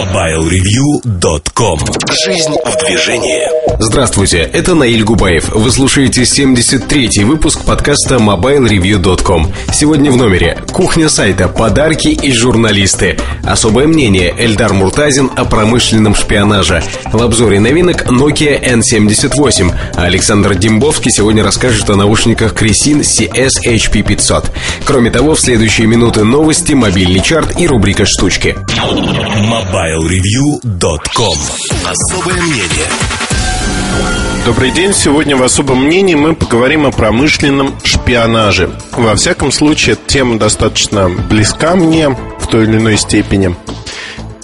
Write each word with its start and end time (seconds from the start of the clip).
MobileReview.com 0.00 1.78
Жизнь 2.24 2.56
в 2.64 2.86
движении 2.86 3.60
Здравствуйте, 3.78 4.38
это 4.38 4.74
Наиль 4.74 5.04
Губаев. 5.04 5.50
Вы 5.54 5.70
слушаете 5.70 6.22
73-й 6.22 7.24
выпуск 7.24 7.64
подкаста 7.64 8.16
MobileReview.com. 8.16 9.52
Сегодня 9.72 10.10
в 10.10 10.16
номере 10.16 10.58
Кухня 10.72 11.08
сайта, 11.08 11.48
подарки 11.48 12.08
и 12.08 12.32
журналисты. 12.32 13.18
Особое 13.42 13.86
мнение 13.86 14.34
Эльдар 14.38 14.72
Муртазин 14.72 15.30
о 15.36 15.44
промышленном 15.44 16.14
шпионаже. 16.14 16.82
В 17.12 17.22
обзоре 17.22 17.60
новинок 17.60 18.06
Nokia 18.06 18.62
N78. 18.62 19.74
А 19.96 20.04
Александр 20.04 20.54
Дембовский 20.54 21.10
сегодня 21.10 21.42
расскажет 21.42 21.88
о 21.90 21.96
наушниках 21.96 22.54
Кресин 22.54 23.00
CS 23.00 23.50
HP500. 23.66 24.50
Кроме 24.84 25.10
того, 25.10 25.34
в 25.34 25.40
следующие 25.40 25.86
минуты 25.86 26.24
новости, 26.24 26.72
мобильный 26.72 27.20
чарт 27.20 27.58
и 27.58 27.66
рубрика 27.66 28.04
«Штучки». 28.06 28.56
MobileReview.com 29.90 31.36
Особое 31.84 32.40
мнение 32.40 32.88
Добрый 34.46 34.70
день. 34.70 34.94
Сегодня 34.94 35.36
в 35.36 35.42
особом 35.42 35.84
мнении 35.84 36.14
мы 36.14 36.36
поговорим 36.36 36.86
о 36.86 36.92
промышленном 36.92 37.74
шпионаже. 37.82 38.70
Во 38.92 39.16
всяком 39.16 39.50
случае, 39.50 39.94
эта 39.94 40.02
тема 40.06 40.38
достаточно 40.38 41.08
близка 41.08 41.74
мне 41.74 42.08
в 42.08 42.46
той 42.48 42.64
или 42.64 42.76
иной 42.76 42.96
степени. 42.98 43.56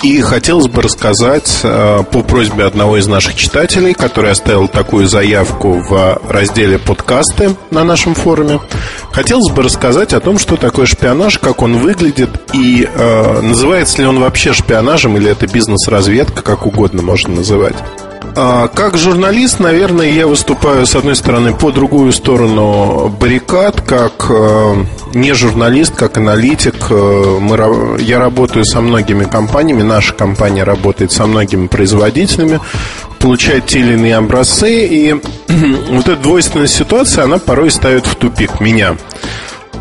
И 0.02 0.20
хотелось 0.20 0.68
бы 0.68 0.82
рассказать 0.82 1.60
э, 1.62 2.02
по 2.10 2.22
просьбе 2.22 2.64
одного 2.64 2.98
из 2.98 3.06
наших 3.06 3.34
читателей, 3.34 3.94
который 3.94 4.30
оставил 4.30 4.68
такую 4.68 5.08
заявку 5.08 5.80
в 5.80 6.20
разделе 6.28 6.78
подкасты 6.78 7.56
на 7.70 7.82
нашем 7.82 8.14
форуме. 8.14 8.60
Хотелось 9.12 9.50
бы 9.50 9.62
рассказать 9.62 10.12
о 10.12 10.20
том, 10.20 10.38
что 10.38 10.56
такое 10.56 10.86
шпионаж, 10.86 11.38
как 11.38 11.62
он 11.62 11.78
выглядит 11.78 12.30
и 12.52 12.86
э, 12.92 13.40
называется 13.40 14.02
ли 14.02 14.06
он 14.06 14.20
вообще 14.20 14.52
шпионажем 14.52 15.16
или 15.16 15.30
это 15.30 15.46
бизнес-разведка, 15.46 16.42
как 16.42 16.66
угодно 16.66 17.02
можно 17.02 17.36
называть. 17.36 17.76
А, 18.34 18.68
как 18.68 18.96
журналист, 18.96 19.60
наверное, 19.60 20.10
я 20.10 20.26
выступаю, 20.26 20.86
с 20.86 20.94
одной 20.94 21.16
стороны, 21.16 21.54
по 21.54 21.70
другую 21.70 22.12
сторону 22.12 23.08
баррикад, 23.08 23.80
как 23.80 24.26
э, 24.28 24.84
не 25.14 25.32
журналист, 25.32 25.94
как 25.94 26.18
аналитик. 26.18 26.74
Э, 26.90 27.38
мы, 27.40 28.00
я 28.00 28.18
работаю 28.18 28.64
со 28.64 28.80
многими 28.80 29.24
компаниями, 29.24 29.82
наша 29.82 30.12
компания 30.12 30.64
работает 30.64 31.12
со 31.12 31.26
многими 31.26 31.66
производителями, 31.66 32.60
получает 33.20 33.66
те 33.66 33.80
или 33.80 33.94
иные 33.94 34.16
образцы, 34.16 34.86
и 34.86 35.12
вот 35.90 36.08
эта 36.08 36.16
двойственная 36.16 36.66
ситуация, 36.66 37.24
она 37.24 37.38
порой 37.38 37.70
ставит 37.70 38.06
в 38.06 38.14
тупик 38.16 38.60
меня. 38.60 38.96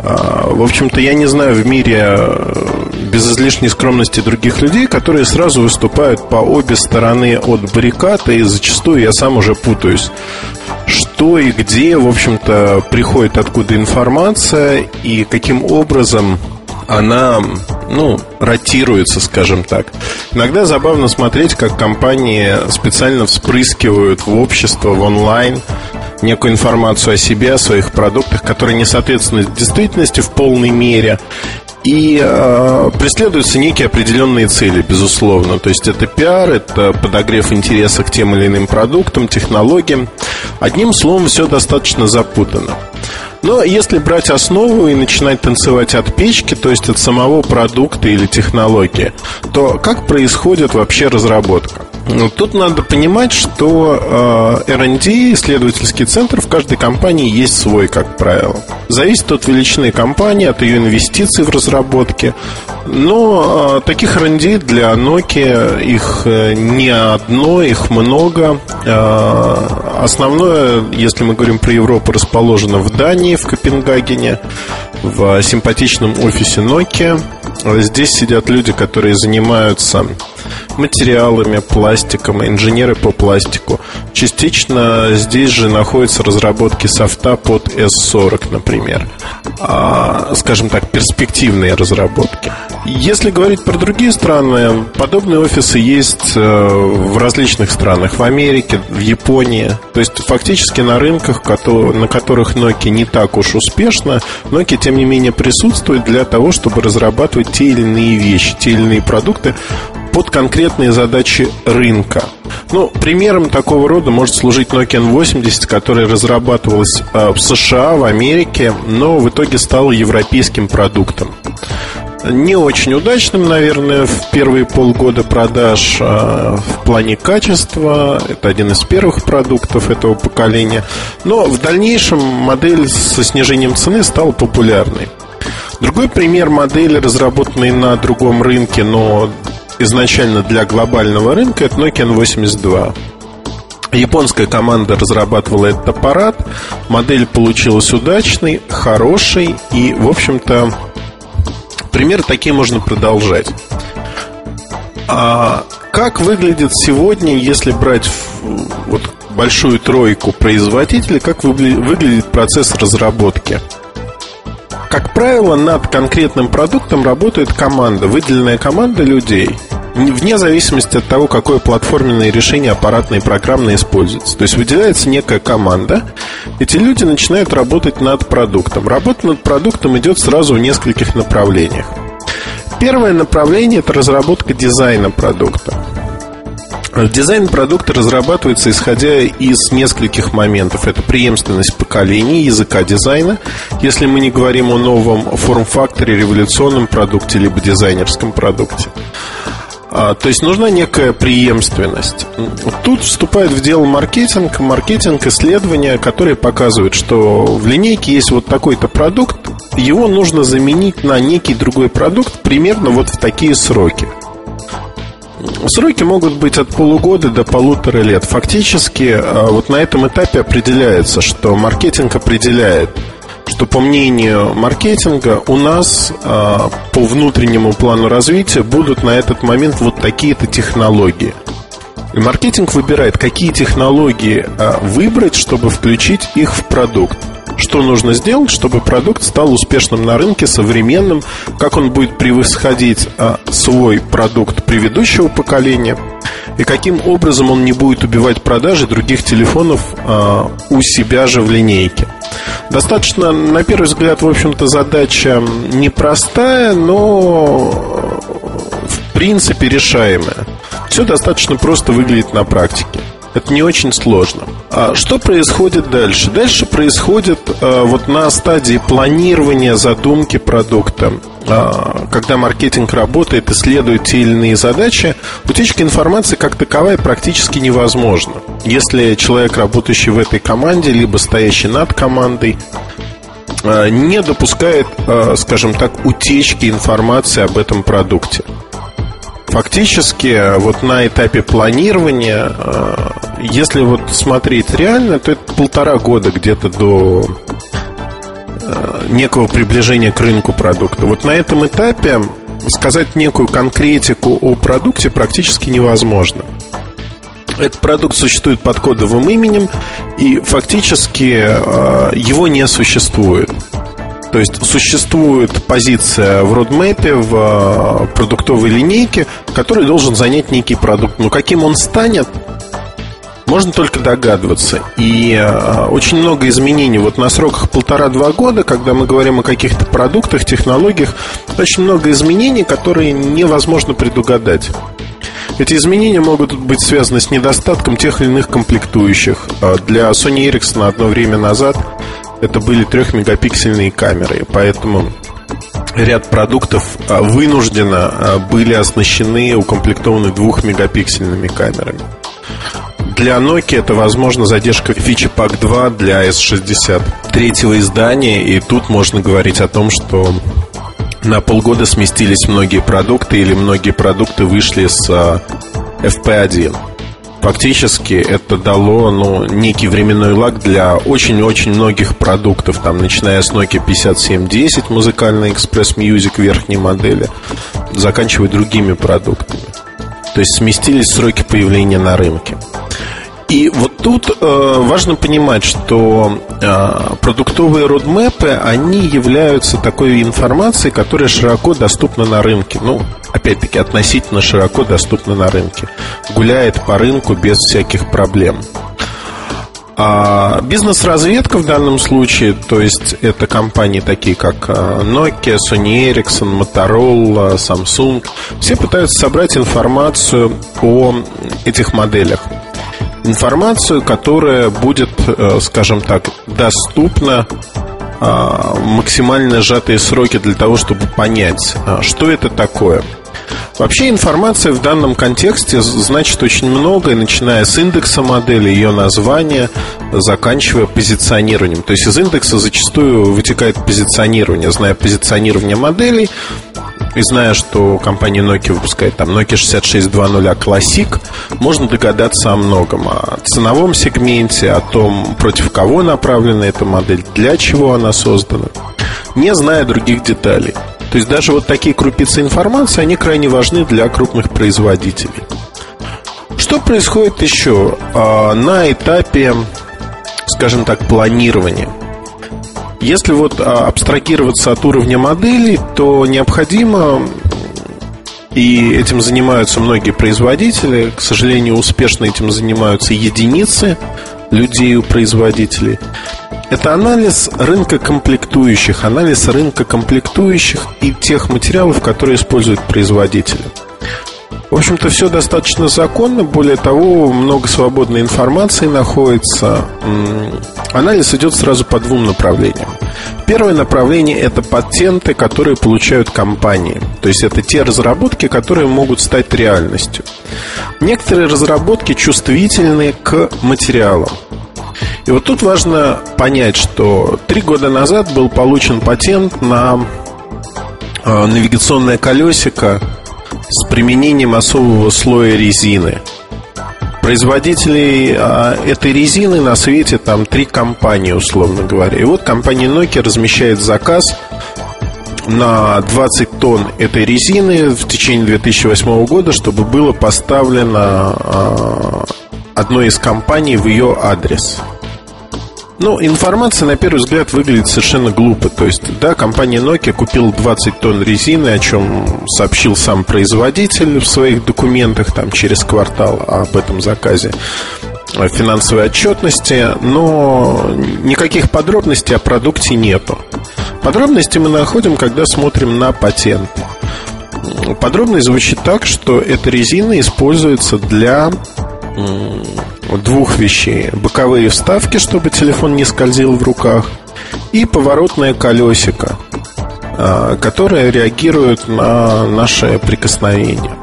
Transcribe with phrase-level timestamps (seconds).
[0.03, 5.23] А, в общем-то, я не знаю в мире э, без излишней скромности других людей, которые
[5.23, 10.11] сразу выступают по обе стороны от баррикад, и зачастую я сам уже путаюсь.
[10.85, 16.38] Что и где, в общем-то, приходит откуда информация и каким образом
[16.88, 17.39] она,
[17.89, 19.88] ну, ротируется, скажем так.
[20.33, 25.61] Иногда забавно смотреть, как компании специально вспрыскивают в общество, в онлайн
[26.21, 31.19] некую информацию о себе, о своих продуктах, которые не соответствуют действительности в полной мере.
[31.83, 35.59] И э, преследуются некие определенные цели, безусловно.
[35.59, 40.09] То есть это пиар, это подогрев интереса к тем или иным продуктам, технологиям.
[40.59, 42.75] Одним словом, все достаточно запутано.
[43.44, 48.25] Но если брать основу и начинать танцевать от печки, то есть от самого продукта или
[48.25, 49.13] технологии,
[49.53, 51.85] то как происходит вообще разработка?
[52.07, 58.16] Ну, тут надо понимать, что э, R&D, исследовательский центр в каждой компании есть свой, как
[58.17, 58.55] правило.
[58.89, 62.35] Зависит от величины компании, от ее инвестиций в разработке.
[62.85, 68.59] Но э, таких R&D для Nokia их э, не одно, их много.
[68.85, 74.39] Основное, если мы говорим про Европу, расположено в Дании, в Копенгагене,
[75.01, 77.19] в симпатичном офисе Nokia.
[77.81, 80.05] Здесь сидят люди, которые занимаются
[80.78, 83.79] материалами, пластиком, инженеры по пластику.
[84.13, 89.07] Частично здесь же находятся разработки софта под S40, например.
[89.59, 92.51] А, скажем так, перспективные разработки.
[92.85, 98.19] Если говорить про другие страны, подобные офисы есть э, в различных странах.
[98.19, 99.72] В Америке, в Японии.
[99.94, 105.05] То есть фактически на рынках, на которых Nokia не так уж успешно, Nokia, тем не
[105.05, 109.55] менее, присутствует для того, чтобы разрабатывать те или иные вещи, те или иные продукты
[110.16, 112.24] под конкретные задачи рынка.
[112.72, 118.74] Ну, примером такого рода может служить Nokia N80, которая разрабатывалась э, в США, в Америке,
[118.88, 121.36] но в итоге стала европейским продуктом.
[122.24, 128.22] Не очень удачным, наверное, в первые полгода продаж э, в плане качества.
[128.30, 130.86] Это один из первых продуктов этого поколения.
[131.26, 135.09] Но в дальнейшем модель со снижением цены стала популярной.
[135.82, 139.30] Другой пример модели, разработанной на другом рынке, но
[139.80, 142.96] изначально для глобального рынка, это Nokia N82.
[143.91, 146.36] Японская команда разрабатывала этот аппарат.
[146.90, 149.56] Модель получилась удачной, хорошей.
[149.72, 150.74] И, в общем-то,
[151.91, 153.47] примеры такие можно продолжать.
[155.08, 158.09] А как выглядит сегодня, если брать
[158.88, 163.62] вот большую тройку производителей, как выглядит процесс разработки?
[164.95, 169.50] Как правило, над конкретным продуктом работает команда, выделенная команда людей
[169.94, 174.37] вне зависимости от того, какое платформенное решение аппаратное и программное используется.
[174.37, 176.03] То есть выделяется некая команда,
[176.61, 178.87] эти люди начинают работать над продуктом.
[178.87, 181.87] Работа над продуктом идет сразу в нескольких направлениях.
[182.79, 185.73] Первое направление– это разработка дизайна продукта.
[186.96, 190.88] Дизайн продукта разрабатывается исходя из нескольких моментов.
[190.88, 193.38] Это преемственность поколений, языка дизайна.
[193.82, 198.90] Если мы не говорим о новом форм-факторе, революционном продукте, либо дизайнерском продукте.
[199.92, 202.28] А, то есть нужна некая преемственность.
[202.84, 208.88] Тут вступает в дело маркетинг, маркетинг, исследования, которые показывают, что в линейке есть вот такой-то
[208.88, 209.38] продукт,
[209.78, 214.08] его нужно заменить на некий другой продукт примерно вот в такие сроки.
[215.68, 218.24] Сроки могут быть от полугода до полутора лет.
[218.24, 222.90] Фактически, вот на этом этапе определяется, что маркетинг определяет,
[223.47, 229.96] что по мнению маркетинга у нас по внутреннему плану развития будут на этот момент вот
[229.97, 231.34] такие-то технологии–
[232.16, 237.18] и маркетинг выбирает, какие технологии а, выбрать, чтобы включить их в продукт.
[237.57, 241.23] Что нужно сделать, чтобы продукт стал успешным на рынке, современным,
[241.57, 245.97] как он будет превосходить а, свой продукт предыдущего поколения,
[246.57, 251.49] и каким образом он не будет убивать продажи других телефонов а, у себя же в
[251.49, 252.07] линейке.
[252.69, 255.41] Достаточно, на первый взгляд, в общем-то, задача
[255.72, 257.72] непростая, но
[258.88, 260.46] в принципе решаемая.
[260.89, 263.00] Все достаточно просто выглядит на практике.
[263.36, 264.43] Это не очень сложно.
[264.72, 266.32] А что происходит дальше?
[266.32, 271.12] Дальше происходит а, вот на стадии планирования задумки продукта.
[271.46, 275.15] А, когда маркетинг работает, исследует те или иные задачи,
[275.50, 278.36] утечка информации как таковая практически невозможна.
[278.63, 282.58] Если человек, работающий в этой команде, либо стоящий над командой,
[283.65, 288.46] а, не допускает, а, скажем так, утечки информации об этом продукте.
[289.55, 296.67] Фактически, вот на этапе планирования, э, если вот смотреть реально, то это полтора года где-то
[296.67, 297.25] до
[298.62, 301.05] э, некого приближения к рынку продукта.
[301.05, 302.19] Вот на этом этапе
[302.67, 306.43] сказать некую конкретику о продукте практически невозможно.
[307.58, 309.69] Этот продукт существует под кодовым именем,
[310.17, 313.50] и фактически э, его не существует.
[314.36, 321.20] То есть существует позиция в родмэпе, в э, продуктовой линейке, который должен занять некий продукт.
[321.20, 322.27] Но каким он станет,
[323.46, 324.82] можно только догадываться.
[324.98, 329.86] И э, очень много изменений вот на сроках полтора-два года, когда мы говорим о каких-то
[329.86, 331.15] продуктах, технологиях,
[331.58, 334.70] очень много изменений, которые невозможно предугадать.
[335.60, 339.48] Эти изменения могут быть связаны с недостатком тех или иных комплектующих.
[339.62, 341.77] Э, для Sony Ericsson одно время назад
[342.46, 345.12] это были трехмегапиксельные камеры, поэтому
[345.96, 352.01] ряд продуктов а, вынужденно а, были оснащены, укомплектованы двухмегапиксельными камерами.
[353.15, 357.01] Для Nokia это, возможно, задержка фичи PAC 2 для S60
[357.32, 360.34] третьего издания, и тут можно говорить о том, что
[361.24, 365.42] на полгода сместились многие продукты или многие продукты вышли с а,
[366.01, 366.95] FP1
[367.46, 373.80] фактически это дало ну, некий временной лаг для очень-очень многих продуктов, там, начиная с Nokia
[373.86, 377.30] 5710, музыкальный Express Music верхней модели,
[377.94, 379.62] заканчивая другими продуктами.
[380.34, 382.58] То есть сместились сроки появления на рынке.
[383.48, 391.27] И вот тут э, важно понимать, что э, продуктовые родмэпы, они являются такой информацией, которая
[391.27, 392.80] широко доступна на рынке.
[392.82, 393.03] Ну,
[393.34, 395.88] опять-таки, относительно широко доступна на рынке.
[396.36, 398.57] Гуляет по рынку без всяких проблем.
[399.98, 406.60] А бизнес-разведка в данном случае, то есть это компании такие как э, Nokia, Sony Ericsson,
[406.60, 408.25] Motorola, Samsung,
[408.60, 411.15] все пытаются собрать информацию о
[411.63, 412.41] этих моделях
[413.24, 417.48] информацию, которая будет, э, скажем так, доступна
[418.19, 423.03] а, максимально сжатые сроки для того, чтобы понять, а, что это такое.
[423.77, 429.70] Вообще информация в данном контексте значит очень многое, начиная с индекса модели, ее названия,
[430.13, 431.84] заканчивая позиционированием.
[431.84, 434.72] То есть из индекса зачастую вытекает позиционирование.
[434.72, 436.30] Зная позиционирование моделей,
[437.15, 441.22] и зная, что компания Nokia выпускает там Nokia 6620 Classic,
[441.60, 443.08] можно догадаться о многом.
[443.08, 448.68] О ценовом сегменте, о том, против кого направлена эта модель, для чего она создана,
[449.36, 450.74] не зная других деталей.
[451.15, 455.45] То есть даже вот такие крупицы информации, они крайне важны для крупных производителей.
[456.57, 459.53] Что происходит еще а, на этапе,
[460.45, 461.88] скажем так, планирования?
[463.00, 467.22] Если вот а, абстрагироваться от уровня модели, то необходимо
[468.53, 471.13] и этим занимаются многие производители.
[471.15, 473.98] К сожалению, успешно этим занимаются единицы
[474.51, 475.98] людей у производителей.
[476.69, 483.63] Это анализ рынка комплектующих, анализ рынка комплектующих и тех материалов, которые используют производители.
[484.72, 486.43] В общем-то, все достаточно законно.
[486.43, 489.86] Более того, много свободной информации находится.
[490.91, 492.89] Анализ идет сразу по двум направлениям.
[493.45, 497.00] Первое направление– это патенты, которые получают компании.
[497.22, 500.25] То есть, это те разработки, которые могут стать реальностью.
[501.00, 504.29] Некоторые разработки чувствительны к материалам.
[505.25, 510.06] И вот тут важно понять, что три года назад был получен патент на
[511.24, 513.02] э, навигационное колесико
[513.70, 516.22] с применением особого слоя резины.
[517.22, 522.20] Производителей а, этой резины на свете там три компании, условно говоря.
[522.20, 524.25] И вот компания Nokia размещает заказ
[525.48, 532.25] на 20 тонн этой резины в течение 2008 года, чтобы было поставлено а,
[532.75, 534.82] одной из компаний в ее адрес.
[535.98, 538.67] Ну, информация, на первый взгляд, выглядит совершенно глупо.
[538.67, 544.27] То есть, да, компания Nokia купила 20 тонн резины, о чем сообщил сам производитель в
[544.27, 547.51] своих документах там через квартал об этом заказе
[548.53, 550.91] финансовой отчетности, но
[551.24, 553.38] никаких подробностей о продукте нету.
[554.03, 556.70] Подробности мы находим, когда смотрим на патент.
[558.01, 561.50] Подробность звучит так, что эта резина используется для
[563.24, 564.10] двух вещей.
[564.13, 567.10] Боковые вставки, чтобы телефон не скользил в руках,
[567.72, 569.38] и поворотное колесико,
[570.17, 573.95] а, которое реагирует на наше прикосновение.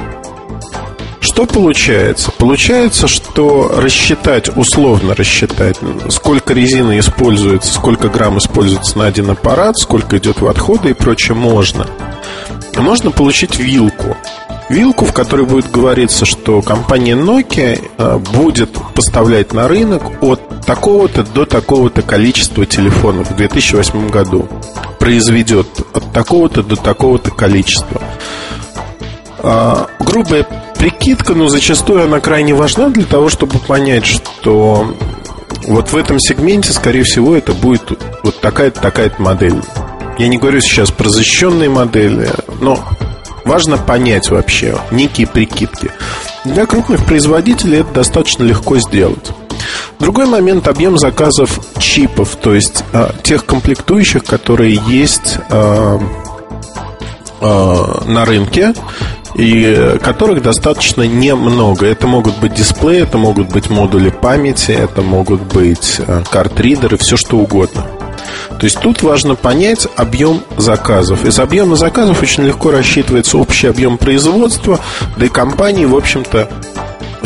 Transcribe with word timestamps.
Что 1.20 1.46
получается? 1.46 2.30
Получается, 2.32 3.08
что 3.08 3.72
рассчитать, 3.76 4.54
условно 4.54 5.14
рассчитать, 5.14 5.78
сколько 6.10 6.52
резины 6.52 6.98
используется, 6.98 7.72
сколько 7.72 8.08
грамм 8.08 8.38
используется 8.38 8.98
на 8.98 9.06
один 9.06 9.30
аппарат, 9.30 9.78
сколько 9.78 10.18
идет 10.18 10.40
в 10.40 10.46
отходы 10.46 10.90
и 10.90 10.94
прочее, 10.94 11.34
можно. 11.34 11.86
Можно 12.76 13.10
получить 13.12 13.58
вилку 13.58 14.16
вилку, 14.72 15.04
в 15.04 15.12
которой 15.12 15.46
будет 15.46 15.70
говориться, 15.70 16.24
что 16.24 16.62
компания 16.62 17.14
Nokia 17.14 17.80
э, 17.98 18.18
будет 18.34 18.70
поставлять 18.94 19.52
на 19.52 19.68
рынок 19.68 20.02
от 20.22 20.40
такого-то 20.64 21.22
до 21.22 21.44
такого-то 21.44 22.02
количества 22.02 22.66
телефонов 22.66 23.30
в 23.30 23.36
2008 23.36 24.08
году. 24.08 24.48
Произведет 24.98 25.68
от 25.92 26.12
такого-то 26.12 26.62
до 26.62 26.76
такого-то 26.76 27.30
количества. 27.30 28.00
А, 29.40 29.88
грубая 29.98 30.46
прикидка, 30.78 31.34
но 31.34 31.48
зачастую 31.48 32.04
она 32.04 32.20
крайне 32.20 32.54
важна 32.54 32.88
для 32.88 33.04
того, 33.04 33.28
чтобы 33.28 33.58
понять, 33.58 34.06
что 34.06 34.94
вот 35.66 35.92
в 35.92 35.96
этом 35.96 36.18
сегменте, 36.18 36.72
скорее 36.72 37.02
всего, 37.02 37.36
это 37.36 37.52
будет 37.52 37.98
вот 38.22 38.40
такая-то 38.40 38.80
такая 38.80 39.12
модель. 39.18 39.60
Я 40.18 40.28
не 40.28 40.38
говорю 40.38 40.60
сейчас 40.60 40.90
про 40.90 41.08
защищенные 41.08 41.70
модели, 41.70 42.30
но 42.60 42.78
Важно 43.44 43.76
понять 43.76 44.30
вообще 44.30 44.78
некие 44.90 45.26
прикидки. 45.26 45.90
Для 46.44 46.66
крупных 46.66 47.04
производителей 47.04 47.80
это 47.80 47.92
достаточно 47.92 48.44
легко 48.44 48.78
сделать. 48.78 49.30
Другой 49.98 50.26
момент– 50.26 50.66
объем 50.68 50.98
заказов 50.98 51.60
чипов, 51.78 52.36
то 52.36 52.54
есть 52.54 52.82
э, 52.92 53.10
тех 53.22 53.46
комплектующих, 53.46 54.24
которые 54.24 54.80
есть 54.88 55.38
э, 55.48 55.98
э, 57.40 57.84
на 58.06 58.24
рынке 58.24 58.74
и 59.36 59.96
которых 60.02 60.42
достаточно 60.42 61.02
немного. 61.02 61.86
Это 61.86 62.06
могут 62.06 62.38
быть 62.38 62.54
дисплеи, 62.54 63.02
это 63.02 63.16
могут 63.16 63.50
быть 63.50 63.70
модули 63.70 64.10
памяти, 64.10 64.72
это 64.72 65.02
могут 65.02 65.40
быть 65.42 66.00
картридеры, 66.30 66.98
все 66.98 67.16
что 67.16 67.38
угодно. 67.38 67.86
То 68.62 68.66
есть 68.66 68.78
тут 68.78 69.02
важно 69.02 69.34
понять 69.34 69.88
объем 69.96 70.40
заказов. 70.56 71.24
Из 71.24 71.36
объема 71.40 71.74
заказов 71.74 72.22
очень 72.22 72.44
легко 72.44 72.70
рассчитывается 72.70 73.38
общий 73.38 73.66
объем 73.66 73.98
производства, 73.98 74.78
да 75.16 75.26
и 75.26 75.28
компании, 75.28 75.84
в 75.84 75.96
общем-то, 75.96 76.48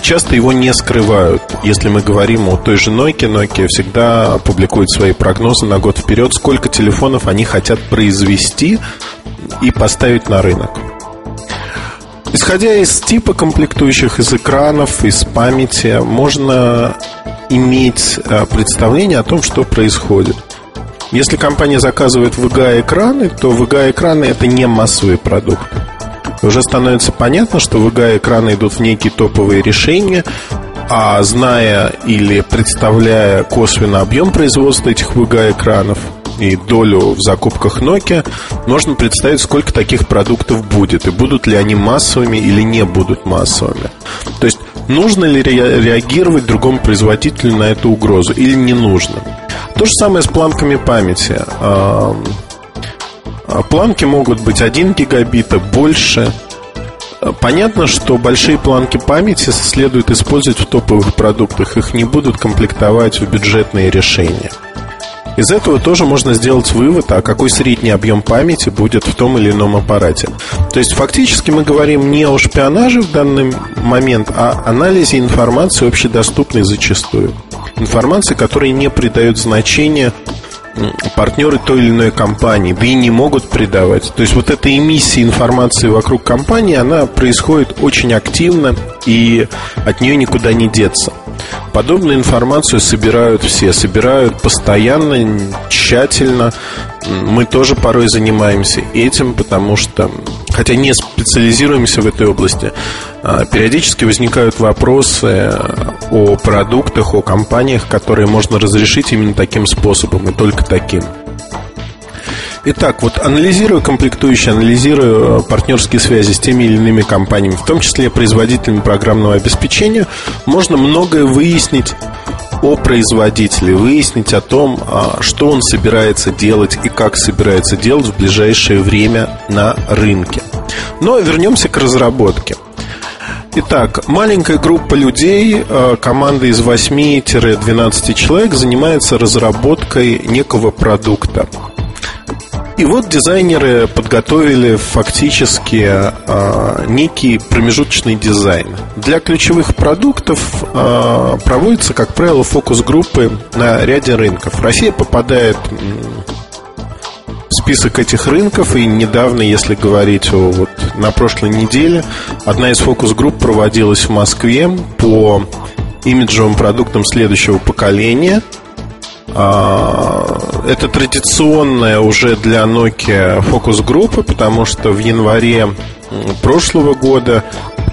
часто 0.01 0.35
его 0.35 0.55
не 0.55 0.73
скрывают. 0.73 1.43
Если 1.63 1.91
мы 1.91 2.01
говорим 2.01 2.49
о 2.49 2.57
той 2.57 2.79
же 2.79 2.91
Nokia, 2.91 3.31
Nokia 3.31 3.67
всегда 3.69 4.39
публикует 4.39 4.89
свои 4.89 5.13
прогнозы 5.13 5.67
на 5.67 5.79
год 5.79 5.99
вперед, 5.99 6.33
сколько 6.33 6.71
телефонов 6.71 7.29
они 7.29 7.45
хотят 7.45 7.81
произвести 7.81 8.79
и 9.61 9.71
поставить 9.71 10.31
на 10.31 10.41
рынок. 10.41 10.71
Исходя 12.33 12.77
из 12.77 12.99
типа 12.99 13.35
комплектующих, 13.35 14.21
из 14.21 14.33
экранов, 14.33 15.05
из 15.05 15.23
памяти, 15.25 16.01
можно 16.03 16.97
иметь 17.51 18.19
э, 18.25 18.47
представление 18.47 19.19
о 19.19 19.23
том, 19.23 19.43
что 19.43 19.65
происходит. 19.65 20.37
Если 21.13 21.37
компания 21.37 21.79
заказывает 21.79 22.35
VGA-экраны, 22.35 23.29
то 23.29 23.53
VGA-экраны 23.53 24.25
это 24.25 24.47
не 24.47 24.67
массовый 24.67 25.19
продукт. 25.19 25.69
Уже 26.43 26.63
становится 26.63 27.13
понятно, 27.13 27.61
что 27.61 27.79
VGA-экраны 27.79 28.55
идут 28.55 28.75
в 28.75 28.81
некие 28.81 29.13
топовые 29.13 29.63
решения, 29.63 30.25
а 30.91 31.23
зная 31.23 31.93
или 32.07 32.41
представляя 32.41 33.43
косвенно 33.45 34.01
объем 34.01 34.31
производства 34.31 34.91
этих 34.91 35.13
VGA-экранов 35.17 35.99
и 36.39 36.57
долю 36.57 37.15
в 37.15 37.21
закупках 37.21 37.81
Nokia, 37.81 38.27
можно 38.67 38.95
представить, 38.95 39.41
сколько 39.41 39.73
таких 39.73 40.07
продуктов 40.07 40.67
будет, 40.67 41.07
и 41.07 41.11
будут 41.11 41.47
ли 41.47 41.57
они 41.57 41.75
массовыми 41.75 42.39
или 42.39 42.63
не 42.63 42.85
будут 42.85 43.27
массовыми. 43.27 43.91
То 44.41 44.47
есть, 44.47 44.59
нужно 44.89 45.25
ли 45.25 45.43
реагировать 45.43 46.47
другому 46.47 46.79
производителю 46.79 47.57
на 47.57 47.65
эту 47.65 47.91
угрозу 47.91 48.33
или 48.33 48.55
не 48.55 48.75
нужно. 48.75 49.17
То 49.77 49.85
же 49.85 49.93
самое 49.93 50.23
с 50.23 50.27
планками 50.27 50.77
памяти. 50.77 51.37
А, 51.61 52.17
а, 53.47 53.63
планки 53.63 54.05
могут 54.05 54.41
быть 54.41 54.63
1 54.63 54.95
гигабита, 54.95 55.59
больше. 55.59 56.33
Понятно, 57.41 57.87
что 57.87 58.19
большие 58.19 58.59
планки 58.59 58.99
памяти 58.99 59.51
следует 59.51 60.11
использовать 60.11 60.61
в 60.61 60.67
топовых 60.67 61.15
продуктах. 61.15 61.77
Их 61.77 61.93
не 61.95 62.05
будут 62.05 62.39
комплектовать 62.39 63.21
в 63.21 63.29
бюджетные 63.29 63.91
решения. 63.91 64.51
Из 65.37 65.51
этого 65.51 65.79
тоже 65.79 66.05
можно 66.05 66.35
сделать 66.35 66.73
вывод, 66.73 67.13
а 67.13 67.23
какой 67.23 67.51
средний 67.51 67.91
объем 67.91 68.23
памяти 68.23 68.71
будет 68.71 69.05
в 69.07 69.15
том 69.15 69.37
или 69.39 69.51
ином 69.51 69.77
аппарате. 69.77 70.29
То 70.73 70.79
есть 70.79 70.95
фактически 70.95 71.51
мы 71.51 71.63
говорим 71.63 72.11
не 72.11 72.27
о 72.27 72.39
шпионаже 72.39 73.03
в 73.03 73.13
данный 73.13 73.53
момент, 73.77 74.31
а 74.35 74.63
анализе 74.65 75.19
информации 75.19 75.89
общедоступной 75.89 76.63
зачастую 76.63 77.35
информации, 77.77 78.35
которая 78.35 78.71
не 78.71 78.91
придает 78.91 79.37
значения 79.37 80.13
партнеры 81.15 81.59
той 81.59 81.79
или 81.79 81.89
иной 81.89 82.11
компании, 82.11 82.75
да 82.79 82.85
и 82.85 82.95
не 82.95 83.11
могут 83.11 83.49
придавать. 83.49 84.13
То 84.15 84.23
есть 84.23 84.35
вот 84.35 84.51
эта 84.51 84.75
эмиссия 84.77 85.23
информации 85.23 85.89
вокруг 85.89 86.23
компании, 86.23 86.77
она 86.77 87.07
происходит 87.07 87.79
очень 87.81 88.13
активно, 88.13 88.75
и 89.07 89.49
от 89.87 90.01
нее 90.01 90.17
никуда 90.17 90.53
не 90.53 90.69
деться. 90.69 91.13
Подобную 91.73 92.17
информацию 92.19 92.81
собирают 92.81 93.43
все, 93.43 93.73
собирают 93.73 94.41
постоянно, 94.41 95.39
тщательно. 95.69 96.53
Мы 97.07 97.45
тоже 97.45 97.75
порой 97.75 98.09
занимаемся 98.09 98.83
этим, 98.95 99.35
потому 99.35 99.77
что, 99.77 100.11
хотя 100.51 100.75
не 100.75 100.95
специализируемся 100.95 102.01
в 102.01 102.07
этой 102.07 102.27
области, 102.27 102.73
а, 103.23 103.45
периодически 103.45 104.05
возникают 104.05 104.59
вопросы 104.59 105.53
о 106.11 106.37
продуктах, 106.37 107.15
о 107.15 107.23
компаниях, 107.23 107.87
которые 107.89 108.27
можно 108.27 108.59
разрешить 108.59 109.13
именно 109.13 109.35
таким 109.35 109.67
способом 109.67 110.29
и 110.31 110.33
только 110.33 110.65
таким. 110.65 111.03
Итак, 112.69 113.05
вот 113.05 113.19
анализируя 113.25 113.81
комплектующие, 113.81 114.53
анализируя 114.53 115.39
партнерские 115.39 116.01
связи 116.01 116.33
с 116.33 116.41
теми 116.41 116.65
или 116.65 116.75
иными 116.75 117.03
компаниями, 117.03 117.55
в 117.55 117.65
том 117.65 117.79
числе 117.79 118.11
производителями 118.11 118.81
программного 118.81 119.35
обеспечения, 119.35 120.09
можно 120.47 120.77
многое 120.77 121.27
выяснить 121.27 121.95
о 122.63 122.75
производителе, 122.75 123.77
выяснить 123.77 124.35
о 124.35 124.41
том, 124.41 124.81
а, 124.85 125.19
что 125.21 125.49
он 125.49 125.63
собирается 125.63 126.33
делать 126.33 126.77
и 126.83 126.89
как 126.89 127.17
собирается 127.17 127.77
делать 127.77 128.07
в 128.07 128.17
ближайшее 128.17 128.81
время 128.81 129.39
на 129.49 129.77
рынке. 129.89 130.43
Но 131.01 131.21
вернемся 131.21 131.69
к 131.69 131.77
разработке. 131.77 132.57
Итак, 133.55 134.09
маленькая 134.09 134.59
группа 134.59 134.97
людей, 134.97 135.63
а, 135.69 135.95
команда 135.95 136.47
из 136.47 136.61
8-12 136.61 138.13
человек 138.15 138.55
занимается 138.55 139.19
разработкой 139.19 140.21
некого 140.25 140.73
продукта. 140.73 141.47
И 142.77 142.85
вот 142.85 143.09
дизайнеры 143.09 143.87
подготовили 143.87 144.77
фактически 144.77 145.89
э, 145.89 146.87
некий 146.89 147.39
промежуточный 147.39 148.17
дизайн. 148.17 148.77
Для 148.97 149.19
ключевых 149.19 149.75
продуктов 149.75 150.63
э, 150.63 151.39
проводятся, 151.43 151.95
как 151.95 152.13
правило, 152.13 152.45
фокус-группы 152.45 153.33
на 153.55 153.83
ряде 153.85 154.15
рынков. 154.15 154.61
Россия 154.61 154.93
попадает 154.93 155.57
в 157.49 157.55
список 157.63 157.99
этих 157.99 158.27
рынков. 158.27 158.77
И 158.77 158.85
недавно, 158.85 159.41
если 159.41 159.75
говорить 159.75 160.31
о 160.35 160.51
вот 160.51 160.69
на 160.97 161.13
прошлой 161.13 161.49
неделе, 161.49 162.05
одна 162.45 162.71
из 162.73 162.79
фокус-групп 162.81 163.39
проводилась 163.39 164.05
в 164.05 164.11
Москве 164.11 164.69
по 164.99 165.43
имиджевым 166.05 166.55
продуктам 166.55 167.07
следующего 167.07 167.57
поколения. 167.57 168.43
А, 169.35 170.39
это 170.67 170.89
традиционная 170.89 172.01
уже 172.01 172.37
для 172.37 172.63
Nokia 172.63 173.41
фокус-группа, 173.41 174.23
потому 174.23 174.65
что 174.65 174.91
в 174.91 174.99
январе 174.99 175.69
прошлого 176.43 176.95
года 176.95 177.45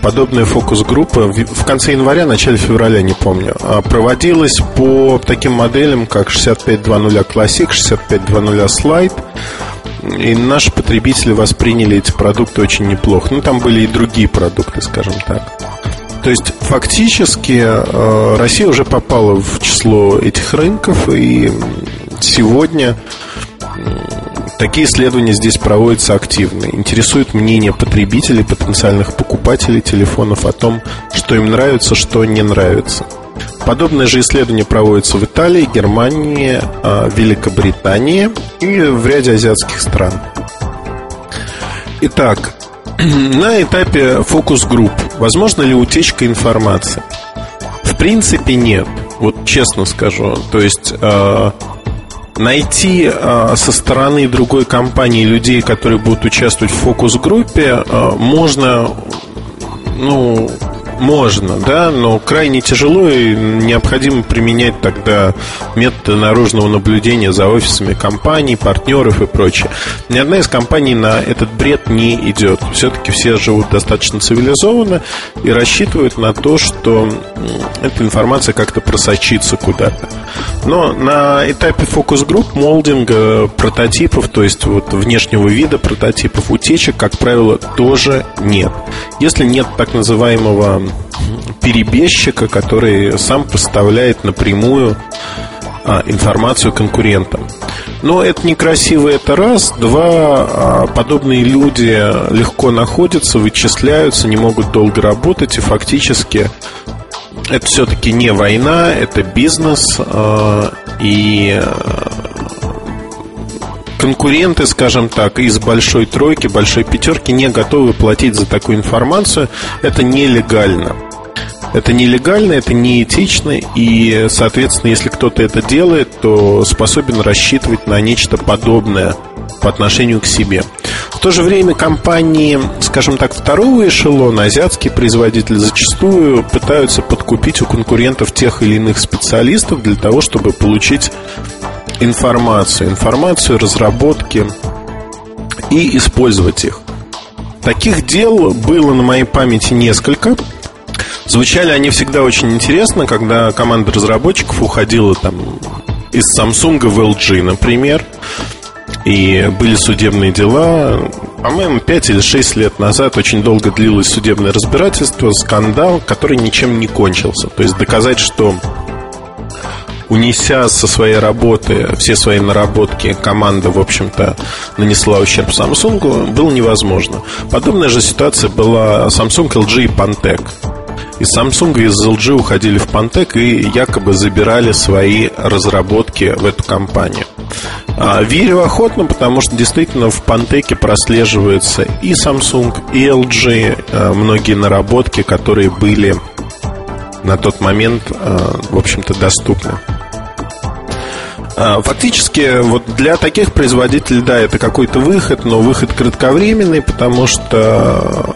подобная 0.02 0.46
фокус-группа 0.46 1.28
в 1.28 1.66
конце 1.66 1.94
января, 1.94 2.25
начале 2.25 2.58
февраля, 2.58 3.02
не 3.02 3.13
помню, 3.13 3.56
а, 3.62 3.82
проводилась 3.82 4.60
по 4.75 5.20
таким 5.25 5.54
моделям, 5.54 6.06
как 6.06 6.30
6520 6.30 7.28
Classic, 7.28 7.72
6520 7.72 8.86
Slide. 8.86 9.13
И 10.20 10.36
наши 10.36 10.70
потребители 10.70 11.32
восприняли 11.32 11.98
эти 11.98 12.12
продукты 12.12 12.62
очень 12.62 12.88
неплохо. 12.88 13.34
Ну, 13.34 13.42
там 13.42 13.60
были 13.60 13.82
и 13.82 13.88
другие 13.88 14.28
продукты, 14.28 14.82
скажем 14.82 15.13
так. 15.25 15.58
То 16.24 16.30
есть 16.30 16.53
фактически 16.62 17.62
э, 17.65 18.36
Россия 18.38 18.68
уже 18.68 18.86
попала 18.86 19.36
в 19.36 19.60
число 19.60 20.18
этих 20.18 20.53
рынков, 20.53 21.10
и 21.10 21.51
сегодня 22.22 22.96
такие 24.58 24.88
исследования 24.88 25.34
здесь 25.34 25.58
проводятся 25.58 26.15
активно. 26.15 26.65
Интересует 26.65 27.34
мнение 27.34 27.74
потребителей, 27.74 28.46
потенциальных 28.46 29.15
покупателей 29.18 29.82
телефонов 29.82 30.46
о 30.46 30.53
том, 30.53 30.82
что 31.13 31.36
им 31.36 31.51
нравится, 31.51 31.94
что 31.94 32.24
не 32.24 32.42
нравится. 32.42 33.06
Подобные 33.65 34.08
же 34.08 34.22
исследования 34.22 34.63
проводятся 34.63 35.18
в 35.18 35.24
Италии, 35.25 35.70
Германии, 35.74 36.62
э, 36.62 37.10
Великобритании 37.15 38.30
и 38.62 38.80
в 38.80 39.06
ряде 39.06 39.34
азиатских 39.34 39.82
стран. 39.82 40.13
Итак, 42.00 42.53
на 43.00 43.62
этапе 43.62 44.23
фокус-групп 44.23 44.91
возможно 45.17 45.63
ли 45.63 45.73
утечка 45.73 46.25
информации? 46.25 47.01
В 47.83 47.97
принципе, 47.97 48.55
нет. 48.55 48.88
Вот 49.19 49.45
честно 49.45 49.85
скажу. 49.85 50.35
То 50.51 50.59
есть 50.59 50.93
э, 51.00 51.51
найти 52.38 53.09
э, 53.13 53.53
со 53.55 53.71
стороны 53.71 54.27
другой 54.27 54.65
компании 54.65 55.25
людей, 55.25 55.62
которые 55.62 56.00
будут 56.00 56.25
участвовать 56.25 56.73
в 56.73 56.77
фокус-группе, 56.77 57.83
э, 57.85 58.12
можно, 58.17 58.89
ну, 59.97 60.50
можно, 61.03 61.60
да, 61.60 61.91
но 61.91 62.17
крайне 62.17 62.62
тяжело 62.62 63.10
и 63.10 63.36
необходимо 63.36 64.24
применять 64.24 64.79
тогда 64.79 65.33
методы 65.75 66.15
наружного 66.15 66.69
наблюдения 66.69 67.33
за 67.33 67.48
офисами 67.48 67.93
компаний, 67.93 68.55
партнеров 68.55 69.22
и 69.22 69.25
прочее. 69.25 69.69
Ни 70.07 70.17
одна 70.17 70.38
из 70.38 70.48
компаний 70.48 70.95
на 70.95 71.19
этот 71.19 71.51
бред 71.51 71.89
не 71.89 72.15
идет. 72.31 72.62
Все-таки 72.74 73.12
все 73.12 73.38
живут 73.38 73.69
достаточно 73.69 74.22
цивилизованно 74.22 75.01
и 75.43 75.51
рассчитывают 75.51 76.17
на 76.17 76.33
то, 76.33 76.57
что 76.57 77.10
эта 77.81 78.01
информация 78.01 78.53
как-то 78.53 78.79
просочится 78.79 79.57
куда-то. 79.57 80.07
Но 80.65 80.93
на 80.93 81.43
этапе 81.51 81.86
фокус-групп, 81.86 82.55
молдинга, 82.55 83.50
прототипов, 83.50 84.29
то 84.29 84.41
есть 84.41 84.63
вот 84.65 84.93
внешнего 84.93 85.50
вида 85.50 85.77
прототипов, 85.77 86.50
утечек, 86.50 86.95
как 86.95 87.17
правило, 87.17 87.57
тоже 87.57 88.25
нет. 88.39 88.72
Если 89.19 89.43
нет 89.43 89.67
так 89.77 89.93
называемого 89.93 90.81
перебежчика, 91.62 92.48
который 92.48 93.17
сам 93.17 93.43
поставляет 93.43 94.24
напрямую 94.24 94.98
а, 95.86 96.03
информацию 96.05 96.72
конкурентам. 96.72 97.48
Но 98.01 98.24
это 98.24 98.46
некрасиво, 98.46 99.10
это 99.10 99.36
раз. 99.36 99.74
Два, 99.77 100.03
а, 100.05 100.88
подобные 100.88 101.43
люди 101.43 102.01
легко 102.34 102.72
находятся, 102.72 103.39
вычисляются, 103.39 104.27
не 104.27 104.38
могут 104.38 104.72
долго 104.72 105.01
работать, 105.01 105.58
и 105.58 105.62
фактически 105.62 106.50
это 107.50 107.65
все-таки 107.65 108.12
не 108.12 108.32
война, 108.32 108.93
это 108.93 109.24
бизнес, 109.24 109.97
а, 109.99 110.73
и 111.02 111.62
конкуренты, 114.04 114.68
скажем 114.68 115.08
так, 115.08 115.39
из 115.39 115.60
большой 115.60 116.06
тройки, 116.06 116.48
большой 116.48 116.84
пятерки 116.84 117.32
не 117.32 117.48
готовы 117.48 117.94
платить 117.94 118.36
за 118.36 118.46
такую 118.46 118.80
информацию. 118.80 119.48
Это 119.82 120.04
нелегально. 120.04 120.94
Это 121.74 121.94
нелегально, 121.94 122.52
это 122.52 122.74
неэтично, 122.74 123.58
и, 123.76 124.28
соответственно, 124.30 124.89
если 124.89 125.08
кто-то 125.08 125.42
это 125.42 125.62
делает, 125.62 126.20
то 126.20 126.66
способен 126.66 127.22
рассчитывать 127.22 127.88
на 127.88 128.02
нечто 128.02 128.36
подобное 128.36 129.16
по 129.62 129.70
отношению 129.70 130.20
к 130.20 130.26
себе. 130.26 130.63
В 131.10 131.20
то 131.20 131.32
же 131.32 131.42
время 131.42 131.74
компании, 131.74 132.60
скажем 132.82 133.16
так, 133.16 133.34
второго 133.34 133.88
эшелона, 133.88 134.44
азиатские 134.44 134.92
производители 134.92 135.56
зачастую 135.56 136.44
пытаются 136.44 137.02
подкупить 137.02 137.62
у 137.62 137.66
конкурентов 137.66 138.34
тех 138.34 138.62
или 138.62 138.76
иных 138.76 139.00
специалистов 139.00 139.82
для 139.82 139.96
того, 139.96 140.20
чтобы 140.20 140.52
получить 140.52 141.10
информацию, 142.04 142.89
информацию, 142.89 143.60
разработки 143.60 144.46
и 145.70 145.98
использовать 145.98 146.66
их. 146.66 146.80
Таких 147.62 148.06
дел 148.06 148.52
было 148.52 148.94
на 148.94 149.04
моей 149.04 149.24
памяти 149.24 149.74
несколько. 149.74 150.36
Звучали 151.26 151.72
они 151.72 151.89
всегда 151.89 152.22
очень 152.22 152.52
интересно, 152.52 153.06
когда 153.06 153.52
команда 153.52 153.92
разработчиков 153.92 154.62
уходила 154.62 155.16
там 155.16 155.36
из 156.12 156.26
Samsung 156.38 156.80
в 156.88 157.00
LG, 157.00 157.42
например. 157.42 158.06
И 159.06 159.52
были 159.60 159.76
судебные 159.76 160.32
дела. 160.32 161.10
По-моему, 161.42 161.80
5 161.80 162.10
или 162.10 162.22
6 162.22 162.56
лет 162.56 162.80
назад 162.80 163.18
очень 163.18 163.44
долго 163.44 163.72
длилось 163.72 164.08
судебное 164.08 164.54
разбирательство, 164.54 165.32
скандал, 165.32 166.02
который 166.06 166.38
ничем 166.38 166.80
не 166.80 166.88
кончился. 166.88 167.48
То 167.48 167.63
есть 167.63 167.78
доказать, 167.78 168.20
что 168.20 168.56
унеся 170.13 170.69
со 170.69 170.88
своей 170.88 171.17
работы 171.17 171.89
все 171.97 172.15
свои 172.15 172.39
наработки, 172.39 173.15
команда, 173.19 173.71
в 173.71 173.80
общем-то, 173.80 174.36
нанесла 174.78 175.19
ущерб 175.19 175.49
Samsung, 175.49 176.32
было 176.32 176.52
невозможно. 176.52 177.21
Подобная 177.52 177.89
же 177.89 178.02
ситуация 178.02 178.49
была 178.49 179.08
Samsung, 179.08 179.49
LG 179.49 179.84
и 179.84 179.88
Pantec. 179.88 180.47
Из 181.19 181.36
Samsung 181.36 181.80
и 181.80 181.86
из 181.86 182.06
LG 182.06 182.34
уходили 182.34 182.78
в 182.78 182.88
Pantec 182.88 183.39
и 183.39 183.69
якобы 183.73 184.13
забирали 184.13 184.71
свои 184.71 185.30
разработки 185.36 186.34
в 186.38 186.45
эту 186.45 186.63
компанию. 186.63 187.26
А, 187.97 188.21
верю 188.21 188.63
охотно, 188.63 189.06
потому 189.06 189.41
что 189.41 189.56
действительно 189.56 190.10
в 190.10 190.21
Пантеке 190.23 190.76
прослеживаются 190.76 191.84
и 192.02 192.13
Samsung, 192.13 192.73
и 192.93 193.06
LG, 193.06 193.86
а, 193.91 194.13
многие 194.13 194.56
наработки, 194.56 195.23
которые 195.23 195.69
были 195.69 196.15
на 197.23 197.38
тот 197.38 197.62
момент, 197.62 198.04
а, 198.12 198.60
в 198.69 198.78
общем-то, 198.78 199.13
доступны. 199.19 199.71
Фактически, 201.56 202.62
вот 202.62 202.84
для 202.96 203.18
таких 203.18 203.54
производителей, 203.54 204.22
да, 204.22 204.39
это 204.39 204.58
какой-то 204.58 205.00
выход, 205.00 205.46
но 205.46 205.60
выход 205.60 205.94
кратковременный, 205.94 206.82
потому 206.82 207.28
что 207.28 208.36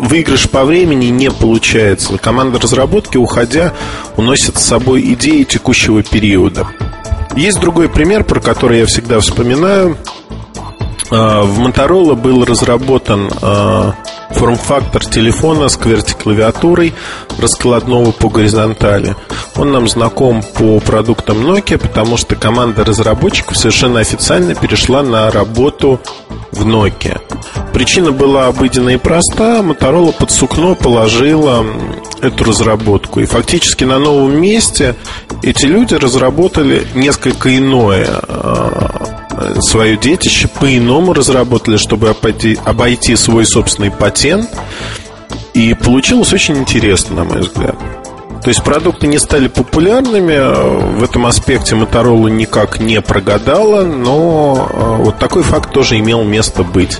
выигрыш 0.00 0.48
по 0.50 0.64
времени 0.64 1.06
не 1.06 1.30
получается. 1.30 2.18
Команда 2.18 2.60
разработки, 2.60 3.16
уходя, 3.16 3.72
уносит 4.16 4.58
с 4.58 4.64
собой 4.64 5.00
идеи 5.14 5.44
текущего 5.44 6.02
периода. 6.02 6.66
Есть 7.34 7.58
другой 7.60 7.88
пример, 7.88 8.24
про 8.24 8.40
который 8.40 8.80
я 8.80 8.86
всегда 8.86 9.18
вспоминаю. 9.20 9.96
А, 11.10 11.42
в 11.42 11.60
Motorola 11.60 12.14
был 12.14 12.44
разработан 12.44 13.30
а, 13.42 13.94
форм-фактор 14.30 15.04
телефона 15.04 15.68
с 15.68 15.78
QWERTY-клавиатурой 15.78 16.92
раскладного 17.38 18.12
по 18.12 18.28
горизонтали. 18.28 19.14
Он 19.56 19.72
нам 19.72 19.88
знаком 19.88 20.42
по 20.42 20.80
продуктам 20.80 21.38
Nokia, 21.46 21.78
потому 21.78 22.16
что 22.16 22.36
команда 22.36 22.84
разработчиков 22.84 23.56
совершенно 23.56 24.00
официально 24.00 24.54
перешла 24.54 25.02
на 25.02 25.30
работу 25.30 26.00
в 26.52 26.66
Nokia. 26.66 27.20
Причина 27.72 28.12
была 28.12 28.46
обыденная 28.46 28.94
и 28.94 28.98
проста. 28.98 29.60
Motorola 29.60 30.12
под 30.12 30.30
сукно 30.30 30.74
положила 30.74 31.64
эту 32.20 32.44
разработку. 32.44 33.20
И 33.20 33.26
фактически 33.26 33.84
на 33.84 33.98
новом 33.98 34.40
месте 34.40 34.94
эти 35.42 35.66
люди 35.66 35.94
разработали 35.94 36.86
несколько 36.94 37.56
иное 37.56 38.08
а, 38.08 39.23
свое 39.60 39.96
детище, 39.96 40.48
по-иному 40.48 41.12
разработали, 41.12 41.76
чтобы 41.76 42.10
обойти, 42.10 42.58
обойти 42.64 43.16
свой 43.16 43.46
собственный 43.46 43.90
патент. 43.90 44.48
И 45.54 45.74
получилось 45.74 46.32
очень 46.32 46.56
интересно, 46.58 47.16
на 47.16 47.24
мой 47.24 47.40
взгляд. 47.40 47.76
То 48.42 48.50
есть 48.50 48.62
продукты 48.62 49.06
не 49.06 49.18
стали 49.18 49.48
популярными, 49.48 50.98
в 50.98 51.02
этом 51.02 51.24
аспекте 51.24 51.76
Motorola 51.76 52.28
никак 52.28 52.78
не 52.78 53.00
прогадала, 53.00 53.84
но 53.84 54.68
а, 54.70 54.96
вот 54.96 55.18
такой 55.18 55.42
факт 55.42 55.72
тоже 55.72 55.98
имел 55.98 56.24
место 56.24 56.62
быть. 56.62 56.98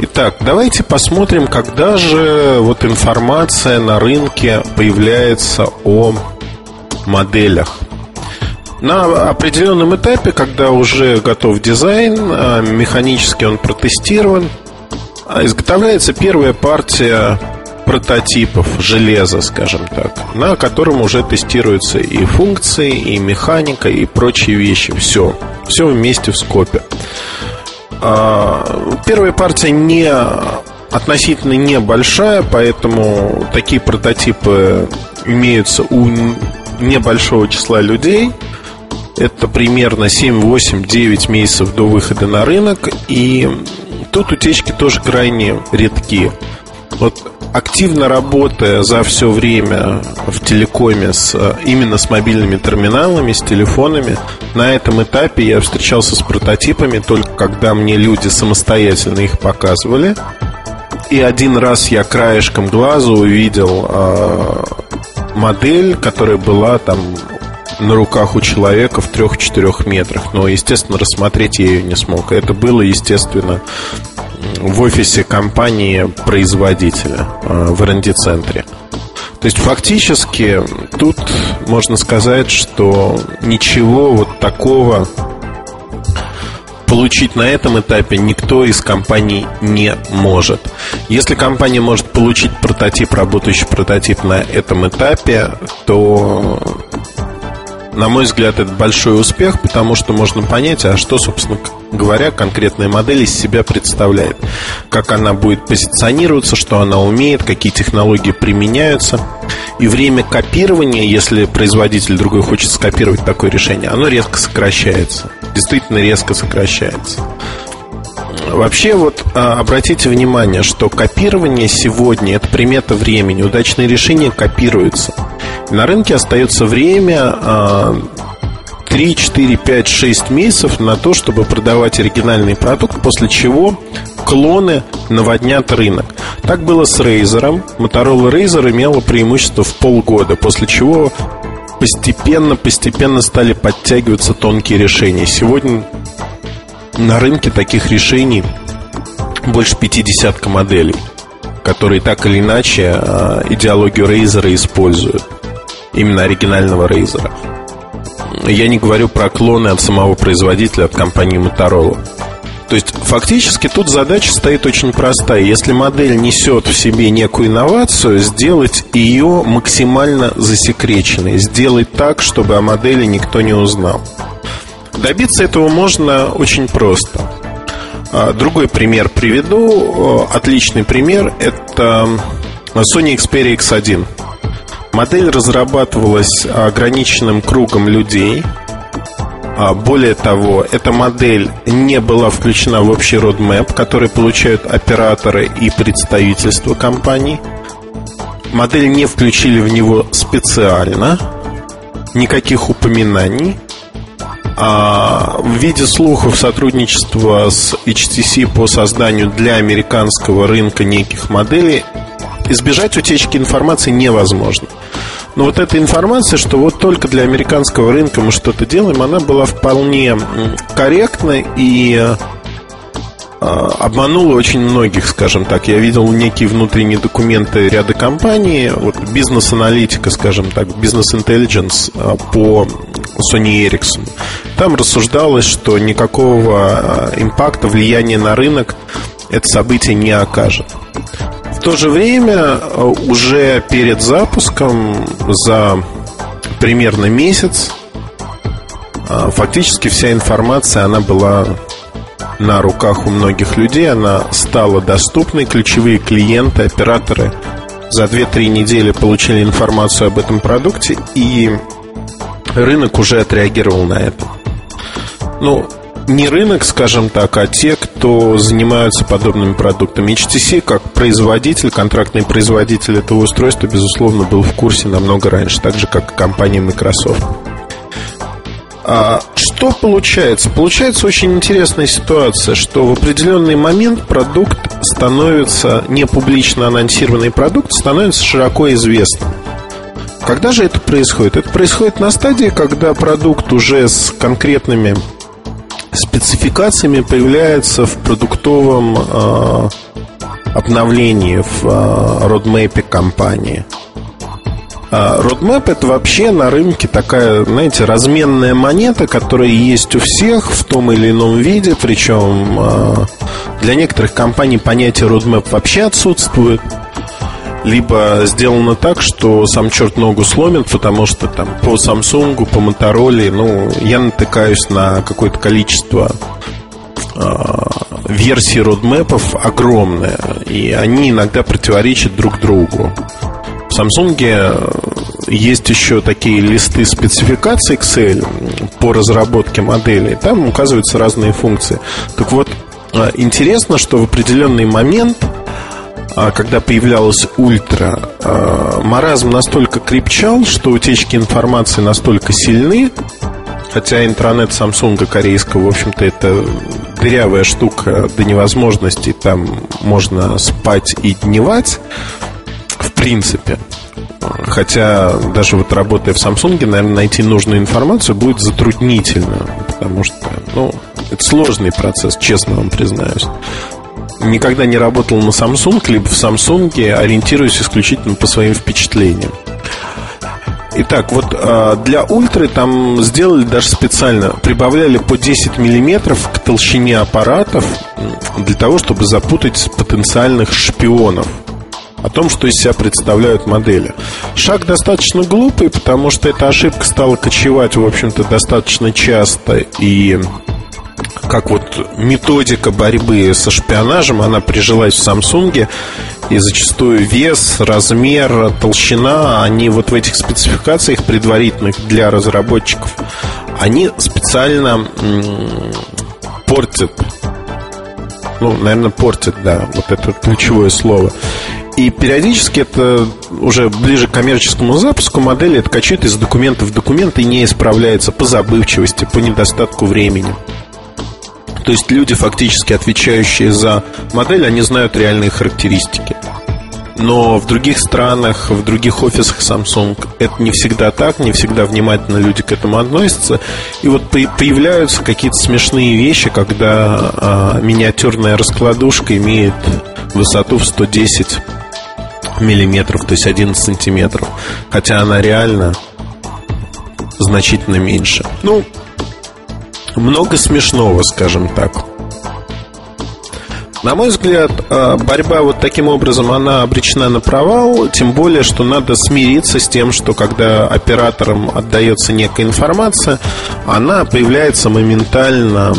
Итак, 0.00 0.36
давайте 0.40 0.82
посмотрим, 0.82 1.46
когда 1.46 1.96
же 1.96 2.58
вот 2.60 2.84
информация 2.84 3.80
на 3.80 3.98
рынке 3.98 4.62
появляется 4.76 5.68
о 5.84 6.12
моделях. 7.06 7.78
На 8.84 9.30
определенном 9.30 9.96
этапе, 9.96 10.30
когда 10.30 10.70
уже 10.70 11.18
готов 11.18 11.58
дизайн, 11.62 12.18
а, 12.20 12.60
механически 12.60 13.46
он 13.46 13.56
протестирован, 13.56 14.50
а, 15.26 15.42
изготовляется 15.42 16.12
первая 16.12 16.52
партия 16.52 17.40
прототипов 17.86 18.66
железа, 18.80 19.40
скажем 19.40 19.88
так, 19.88 20.34
на 20.34 20.54
котором 20.56 21.00
уже 21.00 21.22
тестируются 21.22 21.98
и 21.98 22.26
функции, 22.26 22.90
и 22.94 23.18
механика, 23.18 23.88
и 23.88 24.04
прочие 24.04 24.56
вещи. 24.56 24.92
Все. 24.98 25.34
Все 25.66 25.86
вместе 25.86 26.32
в 26.32 26.36
скопе. 26.36 26.82
А, 28.02 29.00
первая 29.06 29.32
партия 29.32 29.70
не 29.70 30.12
относительно 30.90 31.54
небольшая, 31.54 32.42
поэтому 32.42 33.48
такие 33.50 33.80
прототипы 33.80 34.90
имеются 35.24 35.84
у 35.84 36.06
небольшого 36.80 37.48
числа 37.48 37.80
людей. 37.80 38.30
Это 39.16 39.46
примерно 39.48 40.08
7, 40.08 40.40
8, 40.40 40.84
9 40.84 41.28
месяцев 41.28 41.74
до 41.74 41.86
выхода 41.86 42.26
на 42.26 42.44
рынок. 42.44 42.88
И 43.08 43.48
тут 44.10 44.32
утечки 44.32 44.72
тоже 44.72 45.00
крайне 45.00 45.60
редки. 45.72 46.32
Вот 46.98 47.22
активно 47.52 48.08
работая 48.08 48.82
за 48.82 49.04
все 49.04 49.30
время 49.30 50.02
в 50.26 50.44
телекоме 50.44 51.12
с, 51.12 51.36
именно 51.64 51.98
с 51.98 52.10
мобильными 52.10 52.56
терминалами, 52.56 53.32
с 53.32 53.42
телефонами, 53.42 54.18
на 54.54 54.74
этом 54.74 55.02
этапе 55.02 55.44
я 55.44 55.60
встречался 55.60 56.16
с 56.16 56.22
прототипами 56.22 56.98
только 56.98 57.30
когда 57.30 57.74
мне 57.74 57.96
люди 57.96 58.26
самостоятельно 58.26 59.20
их 59.20 59.38
показывали. 59.38 60.16
И 61.10 61.20
один 61.20 61.56
раз 61.56 61.88
я 61.88 62.02
краешком 62.02 62.66
глаза 62.66 63.12
увидел 63.12 63.86
э, 63.88 64.64
модель, 65.36 65.94
которая 65.94 66.38
была 66.38 66.78
там 66.78 66.98
на 67.80 67.94
руках 67.94 68.36
у 68.36 68.40
человека 68.40 69.00
в 69.00 69.08
трех-четырех 69.08 69.86
метрах. 69.86 70.34
Но, 70.34 70.48
естественно, 70.48 70.98
рассмотреть 70.98 71.58
я 71.58 71.66
ее 71.66 71.82
не 71.82 71.96
смог. 71.96 72.32
Это 72.32 72.54
было, 72.54 72.82
естественно, 72.82 73.60
в 74.58 74.80
офисе 74.80 75.24
компании-производителя 75.24 77.26
э, 77.42 77.66
в 77.70 77.82
R&D-центре. 77.82 78.64
То 79.40 79.46
есть 79.46 79.58
фактически 79.58 80.62
тут 80.98 81.16
можно 81.66 81.96
сказать, 81.96 82.50
что 82.50 83.20
ничего 83.42 84.12
вот 84.12 84.40
такого 84.40 85.06
получить 86.86 87.34
на 87.34 87.42
этом 87.42 87.80
этапе 87.80 88.18
никто 88.18 88.64
из 88.64 88.80
компаний 88.80 89.46
не 89.60 89.94
может. 90.10 90.60
Если 91.08 91.34
компания 91.34 91.80
может 91.80 92.06
получить 92.06 92.56
прототип, 92.58 93.12
работающий 93.12 93.66
прототип 93.66 94.22
на 94.24 94.40
этом 94.40 94.86
этапе, 94.86 95.52
то 95.86 96.62
на 97.96 98.08
мой 98.08 98.24
взгляд, 98.24 98.58
это 98.58 98.72
большой 98.72 99.20
успех, 99.20 99.60
потому 99.60 99.94
что 99.94 100.12
можно 100.12 100.42
понять, 100.42 100.84
а 100.84 100.96
что, 100.96 101.18
собственно 101.18 101.58
говоря, 101.92 102.30
конкретная 102.30 102.88
модель 102.88 103.22
из 103.22 103.32
себя 103.32 103.62
представляет. 103.62 104.36
Как 104.90 105.12
она 105.12 105.32
будет 105.32 105.66
позиционироваться, 105.66 106.56
что 106.56 106.80
она 106.80 107.00
умеет, 107.00 107.42
какие 107.42 107.72
технологии 107.72 108.32
применяются. 108.32 109.20
И 109.78 109.88
время 109.88 110.22
копирования, 110.22 111.04
если 111.04 111.44
производитель 111.46 112.16
другой 112.16 112.42
хочет 112.42 112.70
скопировать 112.70 113.24
такое 113.24 113.50
решение, 113.50 113.90
оно 113.90 114.08
резко 114.08 114.38
сокращается. 114.38 115.30
Действительно 115.54 115.98
резко 115.98 116.34
сокращается. 116.34 117.20
Вообще 118.48 118.94
вот 118.94 119.24
а, 119.34 119.60
обратите 119.60 120.08
внимание, 120.08 120.62
что 120.62 120.88
копирование 120.88 121.68
сегодня 121.68 122.36
это 122.36 122.48
примета 122.48 122.94
времени. 122.94 123.42
Удачные 123.42 123.88
решения 123.88 124.30
копируются. 124.30 125.14
На 125.70 125.86
рынке 125.86 126.14
остается 126.14 126.66
время 126.66 127.34
3, 128.94 129.16
4, 129.16 129.56
5, 129.56 129.88
6 129.88 130.30
месяцев 130.30 130.78
на 130.78 130.96
то, 130.96 131.14
чтобы 131.14 131.44
продавать 131.44 131.98
оригинальный 131.98 132.54
продукт, 132.54 133.02
после 133.02 133.28
чего 133.28 133.76
клоны 134.24 134.84
наводнят 135.08 135.72
рынок. 135.72 136.06
Так 136.42 136.62
было 136.64 136.84
с 136.84 137.00
Razer. 137.00 137.60
Motorola 137.78 138.30
Razer 138.30 138.70
имела 138.70 139.00
преимущество 139.00 139.64
в 139.64 139.74
полгода, 139.74 140.36
после 140.36 140.66
чего 140.66 141.12
постепенно, 141.80 142.56
постепенно 142.56 143.20
стали 143.20 143.52
подтягиваться 143.52 144.32
тонкие 144.32 144.78
решения. 144.78 145.26
Сегодня 145.26 145.84
на 146.98 147.20
рынке 147.20 147.50
таких 147.50 147.90
решений 147.90 148.42
больше 149.46 149.76
50 149.76 150.46
моделей, 150.46 150.96
которые 151.62 152.00
так 152.00 152.24
или 152.26 152.40
иначе 152.40 152.94
а, 152.94 153.42
идеологию 153.48 154.06
Razer 154.06 154.54
используют 154.54 155.24
именно 155.92 156.22
оригинального 156.22 156.88
Razer. 156.88 157.30
Я 158.46 158.68
не 158.68 158.78
говорю 158.78 159.08
про 159.08 159.28
клоны 159.28 159.68
от 159.68 159.80
самого 159.80 160.14
производителя, 160.14 160.84
от 160.84 160.94
компании 160.94 161.38
Motorola. 161.38 161.98
То 162.68 162.76
есть 162.76 162.92
фактически 162.92 163.68
тут 163.68 163.88
задача 163.88 164.32
стоит 164.32 164.66
очень 164.66 164.92
простая. 164.92 165.42
Если 165.42 165.72
модель 165.72 166.16
несет 166.16 166.66
в 166.66 166.74
себе 166.74 167.10
некую 167.10 167.48
инновацию, 167.48 168.18
сделать 168.18 168.84
ее 168.92 169.42
максимально 169.44 170.32
засекреченной. 170.34 171.38
Сделать 171.38 171.92
так, 171.92 172.22
чтобы 172.22 172.56
о 172.56 172.62
модели 172.62 173.04
никто 173.04 173.42
не 173.42 173.52
узнал. 173.52 174.00
Добиться 174.98 175.44
этого 175.44 175.68
можно 175.68 176.32
очень 176.32 176.68
просто. 176.68 177.20
А, 178.12 178.32
другой 178.32 178.68
пример 178.68 179.08
приведу. 179.08 180.26
Отличный 180.32 180.84
пример– 180.84 181.34
это 181.40 182.08
Sony 182.74 183.16
Xperia 183.16 183.56
X1. 183.56 184.04
Модель 184.92 185.30
разрабатывалась 185.30 186.46
ограниченным 186.46 187.42
кругом 187.42 187.88
людей. 187.88 188.44
А, 189.56 189.74
более 189.74 190.14
того, 190.14 190.64
эта 190.70 190.92
модель 190.92 191.50
не 191.66 192.00
была 192.00 192.30
включена 192.30 192.82
в 192.82 192.90
общий 192.90 193.16
roadmap, 193.16 193.72
который 193.74 194.08
получают 194.08 194.64
операторы 194.66 195.50
и 195.60 195.70
представительства 195.70 196.74
компаний. 196.74 197.40
Модель 198.52 198.88
не 198.90 199.06
включили 199.06 199.60
в 199.60 199.72
него 199.72 200.06
специально, 200.12 201.18
никаких 202.14 202.70
упоминаний. 202.70 203.56
А 204.56 205.36
в 205.38 205.48
виде 205.56 205.86
слухов 205.86 206.36
сотрудничества 206.36 207.50
с 207.50 207.74
HTC 207.86 208.46
по 208.46 208.66
созданию 208.66 209.30
для 209.30 209.56
американского 209.56 210.46
рынка 210.46 210.84
неких 210.84 211.28
моделей 211.28 211.84
избежать 212.48 212.96
утечки 212.96 213.36
информации 213.36 213.90
невозможно. 213.90 214.68
Но 215.36 215.44
вот 215.44 215.58
эта 215.58 215.78
информация, 215.78 216.36
что 216.36 216.58
вот 216.58 216.78
только 216.78 217.08
для 217.08 217.24
американского 217.24 217.92
рынка 217.92 218.20
мы 218.20 218.30
что-то 218.30 218.66
делаем, 218.66 219.02
она 219.02 219.18
была 219.18 219.46
вполне 219.46 220.16
корректна 220.76 221.42
и 221.56 222.14
обманула 223.40 224.34
очень 224.34 224.60
многих, 224.60 225.06
скажем 225.06 225.44
так. 225.44 225.68
Я 225.68 225.78
видел 225.78 226.10
некие 226.10 226.48
внутренние 226.48 226.98
документы 226.98 227.68
ряда 227.68 227.92
компаний, 227.92 228.70
вот 228.74 228.96
бизнес-аналитика, 229.10 230.10
скажем 230.10 230.50
так, 230.50 230.76
бизнес-интеллигенс 230.78 231.90
а, 231.94 232.16
по 232.16 232.66
Sony 233.32 233.68
Ericsson. 233.68 234.08
Там 234.56 234.74
рассуждалось, 234.74 235.44
что 235.44 235.78
никакого 235.78 236.58
а, 236.58 237.12
импакта, 237.16 237.68
влияния 237.68 238.18
на 238.18 238.34
рынок 238.34 238.76
это 239.30 239.48
событие 239.48 239.94
не 239.94 240.12
окажет 240.12 240.66
то 241.64 241.76
же 241.76 241.88
время 241.88 242.58
уже 243.08 243.64
перед 243.70 244.02
запуском 244.02 245.06
за 245.28 245.82
примерно 246.60 247.06
месяц 247.06 247.70
фактически 249.08 249.88
вся 249.88 250.12
информация 250.12 250.84
она 250.84 251.00
была 251.00 251.46
на 252.38 252.60
руках 252.62 253.06
у 253.06 253.10
многих 253.10 253.56
людей, 253.56 253.90
она 253.90 254.24
стала 254.32 254.80
доступной, 254.80 255.44
ключевые 255.44 255.98
клиенты, 255.98 256.62
операторы 256.62 257.32
за 257.90 258.04
2-3 258.04 258.46
недели 258.46 258.90
получили 258.90 259.42
информацию 259.42 260.08
об 260.08 260.18
этом 260.18 260.40
продукте, 260.40 260.98
и 261.14 261.56
рынок 262.54 262.98
уже 262.98 263.20
отреагировал 263.20 263.84
на 263.84 264.00
это. 264.00 264.26
Ну, 265.40 265.68
не 266.08 266.28
рынок, 266.28 266.64
скажем 266.64 267.08
так, 267.08 267.36
а 267.36 267.46
те, 267.46 267.76
кто 267.76 268.36
занимаются 268.36 269.04
подобными 269.04 269.54
продуктами. 269.54 270.12
HTC, 270.12 270.60
как 270.60 270.82
производитель, 270.82 271.70
контрактный 271.70 272.24
производитель 272.24 272.98
этого 272.98 273.20
устройства, 273.20 273.66
безусловно, 273.66 274.24
был 274.24 274.42
в 274.42 274.52
курсе 274.54 274.88
намного 274.88 275.30
раньше, 275.30 275.60
так 275.60 275.76
же, 275.76 275.86
как 275.86 276.12
и 276.12 276.16
компания 276.16 276.60
Microsoft. 276.60 277.24
А 278.84 279.22
что 279.56 279.70
получается? 279.70 280.50
Получается 280.50 281.06
очень 281.06 281.32
интересная 281.32 281.86
ситуация, 281.86 282.54
что 282.56 282.86
в 282.86 282.92
определенный 282.92 283.54
момент 283.54 284.06
продукт 284.06 284.58
становится, 284.82 285.84
не 285.88 286.06
публично 286.06 286.66
анонсированный 286.66 287.30
продукт, 287.30 287.72
становится 287.72 288.24
широко 288.24 288.72
известным. 288.74 289.30
Когда 290.26 290.50
же 290.50 290.64
это 290.64 290.80
происходит? 290.80 291.36
Это 291.36 291.50
происходит 291.50 292.00
на 292.00 292.10
стадии, 292.10 292.50
когда 292.54 292.94
продукт 292.94 293.52
уже 293.52 293.88
с 293.88 294.12
конкретными 294.18 294.96
спецификациями 295.92 297.00
появляется 297.02 297.86
в 297.86 297.96
продуктовом 297.98 298.98
э, 298.98 299.68
обновлении, 300.54 301.36
в 301.36 301.64
э, 301.64 302.26
родмейпе 302.26 302.82
компании. 302.82 303.64
Roadmap 304.94 305.70
это 305.70 305.86
вообще 305.86 306.30
на 306.30 306.50
рынке 306.50 306.86
такая, 306.86 307.44
знаете, 307.44 307.84
разменная 307.84 308.54
монета, 308.54 309.06
которая 309.06 309.48
есть 309.48 309.94
у 309.96 309.98
всех 309.98 310.50
в 310.52 310.64
том 310.64 310.92
или 310.92 311.10
ином 311.10 311.38
виде, 311.38 311.74
причем 311.80 312.56
а, 312.58 313.06
для 313.60 313.74
некоторых 313.74 314.14
компаний 314.14 314.58
понятие 314.58 315.08
Roadmap 315.08 315.50
вообще 315.50 315.82
отсутствует 315.82 316.60
либо 317.64 318.20
сделано 318.24 318.74
так, 318.74 319.00
что 319.00 319.46
сам 319.46 319.70
черт 319.70 319.96
ногу 319.96 320.22
сломит, 320.22 320.70
потому 320.70 321.06
что 321.06 321.26
там 321.26 321.48
по 321.62 321.70
Samsung, 321.70 322.36
по 322.46 322.58
Motorola, 322.58 323.30
ну, 323.30 323.72
я 323.80 323.98
натыкаюсь 323.98 324.68
на 324.68 325.02
какое-то 325.02 325.38
количество 325.38 326.12
э, 327.16 327.22
версий 328.08 328.60
родмэпов 328.60 329.34
огромное, 329.34 330.20
и 330.46 330.72
они 330.72 331.10
иногда 331.10 331.42
противоречат 331.42 332.14
друг 332.14 332.38
другу. 332.38 332.92
В 333.74 333.76
Samsung 333.76 335.26
есть 335.26 335.68
еще 335.68 336.00
такие 336.00 336.40
листы 336.40 336.84
спецификаций 336.84 337.74
Excel 337.74 338.24
по 338.78 338.92
разработке 338.92 339.62
моделей. 339.62 340.14
Там 340.14 340.46
указываются 340.46 340.96
разные 340.96 341.32
функции. 341.32 341.80
Так 342.16 342.30
вот, 342.30 342.48
а, 342.92 343.10
интересно, 343.14 343.76
что 343.76 343.98
в 343.98 344.04
определенный 344.04 344.64
момент 344.64 345.16
а, 346.14 346.30
когда 346.30 346.60
появлялась 346.60 347.26
ультра, 347.36 347.98
маразм 348.84 349.30
настолько 349.30 349.80
крепчал, 349.80 350.44
что 350.44 350.70
утечки 350.70 351.16
информации 351.16 351.80
настолько 351.80 352.32
сильны, 352.32 352.92
хотя 353.72 354.06
интернет 354.06 354.50
Samsung 354.50 355.04
корейского, 355.06 355.64
в 355.64 355.68
общем-то, 355.68 356.04
это 356.04 356.46
дырявая 357.00 357.42
штука 357.42 358.08
до 358.16 358.22
невозможности, 358.22 359.12
там 359.12 359.48
можно 359.80 360.38
спать 360.38 360.94
и 361.02 361.16
дневать, 361.16 361.80
принципе. 363.04 363.58
Хотя 364.46 365.12
даже 365.34 365.56
вот 365.56 365.70
работая 365.74 366.14
в 366.14 366.16
Samsung, 366.16 366.64
наверное, 366.64 366.94
найти 366.94 367.22
нужную 367.22 367.58
информацию 367.58 368.14
будет 368.14 368.40
затруднительно, 368.40 369.46
потому 369.66 370.02
что, 370.04 370.16
ну, 370.54 370.74
это 371.10 371.22
сложный 371.22 371.70
процесс, 371.70 372.16
честно 372.16 372.54
вам 372.54 372.70
признаюсь 372.70 373.26
никогда 374.20 374.64
не 374.64 374.78
работал 374.78 375.18
на 375.18 375.30
Samsung, 375.30 375.82
либо 375.88 376.08
в 376.08 376.12
Samsung 376.12 376.94
ориентируюсь 376.94 377.60
исключительно 377.60 378.14
по 378.14 378.26
своим 378.26 378.54
впечатлениям. 378.54 379.32
Итак, 380.76 381.12
вот 381.12 381.26
а, 381.32 381.76
для 381.76 382.04
ультры 382.04 382.48
там 382.48 383.02
сделали 383.02 383.44
даже 383.44 383.68
специально, 383.68 384.30
прибавляли 384.30 384.96
по 384.96 385.18
10 385.18 385.58
миллиметров 385.58 386.30
к 386.32 386.38
толщине 386.38 386.98
аппаратов 386.98 387.66
для 388.38 388.54
того, 388.54 388.78
чтобы 388.78 389.04
запутать 389.04 389.68
потенциальных 389.76 390.54
шпионов 390.54 391.26
о 392.04 392.10
том, 392.10 392.28
что 392.28 392.46
из 392.46 392.52
себя 392.60 392.74
представляют 392.74 393.46
модели. 393.46 393.94
Шаг 394.34 394.66
достаточно 394.66 395.22
глупый, 395.22 395.70
потому 395.70 396.10
что 396.10 396.28
эта 396.28 396.48
ошибка 396.48 396.84
стала 396.84 397.16
кочевать, 397.16 397.76
в 397.76 397.84
общем-то, 397.84 398.24
достаточно 398.24 398.92
часто 398.92 399.64
и 399.78 400.20
как 401.22 401.50
вот 401.50 401.96
методика 401.96 402.70
борьбы 402.70 403.32
со 403.32 403.50
шпионажем, 403.50 404.20
она 404.20 404.40
прижилась 404.40 404.94
в 404.94 405.08
Samsung, 405.08 405.66
и 406.28 406.38
зачастую 406.38 406.98
вес, 407.08 407.56
размер, 407.58 408.52
толщина, 408.60 409.42
они 409.42 409.70
вот 409.70 409.90
в 409.90 409.94
этих 409.94 410.14
спецификациях 410.14 411.04
предварительных 411.04 411.86
для 411.88 412.10
разработчиков, 412.10 412.94
они 413.58 413.90
специально 413.96 414.86
портят 416.46 416.92
ну, 418.40 418.52
наверное, 418.52 418.90
портят, 418.90 419.36
да, 419.42 419.66
вот 419.74 419.90
это 419.90 420.12
ключевое 420.12 420.68
слово. 420.68 421.10
И 421.76 421.90
периодически 421.90 422.60
это 422.60 423.06
уже 423.30 423.68
ближе 423.68 424.06
к 424.06 424.12
коммерческому 424.12 424.78
запуску 424.78 425.20
модели 425.20 425.58
это 425.58 425.76
из 425.78 426.16
документа 426.16 426.64
в 426.64 426.72
документ 426.72 427.18
и 427.18 427.24
не 427.24 427.44
исправляется 427.44 428.12
по 428.12 428.24
забывчивости, 428.24 429.08
по 429.12 429.18
недостатку 429.18 429.86
времени. 429.86 430.34
То 431.64 431.72
есть 431.72 431.90
люди, 431.90 432.14
фактически 432.14 432.74
отвечающие 432.74 433.50
за 433.50 433.82
модель, 434.12 434.46
они 434.46 434.60
знают 434.60 434.96
реальные 434.96 435.30
характеристики. 435.30 436.14
Но 436.96 437.38
в 437.38 437.46
других 437.46 437.80
странах, 437.80 438.50
в 438.50 438.62
других 438.64 439.02
офисах 439.02 439.40
Samsung 439.40 439.96
это 440.20 440.40
не 440.40 440.52
всегда 440.52 440.92
так, 440.92 441.18
не 441.18 441.32
всегда 441.32 441.64
внимательно 441.64 442.18
люди 442.18 442.42
к 442.42 442.52
этому 442.52 442.78
относятся. 442.78 443.40
И 443.82 443.88
вот 443.88 444.08
появляются 444.10 445.02
какие-то 445.02 445.36
смешные 445.36 445.96
вещи, 445.96 446.30
когда 446.30 447.10
а, 447.14 447.60
миниатюрная 447.60 448.36
раскладушка 448.36 449.16
имеет 449.16 449.54
высоту 450.14 450.58
в 450.58 450.64
110 450.64 451.38
миллиметров, 452.40 453.04
то 453.04 453.12
есть 453.12 453.26
11 453.26 453.62
сантиметров. 453.62 454.28
Хотя 454.70 455.00
она 455.00 455.20
реально 455.20 455.74
значительно 457.18 457.76
меньше. 457.76 458.24
Ну, 458.42 458.64
много 459.96 460.36
смешного, 460.36 461.02
скажем 461.02 461.48
так. 461.48 461.84
На 463.84 463.94
мой 463.94 464.08
взгляд, 464.08 464.50
а, 464.70 464.96
борьба 464.96 465.42
вот 465.42 465.60
таким 465.60 465.88
образом, 465.88 466.32
она 466.32 466.62
обречена 466.62 467.10
на 467.10 467.20
провал, 467.20 467.88
тем 467.88 468.12
более, 468.12 468.42
что 468.42 468.64
надо 468.64 468.96
смириться 468.96 469.60
с 469.60 469.68
тем, 469.68 469.92
что 469.92 470.14
когда 470.14 470.66
операторам 470.66 471.50
отдается 471.54 472.14
некая 472.14 472.44
информация, 472.44 473.18
она 473.66 474.06
появляется 474.06 474.70
моментально 474.70 475.76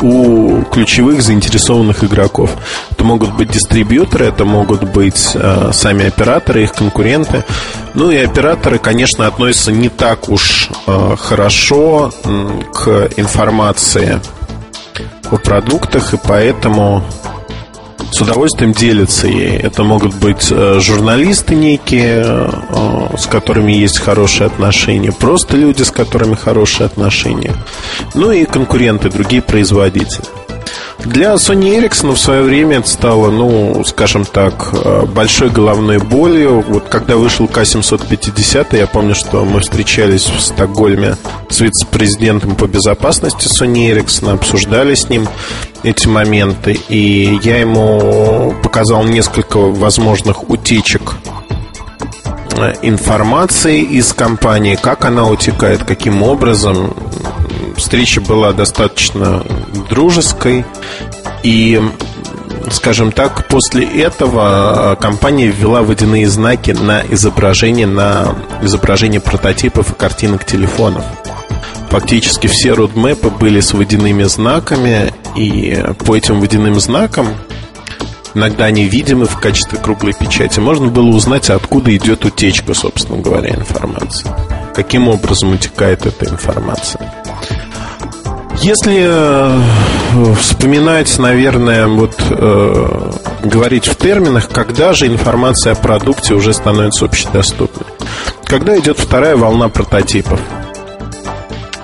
у 0.00 0.62
ключевых 0.64 1.22
заинтересованных 1.22 2.04
игроков. 2.04 2.50
Это 2.90 3.04
могут 3.04 3.34
быть 3.34 3.50
дистрибьюторы, 3.50 4.26
это 4.26 4.44
могут 4.44 4.82
быть 4.82 5.32
э, 5.34 5.70
сами 5.72 6.06
операторы, 6.06 6.64
их 6.64 6.72
конкуренты. 6.72 7.44
Ну 7.94 8.10
и 8.10 8.16
операторы, 8.16 8.78
конечно, 8.78 9.26
относятся 9.26 9.72
не 9.72 9.88
так 9.88 10.28
уж 10.28 10.68
э, 10.86 11.16
хорошо 11.18 12.12
э, 12.24 12.60
к 12.72 13.10
информации 13.16 14.20
о 15.30 15.36
продуктах, 15.36 16.14
и 16.14 16.18
поэтому 16.22 17.02
с 18.14 18.20
удовольствием 18.20 18.72
делятся 18.72 19.26
ей. 19.26 19.56
Это 19.56 19.82
могут 19.82 20.14
быть 20.14 20.46
э, 20.50 20.78
журналисты 20.80 21.56
некие, 21.56 22.22
э, 22.24 23.16
с 23.18 23.26
которыми 23.26 23.72
есть 23.72 23.98
хорошие 23.98 24.46
отношения, 24.46 25.10
просто 25.10 25.56
люди, 25.56 25.82
с 25.82 25.90
которыми 25.90 26.36
хорошие 26.36 26.86
отношения, 26.86 27.54
ну 28.14 28.30
и 28.30 28.44
конкуренты, 28.44 29.10
другие 29.10 29.42
производители. 29.42 30.43
Для 31.04 31.34
Sony 31.34 31.78
Ericsson 31.78 32.14
в 32.14 32.18
свое 32.18 32.42
время 32.42 32.78
это 32.78 32.88
стало, 32.88 33.30
ну, 33.30 33.84
скажем 33.84 34.24
так, 34.24 34.70
э, 34.72 35.04
большой 35.04 35.50
головной 35.50 35.98
болью. 35.98 36.64
Вот 36.66 36.88
когда 36.88 37.16
вышел 37.16 37.46
К-750, 37.46 38.76
я 38.76 38.86
помню, 38.86 39.14
что 39.14 39.44
мы 39.44 39.60
встречались 39.60 40.26
в 40.26 40.40
Стокгольме 40.40 41.16
с 41.50 41.60
вице-президентом 41.60 42.56
по 42.56 42.66
безопасности 42.66 43.48
Sony 43.48 43.92
Ericsson, 43.92 44.32
обсуждали 44.32 44.94
с 44.94 45.10
ним 45.10 45.28
эти 45.82 46.08
моменты, 46.08 46.78
и 46.88 47.38
я 47.42 47.58
ему 47.58 48.54
показал 48.62 49.04
несколько 49.04 49.58
возможных 49.58 50.48
утечек 50.48 51.16
э, 52.56 52.72
информации 52.80 53.82
из 53.82 54.14
компании, 54.14 54.78
как 54.80 55.04
она 55.04 55.28
утекает, 55.28 55.84
каким 55.84 56.22
образом 56.22 56.94
встреча 57.76 58.20
была 58.20 58.52
достаточно 58.52 59.44
дружеской. 59.88 60.64
И, 61.42 61.80
скажем 62.70 63.12
так, 63.12 63.48
после 63.48 63.84
этого 63.84 64.92
а, 64.92 64.96
компания 64.96 65.48
ввела 65.48 65.82
водяные 65.82 66.28
знаки 66.28 66.70
на 66.70 67.02
изображение, 67.10 67.86
на 67.86 68.34
изображение 68.62 69.20
прототипов 69.20 69.92
и 69.92 69.94
картинок 69.94 70.44
телефонов. 70.44 71.04
Фактически 71.90 72.48
все 72.48 72.72
родмэпы 72.72 73.30
были 73.30 73.60
с 73.60 73.72
водяными 73.72 74.24
знаками, 74.24 75.12
и 75.36 75.84
по 76.04 76.16
этим 76.16 76.40
водяным 76.40 76.80
знакам 76.80 77.28
иногда 78.34 78.64
они 78.64 78.84
видимы 78.84 79.26
в 79.26 79.38
качестве 79.38 79.78
круглой 79.78 80.12
печати. 80.12 80.58
Можно 80.60 80.88
было 80.88 81.08
узнать, 81.14 81.50
откуда 81.50 81.94
идет 81.96 82.24
утечка, 82.24 82.74
собственно 82.74 83.20
говоря, 83.20 83.50
информации. 83.50 84.28
Каким 84.74 85.08
образом 85.08 85.52
утекает 85.52 86.04
эта 86.04 86.26
информация. 86.26 87.12
Если 88.60 89.04
э, 89.06 90.34
вспоминать, 90.36 91.18
наверное, 91.18 91.86
вот 91.86 92.14
э, 92.30 93.10
говорить 93.42 93.86
в 93.86 93.96
терминах, 93.96 94.48
когда 94.48 94.92
же 94.92 95.06
информация 95.06 95.72
о 95.72 95.76
продукте 95.76 96.34
уже 96.34 96.52
становится 96.52 97.04
общедоступной? 97.04 97.86
Когда 98.44 98.78
идет 98.78 98.98
вторая 98.98 99.36
волна 99.36 99.68
прототипов? 99.68 100.40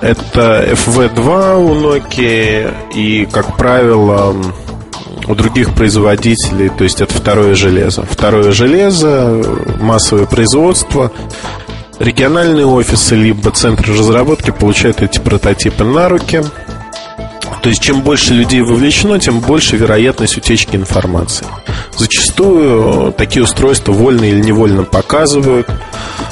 Это 0.01 0.67
FV2 0.71 1.57
у 1.57 1.75
Nokia 1.75 2.73
и, 2.95 3.27
как 3.31 3.55
правило, 3.57 4.35
у 5.27 5.35
других 5.35 5.73
производителей, 5.75 6.69
то 6.69 6.83
есть 6.83 7.01
это 7.01 7.13
второе 7.13 7.53
железо. 7.55 8.03
Второе 8.09 8.51
железо, 8.51 9.43
массовое 9.79 10.25
производство, 10.25 11.11
региональные 12.01 12.65
офисы 12.65 13.15
либо 13.15 13.51
центры 13.51 13.95
разработки 13.95 14.51
получают 14.51 15.01
эти 15.01 15.19
прототипы 15.19 15.83
на 15.83 16.09
руки, 16.09 16.41
То 17.61 17.69
есть, 17.69 17.81
чем 17.81 18.01
больше 18.01 18.33
людей 18.33 18.61
вовлечено, 18.61 19.19
тем 19.19 19.39
больше 19.39 19.77
вероятность 19.77 20.35
утечки 20.35 20.75
информации. 20.75 21.45
Зачастую 21.95 23.13
такие 23.13 23.43
устройства 23.43 23.91
вольно 23.91 24.23
или 24.25 24.41
невольно 24.41 24.83
показывают. 24.83 25.67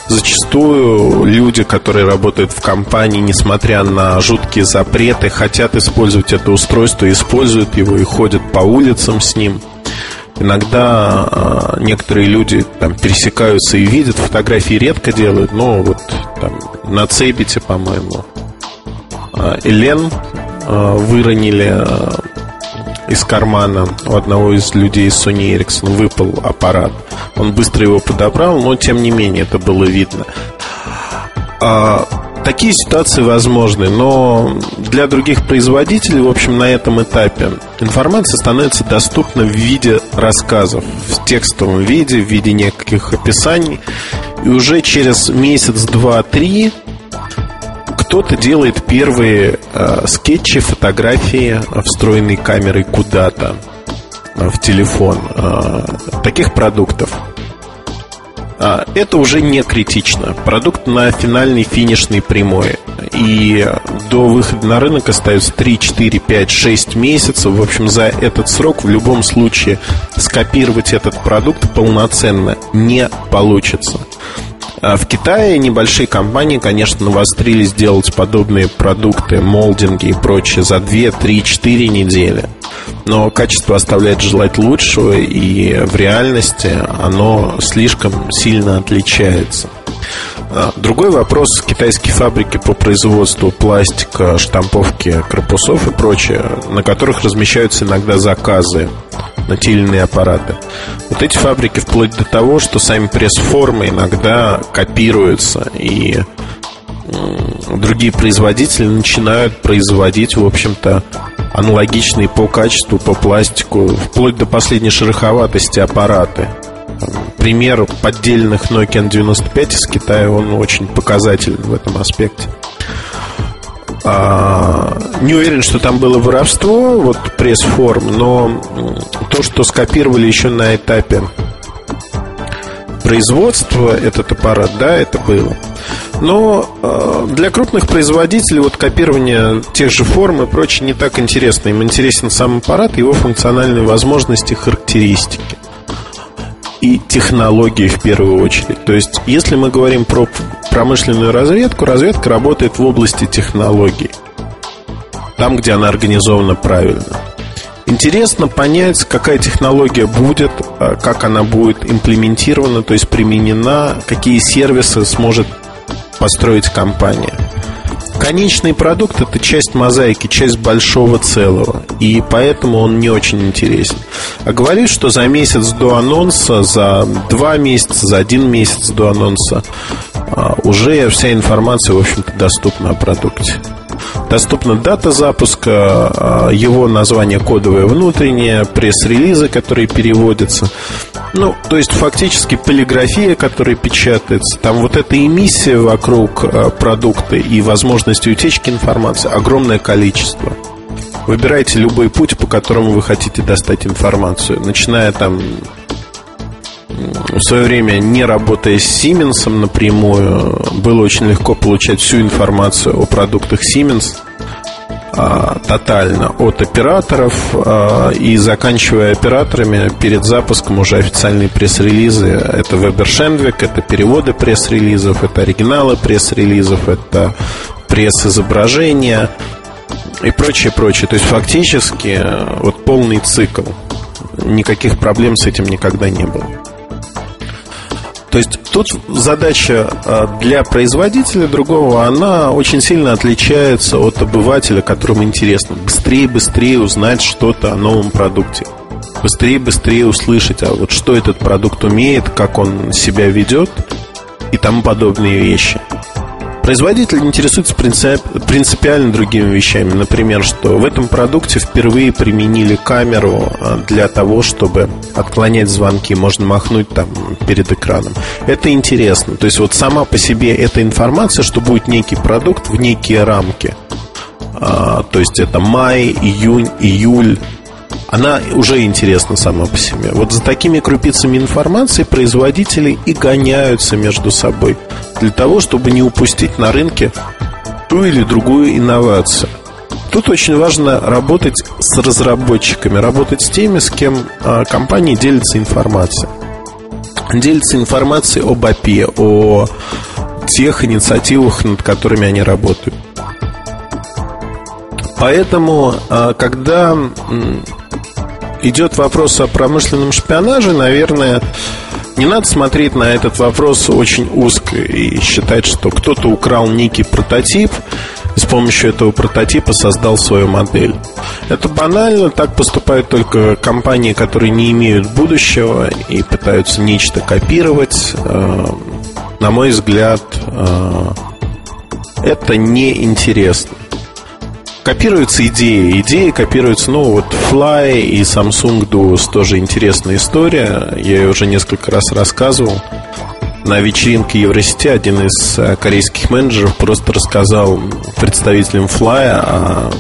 Зачастую 0.08 1.26
люди, 1.26 1.64
которые 1.64 2.06
работают 2.06 2.52
в 2.52 2.62
компании, 2.62 3.20
несмотря 3.20 3.84
на 3.84 4.20
жуткие 4.22 4.66
запреты, 4.66 5.30
хотят 5.30 5.76
использовать 5.76 6.34
это 6.34 6.52
устройство, 6.52 7.10
используют 7.12 7.78
его 7.78 7.96
и 7.96 8.04
ходят 8.04 8.42
по 8.52 8.60
улицам 8.60 9.22
с 9.22 9.36
ним. 9.36 9.62
Иногда 10.40 11.28
а, 11.30 11.78
некоторые 11.80 12.28
люди 12.28 12.66
там 12.80 12.96
пересекаются 12.96 13.78
и 13.78 13.86
видят, 13.86 14.16
фотографии 14.16 14.76
редко 14.76 15.12
делают, 15.12 15.52
но 15.52 15.84
вот 15.84 15.98
там 16.40 16.58
на 16.86 17.06
Цебите, 17.08 17.60
по-моему, 17.60 18.26
а, 19.34 19.60
Элен 19.66 20.10
а, 20.66 20.96
выронили 20.96 21.86
из 23.10 23.26
кармана 23.26 23.88
у 24.06 24.16
одного 24.16 24.54
из 24.54 24.74
людей 24.76 25.08
из 25.08 25.16
Sony 25.16 25.58
Ericsson 25.58 25.90
выпал 25.96 26.40
аппарат. 26.44 26.92
Он 27.36 27.52
быстро 27.52 27.84
его 27.84 28.00
подобрал, 28.00 28.62
но 28.62 28.76
тем 28.76 29.02
не 29.02 29.12
менее 29.12 29.44
это 29.44 29.58
было 29.58 29.84
видно. 29.84 30.26
Такие 32.44 32.74
ситуации 32.74 33.22
возможны, 33.22 33.90
но 33.90 34.58
для 34.78 35.08
других 35.08 35.46
производителей, 35.46 36.22
в 36.22 36.30
общем, 36.30 36.58
на 36.58 36.64
этом 36.64 37.02
этапе 37.02 37.52
информация 37.80 38.38
становится 38.38 38.84
доступна 38.84 39.44
в 39.44 39.52
виде 39.52 39.99
рассказов, 40.20 40.84
в 40.84 41.26
текстовом 41.26 41.82
виде, 41.82 42.22
в 42.22 42.26
виде 42.26 42.54
неких 42.54 43.14
описаний. 43.14 43.80
И 44.44 44.50
уже 44.50 44.82
через 44.82 45.30
месяц, 45.30 45.84
два, 45.84 46.24
три 46.24 46.72
кто-то 48.10 48.36
делает 48.36 48.84
первые 48.86 49.60
э, 49.74 50.08
скетчи, 50.08 50.60
фотографии, 50.60 51.62
встроенной 51.84 52.38
камерой 52.38 52.84
куда-то 52.84 53.56
э, 54.36 54.50
в 54.50 54.60
телефон 54.60 55.20
э, 55.36 55.86
таких 56.24 56.56
продуктов. 56.56 57.12
А, 58.60 58.86
это 58.94 59.18
уже 59.18 59.42
не 59.42 59.64
критично. 59.64 60.34
Продукт 60.46 60.86
на 60.86 61.12
финальной 61.12 61.64
финишной 61.64 62.22
прямой. 62.22 62.76
И 63.14 63.66
до 64.12 64.26
выхода 64.26 64.68
на 64.68 64.80
рынок 64.82 65.08
остается 65.08 65.54
3, 65.54 65.80
4, 65.80 66.20
5, 66.20 66.50
6 66.52 66.96
месяцев. 66.96 67.54
В 67.54 67.62
общем, 67.62 67.88
за 67.88 68.04
этот 68.04 68.50
срок 68.50 68.84
в 68.84 68.90
любом 68.90 69.24
случае 69.24 69.80
скопировать 70.18 70.92
этот 70.92 71.18
продукт 71.24 71.74
полноценно 71.74 72.58
не 72.74 73.10
получится. 73.32 74.00
А 74.82 74.96
в 74.96 75.08
Китае 75.08 75.58
небольшие 75.58 76.08
компании, 76.08 76.58
конечно, 76.58 77.06
навострились 77.06 77.74
делать 77.74 78.14
подобные 78.14 78.68
продукты, 78.68 79.42
молдинги 79.42 80.08
и 80.08 80.14
прочее 80.14 80.64
за 80.64 80.80
2, 80.80 81.12
3, 81.12 81.44
4 81.44 81.88
недели 81.90 82.50
но 83.06 83.32
качество 83.32 83.76
оставляет 83.76 84.22
желать 84.22 84.58
лучшего, 84.58 85.14
и 85.14 85.74
в 85.74 85.96
реальности 85.96 86.72
оно 87.02 87.56
слишком 87.60 88.32
сильно 88.32 88.78
отличается. 88.78 89.68
А, 90.52 90.72
другой 90.76 91.10
вопрос. 91.10 91.62
Китайские 91.62 92.14
фабрики 92.14 92.58
по 92.58 92.74
производству 92.74 93.52
пластика, 93.52 94.38
штамповки 94.38 95.24
корпусов 95.28 95.88
и 95.88 95.92
прочее, 95.92 96.44
на 96.70 96.84
которых 96.84 97.24
размещаются 97.24 97.86
иногда 97.86 98.18
заказы 98.18 98.90
на 99.50 99.58
те 99.58 99.72
или 99.72 99.82
иные 99.82 100.04
аппараты. 100.04 100.56
Вот 101.10 101.22
эти 101.22 101.38
фабрики 101.38 101.80
вплоть 101.80 102.16
до 102.16 102.24
того, 102.24 102.60
что 102.60 102.80
сами 102.80 103.08
пресс-формы 103.08 103.90
иногда 103.90 104.62
копируются 104.72 105.70
и 105.74 106.20
другие 107.76 108.12
производители 108.12 108.86
начинают 108.86 109.62
производить, 109.62 110.38
в 110.38 110.46
общем-то, 110.46 111.04
аналогичные 111.54 112.30
по 112.30 112.48
качеству, 112.48 113.00
по 113.00 113.16
пластику, 113.16 113.88
вплоть 113.88 114.38
до 114.38 114.46
последней 114.46 114.92
шероховатости 114.92 115.80
аппараты. 115.80 116.48
Пример 117.38 117.86
поддельных 118.02 118.70
Nokia 118.70 119.10
95 119.10 119.74
из 119.74 119.88
Китая, 119.88 120.30
он 120.30 120.54
очень 120.54 120.88
показателен 120.88 121.62
в 121.62 121.74
этом 121.74 121.98
аспекте. 121.98 122.48
А, 124.04 124.98
не 125.22 125.34
уверен, 125.34 125.62
что 125.62 125.80
там 125.80 126.00
было 126.00 126.20
воровство, 126.20 127.00
вот 127.00 127.18
пресс-форм, 127.38 128.18
но 128.18 128.62
то, 129.30 129.44
что 129.44 129.64
скопировали 129.64 130.26
еще 130.26 130.50
на 130.50 130.76
этапе 130.76 131.22
производства 133.04 133.96
этот 133.96 134.32
аппарат, 134.32 134.72
да, 134.80 134.96
это 134.96 135.20
было. 135.20 135.56
Но 136.22 136.78
э, 136.82 137.28
для 137.34 137.50
крупных 137.50 137.88
производителей 137.88 138.60
вот 138.60 138.78
копирование 138.78 139.64
тех 139.74 139.90
же 139.92 140.04
форм 140.04 140.44
и 140.44 140.46
прочее 140.46 140.88
не 140.88 140.94
так 140.94 141.18
интересно. 141.18 141.70
Им 141.70 141.82
интересен 141.82 142.30
сам 142.30 142.58
аппарат, 142.58 142.98
его 142.98 143.14
функциональные 143.14 143.86
возможности, 143.86 144.54
характеристики 144.54 145.59
и 146.82 147.00
технологии 147.08 147.88
в 147.88 148.02
первую 148.02 148.42
очередь. 148.42 148.84
То 148.86 148.94
есть, 148.94 149.22
если 149.26 149.56
мы 149.56 149.70
говорим 149.70 150.06
про 150.06 150.28
промышленную 150.72 151.32
разведку, 151.32 151.86
разведка 151.86 152.30
работает 152.30 152.78
в 152.78 152.86
области 152.86 153.26
технологий. 153.26 154.12
Там, 155.38 155.56
где 155.58 155.74
она 155.74 155.88
организована 155.90 156.56
правильно. 156.56 157.04
Интересно 157.86 158.48
понять, 158.48 159.04
какая 159.06 159.40
технология 159.40 160.06
будет, 160.06 160.52
а, 160.80 160.96
как 160.96 161.24
она 161.24 161.44
будет 161.44 161.90
имплементирована, 161.90 162.84
то 162.84 162.94
есть 162.94 163.10
применена, 163.10 163.96
какие 164.06 164.38
сервисы 164.40 165.06
сможет 165.06 165.48
построить 166.20 166.70
компания. 166.70 167.34
Конечный 168.20 168.74
продукт– 168.74 169.22
это 169.22 169.40
часть 169.40 169.74
мозаики, 169.74 170.28
часть 170.28 170.58
большого 170.58 171.20
целого. 171.20 171.84
И 172.00 172.22
поэтому 172.30 172.80
он 172.80 173.00
не 173.00 173.10
очень 173.10 173.42
интересен. 173.48 173.96
А 174.46 174.52
говорит, 174.52 174.90
что 174.90 175.10
за 175.10 175.26
месяц 175.28 175.72
до 175.72 175.96
анонса, 175.96 176.64
за 176.64 177.08
два 177.30 177.58
месяца, 177.58 178.06
за 178.06 178.18
один 178.18 178.50
месяц 178.52 178.90
до 178.90 179.10
анонса 179.10 179.64
а, 180.14 180.56
уже 180.64 181.10
вся 181.10 181.32
информация, 181.32 181.96
в 181.96 182.00
общем-то, 182.00 182.34
доступна 182.34 182.92
о 182.92 182.94
продукте. 182.94 183.56
Доступна 184.30 184.76
дата 184.76 185.12
запуска, 185.12 185.72
а, 185.72 186.50
его 186.52 186.88
название 186.88 187.40
кодовое 187.40 187.86
внутреннее, 187.86 188.66
пресс-релизы, 188.66 189.48
которые 189.48 189.88
переводятся. 189.88 190.70
Ну, 191.34 191.56
то 191.70 191.78
есть 191.78 191.92
фактически 191.92 192.56
полиграфия, 192.56 193.36
которая 193.36 193.76
печатается, 193.76 194.58
там 194.60 194.78
вот 194.78 194.96
эта 194.96 195.18
эмиссия 195.18 195.78
вокруг 195.78 196.44
а, 196.44 196.70
продукта 196.70 197.36
и 197.36 197.62
возможности 197.62 198.30
утечки 198.30 198.70
информации 198.70 199.30
огромное 199.32 199.80
количество. 199.80 200.54
Выбирайте 201.28 201.80
любой 201.80 202.10
путь, 202.10 202.38
по 202.38 202.48
которому 202.48 202.92
вы 202.92 203.02
хотите 203.02 203.42
достать 203.42 203.86
информацию, 203.86 204.60
начиная 204.60 205.12
там 205.12 205.40
в 206.90 207.42
свое 207.42 207.64
время, 207.64 208.00
не 208.00 208.26
работая 208.26 208.80
с 208.80 208.84
Сименсом 208.84 209.62
напрямую, 209.62 210.62
было 210.84 211.02
очень 211.04 211.30
легко 211.30 211.56
получать 211.56 212.02
всю 212.02 212.22
информацию 212.22 213.00
о 213.00 213.06
продуктах 213.06 213.60
Siemens 213.62 214.16
а, 215.12 215.60
тотально 215.68 216.30
от 216.30 216.62
операторов 216.62 217.34
а, 217.54 218.10
и 218.12 218.38
заканчивая 218.38 219.12
операторами 219.12 219.92
перед 220.00 220.24
запуском 220.24 220.80
уже 220.80 220.98
официальные 220.98 221.50
пресс-релизы. 221.50 222.28
Это 222.28 222.76
Weber 222.76 223.06
Shandvik, 223.06 223.56
это 223.60 223.82
переводы 223.82 224.34
пресс-релизов, 224.34 225.24
это 225.24 225.42
оригиналы 225.42 225.96
пресс-релизов, 225.98 226.90
это 226.90 227.36
пресс-изображения 227.88 229.30
и 230.24 230.32
прочее, 230.32 230.72
прочее. 230.76 231.08
То 231.08 231.16
есть 231.16 231.26
фактически 231.26 232.22
вот 232.62 232.84
полный 232.84 233.20
цикл. 233.20 233.64
Никаких 234.38 235.00
проблем 235.00 235.36
с 235.36 235.46
этим 235.46 235.66
никогда 235.66 236.10
не 236.10 236.26
было. 236.26 236.46
То 238.32 238.38
есть 238.38 238.60
тут 238.72 238.88
задача 239.08 239.90
а, 240.06 240.28
для 240.40 240.64
производителя 240.64 241.48
другого, 241.48 242.06
она 242.06 242.52
очень 242.52 242.80
сильно 242.80 243.12
отличается 243.12 243.98
от 243.98 244.22
обывателя, 244.22 244.82
которому 244.82 245.24
интересно 245.24 245.76
быстрее, 245.76 246.28
быстрее 246.28 246.80
узнать 246.80 247.22
что-то 247.22 247.74
о 247.74 247.76
новом 247.76 248.12
продукте. 248.12 248.66
Быстрее, 249.24 249.60
быстрее 249.60 250.06
услышать, 250.06 250.64
а 250.64 250.74
вот 250.74 250.92
что 250.92 251.16
этот 251.16 251.40
продукт 251.40 251.84
умеет, 251.84 252.30
как 252.30 252.58
он 252.58 252.94
себя 252.94 253.28
ведет 253.28 253.70
и 254.52 254.58
тому 254.58 254.82
подобные 254.82 255.40
вещи. 255.40 255.82
Производитель 256.70 257.18
интересуется 257.26 257.74
принципиально 257.74 259.12
другими 259.12 259.50
вещами. 259.50 259.92
Например, 259.94 260.44
что 260.44 260.78
в 260.78 260.86
этом 260.86 261.08
продукте 261.08 261.58
впервые 261.58 262.14
применили 262.14 262.76
камеру 262.76 263.52
а, 263.60 263.84
для 263.88 264.08
того, 264.08 264.44
чтобы 264.44 264.88
отклонять 265.16 265.68
звонки. 265.68 266.14
Можно 266.14 266.46
махнуть 266.46 266.88
там 266.90 267.08
перед 267.48 267.72
экраном. 267.72 268.14
Это 268.46 268.70
интересно. 268.70 269.36
То 269.36 269.46
есть 269.46 269.58
вот 269.58 269.74
сама 269.74 270.06
по 270.06 270.20
себе 270.20 270.54
эта 270.54 270.84
информация, 270.84 271.42
что 271.42 271.60
будет 271.60 271.88
некий 271.88 272.18
продукт 272.18 272.70
в 272.70 272.76
некие 272.76 273.24
рамки. 273.24 273.74
А, 274.54 275.02
то 275.02 275.18
есть 275.18 275.40
это 275.40 275.60
май, 275.60 276.16
июнь, 276.22 276.70
июль, 276.80 277.40
она 278.12 278.42
уже 278.56 278.84
интересна 278.84 279.36
сама 279.36 279.66
по 279.66 279.78
себе. 279.78 280.12
Вот 280.12 280.32
за 280.32 280.42
такими 280.42 280.80
крупицами 280.80 281.38
информации 281.38 282.04
производители 282.04 282.98
и 283.06 283.14
гоняются 283.14 283.96
между 283.98 284.32
собой 284.32 284.78
для 285.22 285.30
того, 285.30 285.60
чтобы 285.60 285.92
не 285.92 286.02
упустить 286.02 286.58
на 286.58 286.72
рынке 286.72 287.12
ту 287.88 288.04
или 288.04 288.24
другую 288.24 288.78
инновацию. 288.78 289.50
Тут 290.12 290.28
очень 290.30 290.58
важно 290.58 291.00
работать 291.00 291.62
с 291.80 291.98
разработчиками, 292.00 292.98
работать 292.98 293.44
с 293.44 293.50
теми, 293.50 293.78
с 293.78 293.92
кем 293.92 294.28
а, 294.42 294.66
компании 294.66 295.16
делятся 295.16 295.60
информацией. 295.60 296.30
Делятся 297.34 297.78
информацией 297.78 298.44
об 298.44 298.66
API, 298.66 299.14
о 299.18 299.68
тех 300.48 300.84
инициативах, 300.84 301.64
над 301.64 301.84
которыми 301.84 302.26
они 302.26 302.42
работают. 302.42 302.96
Поэтому, 305.20 305.94
а, 306.10 306.34
когда 306.34 306.98
идет 308.62 308.98
вопрос 308.98 309.40
о 309.40 309.48
промышленном 309.48 310.12
шпионаже, 310.12 310.74
наверное, 310.74 311.42
не 312.18 312.26
надо 312.26 312.46
смотреть 312.46 312.96
на 312.96 313.04
этот 313.04 313.40
вопрос 313.40 313.90
очень 313.90 314.30
узко 314.34 314.76
и 314.76 315.20
считать, 315.22 315.66
что 315.66 315.90
кто-то 315.90 316.28
украл 316.28 316.68
некий 316.68 317.04
прототип 317.04 317.72
с 318.36 318.46
помощью 318.46 318.90
этого 318.90 319.12
прототипа 319.12 319.74
создал 319.74 320.18
свою 320.18 320.48
модель. 320.48 320.96
Это 321.50 321.68
банально, 321.68 322.30
так 322.30 322.56
поступают 322.56 323.10
только 323.10 323.56
компании, 323.56 324.14
которые 324.14 324.52
не 324.52 324.72
имеют 324.72 325.10
будущего 325.12 325.90
и 326.10 326.24
пытаются 326.24 326.82
нечто 326.82 327.22
копировать. 327.22 328.14
Э, 328.26 328.68
на 329.40 329.52
мой 329.52 329.70
взгляд, 329.70 330.22
э, 330.48 331.12
это 332.24 332.58
неинтересно. 332.58 333.72
Копируются 334.90 335.46
идеи. 335.46 336.02
Идеи 336.02 336.32
копируются, 336.32 336.90
ну, 336.90 337.04
вот 337.04 337.26
Fly 337.52 338.02
и 338.02 338.22
Samsung 338.22 338.90
Duos 338.90 339.32
тоже 339.32 339.60
интересная 339.60 340.16
история. 340.16 340.92
Я 340.98 341.18
ее 341.18 341.30
уже 341.30 341.46
несколько 341.46 341.92
раз 341.92 342.12
рассказывал. 342.12 342.74
На 343.66 343.82
вечеринке 343.82 344.42
Евросети 344.42 344.88
один 344.88 345.28
из 345.28 345.60
э, 345.60 345.76
корейских 345.76 346.32
менеджеров 346.32 346.76
просто 346.76 347.14
рассказал 347.14 347.80
представителям 348.20 348.86
Fly 348.86 349.30
о 349.30 349.92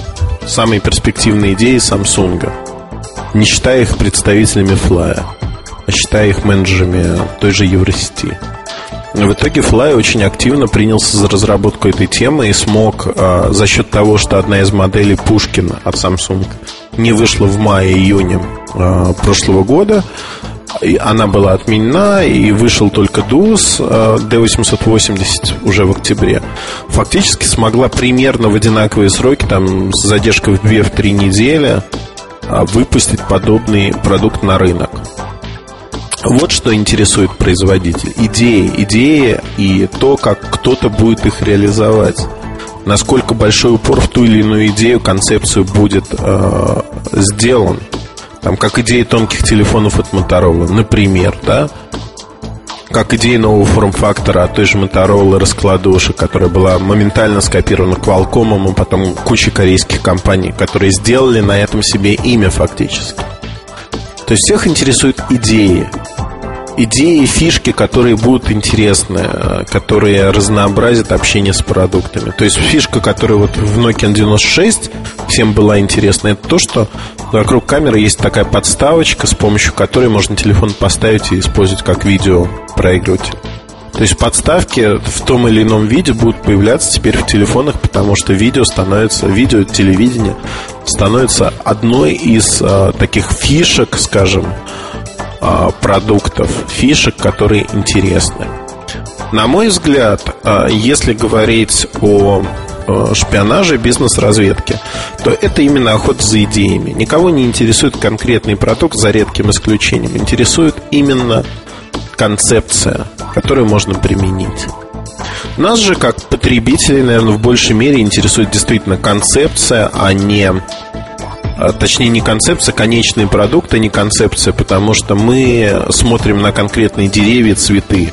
самой 0.47 0.79
перспективной 0.79 1.53
идее 1.53 1.77
Samsung, 1.77 2.51
не 3.35 3.45
считая 3.45 3.83
их 3.83 3.95
представителями 3.95 4.73
Fly, 4.73 5.21
а 5.85 5.91
считая 5.91 6.29
их 6.29 6.43
менеджерами 6.45 7.05
той 7.39 7.51
же 7.51 7.65
Евросети. 7.65 8.35
В 9.13 9.33
итоге 9.33 9.61
Fly 9.61 9.95
очень 9.95 10.23
активно 10.23 10.67
принялся 10.67 11.17
за 11.17 11.27
разработку 11.27 11.87
этой 11.87 12.05
темы 12.05 12.49
и 12.49 12.53
смог 12.53 13.07
э, 13.07 13.47
за 13.51 13.65
счет 13.65 13.89
того, 13.89 14.17
что 14.17 14.37
одна 14.37 14.61
из 14.61 14.71
моделей 14.71 15.15
Пушкина 15.15 15.79
от 15.83 15.95
Samsung 15.95 16.45
не 16.95 17.11
вышла 17.11 17.47
в 17.47 17.57
мае-июне 17.57 18.39
э, 18.73 19.13
прошлого 19.19 19.63
года, 19.63 20.03
и 20.81 20.95
она 20.95 21.25
была 21.25 21.53
отменена, 21.53 22.23
и 22.23 22.51
вышел 22.51 22.91
только 22.91 23.21
DUS 23.21 23.77
э, 23.79 24.17
D880 24.29 25.67
уже 25.67 25.85
в 25.85 25.91
октябре. 25.91 26.43
Фактически 26.89 27.45
смогла 27.45 27.89
примерно 27.89 28.49
в 28.49 28.55
одинаковые 28.55 29.09
сроки, 29.09 29.43
там 29.45 29.91
с 29.91 30.05
задержкой 30.05 30.55
в 30.55 30.63
2-3 30.63 31.09
недели, 31.09 31.81
выпустить 32.47 33.21
подобный 33.27 33.91
продукт 33.91 34.43
на 34.43 34.59
рынок. 34.59 34.91
Вот 36.23 36.51
что 36.51 36.73
интересует 36.73 37.31
производитель. 37.37 38.13
Идеи, 38.17 38.71
идеи 38.77 39.39
и 39.57 39.87
то, 39.87 40.17
как 40.17 40.39
кто-то 40.49 40.89
будет 40.89 41.25
их 41.25 41.41
реализовать. 41.41 42.27
Насколько 42.85 43.33
большой 43.33 43.75
упор 43.75 44.01
в 44.01 44.07
ту 44.07 44.23
или 44.23 44.39
иную 44.39 44.67
идею, 44.67 44.99
концепцию 44.99 45.65
будет 45.65 46.05
э, 46.11 46.81
сделан. 47.13 47.79
Там, 48.41 48.57
как 48.57 48.79
идеи 48.79 49.03
тонких 49.03 49.43
телефонов 49.43 49.99
от 49.99 50.11
Motorola, 50.13 50.71
например, 50.71 51.35
да? 51.45 51.69
Как 52.89 53.13
идея 53.13 53.37
нового 53.37 53.65
форм-фактора 53.65 54.43
от 54.43 54.55
той 54.55 54.65
же 54.65 54.77
Motorola 54.77 55.37
раскладушек, 55.37 56.15
которая 56.15 56.49
была 56.49 56.79
моментально 56.79 57.41
скопирована 57.41 57.93
Qualcomm, 57.93 58.71
а 58.71 58.73
потом 58.73 59.13
кучей 59.13 59.51
корейских 59.51 60.01
компаний, 60.01 60.51
которые 60.57 60.91
сделали 60.91 61.41
на 61.41 61.57
этом 61.59 61.83
себе 61.83 62.13
имя 62.15 62.49
фактически. 62.49 63.21
То 64.29 64.33
есть 64.33 64.43
всех 64.43 64.67
интересуют 64.67 65.23
идеи. 65.31 65.89
Идеи, 66.77 67.25
фишки, 67.25 67.71
которые 67.71 68.15
будут 68.15 68.51
интересны, 68.51 69.21
э, 69.23 69.63
которые 69.67 70.29
разнообразят 70.29 71.11
общение 71.11 71.51
с 71.51 71.63
продуктами. 71.63 72.29
То 72.29 72.43
есть 72.43 72.57
фишка, 72.57 73.01
которая 73.01 73.39
вот 73.39 73.57
в 73.57 73.79
Nokia 73.79 74.13
96 74.13 74.91
всем 75.29 75.53
была 75.53 75.79
интересна, 75.79 76.27
это 76.27 76.47
то, 76.47 76.59
что 76.59 76.87
вокруг 77.31 77.65
камеры 77.65 78.01
есть 78.01 78.19
такая 78.19 78.45
подставочка, 78.45 79.25
с 79.25 79.33
помощью 79.33 79.73
которой 79.73 80.09
можно 80.09 80.35
телефон 80.35 80.73
поставить 80.73 81.31
и 81.31 81.39
использовать 81.39 81.83
как 81.83 82.05
видео 82.05 82.47
проигрыватель. 82.75 83.33
То 83.99 84.03
есть 84.03 84.17
подставки 84.17 84.97
в 84.97 85.25
том 85.25 85.49
или 85.49 85.61
ином 85.61 85.85
виде 85.85 86.13
будут 86.13 86.41
появляться 86.41 86.89
теперь 86.89 87.17
в 87.17 87.25
телефонах, 87.25 87.81
потому 87.81 88.15
что 88.15 88.31
видео 88.31 88.63
становится, 88.63 89.27
видео, 89.27 89.63
телевидение 89.63 90.37
становится 90.85 91.53
одной 91.65 92.13
из 92.13 92.61
а, 92.61 92.93
таких 92.93 93.29
фишек, 93.29 93.97
скажем, 93.97 94.53
а, 95.41 95.71
продуктов, 95.81 96.49
фишек, 96.69 97.17
которые 97.17 97.67
интересны. 97.73 98.47
На 99.33 99.47
мой 99.47 99.67
взгляд, 99.67 100.33
а, 100.45 100.67
если 100.69 101.11
говорить 101.11 101.85
о 102.01 102.41
шпионаже, 103.13 103.75
бизнес-разведки, 103.75 104.79
то 105.25 105.31
это 105.31 105.61
именно 105.61 105.91
охота 105.91 106.23
за 106.23 106.41
идеями. 106.45 106.91
Никого 106.91 107.29
не 107.29 107.43
интересует 107.43 107.97
конкретный 107.97 108.55
продукт, 108.55 108.95
за 108.95 109.11
редким 109.11 109.51
исключением. 109.51 110.15
Интересует 110.15 110.75
именно 110.89 111.43
концепция, 112.19 113.07
которую 113.33 113.65
можно 113.65 113.93
применить. 113.93 114.67
Нас 115.55 115.79
же, 115.79 115.95
как 115.95 116.21
потребителей, 116.27 117.01
наверное, 117.01 117.33
в 117.33 117.41
большей 117.41 117.75
мере 117.75 118.01
интересует 118.01 118.51
действительно 118.51 118.97
концепция, 118.97 119.89
а 119.93 120.11
не 120.11 120.51
а, 121.57 121.71
точнее 121.71 122.09
не 122.09 122.19
концепция, 122.19 122.73
конечный 122.73 123.25
продукт, 123.25 123.73
а 123.73 123.79
не 123.79 123.89
концепция, 123.89 124.53
потому 124.53 124.93
что 124.93 125.15
мы 125.15 125.85
смотрим 125.91 126.41
на 126.41 126.51
конкретные 126.51 127.07
деревья, 127.07 127.55
цветы. 127.55 128.11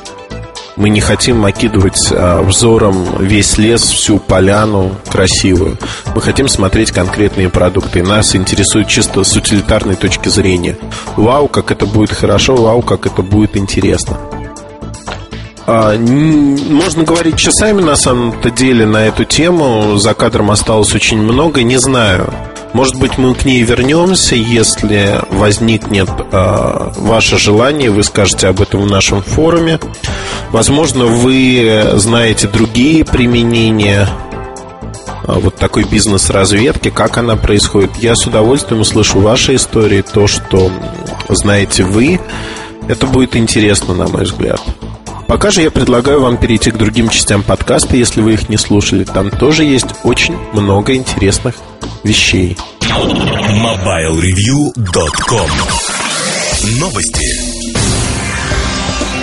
Мы 0.77 0.91
не 0.91 1.01
хотим 1.01 1.45
окидывать 1.45 2.13
а, 2.13 2.43
взором 2.43 3.07
весь 3.19 3.57
лес, 3.57 3.83
всю 3.83 4.19
поляну 4.19 4.95
красивую. 5.11 5.79
Мы 6.15 6.21
хотим 6.21 6.49
смотреть 6.49 6.91
конкретные 6.91 7.49
продукты. 7.49 8.01
И 8.01 8.03
нас 8.03 8.37
интересует 8.37 8.87
чисто 8.87 9.25
с 9.25 9.35
утилитарной 9.35 9.97
точки 9.97 10.29
зрения. 10.29 10.77
Вау, 11.17 11.49
как 11.49 11.71
это 11.71 11.87
будет 11.87 12.13
хорошо, 12.13 12.57
вау, 12.57 12.83
как 12.83 13.07
это 13.07 13.23
будет 13.23 13.57
интересно. 13.57 14.19
А, 15.67 15.97
можно 15.97 17.05
говорить 17.05 17.37
часами 17.37 17.81
на 17.81 17.97
самом-то 17.97 18.51
деле 18.51 18.85
на 18.85 19.07
эту 19.07 19.25
тему. 19.25 19.97
За 19.97 20.13
кадром 20.13 20.51
осталось 20.51 20.95
очень 20.95 21.19
много. 21.19 21.63
Не 21.63 21.79
знаю. 21.79 22.33
Может 22.73 22.97
быть, 22.97 23.17
мы 23.17 23.35
к 23.35 23.45
ней 23.45 23.63
вернемся, 23.63 24.35
если 24.35 25.21
возникнет 25.31 26.11
э, 26.11 26.91
ваше 26.97 27.39
желание, 27.39 27.91
вы 27.91 28.03
скажете 28.03 28.49
об 28.49 28.61
этом 28.61 28.83
в 28.83 28.91
нашем 28.91 29.23
форуме. 29.23 29.79
Возможно, 30.51 31.07
вы 31.07 31.93
знаете 31.95 32.49
другие 32.49 33.05
применения 33.05 34.09
э, 35.27 35.33
вот 35.33 35.57
такой 35.57 35.85
бизнес-разведки, 35.85 36.91
как 36.91 37.19
она 37.19 37.37
происходит. 37.37 37.97
Я 37.97 38.15
с 38.15 38.27
удовольствием 38.27 38.83
услышу 38.83 39.21
ваши 39.21 39.55
истории, 39.55 40.03
то, 40.03 40.27
что 40.27 40.71
знаете 41.29 41.85
вы. 41.85 42.21
Это 42.89 43.07
будет 43.07 43.37
интересно, 43.37 43.95
на 43.95 44.07
мой 44.07 44.25
взгляд. 44.25 44.61
Пока 45.27 45.51
же 45.51 45.63
я 45.63 45.71
предлагаю 45.71 46.21
вам 46.21 46.37
перейти 46.37 46.71
к 46.71 46.77
другим 46.77 47.09
частям 47.09 47.43
подкаста, 47.43 47.97
если 47.97 48.21
вы 48.21 48.35
их 48.35 48.49
не 48.49 48.57
слушали. 48.57 49.05
Там 49.05 49.31
тоже 49.31 49.65
есть 49.65 49.89
очень 50.05 50.37
много 50.53 50.95
интересных 50.95 51.57
вещей. 52.05 52.57
MobileReview.com 52.81 55.51
Новости. 56.81 57.56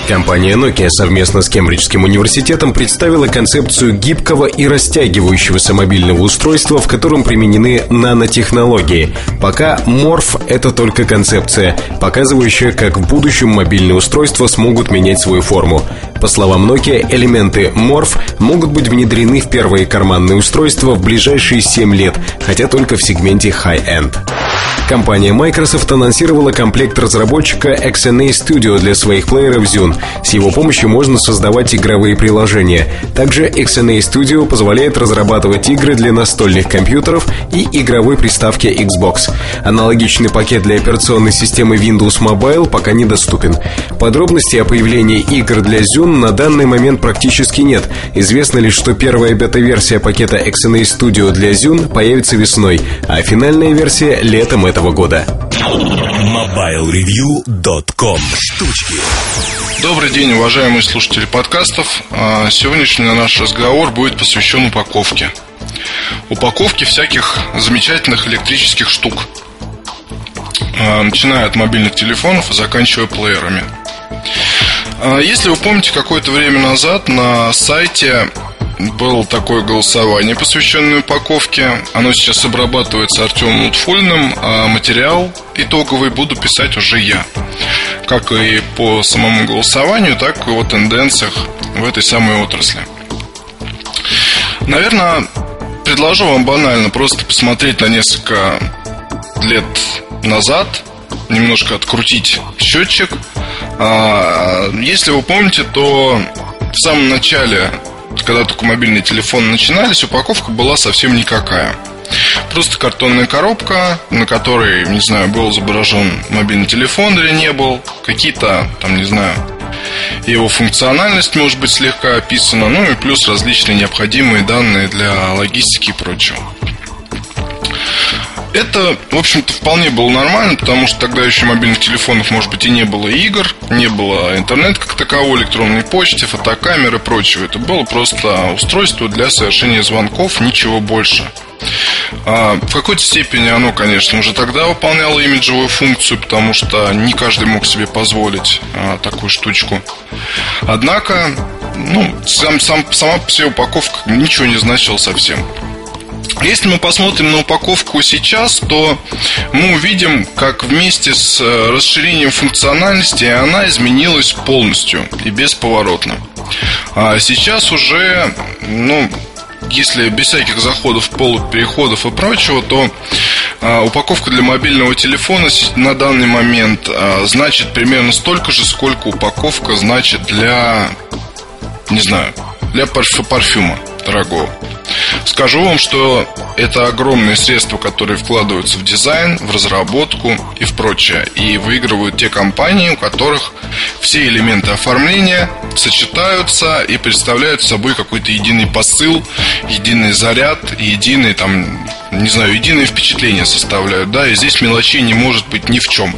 Компания 0.08 0.56
Nokia 0.56 0.90
совместно 0.90 1.42
с 1.42 1.48
Кембриджским 1.48 2.04
университетом 2.04 2.74
представила 2.74 3.28
концепцию 3.28 3.98
гибкого 3.98 4.48
и 4.48 4.68
растягивающегося 4.68 5.74
мобильного 5.74 6.20
устройства, 6.20 6.78
в 6.80 6.88
котором 6.88 7.24
применены 7.24 7.84
нанотехнологии. 7.90 9.16
Пока 9.40 9.78
Morph— 9.86 10.44
это 10.48 10.72
только 10.72 11.06
концепция, 11.06 11.78
показывающая, 12.02 12.74
как 12.74 12.98
в 12.98 13.08
будущем 13.08 13.50
мобильные 13.50 13.96
устройства 13.96 14.48
смогут 14.48 14.92
менять 14.92 15.22
свою 15.22 15.42
форму. 15.42 15.82
По 16.24 16.30
словам 16.30 16.72
Nokia, 16.72 17.06
элементы 17.14 17.74
Morph 17.76 18.18
могут 18.40 18.70
быть 18.70 18.88
внедрены 18.88 19.42
в 19.42 19.50
первые 19.50 19.86
карманные 19.86 20.38
устройства 20.38 20.96
в 20.96 21.02
ближайшие 21.02 21.60
7 21.60 21.94
лет, 21.94 22.18
хотя 22.40 22.70
только 22.70 22.96
в 22.96 23.04
сегменте 23.04 23.50
high-end. 23.50 24.16
Компания 24.88 25.34
Microsoft 25.34 25.92
анонсировала 25.92 26.52
комплект 26.52 27.00
разработчика 27.00 27.74
XNA 27.74 28.30
Studio 28.30 28.80
для 28.80 28.96
своих 28.96 29.28
плееров 29.28 29.64
Zune. 29.64 29.96
С 30.24 30.34
его 30.34 30.52
помощью 30.52 30.90
можно 30.90 31.18
создавать 31.18 31.74
игровые 31.74 32.16
приложения. 32.16 32.88
Также 33.16 33.50
XNA 33.50 34.00
Studio 34.00 34.46
позволяет 34.46 34.98
разрабатывать 34.98 35.70
игры 35.70 35.96
для 35.96 36.12
настольных 36.12 36.70
компьютеров 36.70 37.26
и 37.52 37.68
игровой 37.72 38.18
приставки 38.18 38.68
Xbox. 38.68 39.32
Аналогичный 39.64 40.30
пакет 40.30 40.64
для 40.64 40.76
операционной 40.76 41.32
системы 41.32 41.78
Windows 41.78 42.20
Mobile 42.22 42.70
пока 42.70 42.92
недоступен. 42.92 43.56
Подробностей 44.00 44.62
о 44.62 44.66
появлении 44.66 45.20
игр 45.20 45.62
для 45.62 45.80
Zune 45.80 46.13
на 46.20 46.32
данный 46.32 46.66
момент 46.66 47.02
практически 47.02 47.62
нет. 47.62 47.84
Известно 48.16 48.60
лишь, 48.60 48.76
что 48.76 48.94
первая 48.94 49.36
бета-версия 49.36 50.00
пакета 50.00 50.38
XNA 50.38 50.82
Studio 50.82 51.32
для 51.32 51.52
Zune 51.52 51.92
появится 51.92 52.36
весной, 52.36 52.80
а 53.08 53.22
финальная 53.22 53.74
версия 53.74 54.20
летом 54.22 54.66
этого 54.66 54.92
года. 54.92 55.26
MobileReview.com 55.52 58.20
Штучки 58.38 58.96
Добрый 59.82 60.10
день, 60.12 60.34
уважаемые 60.34 60.82
слушатели 60.82 61.26
подкастов. 61.26 62.04
А, 62.12 62.50
сегодняшний 62.50 63.06
наш 63.06 63.42
разговор 63.42 63.92
будет 63.92 64.18
посвящен 64.18 64.68
упаковке. 64.68 65.30
Упаковке 66.30 66.86
всяких 66.86 67.38
замечательных 67.58 68.28
электрических 68.28 68.90
штук. 68.90 69.26
А, 70.80 71.04
начиная 71.04 71.46
от 71.46 71.56
мобильных 71.56 71.96
телефонов 71.96 72.50
и 72.50 72.54
заканчивая 72.54 73.08
плеерами. 73.08 73.64
А, 75.06 75.20
если 75.20 75.50
вы 75.50 75.58
помните, 75.58 75.92
какое-то 75.94 76.32
время 76.32 76.60
назад 76.60 77.10
на 77.10 77.52
сайте 77.52 78.30
было 78.98 79.26
такое 79.26 79.62
голосование, 79.62 80.34
посвященное 80.34 81.00
упаковке. 81.00 81.72
Оно 81.92 82.14
сейчас 82.14 82.46
обрабатывается 82.46 83.26
Артемом 83.26 83.66
Утфульным, 83.66 84.34
а 84.38 84.68
материал 84.68 85.30
итоговый 85.56 86.10
буду 86.10 86.38
писать 86.38 86.78
уже 86.78 87.00
я. 87.00 87.26
Как 88.08 88.32
и 88.32 88.62
по 88.78 89.04
самому 89.04 89.46
голосованию, 89.46 90.16
так 90.16 90.48
и 90.48 90.52
о 90.52 90.64
тенденциях 90.64 91.34
в 91.76 91.84
этой 91.84 92.02
самой 92.02 92.42
отрасли. 92.42 92.80
Наверное, 94.62 95.28
предложу 95.84 96.26
вам 96.28 96.46
банально 96.46 96.90
просто 96.90 97.26
посмотреть 97.26 97.82
на 97.82 97.88
несколько 97.88 98.58
лет 99.42 99.66
назад, 100.24 100.68
немножко 101.28 101.76
открутить 101.76 102.40
счетчик. 102.58 103.12
А, 103.80 104.70
если 104.80 105.12
вы 105.12 105.22
помните, 105.22 105.64
то 105.64 106.20
в 106.72 106.78
самом 106.80 107.10
начале 107.10 107.70
когда 108.26 108.46
только 108.46 108.66
мобильные 108.66 109.02
телефоны 109.02 109.48
начинались, 109.48 110.04
упаковка 110.04 110.52
была 110.52 110.78
совсем 110.78 111.16
никакая. 111.16 111.76
Просто 112.52 112.78
картонная 112.78 113.26
коробка, 113.26 114.00
на 114.12 114.26
которой, 114.26 114.88
не 114.88 115.00
знаю, 115.00 115.30
был 115.30 115.50
изображен 115.52 116.12
мобильный 116.30 116.68
телефон 116.68 117.18
или 117.20 117.32
не 117.32 117.52
был, 117.52 117.82
какие-то, 118.06 118.68
там, 118.82 118.98
не 118.98 119.04
знаю, 119.04 119.36
его 120.28 120.48
функциональность 120.48 121.36
может 121.36 121.60
быть 121.60 121.72
слегка 121.72 122.18
описана, 122.18 122.70
ну 122.70 122.84
и 122.84 122.96
плюс 122.96 123.28
различные 123.28 123.78
необходимые 123.78 124.44
данные 124.44 124.88
для 124.88 125.34
логистики 125.34 125.90
и 125.90 125.94
прочего. 125.94 126.38
Это, 128.54 128.96
в 129.10 129.18
общем-то, 129.18 129.52
вполне 129.52 129.90
было 129.90 130.10
нормально, 130.10 130.56
потому 130.56 130.86
что 130.88 131.00
тогда 131.00 131.24
еще 131.24 131.46
мобильных 131.46 131.80
телефонов, 131.80 132.30
может 132.30 132.52
быть, 132.52 132.66
и 132.66 132.70
не 132.70 132.86
было 132.86 133.08
игр, 133.08 133.54
не 133.72 133.90
было 133.90 134.38
интернет 134.38 134.78
как 134.78 134.94
такового, 134.94 135.38
электронной 135.38 135.84
почты, 135.84 136.28
фотокамеры 136.28 136.98
и 136.98 137.00
прочего. 137.00 137.46
Это 137.46 137.58
было 137.58 137.84
просто 137.84 138.52
устройство 138.54 139.10
для 139.10 139.30
совершения 139.32 139.82
звонков, 139.82 140.40
ничего 140.40 140.80
больше. 140.80 141.24
А, 142.26 142.60
в 142.62 142.74
какой-то 142.74 143.02
степени 143.02 143.50
оно, 143.50 143.72
конечно, 143.74 144.20
уже 144.20 144.34
тогда 144.34 144.68
выполняло 144.68 145.20
имиджевую 145.20 145.68
функцию, 145.68 146.20
потому 146.20 146.54
что 146.54 146.92
не 146.94 147.14
каждый 147.14 147.48
мог 147.48 147.66
себе 147.66 147.88
позволить 147.88 148.62
а, 148.76 148.98
такую 149.00 149.30
штучку. 149.30 149.82
Однако, 150.62 151.32
ну, 151.76 152.14
сам, 152.26 152.60
сам, 152.60 152.86
сама 152.92 153.18
по 153.18 153.32
себе 153.32 153.48
упаковка 153.48 154.10
ничего 154.12 154.46
не 154.46 154.58
значила 154.58 154.98
совсем. 154.98 155.40
Если 156.42 156.68
мы 156.68 156.78
посмотрим 156.78 157.32
на 157.32 157.40
упаковку 157.40 158.02
сейчас, 158.02 158.60
то 158.60 158.98
мы 159.54 159.74
увидим, 159.76 160.26
как 160.36 160.64
вместе 160.64 161.14
с 161.14 161.40
э, 161.40 161.70
расширением 161.70 162.32
функциональности 162.32 163.26
она 163.26 163.68
изменилась 163.68 164.34
полностью 164.34 165.08
и 165.24 165.30
бесповоротно. 165.30 166.16
А 166.96 167.18
сейчас 167.20 167.72
уже, 167.72 168.34
ну, 168.62 169.10
если 169.70 170.10
без 170.10 170.28
всяких 170.28 170.60
заходов, 170.60 171.10
полок, 171.10 171.50
переходов 171.50 172.06
и 172.06 172.12
прочего, 172.12 172.62
то 172.62 172.90
а, 173.62 173.82
упаковка 173.82 174.30
для 174.30 174.42
мобильного 174.42 174.94
телефона 174.96 175.48
на 175.76 175.96
данный 175.96 176.28
момент 176.28 176.90
а, 176.90 177.24
значит 177.26 177.74
примерно 177.74 178.12
столько 178.12 178.52
же, 178.52 178.66
сколько 178.66 179.08
упаковка 179.08 179.76
значит 179.76 180.24
для, 180.24 180.90
не 181.90 182.02
знаю, 182.02 182.34
для 182.74 182.86
парфюма 182.86 183.80
дорогого. 184.06 184.50
Скажу 185.26 185.64
вам, 185.64 185.78
что 185.78 186.28
это 186.58 186.88
огромные 186.88 187.36
средства, 187.36 187.78
которые 187.78 188.18
вкладываются 188.18 188.78
в 188.78 188.84
дизайн, 188.84 189.38
в 189.38 189.52
разработку 189.52 190.36
и 190.60 190.66
в 190.66 190.74
прочее. 190.74 191.26
И 191.36 191.58
выигрывают 191.58 192.18
те 192.18 192.30
компании, 192.30 192.90
у 192.90 192.98
которых 192.98 193.54
все 194.02 194.28
элементы 194.28 194.72
оформления 194.72 195.50
сочетаются 195.76 196.84
и 196.84 196.98
представляют 196.98 197.64
собой 197.64 197.96
какой-то 197.96 198.32
единый 198.32 198.68
посыл, 198.68 199.24
единый 199.70 200.12
заряд, 200.12 200.80
единый 200.80 201.34
там, 201.34 201.88
не 202.12 202.30
знаю, 202.30 202.54
единое 202.54 202.86
впечатление 202.86 203.46
составляют, 203.46 204.12
да, 204.12 204.28
и 204.28 204.36
здесь 204.36 204.62
мелочей 204.62 205.02
не 205.02 205.14
может 205.14 205.48
быть 205.48 205.70
ни 205.70 205.80
в 205.80 205.88
чем. 205.88 206.16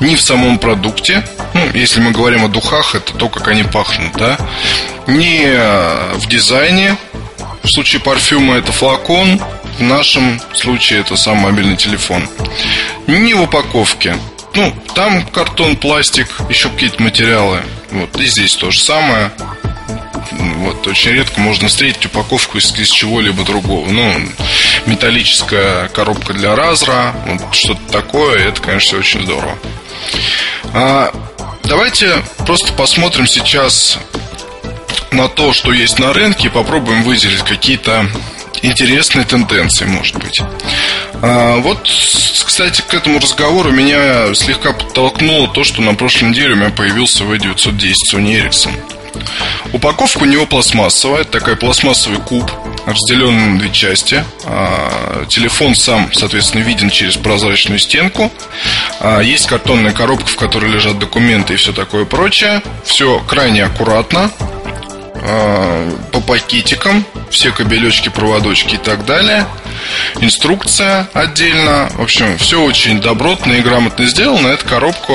Ни 0.00 0.16
в 0.16 0.20
самом 0.20 0.58
продукте, 0.58 1.26
ну, 1.52 1.70
если 1.72 2.00
мы 2.00 2.10
говорим 2.10 2.44
о 2.44 2.48
духах, 2.48 2.94
это 2.94 3.12
то, 3.12 3.28
как 3.28 3.48
они 3.48 3.62
пахнут, 3.62 4.12
да, 4.14 4.36
ни 5.06 5.44
в 6.16 6.26
дизайне, 6.28 6.96
в 7.64 7.68
случае 7.68 8.00
парфюма 8.00 8.56
это 8.56 8.72
флакон, 8.72 9.40
в 9.78 9.82
нашем 9.82 10.40
случае 10.52 11.00
это 11.00 11.16
сам 11.16 11.38
мобильный 11.38 11.76
телефон. 11.76 12.28
Не 13.06 13.34
в 13.34 13.42
упаковке. 13.42 14.16
Ну, 14.54 14.72
там 14.94 15.26
картон, 15.26 15.76
пластик, 15.76 16.28
еще 16.48 16.68
какие-то 16.68 17.02
материалы. 17.02 17.62
Вот, 17.90 18.20
и 18.20 18.26
здесь 18.26 18.54
то 18.54 18.70
же 18.70 18.78
самое. 18.78 19.32
Вот, 20.30 20.86
очень 20.86 21.12
редко 21.12 21.40
можно 21.40 21.68
встретить 21.68 22.06
упаковку 22.06 22.58
из, 22.58 22.72
из 22.78 22.90
чего-либо 22.90 23.44
другого. 23.44 23.88
Ну, 23.88 24.12
металлическая 24.86 25.88
коробка 25.88 26.34
для 26.34 26.54
разра, 26.54 27.14
вот 27.26 27.54
что-то 27.54 27.92
такое, 27.92 28.48
это, 28.48 28.60
конечно, 28.60 28.98
очень 28.98 29.22
здорово. 29.22 29.58
А, 30.72 31.12
давайте 31.64 32.12
просто 32.46 32.72
посмотрим 32.74 33.26
сейчас 33.26 33.98
на 35.14 35.28
то, 35.28 35.52
что 35.52 35.72
есть 35.72 35.98
на 35.98 36.12
рынке, 36.12 36.50
попробуем 36.50 37.02
выделить 37.02 37.42
какие-то 37.42 38.06
интересные 38.62 39.24
тенденции, 39.24 39.86
может 39.86 40.16
быть. 40.16 40.40
А, 41.22 41.56
вот, 41.58 41.82
кстати, 41.84 42.82
к 42.82 42.92
этому 42.94 43.18
разговору 43.18 43.70
меня 43.70 44.34
слегка 44.34 44.72
подтолкнуло 44.72 45.48
то, 45.48 45.64
что 45.64 45.82
на 45.82 45.94
прошлой 45.94 46.30
неделе 46.30 46.54
у 46.54 46.56
меня 46.56 46.70
появился 46.70 47.24
V910 47.24 47.94
Sony 48.12 48.42
Ericsson. 48.42 48.72
Упаковка 49.72 50.22
у 50.22 50.26
него 50.26 50.46
пластмассовая, 50.46 51.24
такой 51.24 51.56
пластмассовый 51.56 52.18
куб, 52.18 52.50
разделенный 52.86 53.46
на 53.46 53.58
две 53.58 53.70
части. 53.70 54.24
А, 54.44 55.24
телефон 55.28 55.74
сам, 55.74 56.12
соответственно, 56.12 56.62
виден 56.62 56.90
через 56.90 57.16
прозрачную 57.16 57.78
стенку. 57.78 58.30
А, 59.00 59.20
есть 59.20 59.46
картонная 59.46 59.92
коробка, 59.92 60.26
в 60.26 60.36
которой 60.36 60.70
лежат 60.70 60.98
документы 60.98 61.54
и 61.54 61.56
все 61.56 61.72
такое 61.72 62.04
прочее. 62.04 62.62
Все 62.84 63.20
крайне 63.20 63.64
аккуратно. 63.64 64.30
Э, 65.26 65.90
по 66.12 66.20
пакетикам, 66.20 67.02
все 67.30 67.50
кабелечки, 67.50 68.10
проводочки 68.10 68.74
и 68.74 68.78
так 68.78 69.06
далее. 69.06 69.46
Инструкция 70.20 71.08
отдельно. 71.14 71.88
В 71.94 72.02
общем, 72.02 72.36
все 72.36 72.60
очень 72.60 73.00
добротно 73.00 73.52
и 73.52 73.62
грамотно 73.62 74.04
сделано. 74.04 74.48
Эта 74.48 74.66
коробка, 74.66 75.14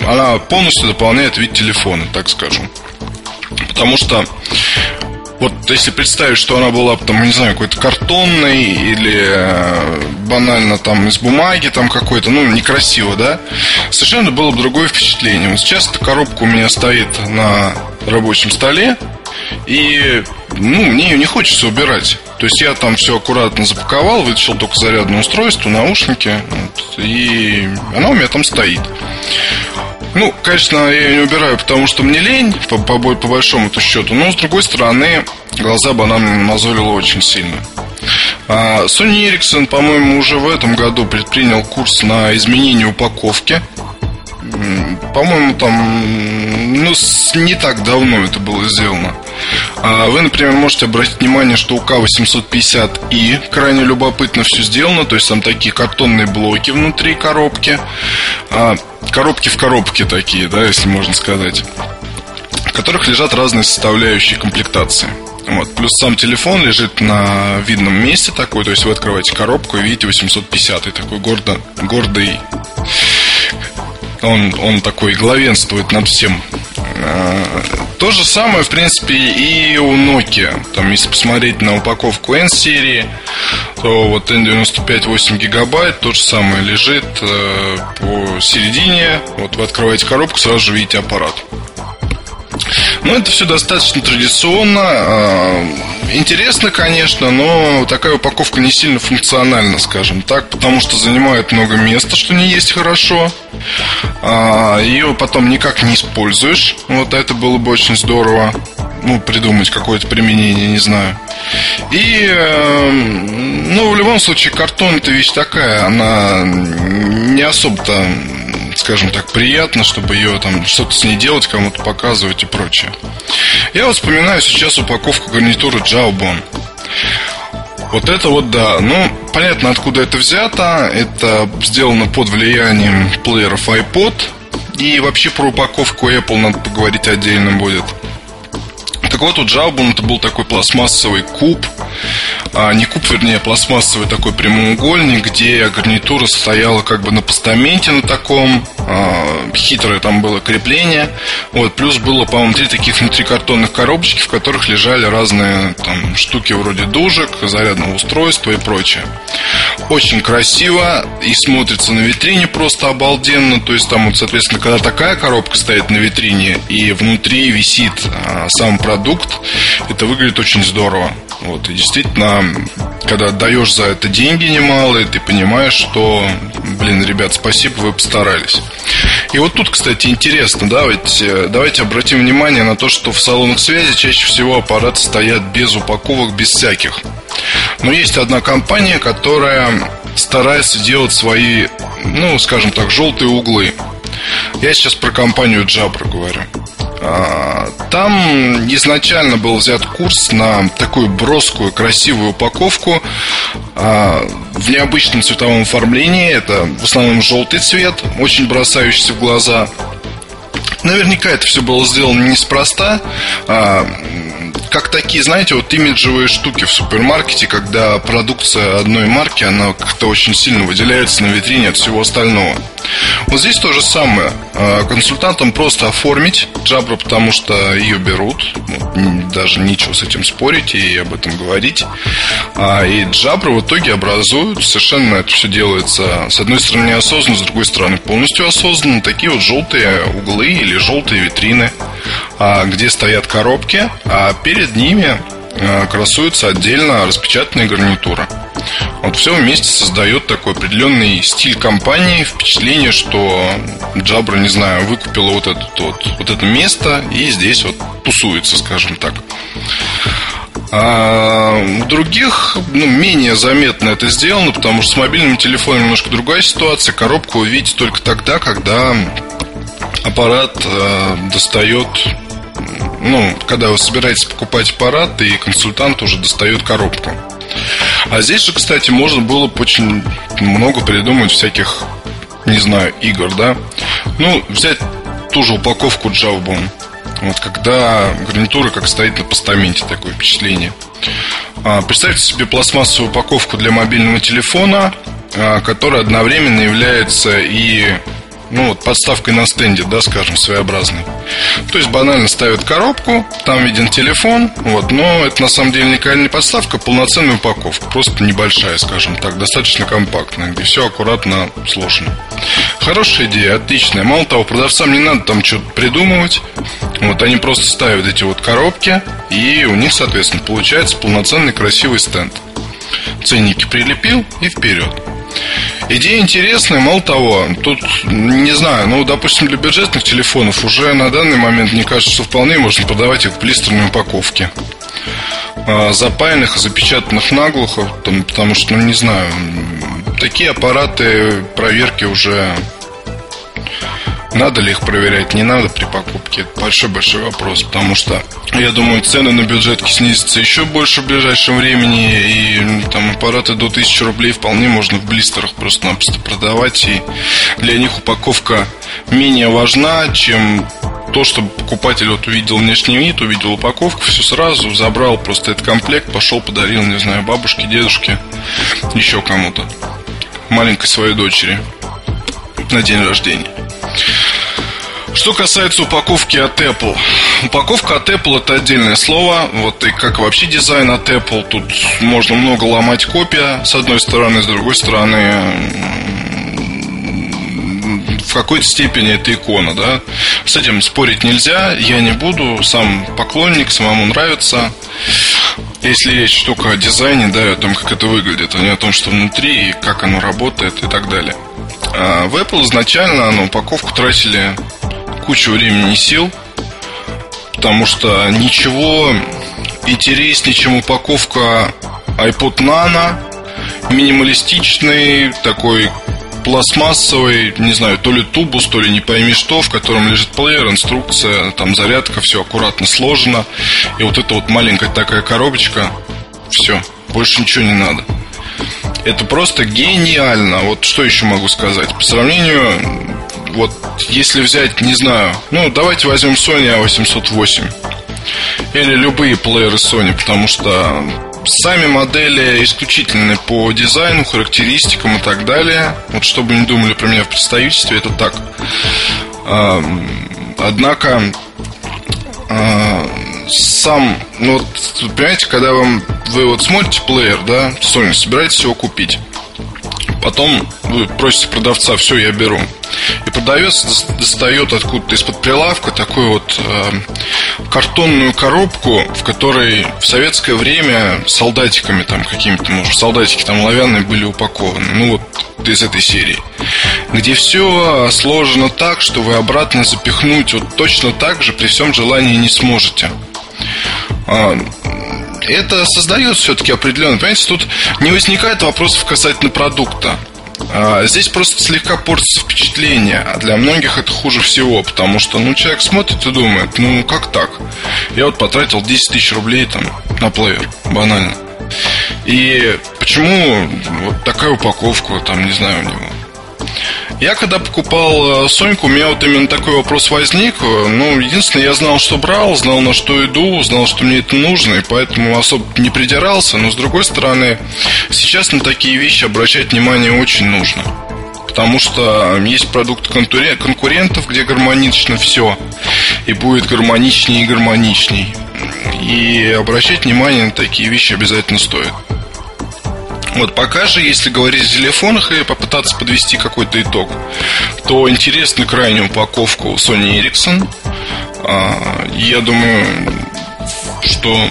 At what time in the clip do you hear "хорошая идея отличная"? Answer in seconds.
312.80-314.04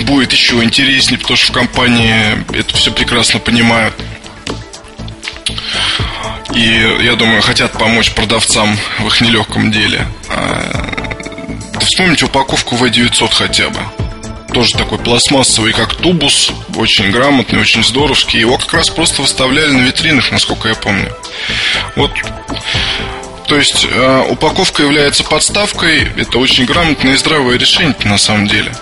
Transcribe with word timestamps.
будет 0.00 0.32
еще 0.32 0.62
интереснее, 0.62 1.18
потому 1.18 1.36
что 1.36 1.52
в 1.52 1.54
компании 1.54 2.44
это 2.56 2.76
все 2.76 2.92
прекрасно 2.92 3.40
понимают. 3.40 3.94
И, 6.54 6.98
я 7.02 7.14
думаю, 7.14 7.42
хотят 7.42 7.72
помочь 7.72 8.12
продавцам 8.12 8.76
в 9.00 9.06
их 9.06 9.20
нелегком 9.20 9.70
деле. 9.70 10.06
Да 10.28 11.80
вспомните 11.80 12.24
упаковку 12.24 12.76
V900 12.76 13.34
хотя 13.34 13.68
бы 13.68 13.80
тоже 14.58 14.72
такой 14.72 14.98
пластмассовый, 14.98 15.72
как 15.72 15.94
тубус, 15.94 16.50
очень 16.74 17.12
грамотный, 17.12 17.60
очень 17.60 17.84
здоровский. 17.84 18.40
Его 18.40 18.58
как 18.58 18.72
раз 18.74 18.90
просто 18.90 19.22
выставляли 19.22 19.70
на 19.70 19.82
витринах, 19.82 20.32
насколько 20.32 20.66
я 20.66 20.74
помню. 20.74 21.12
Вот 21.94 22.10
то 23.46 23.56
есть 23.56 23.86
э, 23.88 24.26
упаковка 24.28 24.82
является 24.82 25.22
подставкой. 25.22 26.08
Это 26.16 26.40
очень 26.40 26.64
грамотное 26.64 27.14
и 27.14 27.16
здравое 27.16 27.56
решение 27.56 27.94
на 28.02 28.18
самом 28.18 28.48
деле. 28.48 28.72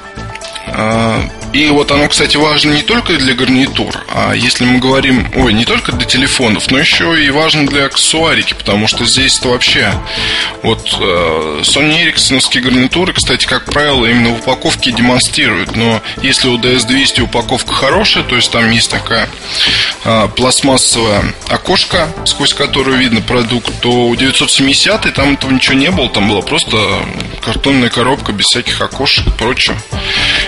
Э, 0.68 1.28
и 1.57 1.70
вот 1.70 1.90
оно, 1.90 2.07
кстати, 2.07 2.36
важно 2.36 2.72
не 2.72 2.82
только 2.82 3.14
для 3.14 3.32
гарнитур, 3.32 4.04
а 4.12 4.34
если 4.34 4.66
мы 4.66 4.78
говорим, 4.78 5.26
ой, 5.34 5.54
не 5.54 5.64
только 5.64 5.92
для 5.92 6.07
телефонов, 6.07 6.70
но 6.70 6.78
еще 6.78 7.24
и 7.24 7.30
важно 7.30 7.66
для 7.66 7.86
аксессуарики, 7.86 8.52
потому 8.52 8.86
что 8.86 9.07
здесь-то 9.07 9.48
вообще 9.48 9.90
вот 10.62 10.98
э, 11.00 11.62
Sony 11.62 12.04
Ericsson 12.04 12.61
гарнитуры, 12.61 13.14
кстати, 13.14 13.46
как 13.46 13.64
правило, 13.64 14.04
именно 14.04 14.34
в 14.34 14.40
упаковке 14.40 14.92
демонстрируют. 14.92 15.76
Но 15.76 16.02
если 16.20 16.48
у 16.48 16.59
DS200 16.59 17.22
упаковка 17.22 17.72
хорошая, 17.72 18.24
то 18.24 18.36
есть 18.36 18.52
там 18.52 18.70
есть 18.70 18.90
такая 18.90 19.26
э, 20.04 20.28
пластмассовая 20.36 21.34
окошко, 21.48 22.09
сквозь 22.26 22.52
которую 22.52 22.98
видно 22.98 23.22
продукт, 23.22 23.72
то 23.80 24.09
у 24.09 24.14
970 24.14 25.14
там 25.14 25.34
этого 25.34 25.52
ничего 25.52 25.74
не 25.74 25.90
было, 25.90 26.11
там 26.11 26.28
была 26.28 26.42
просто 26.42 26.76
картонная 27.42 27.88
коробка 27.88 28.32
без 28.32 28.46
всяких 28.46 28.78
окошек 28.82 29.26
и 29.26 29.30
прочего. 29.30 29.76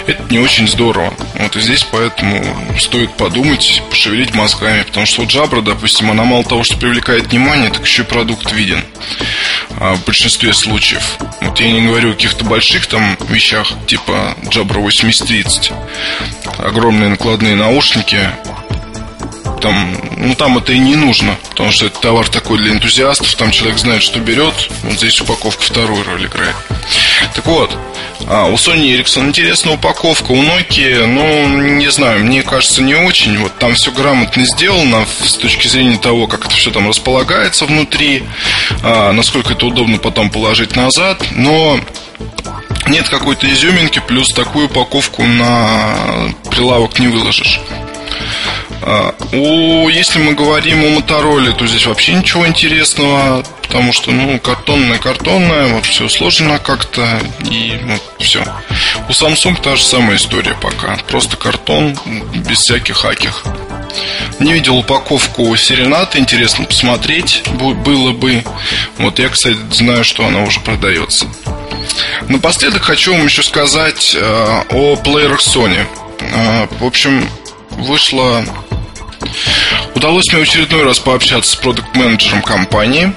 Это 0.06 0.22
не 0.30 0.38
очень 0.38 0.68
здорово 0.68 0.97
здорово. 0.98 1.14
Вот 1.34 1.56
и 1.56 1.60
здесь 1.60 1.86
поэтому 1.90 2.42
стоит 2.78 3.16
подумать, 3.16 3.82
пошевелить 3.90 4.34
мозгами, 4.34 4.82
потому 4.82 5.06
что 5.06 5.22
вот 5.22 5.30
Jabra, 5.30 5.62
допустим, 5.62 6.10
она 6.10 6.24
мало 6.24 6.44
того, 6.44 6.64
что 6.64 6.76
привлекает 6.76 7.26
внимание, 7.26 7.70
так 7.70 7.84
еще 7.84 8.02
и 8.02 8.06
продукт 8.06 8.52
виден 8.52 8.84
а, 9.78 9.94
в 9.94 10.04
большинстве 10.04 10.52
случаев. 10.52 11.18
Вот 11.40 11.60
я 11.60 11.70
не 11.70 11.86
говорю 11.86 12.10
о 12.10 12.12
каких-то 12.14 12.44
больших 12.44 12.86
там 12.86 13.16
вещах, 13.28 13.72
типа 13.86 14.36
Jabra 14.44 14.80
8030. 14.80 15.72
Огромные 16.58 17.10
накладные 17.10 17.54
наушники, 17.54 18.20
там, 19.58 19.96
ну 20.16 20.34
там 20.34 20.58
это 20.58 20.72
и 20.72 20.78
не 20.78 20.96
нужно, 20.96 21.36
потому 21.50 21.70
что 21.70 21.86
это 21.86 22.00
товар 22.00 22.28
такой 22.28 22.58
для 22.58 22.72
энтузиастов, 22.72 23.34
там 23.34 23.50
человек 23.50 23.78
знает, 23.78 24.02
что 24.02 24.20
берет, 24.20 24.54
вот 24.82 24.94
здесь 24.94 25.20
упаковка 25.20 25.62
вторую 25.62 26.04
роль 26.04 26.26
играет. 26.26 26.56
Так 27.34 27.46
вот, 27.46 27.76
А, 28.26 28.46
у 28.46 28.54
Sony 28.54 28.94
Ericsson 28.94 29.28
интересная 29.28 29.74
упаковка, 29.74 30.32
у 30.32 30.42
Nokia, 30.42 31.06
ну, 31.06 31.48
не 31.76 31.90
знаю, 31.90 32.24
мне 32.24 32.42
кажется, 32.42 32.82
не 32.82 32.94
очень. 32.94 33.38
Вот 33.38 33.56
там 33.58 33.74
все 33.74 33.92
грамотно 33.92 34.44
сделано 34.44 35.06
с 35.24 35.34
точки 35.34 35.66
зрения 35.68 35.98
того, 35.98 36.26
как 36.26 36.46
это 36.46 36.54
все 36.54 36.70
там 36.70 36.88
располагается 36.88 37.64
внутри, 37.64 38.24
а, 38.82 39.12
насколько 39.12 39.52
это 39.54 39.66
удобно 39.66 39.98
потом 39.98 40.30
положить 40.30 40.76
назад, 40.76 41.24
но 41.30 41.80
нет 42.86 43.08
какой-то 43.08 43.50
изюминки, 43.50 44.02
плюс 44.06 44.28
такую 44.32 44.66
упаковку 44.66 45.22
на 45.22 45.94
прилавок 46.50 46.98
не 46.98 47.08
выложишь. 47.08 47.60
А, 48.82 49.14
у, 49.32 49.88
если 49.88 50.18
мы 50.18 50.34
говорим 50.34 50.84
о 50.84 50.90
Мотороле, 50.90 51.52
то 51.52 51.66
здесь 51.66 51.86
вообще 51.86 52.14
ничего 52.14 52.46
интересного, 52.46 53.44
потому 53.62 53.92
что, 53.92 54.10
ну, 54.10 54.38
картонная, 54.38 54.98
картонная, 54.98 55.74
вот 55.74 55.86
все 55.86 56.08
сложно 56.08 56.58
как-то, 56.58 57.20
и 57.50 57.78
вот 57.84 58.02
все. 58.18 58.44
У 59.08 59.12
Samsung 59.12 59.60
та 59.60 59.76
же 59.76 59.84
самая 59.84 60.16
история 60.16 60.56
пока. 60.60 60.96
Просто 61.08 61.36
картон, 61.36 61.98
без 62.34 62.58
всяких 62.58 62.96
хаких. 62.96 63.44
Не 64.38 64.52
видел 64.52 64.76
упаковку 64.76 65.54
Серенаты, 65.56 66.18
интересно 66.18 66.64
посмотреть 66.64 67.42
было 67.48 68.12
бы. 68.12 68.44
Вот 68.98 69.18
я, 69.18 69.28
кстати, 69.28 69.56
знаю, 69.72 70.04
что 70.04 70.26
она 70.26 70.42
уже 70.42 70.60
продается. 70.60 71.26
Напоследок 72.28 72.82
хочу 72.82 73.12
вам 73.12 73.24
еще 73.24 73.42
сказать 73.42 74.14
э, 74.14 74.62
о 74.70 74.96
плеерах 74.96 75.40
Sony. 75.40 75.86
Э, 76.20 76.66
в 76.78 76.84
общем, 76.84 77.28
вышла 77.70 78.44
Удалось 79.94 80.32
мне 80.32 80.42
очередной 80.42 80.84
раз 80.84 80.98
пообщаться 80.98 81.52
с 81.52 81.56
продукт-менеджером 81.56 82.42
компании. 82.42 83.12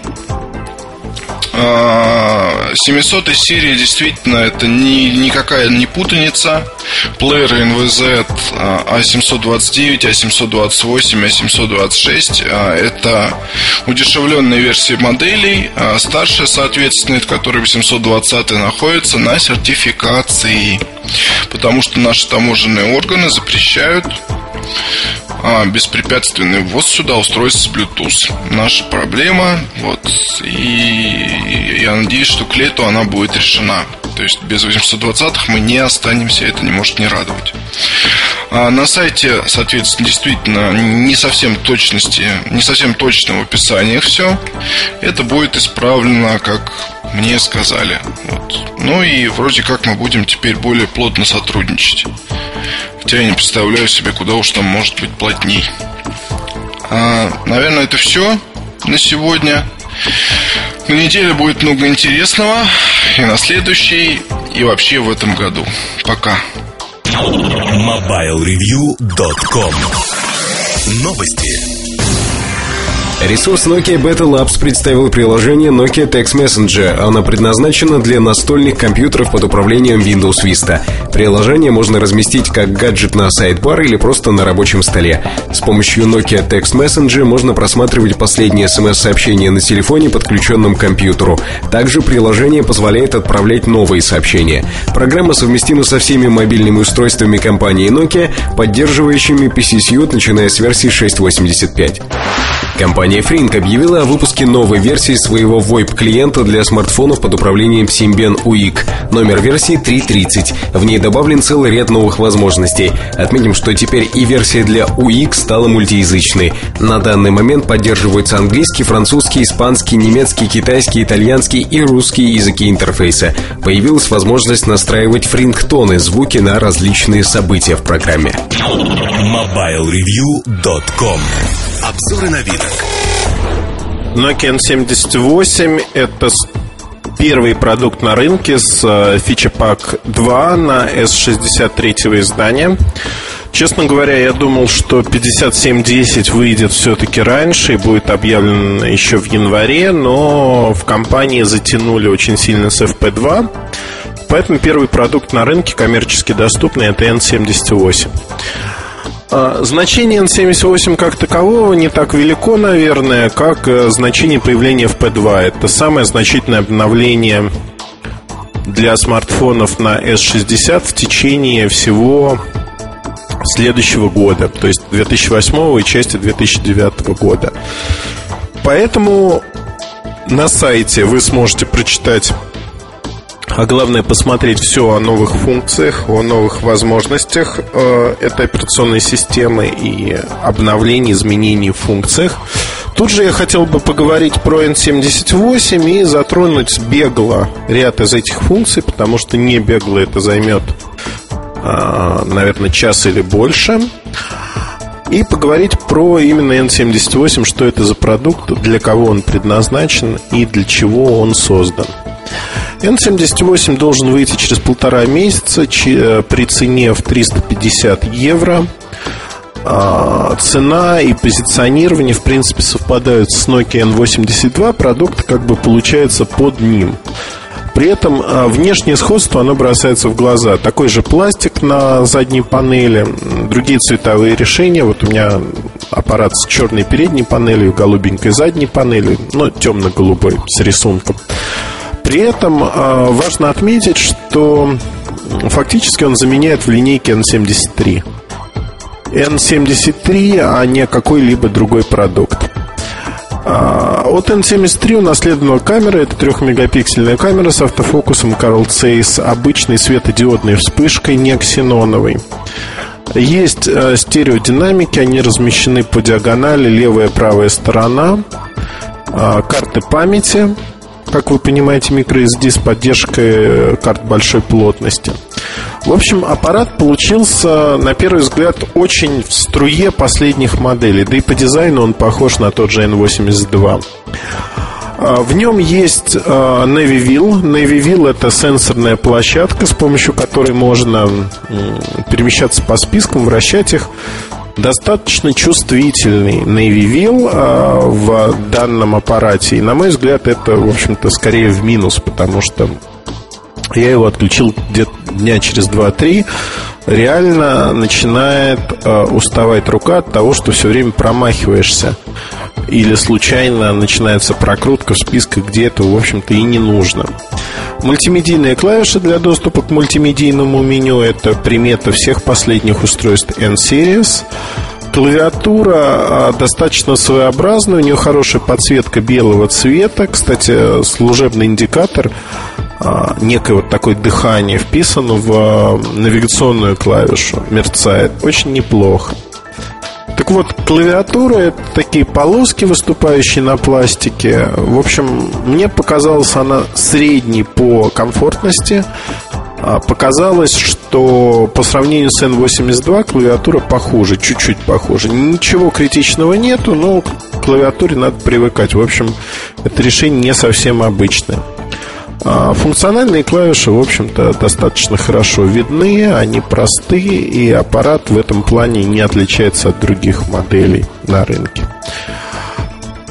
700 1.54 3.30
а, 3.30 3.34
серия 3.34 3.76
действительно 3.76 4.38
это 4.38 4.68
не, 4.68 5.10
никакая 5.12 5.70
не 5.70 5.86
путаница. 5.86 6.68
Плееры 7.20 7.62
NVZ 7.64 8.26
A729, 8.88 10.00
A728, 10.00 11.26
A726 11.28 12.48
это 12.48 13.38
удешевленные 13.88 14.62
версии 14.62 14.96
моделей. 14.96 15.70
А 15.76 15.98
старшая, 16.00 16.48
соответственно, 16.48 17.18
это 17.18 17.28
который 17.28 17.62
820 17.62 18.52
находится 18.52 19.18
на 19.20 19.38
сертификации. 19.40 20.80
Потому 21.50 21.82
что 21.82 22.00
наши 22.00 22.28
таможенные 22.28 22.96
органы 22.96 23.30
запрещают 23.30 24.06
а, 25.44 25.66
беспрепятственный 25.66 26.62
ввоз 26.62 26.86
сюда 26.86 27.16
устройств 27.16 27.62
с 27.62 27.68
Bluetooth. 27.68 28.32
Наша 28.52 28.84
проблема, 28.86 29.60
вот, 29.78 30.00
и 30.44 31.21
я 31.82 31.96
надеюсь, 31.96 32.28
что 32.28 32.46
к 32.46 32.56
лету 32.56 32.86
она 32.86 33.04
будет 33.04 33.36
решена. 33.36 33.86
То 34.16 34.24
есть 34.24 34.42
без 34.44 34.66
820-х 34.66 35.52
мы 35.52 35.60
не 35.60 35.78
останемся, 35.78 36.46
это 36.46 36.64
не 36.64 36.72
может 36.72 37.00
не 37.00 37.08
радовать. 37.08 37.54
А 38.50 38.70
на 38.70 38.86
сайте, 38.86 39.44
соответственно, 39.48 40.08
действительно 40.08 40.72
не 40.74 41.16
совсем 41.16 41.56
точности, 41.56 42.30
не 42.50 42.62
совсем 42.62 42.94
точно 42.94 43.40
в 43.40 43.42
описании 43.44 44.00
все. 44.00 44.38
Это 45.02 45.24
будет 45.24 45.56
исправлено, 45.56 46.38
как 46.40 46.74
мне 47.14 47.40
сказали. 47.40 48.00
Вот. 48.26 48.60
Ну 48.80 49.02
и 49.04 49.28
вроде 49.28 49.64
как 49.64 49.86
мы 49.86 49.96
будем 49.96 50.26
теперь 50.26 50.56
более 50.56 50.88
плотно 50.88 51.26
сотрудничать. 51.26 52.06
Хотя 53.02 53.18
я 53.18 53.26
не 53.26 53.34
представляю 53.34 53.88
себе, 53.88 54.12
куда 54.12 54.34
уж 54.34 54.52
там 54.52 54.66
может 54.66 55.00
быть 55.00 55.12
плотней. 55.12 55.64
А, 56.90 57.32
наверное, 57.46 57.86
это 57.86 57.98
все 57.98 58.38
на 58.86 58.98
сегодня. 58.98 59.66
На 60.88 60.94
неделе 60.94 61.34
будет 61.34 61.64
много 61.64 61.88
интересного. 61.88 62.68
И 63.18 63.22
на 63.22 63.38
следующей, 63.38 64.22
и 64.56 64.64
вообще 64.64 65.00
в 65.00 65.10
этом 65.10 65.34
году. 65.36 65.66
Пока. 66.04 66.38
MobileReview.com 67.06 69.74
Новости. 71.04 71.91
Ресурс 73.30 73.68
Nokia 73.68 74.02
Beta 74.02 74.26
Labs 74.26 74.60
представил 74.60 75.10
приложение 75.10 75.70
Nokia 75.70 76.10
Text 76.10 76.36
Messenger. 76.36 77.00
Оно 77.00 77.22
предназначено 77.22 78.02
для 78.02 78.20
настольных 78.20 78.78
компьютеров 78.78 79.32
под 79.32 79.44
управлением 79.44 80.00
Windows 80.02 80.44
Vista. 80.44 80.82
Приложение 81.14 81.70
можно 81.70 82.00
разместить 82.00 82.50
как 82.50 82.74
гаджет 82.74 83.14
на 83.14 83.30
сайт-бар 83.30 83.82
или 83.82 83.96
просто 83.96 84.32
на 84.32 84.44
рабочем 84.44 84.82
столе. 84.82 85.24
С 85.54 85.60
помощью 85.60 86.06
Nokia 86.06 86.46
Text 86.50 86.74
Messenger 86.74 87.24
можно 87.24 87.54
просматривать 87.54 88.18
последние 88.18 88.68
смс-сообщения 88.68 89.52
на 89.52 89.62
телефоне, 89.62 90.10
подключенном 90.10 90.76
к 90.76 90.80
компьютеру. 90.80 91.40
Также 91.70 92.02
приложение 92.02 92.64
позволяет 92.64 93.14
отправлять 93.14 93.68
новые 93.68 94.02
сообщения. 94.02 94.66
Программа 94.96 95.36
совместима 95.36 95.84
со 95.84 96.00
всеми 96.00 96.28
мобильными 96.28 96.80
устройствами 96.80 97.38
компании 97.38 97.92
Nokia, 97.92 98.32
поддерживающими 98.58 99.48
PC 99.48 99.78
Suite, 99.78 100.12
начиная 100.12 100.50
с 100.50 100.60
версии 100.60 100.90
6.85. 100.90 102.02
Компания 102.78 103.20
Frink 103.20 103.58
объявила 103.58 104.02
о 104.02 104.06
выпуске 104.06 104.46
новой 104.46 104.80
версии 104.80 105.14
своего 105.14 105.60
VoIP-клиента 105.60 106.44
для 106.44 106.64
смартфонов 106.64 107.20
под 107.22 107.34
управлением 107.36 107.86
Symbian 107.86 108.42
UIC. 108.44 108.80
Номер 109.12 109.42
версии 109.42 109.80
3.30. 109.80 110.78
В 110.78 110.86
ней 110.86 110.98
добавлен 110.98 111.42
целый 111.42 111.72
ряд 111.72 111.90
новых 111.90 112.20
возможностей. 112.20 112.92
Отметим, 113.18 113.54
что 113.54 113.74
теперь 113.74 114.10
и 114.14 114.26
версия 114.26 114.64
для 114.64 114.86
UIC 114.86 115.34
стала 115.34 115.68
мультиязычной. 115.68 116.54
На 116.80 117.00
данный 117.00 117.32
момент 117.32 117.68
поддерживаются 117.68 118.38
английский, 118.38 118.84
французский, 118.84 119.44
испанский, 119.44 119.98
немецкий, 119.98 120.48
китайский, 120.48 121.04
итальянский 121.04 121.62
и 121.62 121.82
русский 121.82 122.24
языки 122.24 122.70
интерфейса. 122.70 123.36
Появилась 123.64 124.10
возможность 124.10 124.68
настраивать 124.68 125.26
фрингтоны, 125.26 126.00
звуки 126.00 126.40
на 126.40 126.60
различные 126.60 127.24
события 127.24 127.76
в 127.76 127.84
программе. 127.84 128.34
MobileReview.com 128.50 131.22
Обзоры 131.84 132.30
новинок. 132.30 132.72
Nokia 134.16 134.56
N78 134.56 135.84
это 135.94 136.30
первый 137.18 137.56
продукт 137.56 138.02
на 138.02 138.16
рынке 138.16 138.60
с 138.60 138.82
э, 138.84 139.18
фича-пак 139.18 139.96
2 140.04 140.58
на 140.58 140.88
S63 140.88 142.20
издания. 142.20 142.78
Честно 143.52 143.86
говоря, 143.86 144.18
я 144.18 144.32
думал, 144.32 144.68
что 144.68 145.02
5710 145.02 146.30
выйдет 146.30 146.72
все-таки 146.72 147.22
раньше 147.22 147.74
и 147.74 147.78
будет 147.78 148.10
объявлен 148.10 148.84
еще 148.84 149.18
в 149.18 149.26
январе, 149.26 149.92
но 149.92 150.74
в 150.74 150.86
компании 150.86 151.42
затянули 151.42 152.08
очень 152.08 152.38
сильно 152.38 152.70
с 152.70 152.82
FP2. 152.82 153.50
Поэтому 154.30 154.60
первый 154.60 154.88
продукт 154.88 155.34
на 155.34 155.46
рынке 155.46 155.76
коммерчески 155.76 156.32
доступный 156.32 156.88
это 156.88 157.06
N78. 157.06 158.08
А, 159.34 159.64
значение 159.64 160.22
N78 160.24 160.98
как 160.98 161.16
такового 161.16 161.72
не 161.74 161.88
так 161.88 162.14
велико, 162.14 162.58
наверное, 162.58 163.30
как 163.30 163.66
э, 163.70 163.90
значение 163.90 164.42
появления 164.42 164.86
FP2. 164.86 165.38
Это 165.38 165.70
самое 165.70 166.06
значительное 166.06 166.60
обновление 166.60 167.50
для 168.66 168.98
смартфонов 168.98 169.80
на 169.80 169.98
S60 170.02 170.82
в 170.86 170.94
течение 170.94 171.70
всего 171.70 172.40
следующего 173.56 174.10
года, 174.10 174.50
то 174.50 174.68
есть 174.68 174.82
2008 174.92 175.80
и 175.80 175.84
части 175.86 176.18
2009 176.18 177.18
года. 177.18 177.54
Поэтому 178.66 179.42
на 180.30 180.50
сайте 180.50 181.06
вы 181.06 181.22
сможете 181.22 181.66
прочитать 181.66 182.34
а 183.58 183.66
главное 183.66 184.02
посмотреть 184.02 184.60
все 184.60 184.90
о 184.90 185.00
новых 185.00 185.36
функциях, 185.36 186.10
о 186.10 186.22
новых 186.24 186.62
возможностях 186.62 187.60
э, 187.60 188.16
этой 188.22 188.46
операционной 188.46 189.02
системы 189.02 189.68
и 189.68 190.18
обновлений, 190.42 191.12
изменений 191.12 191.72
в 191.72 191.78
функциях. 191.78 192.38
Тут 192.96 193.10
же 193.10 193.24
я 193.24 193.32
хотел 193.32 193.66
бы 193.66 193.80
поговорить 193.80 194.36
про 194.42 194.64
N78 194.64 196.02
и 196.02 196.04
затронуть 196.04 196.80
бегло 196.80 197.50
ряд 197.68 198.00
из 198.00 198.14
этих 198.14 198.42
функций, 198.42 198.84
потому 198.84 199.18
что 199.18 199.38
не 199.38 199.60
бегло 199.60 199.98
это 200.00 200.20
займет, 200.20 200.64
э, 201.64 202.24
наверное, 202.26 202.70
час 202.70 203.06
или 203.06 203.22
больше. 203.22 203.82
И 205.10 205.24
поговорить 205.24 205.78
про 205.90 206.20
именно 206.20 206.54
N78, 206.54 207.44
что 207.44 207.66
это 207.66 207.84
за 207.84 207.96
продукт, 207.96 208.50
для 208.62 208.80
кого 208.80 209.08
он 209.08 209.22
предназначен 209.22 210.20
и 210.32 210.46
для 210.46 210.64
чего 210.64 211.20
он 211.20 211.36
создан. 211.36 211.86
N78 212.82 213.78
должен 213.78 214.12
выйти 214.12 214.36
через 214.36 214.60
полтора 214.60 215.06
месяца 215.06 215.64
э, 215.64 216.24
при 216.28 216.46
цене 216.46 216.94
в 216.94 217.02
350 217.02 218.14
евро. 218.14 218.66
А, 219.64 220.36
цена 220.40 221.02
и 221.02 221.14
позиционирование, 221.14 222.16
в 222.16 222.24
принципе, 222.24 222.64
совпадают 222.64 223.32
с 223.32 223.48
Nokia 223.48 223.96
N82. 223.96 224.74
Продукт 224.74 225.24
как 225.24 225.46
бы 225.46 225.56
получается 225.56 226.26
под 226.26 226.60
ним. 226.60 226.96
При 227.74 227.88
этом 227.88 228.22
а, 228.26 228.48
внешнее 228.48 228.98
сходство, 228.98 229.42
оно 229.42 229.56
бросается 229.56 230.10
в 230.10 230.16
глаза. 230.16 230.58
Такой 230.58 230.90
же 230.90 231.02
пластик 231.02 231.62
на 231.62 232.06
задней 232.06 232.42
панели, 232.42 233.08
другие 233.50 233.80
цветовые 233.80 234.36
решения. 234.36 234.84
Вот 234.84 235.04
у 235.04 235.08
меня 235.08 235.40
аппарат 235.92 236.36
с 236.36 236.48
черной 236.48 236.84
передней 236.84 237.24
панелью, 237.24 237.74
голубенькой 237.74 238.32
задней 238.32 238.68
панелью, 238.68 239.18
но 239.34 239.50
темно-голубой 239.50 240.38
с 240.48 240.60
рисунком. 240.62 241.16
При 242.12 242.20
этом 242.20 242.62
а, 242.62 243.06
важно 243.10 243.50
отметить, 243.50 243.96
что 243.96 244.76
фактически 245.44 246.04
он 246.04 246.18
заменяет 246.18 246.68
в 246.68 246.70
линейке 246.70 247.14
N73. 247.14 248.04
N73, 249.06 250.40
а 250.42 250.66
не 250.66 250.88
какой-либо 250.88 251.48
другой 251.48 251.86
продукт. 251.86 252.52
А, 253.46 254.04
от 254.08 254.30
N73 254.30 254.96
унаследовала 254.96 255.60
камера. 255.60 256.00
Это 256.00 256.18
трехмегапиксельная 256.18 257.16
камера 257.16 257.50
с 257.50 257.62
автофокусом 257.62 258.34
Carl 258.34 258.68
Zeiss, 258.68 259.22
обычной 259.22 259.78
светодиодной 259.78 260.56
вспышкой, 260.56 261.16
не 261.16 261.38
ксеноновой. 261.38 262.18
Есть 263.16 263.70
э, 263.70 263.96
стереодинамики, 263.96 265.00
они 265.00 265.22
размещены 265.22 265.86
по 265.86 266.02
диагонали, 266.02 266.68
левая 266.68 267.08
и 267.08 267.10
правая 267.10 267.48
сторона. 267.48 268.20
Карты 269.06 269.80
памяти, 269.80 270.56
как 271.12 271.32
вы 271.32 271.40
понимаете, 271.40 271.94
microSD 271.94 272.50
с 272.50 272.58
поддержкой 272.58 273.76
карт 273.78 274.04
большой 274.06 274.42
плотности. 274.42 275.12
В 275.86 275.92
общем, 275.92 276.24
аппарат 276.24 276.78
получился, 276.78 277.78
на 277.78 277.94
первый 277.94 278.22
взгляд, 278.22 278.58
очень 278.76 279.24
в 279.24 279.34
струе 279.34 279.92
последних 279.92 280.60
моделей. 280.60 281.04
Да 281.04 281.18
и 281.18 281.22
по 281.22 281.36
дизайну 281.36 281.82
он 281.82 281.94
похож 281.94 282.40
на 282.40 282.52
тот 282.52 282.72
же 282.72 282.84
N82. 282.84 283.84
А, 284.98 285.16
в 285.22 285.34
нем 285.34 285.58
есть 285.58 286.16
а, 286.16 286.66
NaviVille. 286.66 287.42
NaviVille 287.42 288.12
это 288.12 288.30
сенсорная 288.30 288.96
площадка, 288.96 289.66
с 289.66 289.74
помощью 289.74 290.14
которой 290.14 290.54
можно 290.54 291.10
перемещаться 292.12 292.62
по 292.62 292.78
спискам, 292.78 293.26
вращать 293.26 293.74
их. 293.74 293.90
Достаточно 294.58 295.34
чувствительный 295.34 296.42
NaviVille 296.42 297.30
а, 297.32 297.80
в 297.82 298.50
данном 298.50 298.96
аппарате. 298.96 299.58
И, 299.58 299.62
на 299.62 299.74
мой 299.74 299.90
взгляд, 299.90 300.28
это, 300.28 300.56
в 300.56 300.70
общем-то, 300.70 301.10
скорее 301.10 301.50
в 301.50 301.64
минус, 301.64 302.00
потому 302.00 302.42
что 302.42 302.70
я 303.76 303.92
его 303.92 304.06
отключил 304.06 304.54
где-то 304.70 304.92
дня 305.14 305.40
через 305.40 305.70
2-3. 305.70 306.26
Реально 306.88 307.74
начинает 307.74 308.60
уставать 308.86 309.70
рука 309.70 310.00
от 310.00 310.12
того, 310.12 310.34
что 310.34 310.52
все 310.52 310.68
время 310.68 310.92
промахиваешься 310.92 311.96
или 312.68 312.96
случайно 312.96 313.74
начинается 313.74 314.34
прокрутка 314.34 314.94
в 314.94 314.98
списках, 314.98 315.48
где 315.48 315.66
это, 315.66 315.84
в 315.84 315.96
общем-то, 315.96 316.34
и 316.34 316.42
не 316.42 316.60
нужно. 316.60 317.06
Мультимедийные 317.84 318.56
клавиши 318.56 319.00
для 319.00 319.20
доступа 319.20 319.62
к 319.62 319.72
мультимедийному 319.72 320.62
меню– 320.62 321.02
это 321.02 321.34
примета 321.34 321.92
всех 321.92 322.24
последних 322.24 322.84
устройств 322.84 323.38
N-Series. 323.40 324.24
Клавиатура 324.94 325.76
а, 325.76 326.34
достаточно 326.38 326.96
своеобразная, 326.96 327.80
у 327.80 327.84
нее 327.84 327.96
хорошая 327.96 328.42
подсветка 328.42 329.00
белого 329.00 329.48
цвета. 329.48 330.06
Кстати, 330.08 330.84
служебный 330.84 331.46
индикатор 331.46 332.12
а, 332.80 333.16
некое 333.22 333.56
вот 333.56 333.70
такое 333.70 333.96
дыхание 333.96 334.58
вписано 334.58 335.14
в 335.14 335.32
а, 335.34 335.78
навигационную 335.94 336.76
клавишу, 336.76 337.44
мерцает. 337.50 338.12
Очень 338.24 338.54
неплохо. 338.54 339.16
Так 340.18 340.32
вот, 340.32 340.54
клавиатура 340.66 341.38
это 341.38 341.62
такие 341.74 342.06
полоски, 342.06 342.66
выступающие 342.66 343.44
на 343.44 343.58
пластике. 343.58 344.50
В 344.56 344.78
общем, 344.78 345.32
мне 345.46 345.68
показалась 345.68 346.36
она 346.36 346.64
средней 346.76 347.44
по 347.44 347.90
комфортности. 347.90 348.84
А, 349.64 349.80
показалось, 349.80 350.56
что 350.56 351.50
по 351.54 351.62
сравнению 351.62 352.10
с 352.10 352.24
N82 352.24 353.12
клавиатура 353.12 353.60
похуже, 353.60 354.18
чуть-чуть 354.18 354.58
похуже. 354.58 355.10
Ничего 355.10 355.70
критичного 355.70 356.34
нету, 356.34 356.74
но 356.74 357.02
к 357.02 357.44
клавиатуре 357.44 357.96
надо 357.96 358.20
привыкать. 358.22 358.74
В 358.74 358.82
общем, 358.82 359.14
это 359.64 359.84
решение 359.84 360.20
не 360.20 360.34
совсем 360.34 360.82
обычное. 360.82 361.40
А 362.24 362.54
функциональные 362.54 363.24
клавиши, 363.24 363.72
в 363.72 363.80
общем-то, 363.80 364.34
достаточно 364.34 364.96
хорошо 364.96 365.44
видны, 365.44 366.14
они 366.14 366.40
простые, 366.40 367.18
и 367.20 367.52
аппарат 367.52 368.10
в 368.10 368.18
этом 368.18 368.44
плане 368.44 368.84
не 368.84 369.02
отличается 369.02 369.70
от 369.70 369.80
других 369.80 370.30
моделей 370.30 370.86
на 371.08 371.26
рынке. 371.26 371.64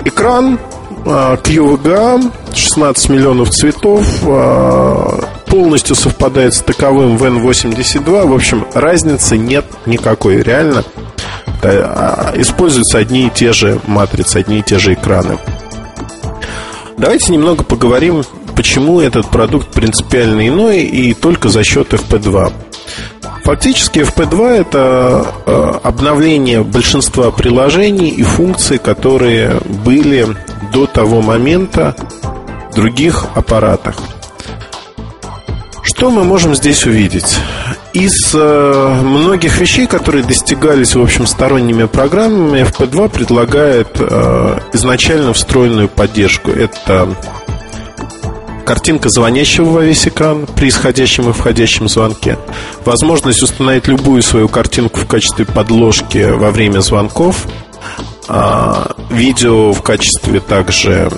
Экран 0.05 0.59
QVGA, 1.05 2.31
а, 2.53 2.55
16 2.55 3.09
миллионов 3.09 3.51
цветов, 3.51 4.07
а, 4.23 5.19
полностью 5.47 5.97
совпадает 5.97 6.55
с 6.55 6.61
таковым 6.61 7.17
в 7.17 7.25
N82. 7.25 8.27
В 8.27 8.33
общем, 8.33 8.65
разницы 8.75 9.37
нет 9.37 9.65
никакой, 9.87 10.43
реально. 10.43 10.85
Используются 12.37 12.99
одни 12.99 13.27
и 13.27 13.31
те 13.31 13.53
же 13.53 13.81
матрицы, 13.87 14.39
одни 14.39 14.61
и 14.61 14.63
те 14.63 14.79
же 14.79 14.95
экраны. 14.95 15.37
Давайте 16.97 17.33
немного 17.33 17.65
поговорим 17.65 18.23
почему 18.61 19.01
этот 19.01 19.27
продукт 19.31 19.69
принципиально 19.71 20.47
иной 20.47 20.83
и 20.83 21.15
только 21.15 21.49
за 21.49 21.65
счет 21.65 21.95
FP2. 21.95 22.53
Фактически 23.43 24.01
FP2 24.01 24.49
это 24.49 25.27
э, 25.47 25.73
обновление 25.83 26.63
большинства 26.63 27.31
приложений 27.31 28.11
и 28.11 28.23
функций, 28.23 28.77
которые 28.77 29.63
были 29.83 30.27
до 30.75 30.85
того 30.85 31.23
момента 31.23 31.97
в 32.71 32.75
других 32.75 33.29
аппаратах. 33.35 33.97
Что 35.83 36.11
мы 36.11 36.25
можем 36.25 36.55
здесь 36.55 36.85
увидеть? 36.85 37.39
Из 37.95 38.35
э, 38.35 39.01
многих 39.03 39.59
вещей, 39.59 39.87
которые 39.87 40.23
достигались, 40.23 40.95
в 40.95 41.03
общем, 41.03 41.27
сторонними 41.27 41.87
программами, 41.87 42.61
FP2 42.61 43.09
предлагает 43.09 43.89
э, 43.99 44.59
изначально 44.75 45.33
встроенную 45.33 45.89
поддержку. 45.89 46.51
Это 46.51 47.09
картинка 48.61 49.09
звонящего 49.09 49.71
во 49.71 49.83
весь 49.83 50.07
экран 50.07 50.47
при 50.47 50.69
исходящем 50.69 51.31
и 51.31 51.33
входящем 51.33 51.89
звонке, 51.89 52.39
возможность 52.85 53.43
установить 53.43 53.89
любую 53.89 54.23
свою 54.23 54.49
картинку 54.49 55.01
в 55.01 55.07
качестве 55.07 55.45
подложки 55.45 56.31
во 56.31 56.51
время 56.51 56.81
звонков, 56.81 57.47
а, 58.29 58.95
видео 59.11 59.73
в 59.73 59.83
качестве 59.83 60.41
также 60.41 61.11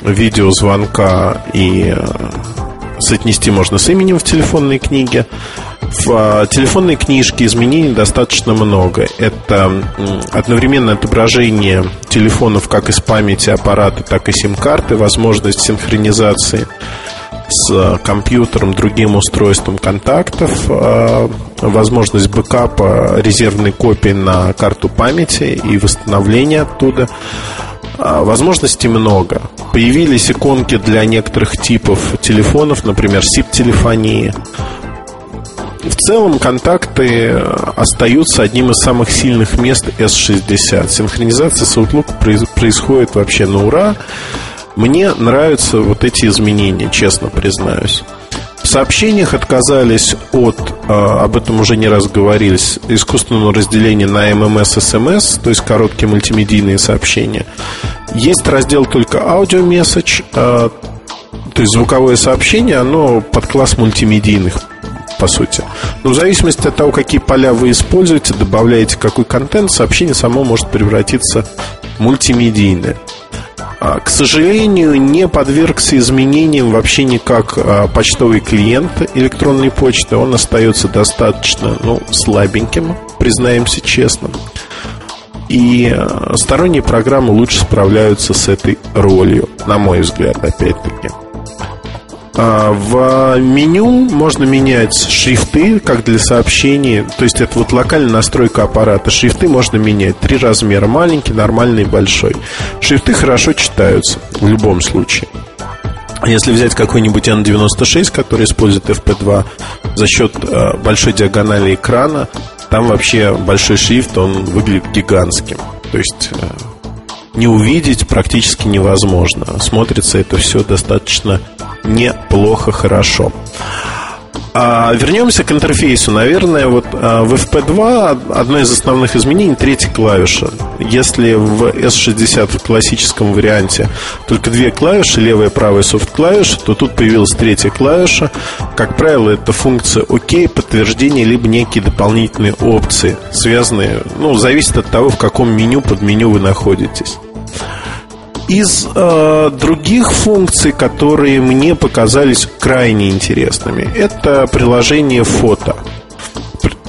видеозвонка 0.00 1.44
и 1.52 1.94
э, 1.94 2.06
соотнести 2.98 3.50
можно 3.50 3.78
с 3.78 3.88
именем 3.88 4.18
в 4.18 4.24
телефонной 4.24 4.78
книге. 4.78 5.26
В 5.80 6.10
а, 6.10 6.46
телефонной 6.46 6.96
книжке 6.96 7.46
изменений 7.46 7.92
достаточно 7.92 8.54
много. 8.54 9.06
Это 9.18 9.70
одновременное 10.32 10.94
отображение 10.94 11.84
телефонов 12.08 12.68
как 12.68 12.88
из 12.88 13.00
памяти 13.00 13.50
аппарата, 13.50 14.02
так 14.02 14.28
и 14.28 14.32
сим-карты, 14.32 14.96
возможность 14.96 15.60
синхронизации 15.60 16.66
с 17.48 17.98
компьютером, 18.02 18.74
другим 18.74 19.16
устройством 19.16 19.78
контактов, 19.78 20.64
а, 20.68 21.30
возможность 21.60 22.28
бэкапа 22.28 23.20
резервной 23.20 23.72
копии 23.72 24.10
на 24.10 24.52
карту 24.52 24.88
памяти 24.88 25.60
и 25.62 25.78
восстановления 25.78 26.62
оттуда. 26.62 27.08
А, 27.98 28.22
возможностей 28.24 28.88
много. 28.88 29.42
Появились 29.72 30.30
иконки 30.30 30.76
для 30.76 31.04
некоторых 31.04 31.56
типов 31.56 32.16
телефонов, 32.20 32.84
например, 32.84 33.22
SIP-телефонии. 33.22 34.34
В 35.82 35.96
целом 35.96 36.38
контакты 36.38 37.30
остаются 37.76 38.42
одним 38.42 38.70
из 38.70 38.76
самых 38.76 39.10
сильных 39.10 39.58
мест 39.58 39.86
S60. 39.98 40.88
Синхронизация 40.88 41.66
с 41.66 41.76
Outlook 41.76 42.18
происходит 42.54 43.14
вообще 43.14 43.46
на 43.46 43.66
ура. 43.66 43.94
Мне 44.76 45.12
нравятся 45.12 45.80
вот 45.80 46.02
эти 46.02 46.26
изменения, 46.26 46.88
честно 46.90 47.28
признаюсь. 47.28 48.02
Сообщениях 48.74 49.34
отказались 49.34 50.16
от, 50.32 50.58
э, 50.88 50.92
об 50.92 51.36
этом 51.36 51.60
уже 51.60 51.76
не 51.76 51.86
раз 51.86 52.08
говорились, 52.08 52.80
искусственного 52.88 53.54
разделения 53.54 54.08
на 54.08 54.32
MMS, 54.32 54.78
SMS, 54.78 55.40
то 55.40 55.50
есть 55.50 55.60
короткие 55.60 56.08
мультимедийные 56.08 56.78
сообщения. 56.78 57.46
Есть 58.16 58.44
раздел 58.48 58.84
только 58.84 59.22
аудио 59.22 59.62
месседж, 59.62 60.22
э, 60.32 60.70
то 61.54 61.62
есть 61.62 61.72
звуковое 61.72 62.16
сообщение, 62.16 62.78
оно 62.78 63.20
под 63.20 63.46
класс 63.46 63.78
мультимедийных 63.78 64.60
по 65.20 65.28
сути. 65.28 65.62
Но 66.02 66.10
в 66.10 66.14
зависимости 66.14 66.66
от 66.66 66.74
того, 66.74 66.90
какие 66.90 67.20
поля 67.20 67.52
вы 67.52 67.70
используете, 67.70 68.34
добавляете 68.34 68.96
какой 68.96 69.24
контент, 69.24 69.70
сообщение 69.70 70.14
само 70.14 70.42
может 70.42 70.68
превратиться 70.72 71.46
в 71.96 72.00
мультимедийное. 72.00 72.96
А, 73.86 74.00
к 74.00 74.08
сожалению, 74.08 74.98
не 74.98 75.28
подвергся 75.28 75.98
изменениям 75.98 76.70
вообще 76.70 77.04
никак 77.04 77.58
а, 77.58 77.86
почтовый 77.86 78.40
клиент 78.40 79.10
электронной 79.14 79.70
почты. 79.70 80.16
Он 80.16 80.32
остается 80.32 80.88
достаточно 80.88 81.76
ну, 81.82 82.00
слабеньким, 82.10 82.96
признаемся 83.18 83.82
честно. 83.82 84.30
И 85.50 85.92
а, 85.94 86.32
сторонние 86.36 86.82
программы 86.82 87.32
лучше 87.32 87.60
справляются 87.60 88.32
с 88.32 88.48
этой 88.48 88.78
ролью, 88.94 89.50
на 89.66 89.76
мой 89.76 90.00
взгляд, 90.00 90.42
опять-таки. 90.42 91.23
А, 92.36 92.72
в 92.72 93.38
меню 93.38 93.86
можно 93.86 94.44
менять 94.44 94.96
шрифты, 94.96 95.78
как 95.78 96.04
для 96.04 96.18
сообщений. 96.18 97.04
То 97.16 97.24
есть 97.24 97.40
это 97.40 97.58
вот 97.58 97.72
локальная 97.72 98.12
настройка 98.12 98.64
аппарата. 98.64 99.10
Шрифты 99.10 99.48
можно 99.48 99.76
менять. 99.76 100.18
Три 100.18 100.36
размера. 100.36 100.86
Маленький, 100.86 101.32
нормальный, 101.32 101.84
большой. 101.84 102.34
Шрифты 102.80 103.14
хорошо 103.14 103.52
читаются 103.52 104.18
в 104.40 104.48
любом 104.48 104.80
случае. 104.80 105.28
Если 106.26 106.52
взять 106.52 106.74
какой-нибудь 106.74 107.28
N96, 107.28 108.10
который 108.12 108.46
использует 108.46 108.86
FP2 108.86 109.44
за 109.94 110.06
счет 110.06 110.32
э, 110.42 110.76
большой 110.78 111.12
диагонали 111.12 111.74
экрана, 111.74 112.28
там 112.70 112.88
вообще 112.88 113.34
большой 113.34 113.76
шрифт, 113.76 114.16
он 114.16 114.44
выглядит 114.44 114.90
гигантским. 114.92 115.58
То 115.92 115.98
есть 115.98 116.30
э, 116.32 116.73
не 117.34 117.46
увидеть 117.46 118.06
практически 118.06 118.66
невозможно. 118.66 119.58
Смотрится 119.60 120.18
это 120.18 120.36
все 120.36 120.62
достаточно 120.62 121.40
неплохо, 121.84 122.72
хорошо. 122.72 123.32
А 124.56 124.92
вернемся 124.94 125.42
к 125.42 125.50
интерфейсу. 125.50 126.12
Наверное, 126.12 126.68
вот 126.68 126.86
а, 126.92 127.24
в 127.24 127.34
FP2 127.34 128.32
одно 128.32 128.60
из 128.60 128.70
основных 128.70 129.16
изменений 129.16 129.56
третья 129.56 129.90
клавиша. 129.90 130.48
Если 130.78 131.34
в 131.34 131.64
S60 131.70 132.58
в 132.58 132.62
классическом 132.62 133.32
варианте 133.32 133.88
только 134.28 134.50
две 134.52 134.70
клавиши, 134.70 135.20
левая 135.20 135.48
и 135.48 135.52
правая 135.52 135.82
софт-клавиши, 135.82 136.60
то 136.60 136.76
тут 136.76 136.94
появилась 136.94 137.32
третья 137.32 137.70
клавиша. 137.70 138.30
Как 138.76 138.96
правило, 138.96 139.30
это 139.30 139.50
функция 139.50 140.04
ОК, 140.04 140.52
подтверждение, 140.54 141.24
либо 141.24 141.48
некие 141.48 141.82
дополнительные 141.82 142.54
опции, 142.54 143.16
связанные, 143.32 144.02
ну, 144.20 144.34
зависит 144.34 144.76
от 144.76 144.86
того, 144.86 145.10
в 145.10 145.18
каком 145.18 145.50
меню 145.50 145.80
под 145.80 146.00
меню 146.00 146.30
вы 146.30 146.38
находитесь. 146.38 147.18
Из 148.48 148.86
э, 148.94 149.50
других 149.58 150.12
функций, 150.12 150.72
которые 150.72 151.40
мне 151.40 151.74
показались 151.74 152.48
крайне 152.60 153.10
интересными, 153.10 153.88
это 153.96 154.46
приложение 154.46 155.24
фото. 155.24 155.76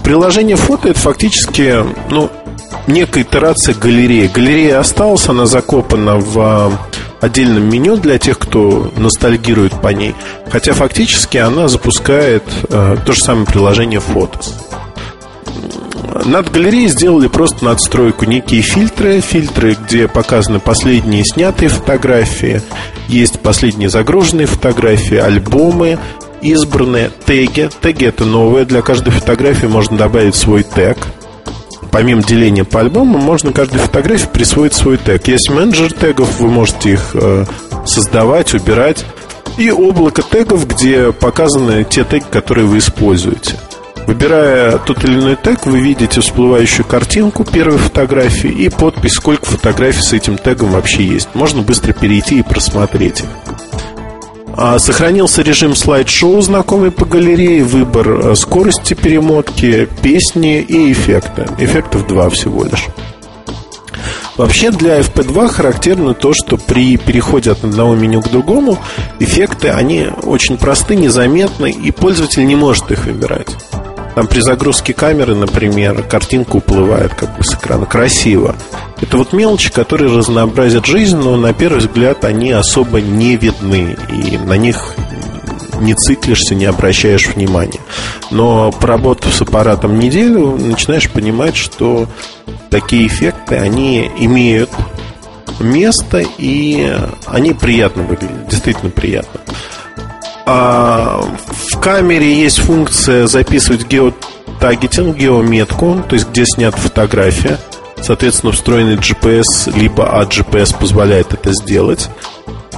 Приложение 0.03 0.57
фото 0.57 0.89
это 0.89 0.99
фактически 0.99 1.83
ну, 2.09 2.29
некая 2.87 3.23
итерация 3.23 3.73
галереи. 3.73 4.27
Галерея 4.27 4.79
осталась, 4.79 5.27
она 5.27 5.45
закопана 5.45 6.17
в 6.17 6.37
э, 6.39 7.25
отдельном 7.25 7.69
меню 7.69 7.97
для 7.97 8.17
тех, 8.17 8.37
кто 8.37 8.91
ностальгирует 8.97 9.81
по 9.81 9.89
ней. 9.89 10.15
Хотя 10.51 10.73
фактически 10.73 11.37
она 11.37 11.67
запускает 11.67 12.43
э, 12.69 12.97
то 13.05 13.13
же 13.13 13.23
самое 13.23 13.45
приложение 13.45 13.99
фото. 13.99 14.39
Над 16.25 16.51
галереей 16.51 16.87
сделали 16.87 17.27
просто 17.27 17.65
надстройку, 17.65 18.25
некие 18.25 18.61
фильтры, 18.61 19.19
фильтры, 19.21 19.77
где 19.87 20.07
показаны 20.07 20.59
последние 20.59 21.23
снятые 21.23 21.69
фотографии, 21.69 22.61
есть 23.07 23.39
последние 23.39 23.89
загруженные 23.89 24.47
фотографии, 24.47 25.17
альбомы, 25.17 25.99
избранные 26.41 27.11
теги. 27.25 27.69
Теги 27.81 28.05
это 28.05 28.25
новые, 28.25 28.65
для 28.65 28.81
каждой 28.81 29.11
фотографии 29.11 29.67
можно 29.67 29.97
добавить 29.97 30.35
свой 30.35 30.63
тег. 30.63 30.97
Помимо 31.91 32.23
деления 32.23 32.63
по 32.63 32.81
альбомам, 32.81 33.21
можно 33.21 33.53
каждой 33.53 33.77
фотографии 33.77 34.27
присвоить 34.31 34.73
свой 34.73 34.97
тег. 34.97 35.27
Есть 35.27 35.49
менеджер 35.49 35.93
тегов, 35.93 36.39
вы 36.39 36.49
можете 36.49 36.93
их 36.93 37.11
э, 37.13 37.45
создавать, 37.85 38.53
убирать. 38.53 39.05
И 39.57 39.71
облако 39.71 40.21
тегов, 40.21 40.67
где 40.67 41.13
показаны 41.13 41.85
те 41.85 42.03
теги, 42.03 42.25
которые 42.29 42.67
вы 42.67 42.79
используете. 42.79 43.55
Выбирая 44.07 44.77
тот 44.77 45.03
или 45.03 45.15
иной 45.15 45.35
тег, 45.35 45.65
вы 45.65 45.79
видите 45.79 46.21
всплывающую 46.21 46.85
картинку 46.85 47.43
первой 47.43 47.77
фотографии 47.77 48.49
и 48.49 48.69
подпись, 48.69 49.13
сколько 49.13 49.45
фотографий 49.45 50.01
с 50.01 50.13
этим 50.13 50.37
тегом 50.37 50.71
вообще 50.71 51.03
есть. 51.03 51.29
Можно 51.33 51.63
быстро 51.63 51.91
перейти 51.93 52.39
и 52.39 52.43
просмотреть 52.43 53.21
их. 53.21 53.25
А, 54.57 54.79
сохранился 54.79 55.41
режим 55.41 55.75
слайд-шоу, 55.75 56.39
знакомый 56.41 56.91
по 56.91 57.05
галерее, 57.05 57.63
выбор 57.63 58.09
э, 58.09 58.35
скорости 58.35 58.93
перемотки, 58.93 59.89
песни 60.01 60.61
и 60.61 60.93
эффекта. 60.93 61.49
Эффектов 61.57 62.07
два 62.07 62.29
всего 62.29 62.63
лишь. 62.63 62.85
Вообще 64.37 64.71
для 64.71 64.99
FP2 64.99 65.47
характерно 65.49 66.13
то, 66.13 66.33
что 66.33 66.57
при 66.57 66.97
переходе 66.97 67.51
от 67.51 67.63
одного 67.63 67.95
меню 67.95 68.21
к 68.21 68.29
другому 68.29 68.77
эффекты, 69.19 69.69
они 69.69 70.07
очень 70.23 70.57
просты, 70.57 70.95
незаметны, 70.95 71.71
и 71.71 71.91
пользователь 71.91 72.45
не 72.45 72.55
может 72.55 72.91
их 72.91 73.05
выбирать. 73.05 73.47
Там 74.15 74.27
при 74.27 74.39
загрузке 74.39 74.93
камеры, 74.93 75.35
например, 75.35 76.01
картинка 76.03 76.55
уплывает 76.55 77.13
как 77.13 77.37
бы 77.37 77.43
с 77.43 77.53
экрана. 77.53 77.85
Красиво. 77.85 78.55
Это 79.01 79.17
вот 79.17 79.33
мелочи, 79.33 79.69
которые 79.71 80.15
разнообразят 80.15 80.85
жизнь, 80.85 81.17
но 81.17 81.35
на 81.35 81.53
первый 81.53 81.79
взгляд 81.79 82.23
они 82.23 82.51
особо 82.51 83.01
не 83.01 83.35
видны. 83.35 83.97
И 84.11 84.37
на 84.37 84.57
них 84.57 84.95
не 85.81 85.93
циклишься, 85.93 86.55
не 86.55 86.65
обращаешь 86.65 87.27
внимания. 87.27 87.81
Но 88.31 88.71
поработав 88.71 89.33
с 89.33 89.41
аппаратом 89.41 89.99
неделю, 89.99 90.57
начинаешь 90.57 91.09
понимать, 91.09 91.57
что 91.57 92.07
такие 92.69 93.07
эффекты, 93.07 93.55
они 93.55 94.09
имеют 94.17 94.69
место, 95.59 96.23
и 96.37 96.95
они 97.25 97.53
приятно 97.53 98.03
выглядят, 98.03 98.47
действительно 98.47 98.91
приятно. 98.91 99.41
А 100.45 101.21
в 101.47 101.79
камере 101.79 102.31
есть 102.33 102.59
функция 102.59 103.25
записывать 103.25 103.87
геотаггетинг, 103.87 105.17
геометку, 105.17 106.03
то 106.07 106.13
есть 106.13 106.29
где 106.29 106.45
снята 106.45 106.77
фотография. 106.77 107.57
Соответственно, 108.01 108.51
встроенный 108.51 108.97
GPS 108.97 109.75
либо 109.75 110.03
AdGPS 110.03 110.77
позволяет 110.77 111.33
это 111.33 111.51
сделать. 111.53 112.09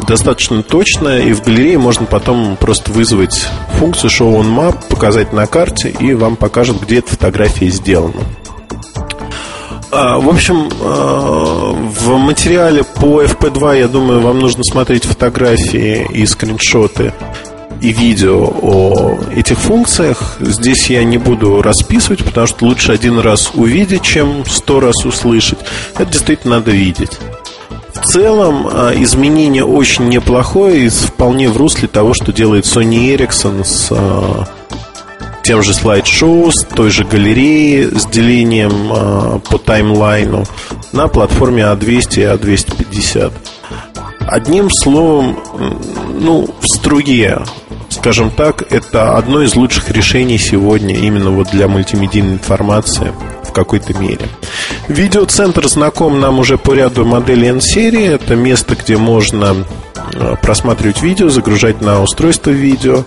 Достаточно 0.08 0.64
точно, 0.64 1.20
и 1.20 1.34
в 1.34 1.44
галерее 1.44 1.78
можно 1.78 2.06
потом 2.06 2.56
просто 2.56 2.92
вызвать 2.92 3.48
функцию 3.74 4.10
Show 4.10 4.40
on 4.40 4.56
Map, 4.56 4.88
показать 4.88 5.34
на 5.34 5.48
карте, 5.48 5.90
и 5.90 6.14
вам 6.14 6.38
покажет, 6.38 6.80
где 6.80 7.00
эта 7.00 7.10
фотография 7.10 7.70
сделана. 7.70 8.22
А, 9.92 10.20
в 10.20 10.30
общем, 10.30 10.70
а, 10.82 11.74
в 11.74 12.18
материале 12.18 12.84
по 12.84 13.24
FP2, 13.24 13.80
я 13.80 13.88
думаю, 13.88 14.22
вам 14.22 14.40
нужно 14.40 14.64
смотреть 14.64 15.04
фотографии 15.04 16.08
и 16.14 16.26
скриншоты 16.26 17.14
и 17.82 17.92
видео 17.92 18.52
о 18.62 19.20
этих 19.36 19.58
функциях. 19.58 20.38
Здесь 20.40 20.90
я 20.90 21.04
не 21.04 21.18
буду 21.18 21.62
расписывать, 21.62 22.24
потому 22.24 22.48
что 22.48 22.66
лучше 22.66 22.92
один 22.92 23.20
раз 23.20 23.52
увидеть, 23.54 24.04
чем 24.04 24.44
сто 24.46 24.80
раз 24.80 25.06
услышать. 25.06 25.60
Это 25.96 26.12
действительно 26.12 26.56
надо 26.56 26.72
видеть. 26.72 27.12
В 27.94 28.06
целом 28.06 28.68
а, 28.72 28.94
изменение 28.96 29.66
очень 29.66 30.08
неплохое 30.08 30.86
и 30.86 30.90
вполне 30.90 31.50
в 31.50 31.58
русле 31.58 31.88
того, 31.88 32.14
что 32.14 32.32
делает 32.32 32.66
Sony 32.66 33.16
Ericsson 33.16 33.64
с 33.64 33.88
а, 33.92 34.46
тем 35.44 35.64
же 35.64 35.74
слайд-шоу, 35.74 36.52
с 36.52 36.64
той 36.66 36.92
же 36.92 37.06
галереей, 37.06 37.86
с 37.86 38.06
делением 38.06 38.92
а, 38.92 39.40
по 39.40 39.58
таймлайну 39.58 40.46
на 40.92 41.08
платформе 41.08 41.64
A200 41.64 42.18
и 42.18 42.22
A250. 42.22 43.32
Одним 44.20 44.70
словом, 44.70 45.40
ну, 46.20 46.50
в 46.60 46.68
струе 46.68 47.44
скажем 47.98 48.30
так, 48.30 48.72
это 48.72 49.18
одно 49.18 49.42
из 49.42 49.56
лучших 49.56 49.90
решений 49.90 50.38
сегодня 50.38 50.96
именно 50.96 51.32
вот 51.32 51.50
для 51.50 51.68
мультимедийной 51.68 52.34
информации 52.34 53.12
в 53.44 53.52
какой-то 53.52 53.94
мере. 53.94 54.28
Видеоцентр 54.88 55.68
знаком 55.68 56.20
нам 56.20 56.40
уже 56.40 56.58
по 56.58 56.74
ряду 56.74 57.06
моделей 57.06 57.48
N-серии. 57.48 58.06
Это 58.06 58.36
место, 58.36 58.76
где 58.76 58.98
можно 58.98 59.66
э, 60.14 60.36
просматривать 60.42 61.02
видео, 61.02 61.30
загружать 61.30 61.82
на 61.82 62.02
устройство 62.02 62.52
видео. 62.52 63.04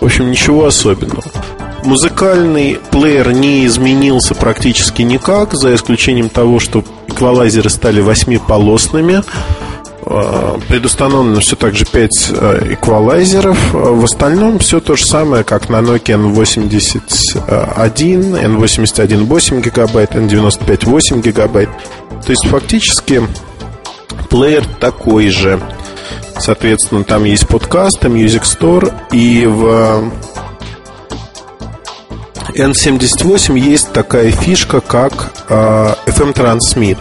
В 0.00 0.04
общем, 0.04 0.30
ничего 0.30 0.66
особенного. 0.66 1.24
Музыкальный 1.84 2.78
плеер 2.90 3.32
не 3.32 3.64
изменился 3.66 4.34
практически 4.34 5.02
никак, 5.02 5.54
за 5.54 5.74
исключением 5.74 6.28
того, 6.28 6.58
что 6.60 6.84
эквалайзеры 7.06 7.70
стали 7.70 8.00
восьмиполосными. 8.00 9.22
Э, 9.22 9.22
предустановлено 10.68 11.40
все 11.40 11.56
так 11.56 11.74
же 11.74 11.84
5 11.84 12.30
э, 12.30 12.74
эквалайзеров. 12.74 13.72
В 13.72 14.04
остальном 14.04 14.60
все 14.60 14.78
то 14.80 14.94
же 14.94 15.04
самое, 15.04 15.42
как 15.42 15.68
на 15.68 15.80
Nokia 15.80 16.16
N81, 16.32 17.42
N81 18.56 19.24
8 19.24 19.60
гигабайт, 19.62 20.12
N95 20.12 20.88
8 20.88 21.20
гигабайт. 21.22 21.68
То 22.24 22.30
есть 22.30 22.46
фактически 22.46 23.22
плеер 24.30 24.64
такой 24.80 25.30
же. 25.30 25.60
Соответственно, 26.38 27.02
там 27.02 27.24
есть 27.24 27.48
подкасты, 27.48 28.06
Music 28.08 28.42
Store, 28.42 28.94
и 29.10 29.46
в 29.46 30.12
N78 32.54 33.58
есть 33.58 33.92
такая 33.92 34.30
фишка, 34.30 34.80
как 34.80 35.32
э, 35.48 35.94
FM 36.06 36.32
Transmit. 36.32 36.98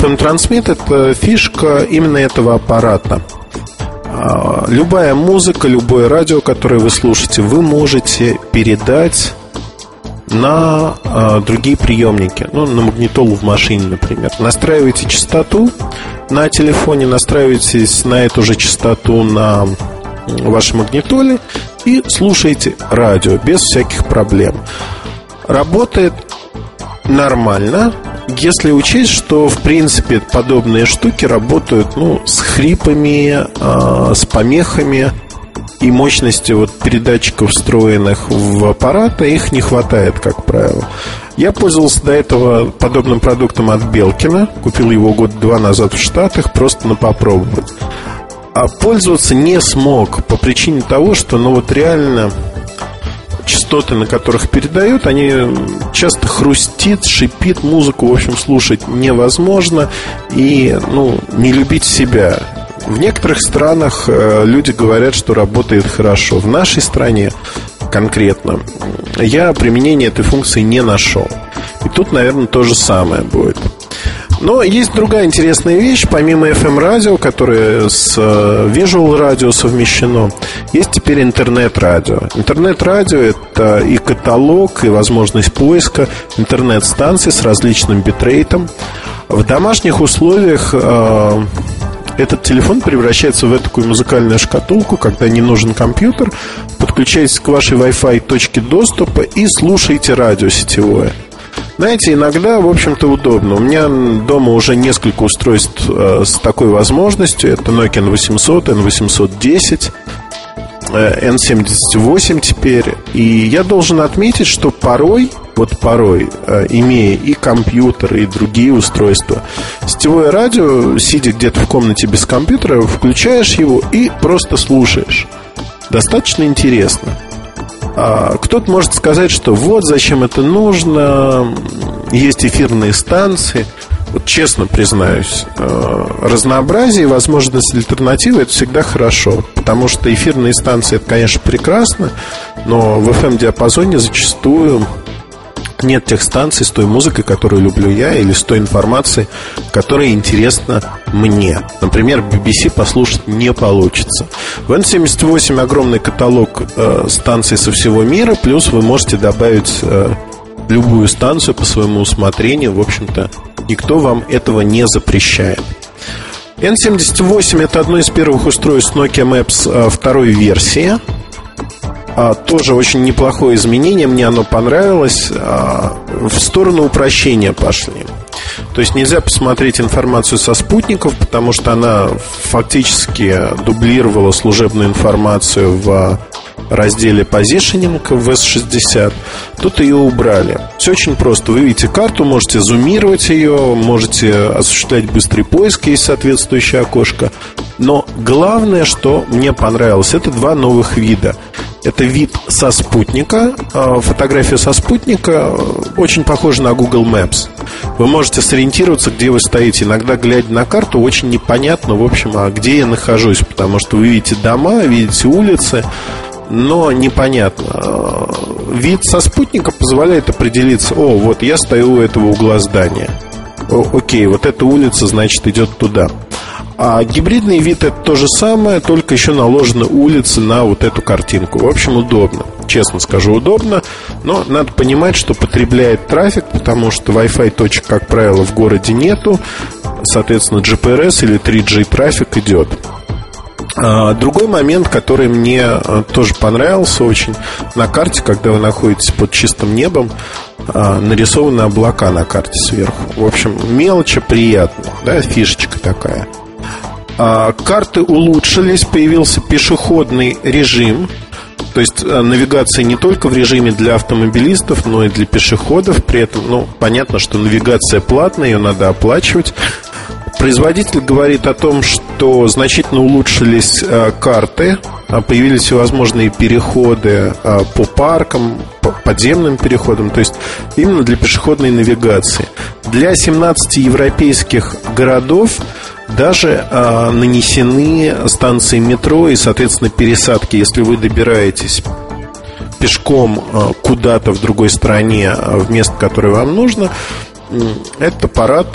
FM 0.00 0.16
Transmit 0.16 0.72
это 0.72 1.12
фишка 1.12 1.82
именно 1.82 2.16
этого 2.16 2.54
аппарата. 2.54 3.20
Э, 4.06 4.64
любая 4.68 5.14
музыка, 5.14 5.68
любое 5.68 6.08
радио, 6.08 6.40
которое 6.40 6.80
вы 6.80 6.88
слушаете, 6.88 7.42
вы 7.42 7.60
можете 7.60 8.40
передать 8.50 9.34
на 10.28 10.94
э, 11.04 11.42
другие 11.44 11.76
приемники, 11.76 12.48
ну, 12.50 12.64
на 12.64 12.80
магнитолу 12.80 13.34
в 13.34 13.42
машине, 13.42 13.88
например. 13.88 14.30
Настраиваете 14.38 15.06
частоту 15.06 15.70
на 16.30 16.48
телефоне, 16.48 17.06
настраиваетесь 17.06 18.06
на 18.06 18.24
эту 18.24 18.42
же 18.42 18.54
частоту 18.54 19.22
на 19.22 19.66
вашей 20.26 20.76
магнитоле 20.76 21.38
и 21.84 22.02
слушаете 22.08 22.74
радио 22.90 23.36
без 23.36 23.60
всяких 23.60 24.06
проблем. 24.06 24.54
Работает 25.46 26.14
нормально, 27.04 27.92
если 28.38 28.70
учесть, 28.70 29.10
что 29.10 29.48
в 29.48 29.58
принципе 29.62 30.20
подобные 30.20 30.86
штуки 30.86 31.24
работают 31.24 31.96
ну, 31.96 32.20
с 32.24 32.40
хрипами, 32.40 33.46
э, 33.58 34.14
с 34.14 34.26
помехами 34.26 35.12
и 35.80 35.90
мощности 35.90 36.52
вот 36.52 36.70
передатчиков, 36.70 37.50
встроенных 37.50 38.30
в 38.30 38.64
аппарат, 38.66 39.22
их 39.22 39.52
не 39.52 39.60
хватает, 39.60 40.20
как 40.20 40.44
правило. 40.44 40.86
Я 41.36 41.52
пользовался 41.52 42.04
до 42.04 42.12
этого 42.12 42.70
подобным 42.70 43.18
продуктом 43.18 43.70
от 43.70 43.82
Белкина. 43.84 44.48
Купил 44.62 44.90
его 44.90 45.14
год-два 45.14 45.58
назад 45.58 45.94
в 45.94 45.98
Штатах, 45.98 46.52
просто 46.52 46.86
на 46.86 46.96
попробовать. 46.96 47.72
А 48.52 48.68
пользоваться 48.68 49.34
не 49.34 49.60
смог 49.60 50.24
по 50.26 50.36
причине 50.36 50.82
того, 50.82 51.14
что 51.14 51.38
ну 51.38 51.54
вот 51.54 51.72
реально 51.72 52.30
частоты, 53.50 53.94
на 53.94 54.06
которых 54.06 54.48
передают, 54.48 55.06
они 55.06 55.32
часто 55.92 56.28
хрустит, 56.28 57.04
шипит, 57.04 57.62
музыку, 57.62 58.06
в 58.06 58.12
общем, 58.12 58.36
слушать 58.36 58.86
невозможно 58.88 59.90
и, 60.34 60.78
ну, 60.88 61.18
не 61.32 61.52
любить 61.52 61.84
себя. 61.84 62.38
В 62.86 62.98
некоторых 62.98 63.40
странах 63.40 64.04
э, 64.08 64.44
люди 64.46 64.70
говорят, 64.70 65.14
что 65.14 65.34
работает 65.34 65.86
хорошо. 65.86 66.38
В 66.38 66.46
нашей 66.46 66.80
стране 66.80 67.30
конкретно 67.90 68.60
я 69.18 69.52
применения 69.52 70.06
этой 70.06 70.24
функции 70.24 70.60
не 70.60 70.80
нашел. 70.82 71.28
И 71.84 71.88
тут, 71.88 72.12
наверное, 72.12 72.46
то 72.46 72.62
же 72.62 72.74
самое 72.74 73.22
будет. 73.22 73.58
Но 74.40 74.62
есть 74.62 74.94
другая 74.94 75.26
интересная 75.26 75.76
вещь, 75.76 76.06
помимо 76.10 76.48
FM-радио, 76.48 77.18
которое 77.18 77.90
с 77.90 78.14
э, 78.16 78.70
Visual 78.72 79.18
радио 79.18 79.52
совмещено, 79.52 80.30
есть 80.72 80.92
теперь 80.92 81.22
интернет-радио. 81.22 82.20
Интернет-радио– 82.34 83.18
это 83.20 83.80
и 83.80 83.98
каталог, 83.98 84.82
и 84.84 84.88
возможность 84.88 85.52
поиска 85.52 86.08
интернет-станций 86.38 87.32
с 87.32 87.42
различным 87.42 88.00
битрейтом. 88.00 88.68
В 89.28 89.44
домашних 89.44 90.00
условиях 90.00 90.70
э, 90.72 91.42
этот 92.16 92.42
телефон 92.42 92.80
превращается 92.80 93.46
в 93.46 93.58
такую 93.58 93.88
музыкальную 93.88 94.38
шкатулку, 94.38 94.96
когда 94.96 95.28
не 95.28 95.42
нужен 95.42 95.74
компьютер, 95.74 96.32
подключаетесь 96.78 97.40
к 97.40 97.48
вашей 97.48 97.76
Wi-Fi 97.76 98.20
точке 98.20 98.62
доступа 98.62 99.20
и 99.20 99.46
слушаете 99.46 100.14
радио 100.14 100.48
сетевое. 100.48 101.12
Знаете, 101.78 102.12
иногда, 102.12 102.60
в 102.60 102.68
общем-то, 102.68 103.08
удобно. 103.08 103.54
У 103.54 103.58
меня 103.58 103.88
дома 103.88 104.52
уже 104.52 104.76
несколько 104.76 105.22
устройств 105.22 105.88
э, 105.88 106.24
с 106.26 106.38
такой 106.38 106.68
возможностью. 106.68 107.52
Это 107.52 107.72
Nokia 107.72 108.04
N800, 108.04 108.64
N810, 108.66 109.92
э, 110.92 111.30
N78 111.30 112.40
теперь. 112.40 112.94
И 113.14 113.22
я 113.22 113.62
должен 113.62 114.00
отметить, 114.00 114.46
что 114.46 114.70
порой, 114.70 115.30
вот 115.56 115.78
порой, 115.78 116.28
э, 116.46 116.66
имея 116.68 117.16
и 117.16 117.32
компьютер, 117.32 118.14
и 118.14 118.26
другие 118.26 118.74
устройства, 118.74 119.42
сетевое 119.86 120.30
радио, 120.30 120.98
сидя 120.98 121.32
где-то 121.32 121.60
в 121.60 121.66
комнате 121.66 122.06
без 122.06 122.26
компьютера, 122.26 122.82
включаешь 122.82 123.54
его 123.54 123.82
и 123.90 124.10
просто 124.20 124.56
слушаешь. 124.58 125.26
Достаточно 125.88 126.44
интересно. 126.44 127.16
А, 128.02 128.38
кто-то 128.38 128.70
может 128.70 128.94
сказать, 128.94 129.30
что 129.30 129.54
вот 129.54 129.84
зачем 129.84 130.24
это 130.24 130.40
нужно, 130.40 131.54
есть 132.12 132.46
эфирные 132.46 132.94
станции. 132.94 133.66
Вот 134.12 134.24
честно 134.24 134.66
признаюсь, 134.66 135.44
э, 135.58 136.06
разнообразие 136.22 137.02
и 137.02 137.06
возможность 137.06 137.74
альтернативы 137.74 138.42
это 138.42 138.50
всегда 138.50 138.82
хорошо. 138.82 139.44
Потому 139.54 139.86
что 139.86 140.12
эфирные 140.12 140.54
станции 140.54 140.96
это, 140.96 141.04
конечно, 141.04 141.40
прекрасно, 141.44 142.10
но 142.64 142.98
в 142.98 143.08
FM-диапазоне 143.10 143.98
зачастую 143.98 144.86
нет 145.82 146.04
тех 146.04 146.22
станций 146.22 146.64
с 146.66 146.70
той 146.70 146.86
музыкой, 146.86 147.24
которую 147.24 147.62
люблю 147.62 147.90
я, 147.90 148.14
или 148.14 148.32
с 148.32 148.42
той 148.42 148.58
информацией, 148.58 149.26
которая 149.72 150.08
интересна 150.08 150.82
мне. 151.12 151.60
Например, 151.80 152.20
BBC 152.20 152.70
послушать 152.70 153.26
не 153.26 153.52
получится. 153.52 154.26
В 154.66 154.72
N78 154.72 155.60
огромный 155.60 155.98
каталог 155.98 156.62
э, 156.76 157.06
станций 157.08 157.56
со 157.56 157.72
всего 157.72 158.02
мира, 158.02 158.34
плюс 158.34 158.68
вы 158.68 158.82
можете 158.82 159.16
добавить 159.16 159.78
э, 159.82 160.14
любую 160.68 161.08
станцию 161.08 161.54
по 161.54 161.64
своему 161.64 162.00
усмотрению. 162.00 162.72
В 162.72 162.80
общем-то, 162.80 163.30
никто 163.68 163.98
вам 163.98 164.24
этого 164.28 164.60
не 164.60 164.86
запрещает. 164.86 165.60
N78 166.58 167.62
это 167.62 167.80
одно 167.80 167.98
из 167.98 168.10
первых 168.10 168.46
устройств 168.46 168.94
Nokia 168.94 169.24
Maps 169.24 169.70
э, 169.70 169.88
второй 169.88 170.28
версии 170.28 170.98
тоже 172.46 172.74
очень 172.74 173.02
неплохое 173.04 173.56
изменение, 173.56 174.06
мне 174.06 174.26
оно 174.26 174.44
понравилось. 174.44 175.30
А, 175.34 175.96
в 176.08 176.38
сторону 176.38 176.84
упрощения 176.84 177.52
пошли. 177.52 178.06
То 178.74 178.80
есть 178.80 178.94
нельзя 178.94 179.20
посмотреть 179.20 179.80
информацию 179.80 180.38
со 180.38 180.54
спутников, 180.54 181.14
потому 181.16 181.52
что 181.52 181.72
она 181.72 182.08
фактически 182.44 183.36
дублировала 183.64 184.32
служебную 184.32 184.88
информацию 184.88 185.76
в 185.76 186.18
разделе 186.70 187.24
Positioning 187.24 188.00
в 188.14 188.30
S60. 188.30 189.12
Тут 189.60 189.80
ее 189.80 189.96
убрали. 189.96 190.58
Все 190.78 190.92
очень 190.92 191.16
просто. 191.16 191.52
Вы 191.52 191.60
видите 191.60 191.88
карту, 191.88 192.24
можете 192.24 192.60
зумировать 192.60 193.28
ее, 193.28 193.74
можете 193.74 194.32
осуществлять 194.32 195.10
быстрый 195.10 195.42
поиск, 195.42 195.86
есть 195.86 196.04
соответствующее 196.04 196.80
окошко. 196.80 197.30
Но 197.78 198.04
главное, 198.16 198.84
что 198.84 199.24
мне 199.28 199.52
понравилось, 199.52 200.14
это 200.14 200.30
два 200.30 200.54
новых 200.54 200.96
вида. 200.96 201.34
Это 201.82 202.04
вид 202.04 202.34
со 202.48 202.70
спутника. 202.72 203.54
А, 203.72 204.00
фотография 204.00 204.58
со 204.58 204.74
спутника 204.74 205.50
очень 205.96 206.24
похожа 206.24 206.62
на 206.62 206.74
Google 206.74 207.04
Maps. 207.04 207.48
Вы 207.98 208.06
можете 208.06 208.42
сориентироваться, 208.42 209.10
где 209.10 209.30
вы 209.30 209.40
стоите. 209.40 209.84
Иногда, 209.84 210.16
глядя 210.16 210.52
на 210.52 210.66
карту, 210.66 211.00
очень 211.00 211.30
непонятно, 211.30 211.94
в 211.94 212.02
общем, 212.02 212.32
а 212.34 212.50
где 212.50 212.78
я 212.78 212.86
нахожусь, 212.86 213.38
потому 213.38 213.78
что 213.78 213.96
вы 213.96 214.08
видите 214.08 214.36
дома, 214.42 214.82
видите 214.82 215.28
улицы, 215.28 215.84
но 216.50 216.92
непонятно. 216.92 218.28
Вид 218.72 219.04
со 219.04 219.20
спутника 219.20 219.70
позволяет 219.70 220.28
определиться, 220.28 220.94
о, 220.94 221.16
вот 221.16 221.42
я 221.42 221.56
стою 221.56 221.94
у 221.94 222.00
этого 222.00 222.26
угла 222.26 222.58
здания. 222.58 223.10
О, 223.70 223.86
окей, 223.92 224.26
вот 224.26 224.46
эта 224.46 224.64
улица, 224.64 225.06
значит, 225.06 225.46
идет 225.46 225.70
туда. 225.78 226.08
А 226.82 227.04
гибридный 227.04 227.58
вид 227.58 227.84
это 227.84 227.94
то 228.02 228.16
же 228.16 228.26
самое, 228.26 228.80
только 228.80 229.14
еще 229.14 229.32
наложены 229.32 229.84
улицы 229.84 230.40
на 230.40 230.64
вот 230.64 230.82
эту 230.82 231.02
картинку. 231.02 231.58
В 231.58 231.66
общем, 231.68 231.98
удобно. 231.98 232.46
Честно 232.66 233.00
скажу, 233.00 233.34
удобно. 233.34 233.82
Но 234.24 234.44
надо 234.48 234.72
понимать, 234.72 235.14
что 235.14 235.34
потребляет 235.34 236.06
трафик, 236.06 236.46
потому 236.46 236.90
что 236.90 237.12
Wi-Fi 237.12 237.50
точек, 237.50 237.86
как 237.86 238.06
правило, 238.06 238.46
в 238.46 238.54
городе 238.54 238.94
нету. 238.94 239.38
Соответственно, 240.04 240.60
GPRS 240.60 241.24
или 241.24 241.38
3G 241.38 241.84
трафик 241.84 242.38
идет. 242.38 242.68
А, 243.76 244.14
другой 244.14 244.46
момент, 244.46 244.88
который 244.88 245.28
мне 245.28 245.62
а, 245.64 246.02
тоже 246.02 246.34
понравился 246.34 247.04
очень 247.04 247.34
на 247.74 247.86
карте, 247.86 248.22
когда 248.22 248.50
вы 248.50 248.58
находитесь 248.58 249.10
под 249.12 249.30
чистым 249.30 249.74
небом, 249.74 250.10
а, 250.68 251.00
нарисованы 251.00 251.62
облака 251.62 252.10
на 252.10 252.24
карте 252.24 252.58
сверху. 252.58 253.02
В 253.16 253.24
общем, 253.24 253.56
мелочи 253.76 254.20
приятно, 254.20 254.84
да, 255.04 255.20
фишечка 255.20 255.78
такая. 255.78 256.26
Карты 257.16 258.00
улучшились, 258.00 258.86
появился 258.86 259.42
пешеходный 259.42 260.38
режим. 260.42 261.06
То 261.74 261.80
есть 261.80 262.02
навигация 262.02 262.82
не 262.82 262.96
только 262.96 263.28
в 263.28 263.36
режиме 263.36 263.72
для 263.72 263.96
автомобилистов, 263.96 264.86
но 264.86 265.04
и 265.04 265.10
для 265.10 265.26
пешеходов. 265.26 266.02
При 266.02 266.20
этом, 266.20 266.44
ну, 266.48 266.68
понятно, 266.78 267.18
что 267.18 267.36
навигация 267.36 268.00
платная, 268.00 268.48
ее 268.48 268.58
надо 268.58 268.88
оплачивать. 268.88 269.52
Производитель 270.40 271.00
говорит 271.00 271.46
о 271.46 271.52
том, 271.52 271.82
что 271.82 272.48
значительно 272.48 273.02
улучшились 273.02 273.84
э, 273.86 274.10
карты, 274.18 274.78
а 275.06 275.20
появились 275.20 275.64
всевозможные 275.64 276.30
переходы 276.30 277.34
э, 277.44 277.58
по 277.74 277.84
паркам, 277.84 278.54
по 278.80 278.90
подземным 278.90 279.58
переходам, 279.58 280.08
то 280.08 280.20
есть 280.20 280.32
именно 280.76 281.02
для 281.02 281.16
пешеходной 281.16 281.70
навигации. 281.70 282.46
Для 282.90 283.14
17 283.14 283.76
европейских 283.76 284.76
городов 284.96 285.58
даже 286.16 286.64
э, 286.70 287.10
нанесены 287.10 288.26
станции 288.26 288.78
метро 288.78 289.28
и, 289.28 289.36
соответственно, 289.36 289.90
пересадки, 289.90 290.56
если 290.56 290.80
вы 290.80 290.96
добираетесь 290.96 291.82
пешком 292.78 293.44
куда-то 293.82 294.32
в 294.32 294.40
другой 294.40 294.70
стране, 294.70 295.34
в 295.34 295.70
место, 295.70 295.92
которое 295.98 296.32
вам 296.32 296.56
нужно, 296.56 296.88
этот 297.98 298.24
аппарат, 298.24 298.66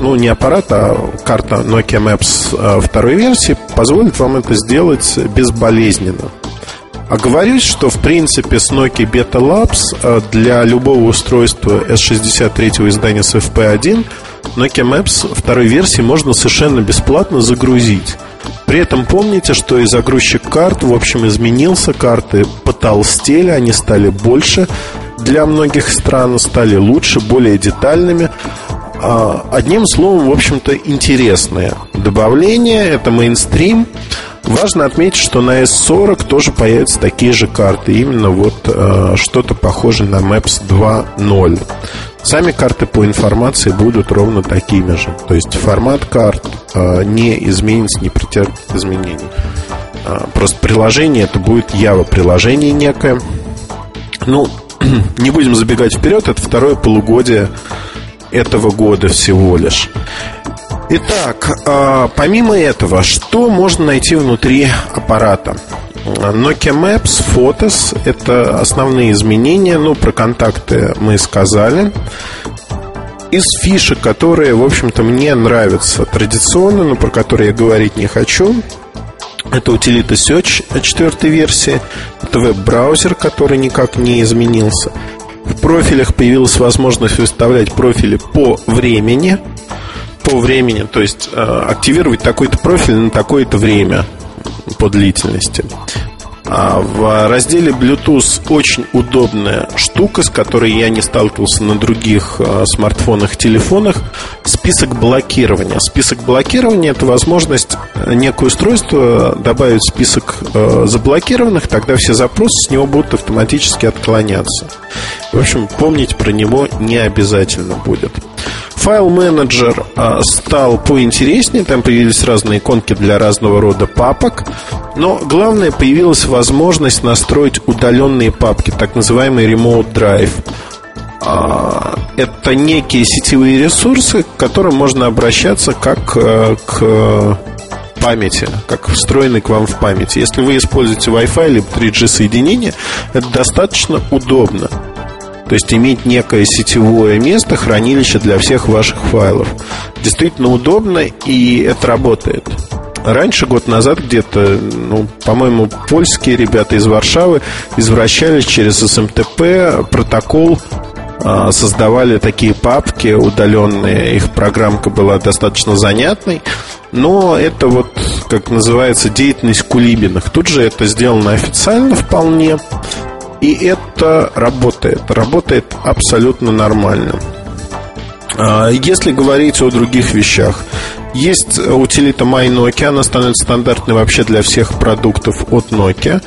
ну 0.00 0.14
не 0.16 0.28
аппарат, 0.28 0.66
а 0.70 1.10
карта 1.24 1.56
Nokia 1.56 2.02
Maps 2.02 2.80
второй 2.80 3.14
версии 3.14 3.56
позволит 3.74 4.18
вам 4.18 4.36
это 4.36 4.54
сделать 4.54 5.18
безболезненно. 5.34 6.30
Оговорюсь, 7.08 7.62
что 7.62 7.90
в 7.90 7.98
принципе 7.98 8.58
с 8.58 8.70
Nokia 8.72 9.10
Beta 9.10 9.40
Labs 9.40 10.22
для 10.32 10.64
любого 10.64 11.04
устройства 11.04 11.84
S63 11.86 12.88
издания 12.88 13.22
с 13.22 13.34
FP1 13.34 14.04
Nokia 14.56 14.84
Maps 14.84 15.32
второй 15.34 15.66
версии 15.66 16.00
можно 16.00 16.32
совершенно 16.32 16.80
бесплатно 16.80 17.40
загрузить. 17.40 18.16
При 18.66 18.78
этом 18.80 19.04
помните, 19.04 19.52
что 19.54 19.78
и 19.78 19.86
загрузчик 19.86 20.42
карт, 20.48 20.82
в 20.82 20.92
общем, 20.94 21.26
изменился, 21.26 21.92
карты 21.92 22.46
потолстели, 22.64 23.50
они 23.50 23.72
стали 23.72 24.08
больше 24.08 24.66
для 25.24 25.46
многих 25.46 25.88
стран, 25.88 26.38
стали 26.38 26.76
лучше, 26.76 27.20
более 27.20 27.58
детальными. 27.58 28.30
А, 29.02 29.44
одним 29.52 29.86
словом, 29.86 30.28
в 30.28 30.32
общем-то, 30.32 30.74
интересное 30.76 31.74
добавление, 31.92 32.88
это 32.88 33.10
мейнстрим. 33.10 33.86
Важно 34.44 34.84
отметить, 34.84 35.18
что 35.18 35.40
на 35.40 35.62
S40 35.62 36.26
тоже 36.26 36.52
появятся 36.52 37.00
такие 37.00 37.32
же 37.32 37.46
карты. 37.46 37.92
Именно 37.92 38.30
вот 38.30 38.54
э, 38.66 39.14
что-то 39.16 39.54
похожее 39.54 40.08
на 40.08 40.16
Maps 40.16 40.62
2.0. 40.68 41.60
Сами 42.22 42.52
карты 42.52 42.86
по 42.86 43.04
информации 43.04 43.70
будут 43.70 44.12
ровно 44.12 44.42
такими 44.42 44.96
же. 44.96 45.14
То 45.26 45.34
есть 45.34 45.54
формат 45.54 46.04
карт 46.04 46.46
э, 46.74 47.04
не 47.04 47.48
изменится, 47.48 48.00
не 48.00 48.10
претерпит 48.10 48.74
изменений. 48.74 49.18
Э, 50.04 50.26
просто 50.34 50.56
приложение 50.60 51.24
это 51.24 51.38
будет 51.38 51.70
Java 51.74 52.06
приложение 52.06 52.72
некое. 52.72 53.20
Ну, 54.26 54.48
не 55.18 55.30
будем 55.30 55.54
забегать 55.54 55.96
вперед, 55.96 56.28
это 56.28 56.40
второе 56.40 56.74
полугодие 56.74 57.48
этого 58.30 58.70
года 58.70 59.08
всего 59.08 59.56
лишь. 59.56 59.88
Итак, 60.90 61.50
а, 61.66 62.08
помимо 62.14 62.56
этого, 62.56 63.02
что 63.02 63.48
можно 63.48 63.86
найти 63.86 64.16
внутри 64.16 64.68
аппарата? 64.94 65.56
Nokia 66.04 66.74
Maps, 66.74 67.24
Photos– 67.34 67.98
это 68.04 68.60
основные 68.60 69.12
изменения. 69.12 69.78
Ну, 69.78 69.94
про 69.94 70.12
контакты 70.12 70.94
мы 71.00 71.16
сказали. 71.16 71.92
Из 73.30 73.44
фишек, 73.62 74.00
которые, 74.00 74.54
в 74.54 74.62
общем-то, 74.62 75.02
мне 75.02 75.34
нравятся 75.34 76.04
традиционно, 76.04 76.84
но 76.84 76.94
про 76.94 77.10
которые 77.10 77.48
я 77.48 77.54
говорить 77.54 77.96
не 77.96 78.06
хочу, 78.06 78.54
это 79.52 79.72
утилита 79.72 80.14
Search 80.14 80.80
четвертой 80.80 81.30
версии, 81.30 81.80
это 82.22 82.38
веб-браузер, 82.40 83.14
который 83.14 83.58
никак 83.58 83.96
не 83.96 84.22
изменился. 84.22 84.92
В 85.44 85.60
профилях 85.60 86.14
появилась 86.14 86.58
возможность 86.58 87.18
выставлять 87.18 87.72
профили 87.72 88.16
по 88.16 88.58
времени– 88.66 89.38
по 90.24 90.40
времени, 90.40 90.86
то 90.90 91.00
есть 91.00 91.28
э, 91.32 91.64
активировать 91.68 92.20
такой-то 92.20 92.58
профиль 92.58 92.96
на 92.96 93.10
такое-то 93.10 93.58
время 93.58 94.04
по 94.78 94.88
длительности. 94.88 95.64
А 96.46 96.80
в 96.80 97.28
разделе 97.28 97.72
Bluetooth 97.72 98.42
очень 98.50 98.84
удобная 98.92 99.68
штука, 99.76 100.22
с 100.22 100.28
которой 100.28 100.72
я 100.72 100.88
не 100.90 101.00
сталкивался 101.00 101.64
на 101.64 101.74
других 101.76 102.36
э, 102.38 102.64
смартфонах, 102.66 103.36
телефонах. 103.36 103.96
Список 104.44 104.98
блокирования. 104.98 105.78
Список 105.78 106.22
блокирования 106.22 106.90
это 106.90 107.06
возможность 107.06 107.76
некое 108.06 108.46
устройство 108.46 109.34
добавить 109.36 109.80
в 109.80 109.88
список 109.94 110.36
заблокированных, 110.84 111.68
тогда 111.68 111.96
все 111.96 112.14
запросы 112.14 112.68
с 112.68 112.70
него 112.70 112.86
будут 112.86 113.14
автоматически 113.14 113.86
отклоняться. 113.86 114.68
В 115.32 115.38
общем, 115.38 115.66
помнить 115.66 116.16
про 116.16 116.30
него 116.30 116.68
не 116.78 116.96
обязательно 116.96 117.76
будет. 117.76 118.12
Файл-менеджер 118.76 119.86
а, 119.96 120.22
стал 120.22 120.78
поинтереснее, 120.78 121.64
там 121.64 121.82
появились 121.82 122.22
разные 122.24 122.58
иконки 122.58 122.94
для 122.94 123.18
разного 123.18 123.60
рода 123.60 123.86
папок, 123.86 124.44
но 124.96 125.20
главное, 125.24 125.70
появилась 125.70 126.24
возможность 126.26 127.02
настроить 127.02 127.60
удаленные 127.66 128.30
папки, 128.30 128.72
так 128.76 128.94
называемый 128.94 129.50
Remote 129.50 129.92
Drive. 129.92 130.30
А, 131.20 131.98
это 132.16 132.54
некие 132.54 133.04
сетевые 133.04 133.62
ресурсы, 133.62 134.22
к 134.22 134.36
которым 134.36 134.74
можно 134.74 135.06
обращаться 135.06 135.72
как 135.72 136.16
э, 136.16 136.56
к 136.66 137.38
памяти, 138.04 138.46
как 138.66 138.88
встроенный 138.88 139.40
к 139.40 139.48
вам 139.48 139.66
в 139.66 139.78
память. 139.78 140.16
Если 140.16 140.42
вы 140.42 140.58
используете 140.58 141.10
Wi-Fi 141.10 141.48
или 141.48 141.62
3G 141.62 142.06
соединение, 142.06 142.74
это 143.14 143.26
достаточно 143.30 144.02
удобно. 144.10 144.68
То 145.48 145.54
есть 145.54 145.72
иметь 145.72 146.06
некое 146.06 146.44
сетевое 146.44 147.18
место, 147.18 147.56
хранилище 147.56 148.18
для 148.18 148.38
всех 148.38 148.68
ваших 148.68 148.98
файлов. 149.04 149.48
Действительно 150.02 150.48
удобно, 150.48 151.00
и 151.26 151.62
это 151.62 151.86
работает. 151.86 152.48
Раньше, 153.04 153.46
год 153.46 153.68
назад 153.68 153.98
где-то, 153.98 154.58
ну, 154.88 155.06
по-моему, 155.24 155.68
польские 155.88 156.36
ребята 156.36 156.76
из 156.76 156.86
Варшавы 156.86 157.42
извращались 157.76 158.46
через 158.46 158.78
СМТП 158.78 159.86
протокол 159.90 160.58
а, 161.26 161.52
создавали 161.52 162.18
такие 162.18 162.52
папки 162.52 163.12
удаленные, 163.12 164.16
их 164.16 164.30
программка 164.30 164.90
была 164.90 165.18
достаточно 165.18 165.74
занятной, 165.74 166.42
но 166.92 167.38
это 167.38 167.68
вот, 167.68 167.88
как 168.28 168.50
называется, 168.50 169.08
деятельность 169.08 169.62
кулибиных. 169.62 170.28
Тут 170.28 170.48
же 170.48 170.62
это 170.62 170.84
сделано 170.84 171.32
официально 171.32 171.94
вполне, 171.94 172.58
и 173.44 173.66
это 173.66 174.32
работает. 174.34 175.02
Работает 175.10 175.76
абсолютно 175.84 176.50
нормально. 176.50 177.20
А, 178.36 178.70
если 178.70 179.12
говорить 179.12 179.60
о 179.60 179.70
других 179.70 180.14
вещах, 180.14 180.60
есть 181.12 181.58
утилита 181.58 182.24
My 182.24 182.48
Nokia, 182.48 182.86
она 182.86 183.02
становится 183.02 183.44
стандартной 183.44 183.94
вообще 183.94 184.24
для 184.24 184.40
всех 184.40 184.78
продуктов 184.78 185.44
от 185.52 185.70
Nokia. 185.70 186.22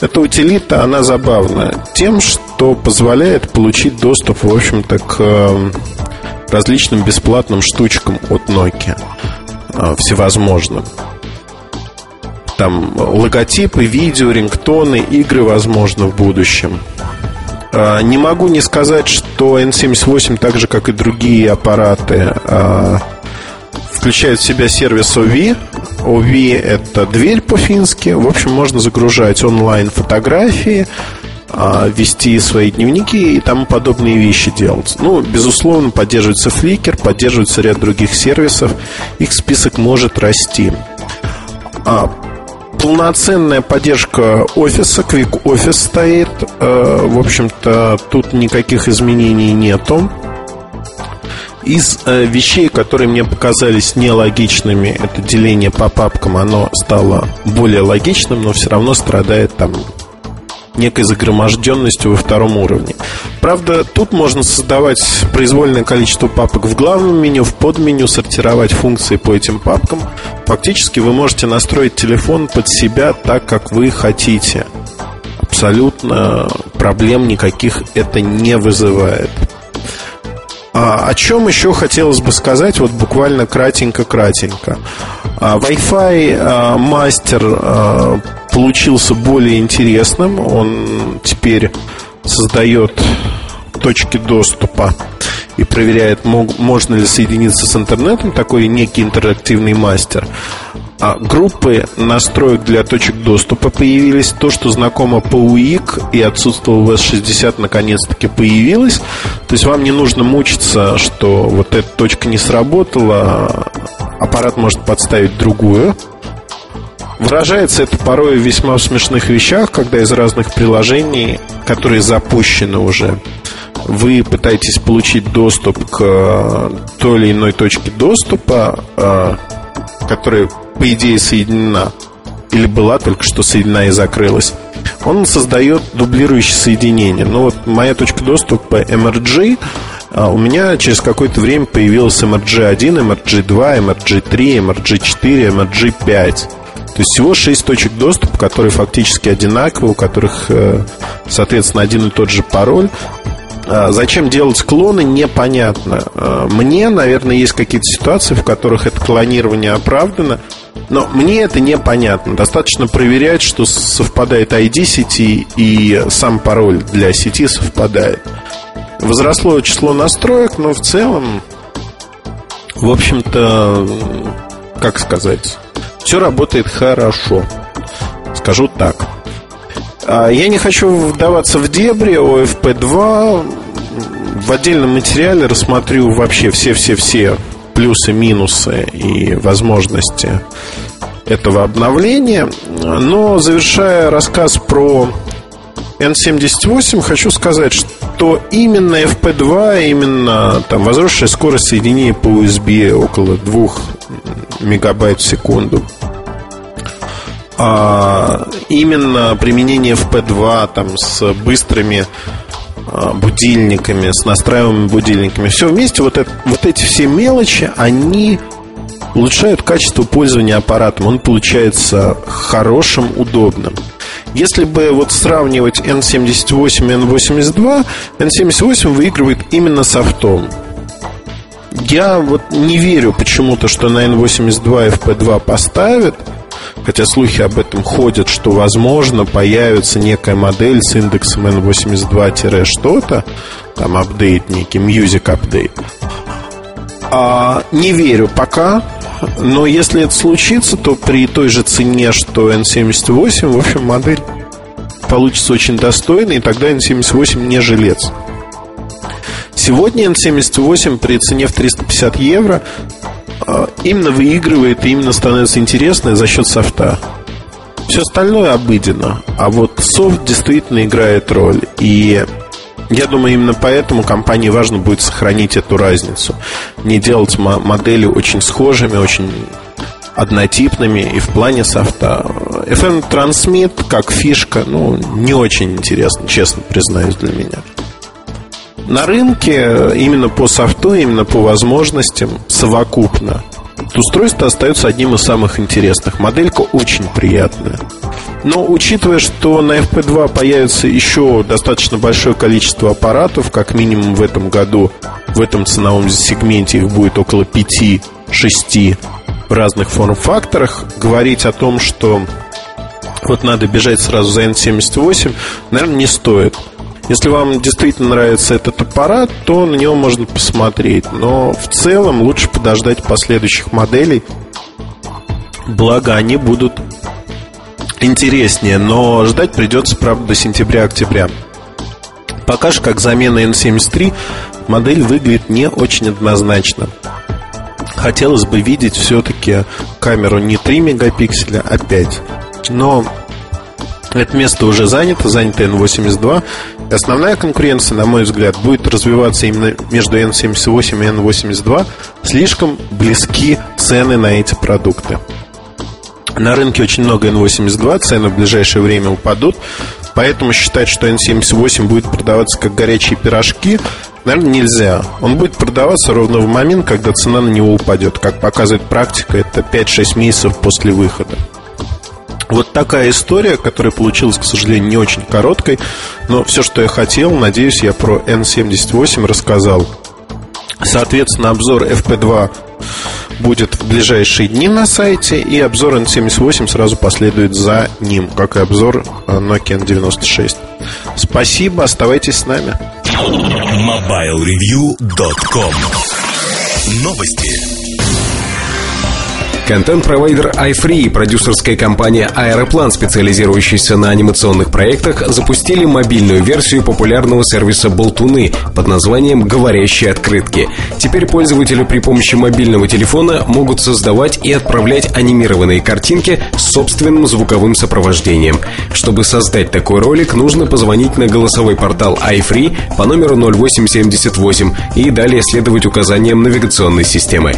Эта 0.00 0.20
утилита, 0.20 0.84
она 0.84 1.02
забавная 1.02 1.74
тем, 1.94 2.20
что 2.20 2.74
позволяет 2.74 3.50
получить 3.50 3.98
доступ, 3.98 4.44
в 4.44 4.54
общем-то, 4.54 4.98
к 4.98 5.16
э, 5.18 5.70
различным 6.50 7.02
бесплатным 7.02 7.62
штучкам 7.62 8.20
от 8.30 8.48
Nokia 8.48 8.96
э, 9.74 9.94
всевозможным 9.98 10.84
там 12.60 12.92
логотипы, 12.94 13.86
видео, 13.86 14.32
рингтоны, 14.32 14.98
игры, 14.98 15.42
возможно, 15.42 16.08
в 16.08 16.14
будущем. 16.14 16.78
А, 17.72 18.02
не 18.02 18.18
могу 18.18 18.48
не 18.48 18.60
сказать, 18.60 19.08
что 19.08 19.58
N78, 19.58 20.36
так 20.36 20.58
же 20.58 20.66
как 20.66 20.90
и 20.90 20.92
другие 20.92 21.50
аппараты, 21.50 22.34
а, 22.44 22.98
включает 23.90 24.40
в 24.40 24.42
себя 24.42 24.68
сервис 24.68 25.16
OV. 25.16 25.56
OV– 26.00 26.60
это 26.62 27.06
дверь 27.06 27.40
по-фински. 27.40 28.10
В 28.10 28.28
общем, 28.28 28.50
можно 28.50 28.78
загружать 28.78 29.42
онлайн 29.42 29.88
фотографии, 29.88 30.86
а, 31.48 31.88
вести 31.88 32.38
свои 32.40 32.70
дневники 32.70 33.36
и 33.36 33.40
тому 33.40 33.64
подобные 33.64 34.18
вещи 34.18 34.52
делать. 34.54 34.96
Ну, 34.98 35.22
безусловно, 35.22 35.88
поддерживается 35.88 36.50
Flickr, 36.50 37.00
поддерживается 37.00 37.62
ряд 37.62 37.80
других 37.80 38.12
сервисов. 38.14 38.74
Их 39.18 39.32
список 39.32 39.78
может 39.78 40.18
расти 40.18 40.70
полноценная 42.82 43.60
поддержка 43.60 44.46
офиса, 44.56 45.02
Quick 45.02 45.42
Office 45.44 45.72
стоит. 45.72 46.28
Э, 46.60 47.06
в 47.06 47.18
общем-то, 47.18 47.98
тут 48.10 48.32
никаких 48.32 48.88
изменений 48.88 49.52
нету. 49.52 50.10
Из 51.62 52.00
э, 52.06 52.24
вещей, 52.24 52.68
которые 52.68 53.08
мне 53.08 53.24
показались 53.24 53.96
нелогичными, 53.96 54.88
это 54.88 55.20
деление 55.20 55.70
по 55.70 55.88
папкам, 55.88 56.38
оно 56.38 56.70
стало 56.72 57.28
более 57.44 57.82
логичным, 57.82 58.42
но 58.42 58.52
все 58.52 58.70
равно 58.70 58.94
страдает 58.94 59.54
там 59.56 59.74
некой 60.74 61.04
загроможденностью 61.04 62.12
во 62.12 62.16
втором 62.16 62.56
уровне. 62.56 62.94
Правда, 63.40 63.84
тут 63.84 64.12
можно 64.12 64.42
создавать 64.42 65.00
произвольное 65.32 65.84
количество 65.84 66.28
папок 66.28 66.66
в 66.66 66.74
главном 66.74 67.16
меню, 67.16 67.44
в 67.44 67.54
подменю, 67.54 68.06
сортировать 68.06 68.72
функции 68.72 69.16
по 69.16 69.34
этим 69.34 69.58
папкам. 69.58 70.00
Фактически 70.46 71.00
вы 71.00 71.12
можете 71.12 71.46
настроить 71.46 71.94
телефон 71.94 72.48
под 72.48 72.68
себя 72.68 73.12
так, 73.12 73.46
как 73.46 73.72
вы 73.72 73.90
хотите. 73.90 74.66
Абсолютно 75.38 76.48
проблем 76.74 77.28
никаких 77.28 77.82
это 77.94 78.20
не 78.20 78.56
вызывает. 78.56 79.30
А, 80.82 81.08
о 81.08 81.14
чем 81.14 81.46
еще 81.46 81.74
хотелось 81.74 82.22
бы 82.22 82.32
сказать, 82.32 82.80
вот 82.80 82.90
буквально 82.90 83.42
кратенько-кратенько. 83.44 84.78
А, 85.38 85.58
Wi-Fi 85.58 86.38
а, 86.40 86.78
мастер 86.78 87.42
а, 87.44 88.20
получился 88.50 89.14
более 89.14 89.58
интересным. 89.58 90.40
Он 90.40 91.20
теперь 91.22 91.70
создает 92.24 92.98
точки 93.82 94.16
доступа 94.16 94.94
и 95.58 95.64
проверяет, 95.64 96.24
можно 96.24 96.94
ли 96.94 97.04
соединиться 97.04 97.66
с 97.66 97.76
интернетом, 97.76 98.32
такой 98.32 98.66
некий 98.66 99.02
интерактивный 99.02 99.74
мастер. 99.74 100.26
А 101.00 101.16
группы 101.18 101.86
настроек 101.96 102.62
для 102.64 102.84
точек 102.84 103.16
доступа 103.22 103.70
появились. 103.70 104.34
То, 104.38 104.50
что 104.50 104.70
знакомо 104.70 105.20
по 105.20 105.36
UIC 105.36 106.10
и 106.12 106.20
отсутствовало 106.20 106.82
в 106.84 106.90
S60, 106.90 107.54
наконец-таки 107.58 108.28
появилось. 108.28 108.98
То 109.48 109.54
есть 109.54 109.64
вам 109.64 109.82
не 109.82 109.92
нужно 109.92 110.24
мучиться, 110.24 110.98
что 110.98 111.44
вот 111.44 111.74
эта 111.74 111.88
точка 111.88 112.28
не 112.28 112.36
сработала, 112.36 113.70
аппарат 114.20 114.58
может 114.58 114.80
подставить 114.80 115.38
другую. 115.38 115.96
Выражается 117.18 117.82
это 117.82 117.96
порой 117.98 118.36
в 118.36 118.40
весьма 118.40 118.78
смешных 118.78 119.28
вещах, 119.28 119.70
когда 119.70 119.98
из 119.98 120.10
разных 120.12 120.54
приложений, 120.54 121.38
которые 121.66 122.00
запущены 122.00 122.78
уже, 122.78 123.20
вы 123.86 124.22
пытаетесь 124.22 124.78
получить 124.78 125.30
доступ 125.32 125.84
к 125.90 126.72
той 126.98 127.18
или 127.18 127.32
иной 127.32 127.52
точке 127.52 127.90
доступа, 127.90 128.84
э, 128.96 129.36
которая, 130.08 130.48
по 130.80 130.90
идее, 130.90 131.18
соединена 131.18 131.92
или 132.52 132.64
была 132.66 132.98
только 132.98 133.22
что 133.22 133.42
соединена 133.42 133.86
и 133.86 133.90
закрылась, 133.90 134.54
он 135.04 135.26
создает 135.26 135.82
дублирующее 135.92 136.54
соединение. 136.54 137.26
Ну 137.26 137.42
вот 137.42 137.66
моя 137.66 137.94
точка 137.94 138.24
доступа 138.24 138.80
MRG, 138.80 139.58
а 140.10 140.30
у 140.30 140.38
меня 140.38 140.78
через 140.78 141.02
какое-то 141.02 141.40
время 141.42 141.66
появилась 141.66 142.20
MRG1, 142.22 142.78
MRG2, 142.78 143.78
MRG3, 143.78 144.66
MRG4, 144.66 145.70
MRG5. 145.70 146.32
То 146.32 146.96
есть 146.96 147.10
всего 147.12 147.34
6 147.34 147.64
точек 147.64 147.92
доступа, 147.92 148.38
которые 148.38 148.70
фактически 148.70 149.28
одинаковые, 149.28 149.92
у 149.92 149.94
которых, 149.94 150.46
э, 150.48 150.82
соответственно, 151.28 151.82
один 151.82 152.06
и 152.06 152.10
тот 152.10 152.30
же 152.30 152.42
пароль. 152.42 152.88
А 153.66 153.92
зачем 153.92 154.30
делать 154.30 154.60
клоны, 154.62 155.04
непонятно. 155.04 156.02
А, 156.14 156.48
мне, 156.48 156.88
наверное, 156.88 157.36
есть 157.36 157.52
какие-то 157.52 157.84
ситуации, 157.84 158.34
в 158.34 158.42
которых 158.42 158.88
это 158.88 159.00
клонирование 159.00 159.72
оправдано, 159.72 160.40
но 160.90 161.06
мне 161.06 161.42
это 161.42 161.60
непонятно. 161.60 162.34
Достаточно 162.34 162.86
проверять, 162.86 163.42
что 163.42 163.64
совпадает 163.64 164.52
ID 164.52 164.84
сети 164.84 165.46
и 165.56 166.02
сам 166.08 166.38
пароль 166.40 166.82
для 166.92 167.12
сети 167.12 167.46
совпадает. 167.46 168.20
Возросло 168.98 169.60
число 169.60 169.94
настроек, 169.94 170.58
но 170.58 170.74
в 170.74 170.80
целом, 170.80 171.40
в 172.74 172.90
общем-то, 172.90 173.88
как 174.80 174.98
сказать, 174.98 175.58
все 176.04 176.18
работает 176.18 176.66
хорошо. 176.66 177.44
Скажу 178.34 178.68
так. 178.68 178.96
А, 180.06 180.28
я 180.28 180.48
не 180.48 180.58
хочу 180.58 180.88
вдаваться 180.88 181.58
в 181.58 181.68
дебри 181.68 182.14
ОФП-2. 182.14 183.56
В 184.40 184.52
отдельном 184.52 184.94
материале 184.94 185.46
рассмотрю 185.46 186.10
вообще 186.12 186.50
все-все-все 186.50 187.36
плюсы, 187.80 188.12
минусы 188.12 188.86
и 188.92 189.34
возможности 189.36 190.38
этого 191.24 191.64
обновления. 191.64 192.46
Но 192.68 193.38
завершая 193.38 194.10
рассказ 194.10 194.58
про 194.58 195.08
N78, 195.98 197.00
хочу 197.00 197.30
сказать, 197.30 197.72
что 197.72 198.42
именно 198.50 198.96
FP2, 198.96 199.88
именно 199.88 200.62
там 200.68 200.84
возросшая 200.84 201.26
скорость 201.26 201.68
соединения 201.68 202.12
по 202.12 202.28
USB 202.28 202.92
около 202.92 203.38
2 203.38 203.68
мегабайт 204.60 205.20
в 205.20 205.24
секунду, 205.26 205.82
а 207.56 208.46
именно 208.68 209.34
применение 209.40 209.94
FP2 209.94 210.68
там 210.74 210.98
с 210.98 211.32
быстрыми 211.32 212.04
будильниками, 213.14 214.10
с 214.12 214.24
настраиваемыми 214.24 214.88
будильниками. 214.88 215.48
Все 215.48 215.68
вместе, 215.68 216.02
вот, 216.02 216.18
это, 216.18 216.30
вот 216.44 216.66
эти 216.66 216.84
все 216.84 217.06
мелочи, 217.06 217.70
они 217.76 218.38
улучшают 219.14 219.62
качество 219.62 220.02
пользования 220.02 220.56
аппаратом. 220.56 221.06
Он 221.06 221.18
получается 221.18 222.16
хорошим, 222.26 223.08
удобным. 223.16 223.74
Если 224.34 224.64
бы 224.64 224.90
вот 224.92 225.10
сравнивать 225.10 225.80
N78 225.80 226.86
и 226.86 227.04
N82, 227.04 227.86
N78 228.18 228.88
выигрывает 228.88 229.38
именно 229.50 229.82
софтом. 229.82 230.48
Я 231.72 232.18
вот 232.18 232.42
не 232.50 232.78
верю 232.78 233.12
почему-то, 233.12 233.68
что 233.68 233.88
на 233.88 234.04
N82 234.06 234.98
FP2 234.98 235.40
поставят– 235.40 236.14
Хотя 236.84 237.04
слухи 237.04 237.42
об 237.42 237.58
этом 237.58 237.82
ходят, 237.82 238.28
что, 238.28 238.50
возможно, 238.50 239.24
появится 239.24 239.98
некая 239.98 240.34
модель 240.34 240.82
с 240.82 240.96
индексом 240.96 241.46
N82-что-то, 241.46 243.24
там 243.76 243.96
апдейт 243.96 244.48
некий, 244.48 244.78
music 244.78 245.24
update. 245.24 245.72
А, 247.12 247.64
не 247.72 247.92
верю 247.92 248.28
пока, 248.34 248.82
но 249.38 249.66
если 249.66 250.02
это 250.02 250.14
случится, 250.14 250.76
то 250.76 250.94
при 250.94 251.26
той 251.26 251.48
же 251.48 251.62
цене, 251.62 252.12
что 252.12 252.52
N78, 252.52 253.48
в 253.48 253.58
общем, 253.58 253.84
модель 253.84 254.20
получится 255.08 255.52
очень 255.52 255.76
достойной, 255.76 256.36
и 256.36 256.40
тогда 256.40 256.70
N78 256.70 257.46
не 257.46 257.60
жилец. 257.60 258.10
Сегодня 259.54 260.06
N78 260.06 260.98
при 260.98 261.18
цене 261.18 261.46
в 261.46 261.52
350 261.52 262.16
евро 262.16 262.62
именно 263.84 264.10
выигрывает 264.10 264.84
и 264.84 264.90
именно 264.90 265.12
становится 265.12 265.58
интересной 265.58 266.16
за 266.16 266.26
счет 266.26 266.46
софта. 266.46 266.98
Все 267.88 268.02
остальное 268.02 268.54
обыденно, 268.54 269.22
а 269.36 269.50
вот 269.50 269.72
софт 269.78 270.24
действительно 270.24 270.84
играет 270.84 271.32
роль. 271.32 271.62
И 271.78 272.24
я 272.90 273.06
думаю, 273.06 273.34
именно 273.34 273.54
поэтому 273.54 274.02
компании 274.02 274.48
важно 274.48 274.78
будет 274.78 275.00
сохранить 275.00 275.56
эту 275.56 275.76
разницу. 275.76 276.34
Не 276.84 276.98
делать 276.98 277.38
модели 277.38 278.06
очень 278.06 278.40
схожими, 278.40 278.96
очень 278.96 279.30
однотипными 280.14 281.00
и 281.00 281.18
в 281.18 281.28
плане 281.28 281.64
софта. 281.64 282.24
FM 282.66 283.04
Transmit 283.10 283.86
как 283.88 284.10
фишка, 284.10 284.64
ну, 284.66 284.96
не 285.16 285.34
очень 285.34 285.72
интересно, 285.72 286.28
честно 286.28 286.62
признаюсь 286.68 287.16
для 287.16 287.32
меня. 287.32 287.58
На 288.88 289.06
рынке 289.06 289.92
именно 289.94 290.28
по 290.28 290.48
софту, 290.48 290.94
именно 290.94 291.24
по 291.24 291.40
возможностям 291.40 292.30
совокупно 292.48 293.42
устройство 293.96 294.46
остается 294.46 294.88
одним 294.88 295.14
из 295.14 295.22
самых 295.22 295.58
интересных. 295.58 296.18
Моделька 296.18 296.62
очень 296.72 297.04
приятная. 297.14 297.78
Но 298.44 298.64
учитывая, 298.66 299.18
что 299.18 299.60
на 299.60 299.78
FP2 299.78 300.32
появится 300.32 300.86
еще 300.86 301.42
достаточно 301.42 301.98
большое 301.98 302.34
количество 302.34 302.90
аппаратов, 302.90 303.50
как 303.50 303.74
минимум 303.74 304.14
в 304.14 304.22
этом 304.22 304.48
году, 304.48 304.90
в 305.28 305.40
этом 305.40 305.66
ценовом 305.66 306.08
сегменте 306.08 306.78
их 306.78 306.88
будет 306.88 307.18
около 307.18 307.42
5-6 307.42 308.96
в 309.48 309.52
разных 309.52 309.90
форм-факторах, 309.90 310.84
говорить 310.98 311.44
о 311.44 311.52
том, 311.52 311.78
что 311.80 312.22
вот 313.22 313.42
надо 313.42 313.66
бежать 313.66 314.00
сразу 314.00 314.30
за 314.30 314.44
N78, 314.44 315.34
наверное, 315.70 315.96
не 315.96 316.06
стоит. 316.06 316.56
Если 317.10 317.28
вам 317.28 317.60
действительно 317.60 318.10
нравится 318.10 318.54
этот 318.54 318.80
аппарат, 318.82 319.32
то 319.44 319.66
на 319.66 319.74
него 319.74 319.96
можно 319.96 320.26
посмотреть. 320.26 321.10
Но 321.10 321.52
в 321.52 321.66
целом 321.66 322.22
лучше 322.22 322.48
подождать 322.48 323.02
последующих 323.02 323.72
моделей. 323.72 324.22
Благо 325.66 326.14
они 326.14 326.36
будут 326.36 326.74
интереснее, 328.00 328.78
но 328.78 329.24
ждать 329.24 329.50
придется, 329.50 329.96
правда, 329.96 330.28
до 330.28 330.34
сентября-октября. 330.36 331.28
Пока 332.46 332.70
же, 332.70 332.80
как 332.80 333.00
замена 333.00 333.40
N73, 333.40 334.14
модель 334.68 335.02
выглядит 335.02 335.50
не 335.50 335.68
очень 335.68 336.10
однозначно. 336.10 336.86
Хотелось 337.96 338.44
бы 338.44 338.60
видеть 338.60 338.94
все-таки 338.94 339.64
камеру 339.98 340.38
не 340.38 340.56
3 340.56 340.78
мегапикселя, 340.78 341.60
а 341.68 341.76
5. 341.76 342.20
Но 342.68 343.04
это 344.12 344.36
место 344.36 344.66
уже 344.66 344.86
занято, 344.86 345.28
занято 345.28 345.64
N82. 345.64 346.44
Основная 346.90 347.36
конкуренция, 347.36 347.96
на 347.96 348.04
мой 348.04 348.24
взгляд, 348.24 348.56
будет 348.58 348.86
развиваться 348.88 349.46
именно 349.46 349.74
между 349.92 350.18
N78 350.18 351.04
и 351.04 351.08
N82. 351.08 351.86
Слишком 352.24 352.78
близки 352.90 353.58
цены 353.76 354.16
на 354.16 354.40
эти 354.40 354.54
продукты. 354.54 355.18
На 356.36 356.56
рынке 356.56 356.82
очень 356.82 357.04
много 357.04 357.28
N82, 357.28 357.98
цены 358.00 358.28
в 358.28 358.36
ближайшее 358.36 358.82
время 358.82 359.10
упадут. 359.10 359.56
Поэтому 360.14 360.52
считать, 360.52 360.88
что 360.88 361.08
N78 361.08 361.84
будет 361.84 362.04
продаваться 362.10 362.58
как 362.58 362.74
горячие 362.74 363.16
пирожки, 363.16 363.78
наверное, 364.24 364.50
нельзя. 364.50 365.02
Он 365.20 365.36
будет 365.36 365.56
продаваться 365.56 366.12
ровно 366.12 366.38
в 366.38 366.48
момент, 366.48 366.86
когда 366.86 367.12
цена 367.12 367.40
на 367.40 367.50
него 367.50 367.72
упадет. 367.72 368.18
Как 368.18 368.40
показывает 368.40 368.82
практика, 368.82 369.38
это 369.38 369.60
5-6 369.60 370.18
месяцев 370.18 370.58
после 370.58 370.92
выхода. 370.92 371.36
Вот 372.50 372.72
такая 372.72 373.10
история, 373.10 373.56
которая 373.56 373.92
получилась, 373.92 374.38
к 374.38 374.44
сожалению, 374.44 374.88
не 374.88 374.96
очень 374.96 375.22
короткой, 375.22 375.78
но 376.28 376.44
все, 376.44 376.62
что 376.62 376.82
я 376.82 376.88
хотел, 376.88 377.32
надеюсь, 377.32 377.82
я 377.82 377.92
про 377.92 378.22
N78 378.26 379.26
рассказал. 379.26 379.86
Соответственно, 380.82 381.50
обзор 381.50 381.84
FP2 381.84 382.50
будет 383.40 383.74
в 383.74 383.86
ближайшие 383.86 384.48
дни 384.48 384.68
на 384.68 384.86
сайте, 384.86 385.40
и 385.40 385.60
обзор 385.60 385.96
N78 385.96 386.68
сразу 386.68 386.96
последует 386.96 387.54
за 387.54 387.90
ним, 388.00 388.28
как 388.28 388.56
и 388.56 388.60
обзор 388.60 389.04
э, 389.26 389.38
Nokia 389.38 389.78
N96. 389.78 390.56
Спасибо, 391.16 391.84
оставайтесь 391.84 392.38
с 392.38 392.46
нами. 392.46 392.74
MobileReview.com 393.06 395.74
Новости. 397.02 397.79
Контент-провайдер 399.70 400.48
iFree 400.48 401.02
и 401.02 401.08
продюсерская 401.08 401.76
компания 401.76 402.28
Aeroplan, 402.34 402.90
специализирующаяся 402.90 403.96
на 403.96 404.10
анимационных 404.10 404.72
проектах, 404.72 405.22
запустили 405.28 405.84
мобильную 405.84 406.42
версию 406.42 406.82
популярного 406.82 407.44
сервиса 407.44 407.88
Болтуны 407.88 408.52
под 408.74 408.88
названием 408.88 409.42
«Говорящие 409.42 410.10
открытки». 410.10 410.68
Теперь 410.98 411.24
пользователи 411.24 411.84
при 411.84 412.00
помощи 412.00 412.34
мобильного 412.34 412.88
телефона 412.88 413.44
могут 413.46 413.80
создавать 413.80 414.40
и 414.42 414.52
отправлять 414.52 415.16
анимированные 415.16 415.80
картинки 415.80 416.42
с 416.58 416.72
собственным 416.72 417.28
звуковым 417.28 417.76
сопровождением. 417.76 418.58
Чтобы 418.92 419.22
создать 419.22 419.70
такой 419.70 420.00
ролик, 420.00 420.34
нужно 420.34 420.66
позвонить 420.66 421.16
на 421.16 421.28
голосовой 421.28 421.76
портал 421.76 422.18
iFree 422.20 422.76
по 422.98 423.04
номеру 423.04 423.36
0878 423.36 424.74
и 424.96 425.10
далее 425.10 425.42
следовать 425.44 425.86
указаниям 425.86 426.42
навигационной 426.42 427.04
системы. 427.04 427.54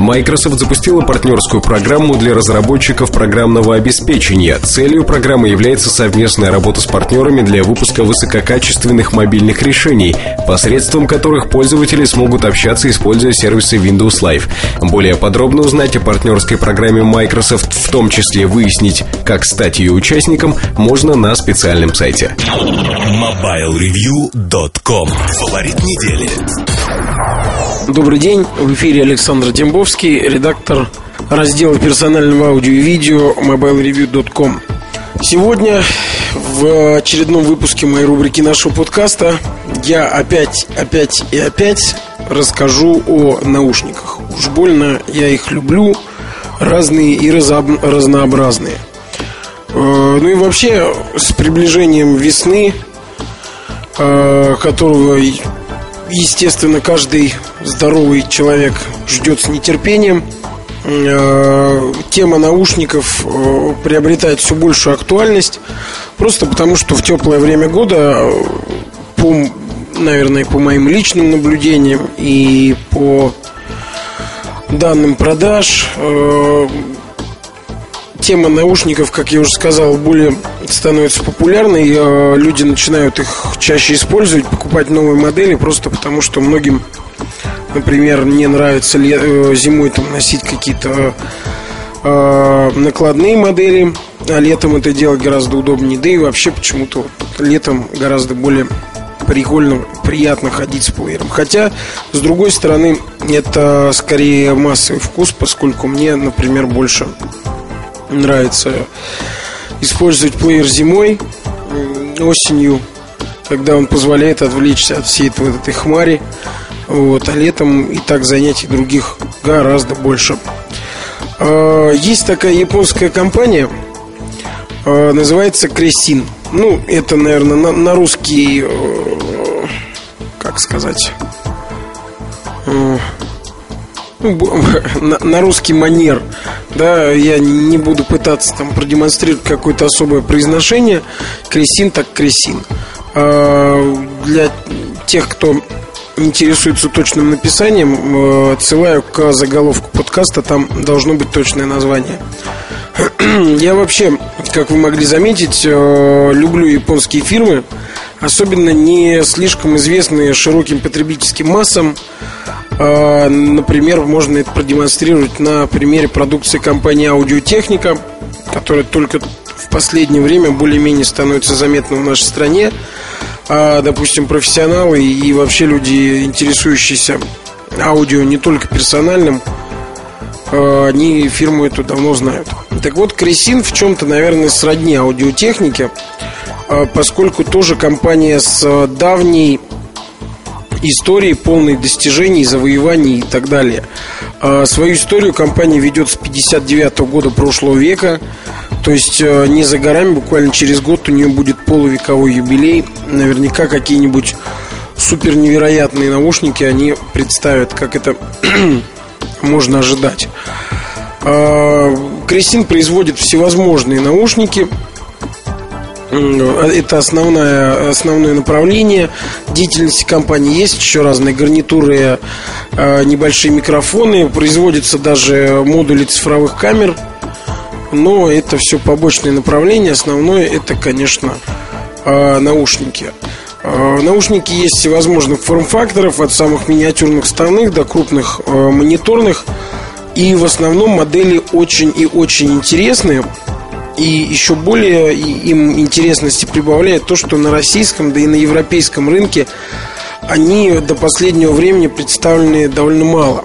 Microsoft 0.00 0.58
запустила 0.58 1.02
партнерскую 1.20 1.60
программу 1.60 2.16
для 2.16 2.32
разработчиков 2.32 3.12
программного 3.12 3.74
обеспечения. 3.74 4.58
Целью 4.58 5.04
программы 5.04 5.50
является 5.50 5.90
совместная 5.90 6.50
работа 6.50 6.80
с 6.80 6.86
партнерами 6.86 7.42
для 7.42 7.62
выпуска 7.62 8.04
высококачественных 8.04 9.12
мобильных 9.12 9.60
решений, 9.60 10.16
посредством 10.46 11.06
которых 11.06 11.50
пользователи 11.50 12.06
смогут 12.06 12.46
общаться, 12.46 12.88
используя 12.88 13.32
сервисы 13.32 13.76
Windows 13.76 14.22
Live. 14.22 14.48
Более 14.80 15.14
подробно 15.14 15.60
узнать 15.60 15.94
о 15.94 16.00
партнерской 16.00 16.56
программе 16.56 17.02
Microsoft, 17.02 17.74
в 17.74 17.90
том 17.90 18.08
числе 18.08 18.46
выяснить, 18.46 19.04
как 19.26 19.44
стать 19.44 19.78
ее 19.78 19.92
участником, 19.92 20.54
можно 20.78 21.16
на 21.16 21.34
специальном 21.34 21.92
сайте. 21.92 22.34
MobileReview.com 22.38 25.08
Фаворит 25.08 25.80
недели. 25.80 26.30
Добрый 27.92 28.20
день, 28.20 28.46
в 28.56 28.72
эфире 28.74 29.02
Александр 29.02 29.50
Дембовский, 29.50 30.20
редактор 30.20 30.88
раздела 31.28 31.76
персонального 31.76 32.50
аудио 32.50 32.72
и 32.72 32.76
видео 32.76 33.32
mobilereview.com. 33.32 34.60
Сегодня 35.22 35.82
в 36.32 36.98
очередном 36.98 37.42
выпуске 37.42 37.86
моей 37.86 38.06
рубрики 38.06 38.42
нашего 38.42 38.72
подкаста 38.72 39.38
я 39.82 40.06
опять, 40.06 40.68
опять 40.76 41.24
и 41.32 41.38
опять 41.38 41.96
расскажу 42.28 43.02
о 43.08 43.40
наушниках. 43.42 44.20
Уж 44.38 44.48
больно 44.50 45.02
я 45.08 45.26
их 45.26 45.50
люблю, 45.50 45.96
разные 46.60 47.14
и 47.14 47.28
разнообразные. 47.32 48.78
Э, 49.70 50.18
ну 50.22 50.28
и 50.28 50.34
вообще 50.34 50.94
с 51.16 51.32
приближением 51.32 52.14
весны, 52.14 52.72
э, 53.98 54.56
которого 54.60 55.16
естественно, 56.08 56.80
каждый 56.80 57.34
здоровый 57.64 58.24
человек 58.28 58.74
ждет 59.06 59.40
с 59.40 59.48
нетерпением. 59.48 60.24
Э, 60.84 61.92
тема 62.10 62.38
наушников 62.38 63.24
э, 63.26 63.74
приобретает 63.84 64.40
все 64.40 64.54
большую 64.54 64.94
актуальность, 64.94 65.60
просто 66.16 66.46
потому 66.46 66.76
что 66.76 66.94
в 66.94 67.02
теплое 67.02 67.38
время 67.38 67.68
года, 67.68 68.16
э, 68.18 68.42
по, 69.16 69.34
наверное, 69.98 70.46
по 70.46 70.58
моим 70.58 70.88
личным 70.88 71.30
наблюдениям 71.30 72.08
и 72.16 72.74
по 72.90 73.34
данным 74.70 75.16
продаж, 75.16 75.86
тема 78.20 78.48
наушников, 78.48 79.10
как 79.10 79.32
я 79.32 79.40
уже 79.40 79.50
сказал, 79.50 79.94
более 79.94 80.36
становится 80.68 81.24
популярной. 81.24 81.90
Э, 81.90 82.36
люди 82.36 82.62
начинают 82.62 83.18
их 83.18 83.54
чаще 83.58 83.94
использовать, 83.94 84.46
покупать 84.46 84.90
новые 84.90 85.16
модели, 85.16 85.54
просто 85.54 85.90
потому 85.90 86.20
что 86.20 86.40
многим, 86.40 86.82
например, 87.74 88.24
не 88.24 88.46
нравится 88.46 88.98
э, 88.98 89.54
зимой 89.54 89.90
там 89.90 90.12
носить 90.12 90.42
какие-то 90.42 91.14
э, 92.04 92.70
накладные 92.74 93.36
модели, 93.36 93.92
а 94.28 94.38
летом 94.38 94.76
это 94.76 94.92
делать 94.92 95.20
гораздо 95.20 95.56
удобнее. 95.56 95.98
Да 95.98 96.08
и 96.08 96.18
вообще 96.18 96.50
почему-то 96.50 97.06
летом 97.38 97.88
гораздо 97.98 98.34
более 98.34 98.66
прикольно, 99.26 99.84
приятно 100.04 100.50
ходить 100.50 100.84
с 100.84 100.90
плеером. 100.90 101.28
Хотя, 101.28 101.72
с 102.12 102.18
другой 102.18 102.50
стороны, 102.50 102.98
это 103.28 103.90
скорее 103.94 104.54
массовый 104.54 105.00
вкус, 105.00 105.32
поскольку 105.32 105.86
мне, 105.86 106.16
например, 106.16 106.66
больше 106.66 107.06
нравится 108.10 108.72
использовать 109.80 110.34
плеер 110.34 110.66
зимой, 110.66 111.18
осенью, 112.20 112.80
когда 113.48 113.76
он 113.76 113.86
позволяет 113.86 114.42
отвлечься 114.42 114.98
от 114.98 115.06
всей 115.06 115.28
этой, 115.28 115.46
вот 115.46 115.60
этой 115.60 115.74
хмари. 115.74 116.20
Вот, 116.86 117.28
а 117.28 117.32
летом 117.32 117.86
и 117.86 117.98
так 117.98 118.24
занятий 118.24 118.66
других 118.66 119.16
гораздо 119.44 119.94
больше. 119.94 120.36
А, 121.38 121.90
есть 121.92 122.26
такая 122.26 122.52
японская 122.52 123.10
компания, 123.10 123.68
а, 124.84 125.12
называется 125.12 125.68
Кресин. 125.68 126.26
Ну, 126.52 126.80
это, 126.88 127.16
наверное, 127.16 127.56
на, 127.56 127.70
на 127.70 127.94
русский, 127.94 128.64
э, 128.66 129.66
как 130.40 130.58
сказать, 130.58 131.12
на, 135.00 135.18
на 135.18 135.40
русский 135.40 135.72
манер. 135.72 136.22
Да, 136.74 137.10
я 137.10 137.38
не 137.38 137.78
буду 137.78 138.04
пытаться 138.04 138.54
там 138.56 138.74
продемонстрировать 138.74 139.44
какое-то 139.44 139.86
особое 139.86 140.20
произношение. 140.20 141.02
Кресин 141.48 141.90
так 141.90 142.06
кресин. 142.12 142.62
А, 143.14 143.96
для 144.24 144.50
тех, 145.06 145.28
кто 145.28 145.56
интересуется 146.16 146.88
точным 146.88 147.30
написанием, 147.30 147.94
э, 147.94 148.52
отсылаю 148.52 149.02
к 149.02 149.32
заголовку 149.32 149.88
подкаста, 149.90 150.42
там 150.42 150.68
должно 150.84 151.14
быть 151.14 151.30
точное 151.30 151.66
название. 151.66 152.20
Я 153.58 153.74
вообще, 153.74 154.18
как 154.52 154.70
вы 154.70 154.76
могли 154.76 155.04
заметить, 155.04 155.62
э, 155.64 156.32
люблю 156.34 156.66
японские 156.66 157.22
фирмы, 157.22 157.64
особенно 158.20 158.70
не 158.70 159.22
слишком 159.24 159.76
известные 159.76 160.34
широким 160.34 160.80
потребительским 160.80 161.48
массам. 161.48 161.96
А, 162.78 163.28
например, 163.28 164.02
можно 164.02 164.38
это 164.38 164.50
продемонстрировать 164.52 165.38
на 165.38 165.66
примере 165.66 166.08
продукции 166.08 166.58
компании 166.58 167.08
Аудиотехника, 167.08 167.98
которая 168.52 168.84
только 168.84 169.20
в 169.20 169.68
последнее 169.70 170.22
время 170.22 170.50
более-менее 170.50 171.04
становится 171.04 171.54
заметна 171.54 171.96
в 171.96 172.04
нашей 172.04 172.22
стране. 172.22 172.72
А, 173.48 173.82
допустим, 173.82 174.26
профессионалы 174.26 175.02
и 175.02 175.32
вообще 175.32 175.66
люди, 175.66 176.24
интересующиеся 176.24 177.18
аудио 177.80 178.22
не 178.22 178.38
только 178.38 178.68
персональным, 178.68 179.42
а, 180.52 180.86
они 180.86 181.28
фирму 181.28 181.64
эту 181.64 181.84
давно 181.84 182.14
знают. 182.14 182.48
Так 182.82 182.94
вот, 182.94 183.12
Кресин 183.12 183.62
в 183.62 183.72
чем-то, 183.72 184.06
наверное, 184.06 184.48
сродни 184.48 184.94
аудиотехнике, 184.94 185.90
поскольку 186.94 187.44
тоже 187.44 187.74
компания 187.74 188.38
с 188.38 188.86
давней 188.86 189.60
истории 190.82 191.32
полной 191.32 191.76
достижений, 191.76 192.44
завоеваний 192.44 193.18
и 193.18 193.22
так 193.22 193.48
далее. 193.48 193.84
А 194.40 194.64
свою 194.66 194.94
историю 194.94 195.34
компания 195.34 195.78
ведет 195.78 196.08
с 196.08 196.16
59 196.16 197.00
-го 197.00 197.06
года 197.06 197.30
прошлого 197.30 197.76
века. 197.76 198.20
То 198.84 198.92
есть 198.92 199.20
не 199.20 199.64
за 199.64 199.78
горами, 199.78 200.14
буквально 200.14 200.52
через 200.52 200.80
год 200.80 201.08
у 201.08 201.12
нее 201.12 201.28
будет 201.28 201.64
полувековой 201.64 202.34
юбилей. 202.34 202.84
Наверняка 203.06 203.66
какие-нибудь 203.66 204.36
супер 204.96 205.36
невероятные 205.36 206.10
наушники 206.10 206.64
они 206.64 206.94
представят, 207.12 207.74
как 207.74 207.96
это 207.96 208.16
можно 209.42 209.80
ожидать. 209.80 210.28
А, 211.22 211.94
Кресин 212.26 212.64
производит 212.64 213.18
всевозможные 213.18 214.00
наушники– 214.00 214.66
это 216.10 216.98
основное, 216.98 217.90
основное 217.90 218.34
направление 218.34 219.10
деятельности 219.48 220.04
компании. 220.04 220.58
Есть 220.58 220.76
еще 220.76 221.02
разные 221.02 221.34
гарнитуры, 221.34 222.18
э, 222.72 223.04
небольшие 223.04 223.52
микрофоны. 223.52 224.28
Производятся 224.28 224.98
даже 224.98 225.62
модули 225.64 226.04
цифровых 226.04 226.56
камер. 226.56 226.96
Но 227.92 228.30
это 228.30 228.56
все 228.58 228.78
побочные 228.78 229.32
направления. 229.32 229.92
Основное 229.92 230.46
это, 230.46 230.74
конечно, 230.74 231.34
э, 232.04 232.38
наушники. 232.38 233.12
Э, 233.62 234.00
наушники 234.02 234.52
есть 234.52 234.78
всевозможных 234.78 235.40
форм-факторов, 235.40 236.20
от 236.20 236.32
самых 236.32 236.68
миниатюрных 236.68 237.24
вставных 237.24 237.72
до 237.72 237.84
крупных 237.84 238.40
мониторных. 238.46 239.44
И 240.16 240.34
в 240.34 240.44
основном 240.44 240.90
модели 240.90 241.40
очень 241.52 241.92
и 241.96 242.06
очень 242.06 242.52
интересные. 242.52 243.22
И 244.00 244.02
еще 244.02 244.54
более 244.54 245.14
им 245.14 245.78
интересности 245.78 246.46
прибавляет 246.46 247.04
то, 247.04 247.16
что 247.16 247.36
на 247.36 247.50
российском, 247.50 248.14
да 248.14 248.20
и 248.20 248.26
на 248.26 248.34
европейском 248.34 249.10
рынке 249.10 249.46
они 250.22 250.70
до 250.78 250.94
последнего 250.94 251.52
времени 251.52 251.86
представлены 251.86 252.66
довольно 252.68 253.04
мало. 253.04 253.44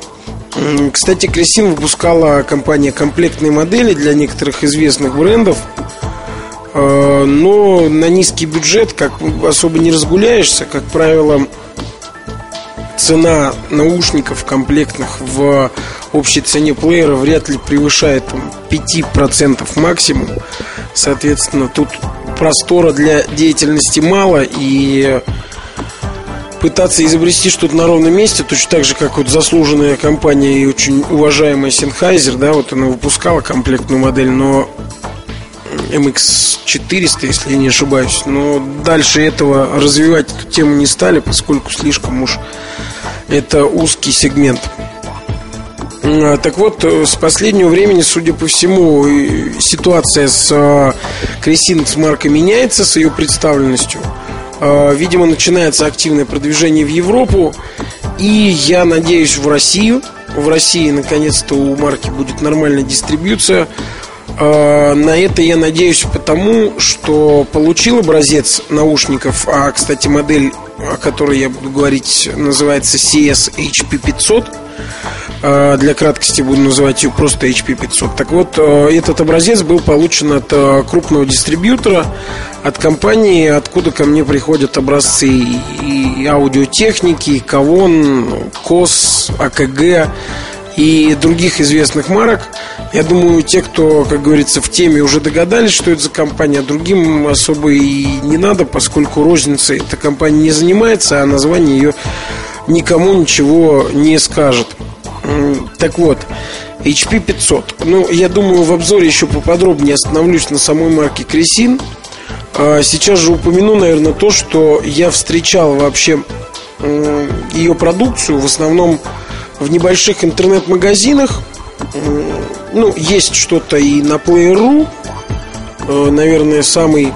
Кстати, 0.93 1.25
Кресин 1.25 1.71
выпускала 1.71 2.41
компания 2.43 2.93
комплектные 2.93 3.51
модели 3.51 3.93
для 3.93 4.13
некоторых 4.13 4.63
известных 4.63 5.17
брендов. 5.17 5.57
Э, 6.73 7.25
но 7.25 7.89
на 7.89 8.07
низкий 8.07 8.45
бюджет 8.45 8.93
как 8.93 9.11
особо 9.45 9.77
не 9.79 9.91
разгуляешься. 9.91 10.63
Как 10.63 10.83
правило, 10.83 11.45
цена 12.95 13.53
наушников 13.71 14.45
комплектных 14.45 15.19
в 15.19 15.69
общей 16.15 16.41
цене 16.41 16.73
плеера 16.73 17.15
вряд 17.15 17.49
ли 17.49 17.57
превышает 17.57 18.25
там, 18.27 18.51
5% 18.69 19.79
максимум. 19.79 20.29
Соответственно, 20.93 21.67
тут 21.67 21.89
простора 22.37 22.91
для 22.91 23.23
деятельности 23.23 23.99
мало 23.99 24.43
и 24.43 25.21
пытаться 26.61 27.05
изобрести 27.05 27.49
что-то 27.49 27.75
на 27.75 27.85
ровном 27.85 28.13
месте, 28.13 28.43
точно 28.43 28.71
так 28.71 28.85
же, 28.85 28.95
как 28.95 29.17
вот 29.17 29.29
заслуженная 29.29 29.97
компания 29.97 30.63
и 30.63 30.65
очень 30.65 31.03
уважаемая 31.09 31.69
Sennheiser, 31.69 32.37
да, 32.37 32.53
вот 32.53 32.73
она 32.73 32.87
выпускала 32.87 33.41
комплектную 33.41 33.99
модель, 33.99 34.29
но 34.31 34.67
MX400, 35.91 37.27
если 37.27 37.51
я 37.51 37.57
не 37.57 37.67
ошибаюсь. 37.67 38.23
Но 38.25 38.65
дальше 38.83 39.21
этого 39.21 39.79
развивать 39.79 40.27
эту 40.31 40.49
тему 40.49 40.75
не 40.75 40.87
стали, 40.87 41.19
поскольку 41.19 41.71
слишком 41.71 42.23
уж 42.23 42.39
это 43.27 43.65
узкий 43.65 44.11
сегмент. 44.11 44.61
А, 46.07 46.37
так 46.37 46.57
вот, 46.57 46.83
э, 46.83 47.05
с 47.05 47.15
последнего 47.15 47.69
времени, 47.69 48.01
судя 48.01 48.33
по 48.33 48.45
всему, 48.45 49.05
ситуация 49.59 50.27
с 50.27 50.95
Кресинкс 51.41 51.95
маркой 51.95 52.29
меняется, 52.29 52.85
с 52.85 52.95
ее 52.95 53.09
представленностью. 53.09 54.01
Видимо, 54.61 55.25
начинается 55.25 55.85
активное 55.85 56.23
продвижение 56.23 56.85
в 56.85 56.89
Европу. 56.89 57.53
И 58.17 58.25
я 58.25 58.85
надеюсь 58.85 59.37
в 59.37 59.49
Россию. 59.49 60.01
В 60.33 60.47
России, 60.47 60.91
наконец-то, 60.91 61.55
у 61.55 61.75
марки 61.75 62.09
будет 62.09 62.41
нормальная 62.41 62.83
дистрибьюция. 62.83 63.67
На 64.39 65.17
это 65.17 65.41
я 65.41 65.57
надеюсь 65.57 66.05
потому, 66.11 66.79
что 66.79 67.45
получил 67.51 67.99
образец 67.99 68.61
наушников, 68.69 69.45
а, 69.49 69.69
кстати, 69.71 70.07
модель, 70.07 70.53
о 70.77 70.95
которой 70.95 71.37
я 71.37 71.49
буду 71.49 71.69
говорить, 71.69 72.29
называется 72.33 72.97
CS 72.97 73.51
HP500. 73.57 74.45
А, 75.47 75.77
для 75.77 75.93
краткости 75.93 76.41
буду 76.41 76.61
называть 76.61 77.03
ее 77.03 77.11
просто 77.11 77.45
HP500. 77.45 78.15
Так 78.17 78.31
вот, 78.31 78.55
а, 78.57 78.89
этот 78.89 79.21
образец 79.21 79.61
был 79.61 79.79
получен 79.79 80.31
от 80.31 80.51
крупного 80.89 81.23
дистрибьютора, 81.23 82.07
от 82.63 82.79
компании, 82.79 83.49
откуда 83.49 83.91
ко 83.91 84.05
мне 84.05 84.25
приходят 84.25 84.75
образцы 84.75 85.27
и 85.27 86.25
аудиотехники, 86.25 87.29
и 87.29 87.39
Кавон, 87.39 88.49
КОС, 88.63 89.29
АКГ 89.37 90.09
и 90.77 91.15
других 91.21 91.61
известных 91.61 92.09
марок. 92.09 92.41
Я 92.91 93.03
думаю, 93.03 93.43
те, 93.43 93.61
кто, 93.61 94.03
как 94.03 94.23
говорится, 94.23 94.63
в 94.63 94.69
теме 94.71 95.01
уже 95.01 95.19
догадались, 95.21 95.73
что 95.73 95.91
это 95.91 96.01
за 96.01 96.09
компания, 96.09 96.59
а 96.59 96.63
другим 96.63 97.27
особо 97.27 97.71
и 97.71 98.07
не 98.23 98.37
надо, 98.37 98.65
поскольку 98.65 99.23
розницей 99.23 99.77
эта 99.77 99.95
компания 99.95 100.41
не 100.41 100.51
занимается, 100.51 101.21
а 101.21 101.27
название 101.27 101.77
ее 101.77 101.93
никому 102.67 103.13
ничего 103.13 103.89
не 103.93 104.17
скажет. 104.17 104.75
Так 105.77 105.97
вот, 105.97 106.19
HP 106.83 107.19
500. 107.19 107.75
Ну, 107.85 108.09
я 108.09 108.29
думаю, 108.29 108.63
в 108.63 108.71
обзоре 108.71 109.07
еще 109.07 109.27
поподробнее 109.27 109.95
остановлюсь 109.95 110.49
на 110.49 110.57
самой 110.57 110.89
марке 110.89 111.23
Кресин. 111.23 111.79
А 112.53 112.81
сейчас 112.83 113.19
же 113.19 113.31
упомяну, 113.31 113.75
наверное, 113.75 114.13
то, 114.13 114.31
что 114.31 114.81
я 114.83 115.11
встречал 115.11 115.75
вообще 115.75 116.19
ее 117.53 117.75
продукцию 117.75 118.39
в 118.39 118.45
основном 118.45 118.99
в 119.59 119.69
небольших 119.69 120.23
интернет-магазинах. 120.23 121.41
Ну, 122.73 122.93
есть 122.95 123.35
что-то 123.35 123.77
и 123.77 124.01
на 124.01 124.13
Player.ru. 124.13 124.87
Э, 125.87 126.09
наверное, 126.11 126.63
самый 126.63 127.13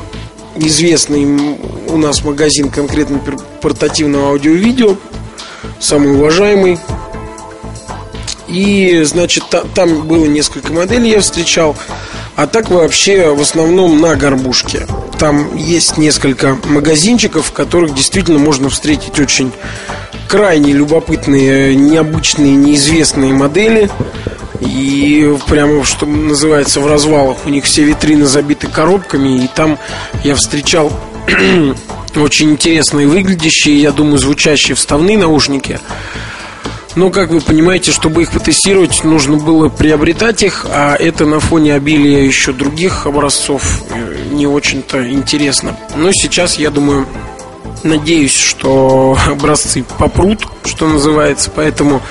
известный 0.56 1.57
у 1.88 1.98
нас 1.98 2.23
магазин 2.23 2.69
конкретно 2.69 3.19
портативного 3.61 4.30
аудио-видео. 4.30 4.95
Самый 5.80 6.14
уважаемый. 6.14 6.80
И, 8.50 9.04
значит, 9.04 9.44
там 9.76 10.08
было 10.08 10.26
несколько 10.26 10.74
моделей, 10.74 11.12
я 11.12 11.22
встречал. 11.22 11.76
А 12.36 12.48
так 12.48 12.70
вообще 12.70 13.34
в 13.34 13.42
основном 13.42 14.00
на 14.00 14.16
горбушке. 14.16 14.88
Там 15.20 15.56
есть 15.56 15.98
несколько 15.98 16.58
магазинчиков, 16.66 17.48
в 17.48 17.52
которых 17.52 17.94
действительно 17.94 18.40
можно 18.40 18.70
встретить 18.70 19.20
очень 19.20 19.52
крайне 20.28 20.74
любопытные, 20.74 21.76
необычные, 21.76 22.56
неизвестные 22.56 23.34
модели. 23.34 23.90
И 24.62 25.36
прямо, 25.48 25.84
что 25.84 26.06
называется, 26.06 26.80
в 26.80 26.88
развалах 26.88 27.46
у 27.46 27.50
них 27.50 27.66
все 27.66 27.84
витрины 27.84 28.26
забиты 28.26 28.68
коробками. 28.68 29.44
И 29.44 29.50
там 29.54 29.78
я 30.24 30.36
встречал 30.36 30.92
очень 32.16 32.52
интересные 32.52 33.08
выглядящие, 33.08 33.82
я 33.82 33.92
думаю, 33.92 34.18
звучащие 34.18 34.76
вставные 34.76 35.18
наушники. 35.18 35.80
Но, 37.00 37.12
как 37.12 37.30
вы 37.30 37.40
понимаете, 37.40 37.94
чтобы 37.94 38.24
их 38.24 38.32
потестировать, 38.34 39.06
нужно 39.06 39.38
было 39.38 39.70
приобретать 39.70 40.44
их, 40.44 40.66
а 40.70 40.98
это 40.98 41.26
на 41.26 41.40
фоне 41.40 41.74
обилия 41.76 42.24
еще 42.24 42.52
других 42.52 43.06
образцов 43.06 43.84
э, 43.90 44.16
не 44.32 44.46
очень-то 44.46 45.10
интересно. 45.10 45.78
Но 45.96 46.12
сейчас, 46.12 46.58
я 46.60 46.70
думаю, 46.70 47.08
Надеюсь, 47.84 48.36
что 48.36 49.18
образцы 49.28 49.86
попрут, 49.98 50.46
что 50.66 50.90
называется, 50.90 51.50
поэтому 51.56 52.02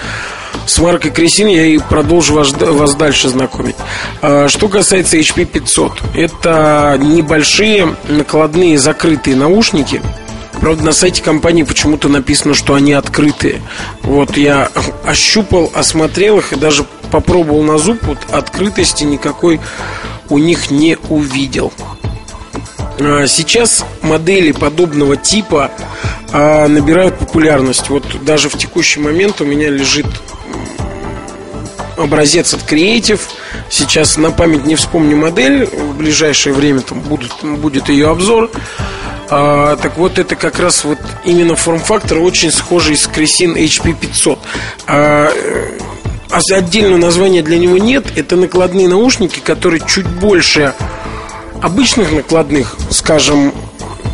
с 0.64 0.78
маркой 0.78 1.10
Кресин 1.10 1.48
я 1.48 1.66
и 1.66 1.76
продолжу 1.76 2.36
вас, 2.36 2.52
вас 2.52 2.94
дальше 2.94 3.28
знакомить. 3.28 3.76
А, 4.22 4.48
что 4.48 4.68
касается 4.68 5.18
HP 5.18 5.44
500, 5.44 5.92
это 6.14 6.98
небольшие 6.98 7.94
накладные 8.08 8.78
закрытые 8.78 9.36
наушники. 9.36 10.00
Правда, 10.60 10.84
на 10.84 10.92
сайте 10.92 11.22
компании 11.22 11.62
почему-то 11.62 12.08
написано, 12.08 12.54
что 12.54 12.74
они 12.74 12.92
открытые. 12.92 13.62
Вот 14.02 14.36
я 14.36 14.70
ощупал, 15.04 15.70
осмотрел 15.74 16.38
их 16.38 16.52
и 16.52 16.56
даже 16.56 16.84
попробовал 17.10 17.62
на 17.62 17.78
зуб. 17.78 18.02
Вот 18.02 18.18
открытости 18.32 19.04
никакой 19.04 19.60
у 20.28 20.38
них 20.38 20.70
не 20.70 20.98
увидел. 21.08 21.72
А, 23.00 23.26
сейчас 23.26 23.84
модели 24.02 24.52
подобного 24.52 25.16
типа 25.16 25.70
а, 26.32 26.66
набирают 26.66 27.18
популярность. 27.18 27.88
Вот 27.88 28.04
даже 28.24 28.48
в 28.48 28.58
текущий 28.58 29.00
момент 29.00 29.40
у 29.40 29.44
меня 29.44 29.70
лежит 29.70 30.06
образец 31.96 32.54
от 32.54 32.60
Creative. 32.60 33.20
Сейчас 33.70 34.16
на 34.16 34.30
память 34.30 34.64
не 34.64 34.76
вспомню 34.76 35.16
модель. 35.16 35.66
В 35.66 35.96
ближайшее 35.96 36.52
время 36.54 36.80
там 36.80 37.00
будут, 37.00 37.32
будет 37.42 37.88
ее 37.88 38.08
обзор. 38.10 38.50
А, 39.30 39.76
так 39.76 39.96
вот, 39.98 40.18
это 40.18 40.36
как 40.36 40.58
раз 40.58 40.84
вот 40.84 40.98
именно 41.24 41.54
форм-фактор 41.56 42.18
очень 42.18 42.50
схожий 42.50 42.96
с 42.96 43.08
Cresin 43.08 43.54
HP 43.54 43.94
500. 43.94 44.38
А, 44.86 45.30
а 46.30 46.38
отдельного 46.54 46.98
названия 46.98 47.42
для 47.42 47.58
него 47.58 47.78
нет. 47.78 48.06
Это 48.16 48.36
накладные 48.36 48.88
наушники, 48.88 49.40
которые 49.40 49.82
чуть 49.86 50.06
больше 50.06 50.74
обычных 51.60 52.12
накладных, 52.12 52.76
скажем, 52.90 53.52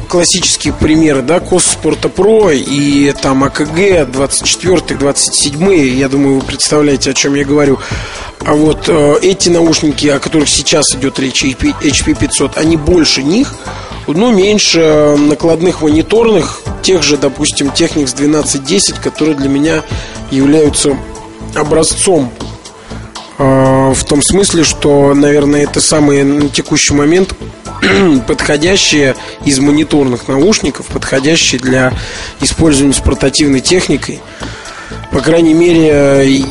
классические 0.09 0.73
примеры, 0.73 1.23
да, 1.23 1.41
Кос 1.41 1.65
Спорта 1.65 2.09
Про 2.09 2.51
и 2.53 3.13
там 3.13 3.43
АКГ 3.45 4.11
24 4.11 4.97
27 4.97 5.75
я 5.75 6.09
думаю, 6.09 6.37
вы 6.37 6.47
представляете, 6.47 7.11
о 7.11 7.15
чем 7.15 7.35
я 7.35 7.45
говорю. 7.45 7.79
А 8.47 8.53
вот 8.53 8.89
э, 8.89 9.17
эти 9.23 9.49
наушники, 9.49 10.07
о 10.07 10.21
которых 10.21 10.49
сейчас 10.49 10.95
идет 10.95 11.19
речь, 11.19 11.43
HP 11.45 12.19
500, 12.19 12.59
они 12.59 12.77
больше 12.77 13.23
них, 13.23 13.55
но 14.07 14.31
меньше 14.31 15.17
накладных 15.19 15.83
мониторных, 15.83 16.63
тех 16.83 17.03
же, 17.03 17.17
допустим, 17.17 17.69
Technics 17.69 18.15
1210, 18.15 18.97
которые 18.97 19.37
для 19.37 19.49
меня 19.49 19.83
являются 20.31 20.97
образцом 21.55 22.33
а, 23.37 23.93
в 23.93 24.05
том 24.05 24.23
смысле, 24.23 24.65
что, 24.65 25.13
наверное, 25.15 25.63
это 25.63 25.81
самые 25.81 26.25
на 26.25 26.49
текущий 26.49 26.95
момент 26.95 27.35
подходящие 28.27 29.17
из 29.45 29.59
мониторных 29.59 30.29
наушников, 30.29 30.87
подходящие 30.87 31.61
для 31.61 31.93
использования 32.41 32.95
с 32.95 33.01
портативной 33.01 33.61
техникой. 33.61 34.21
По 35.15 35.21
крайней 35.21 35.55
мере, 35.55 36.45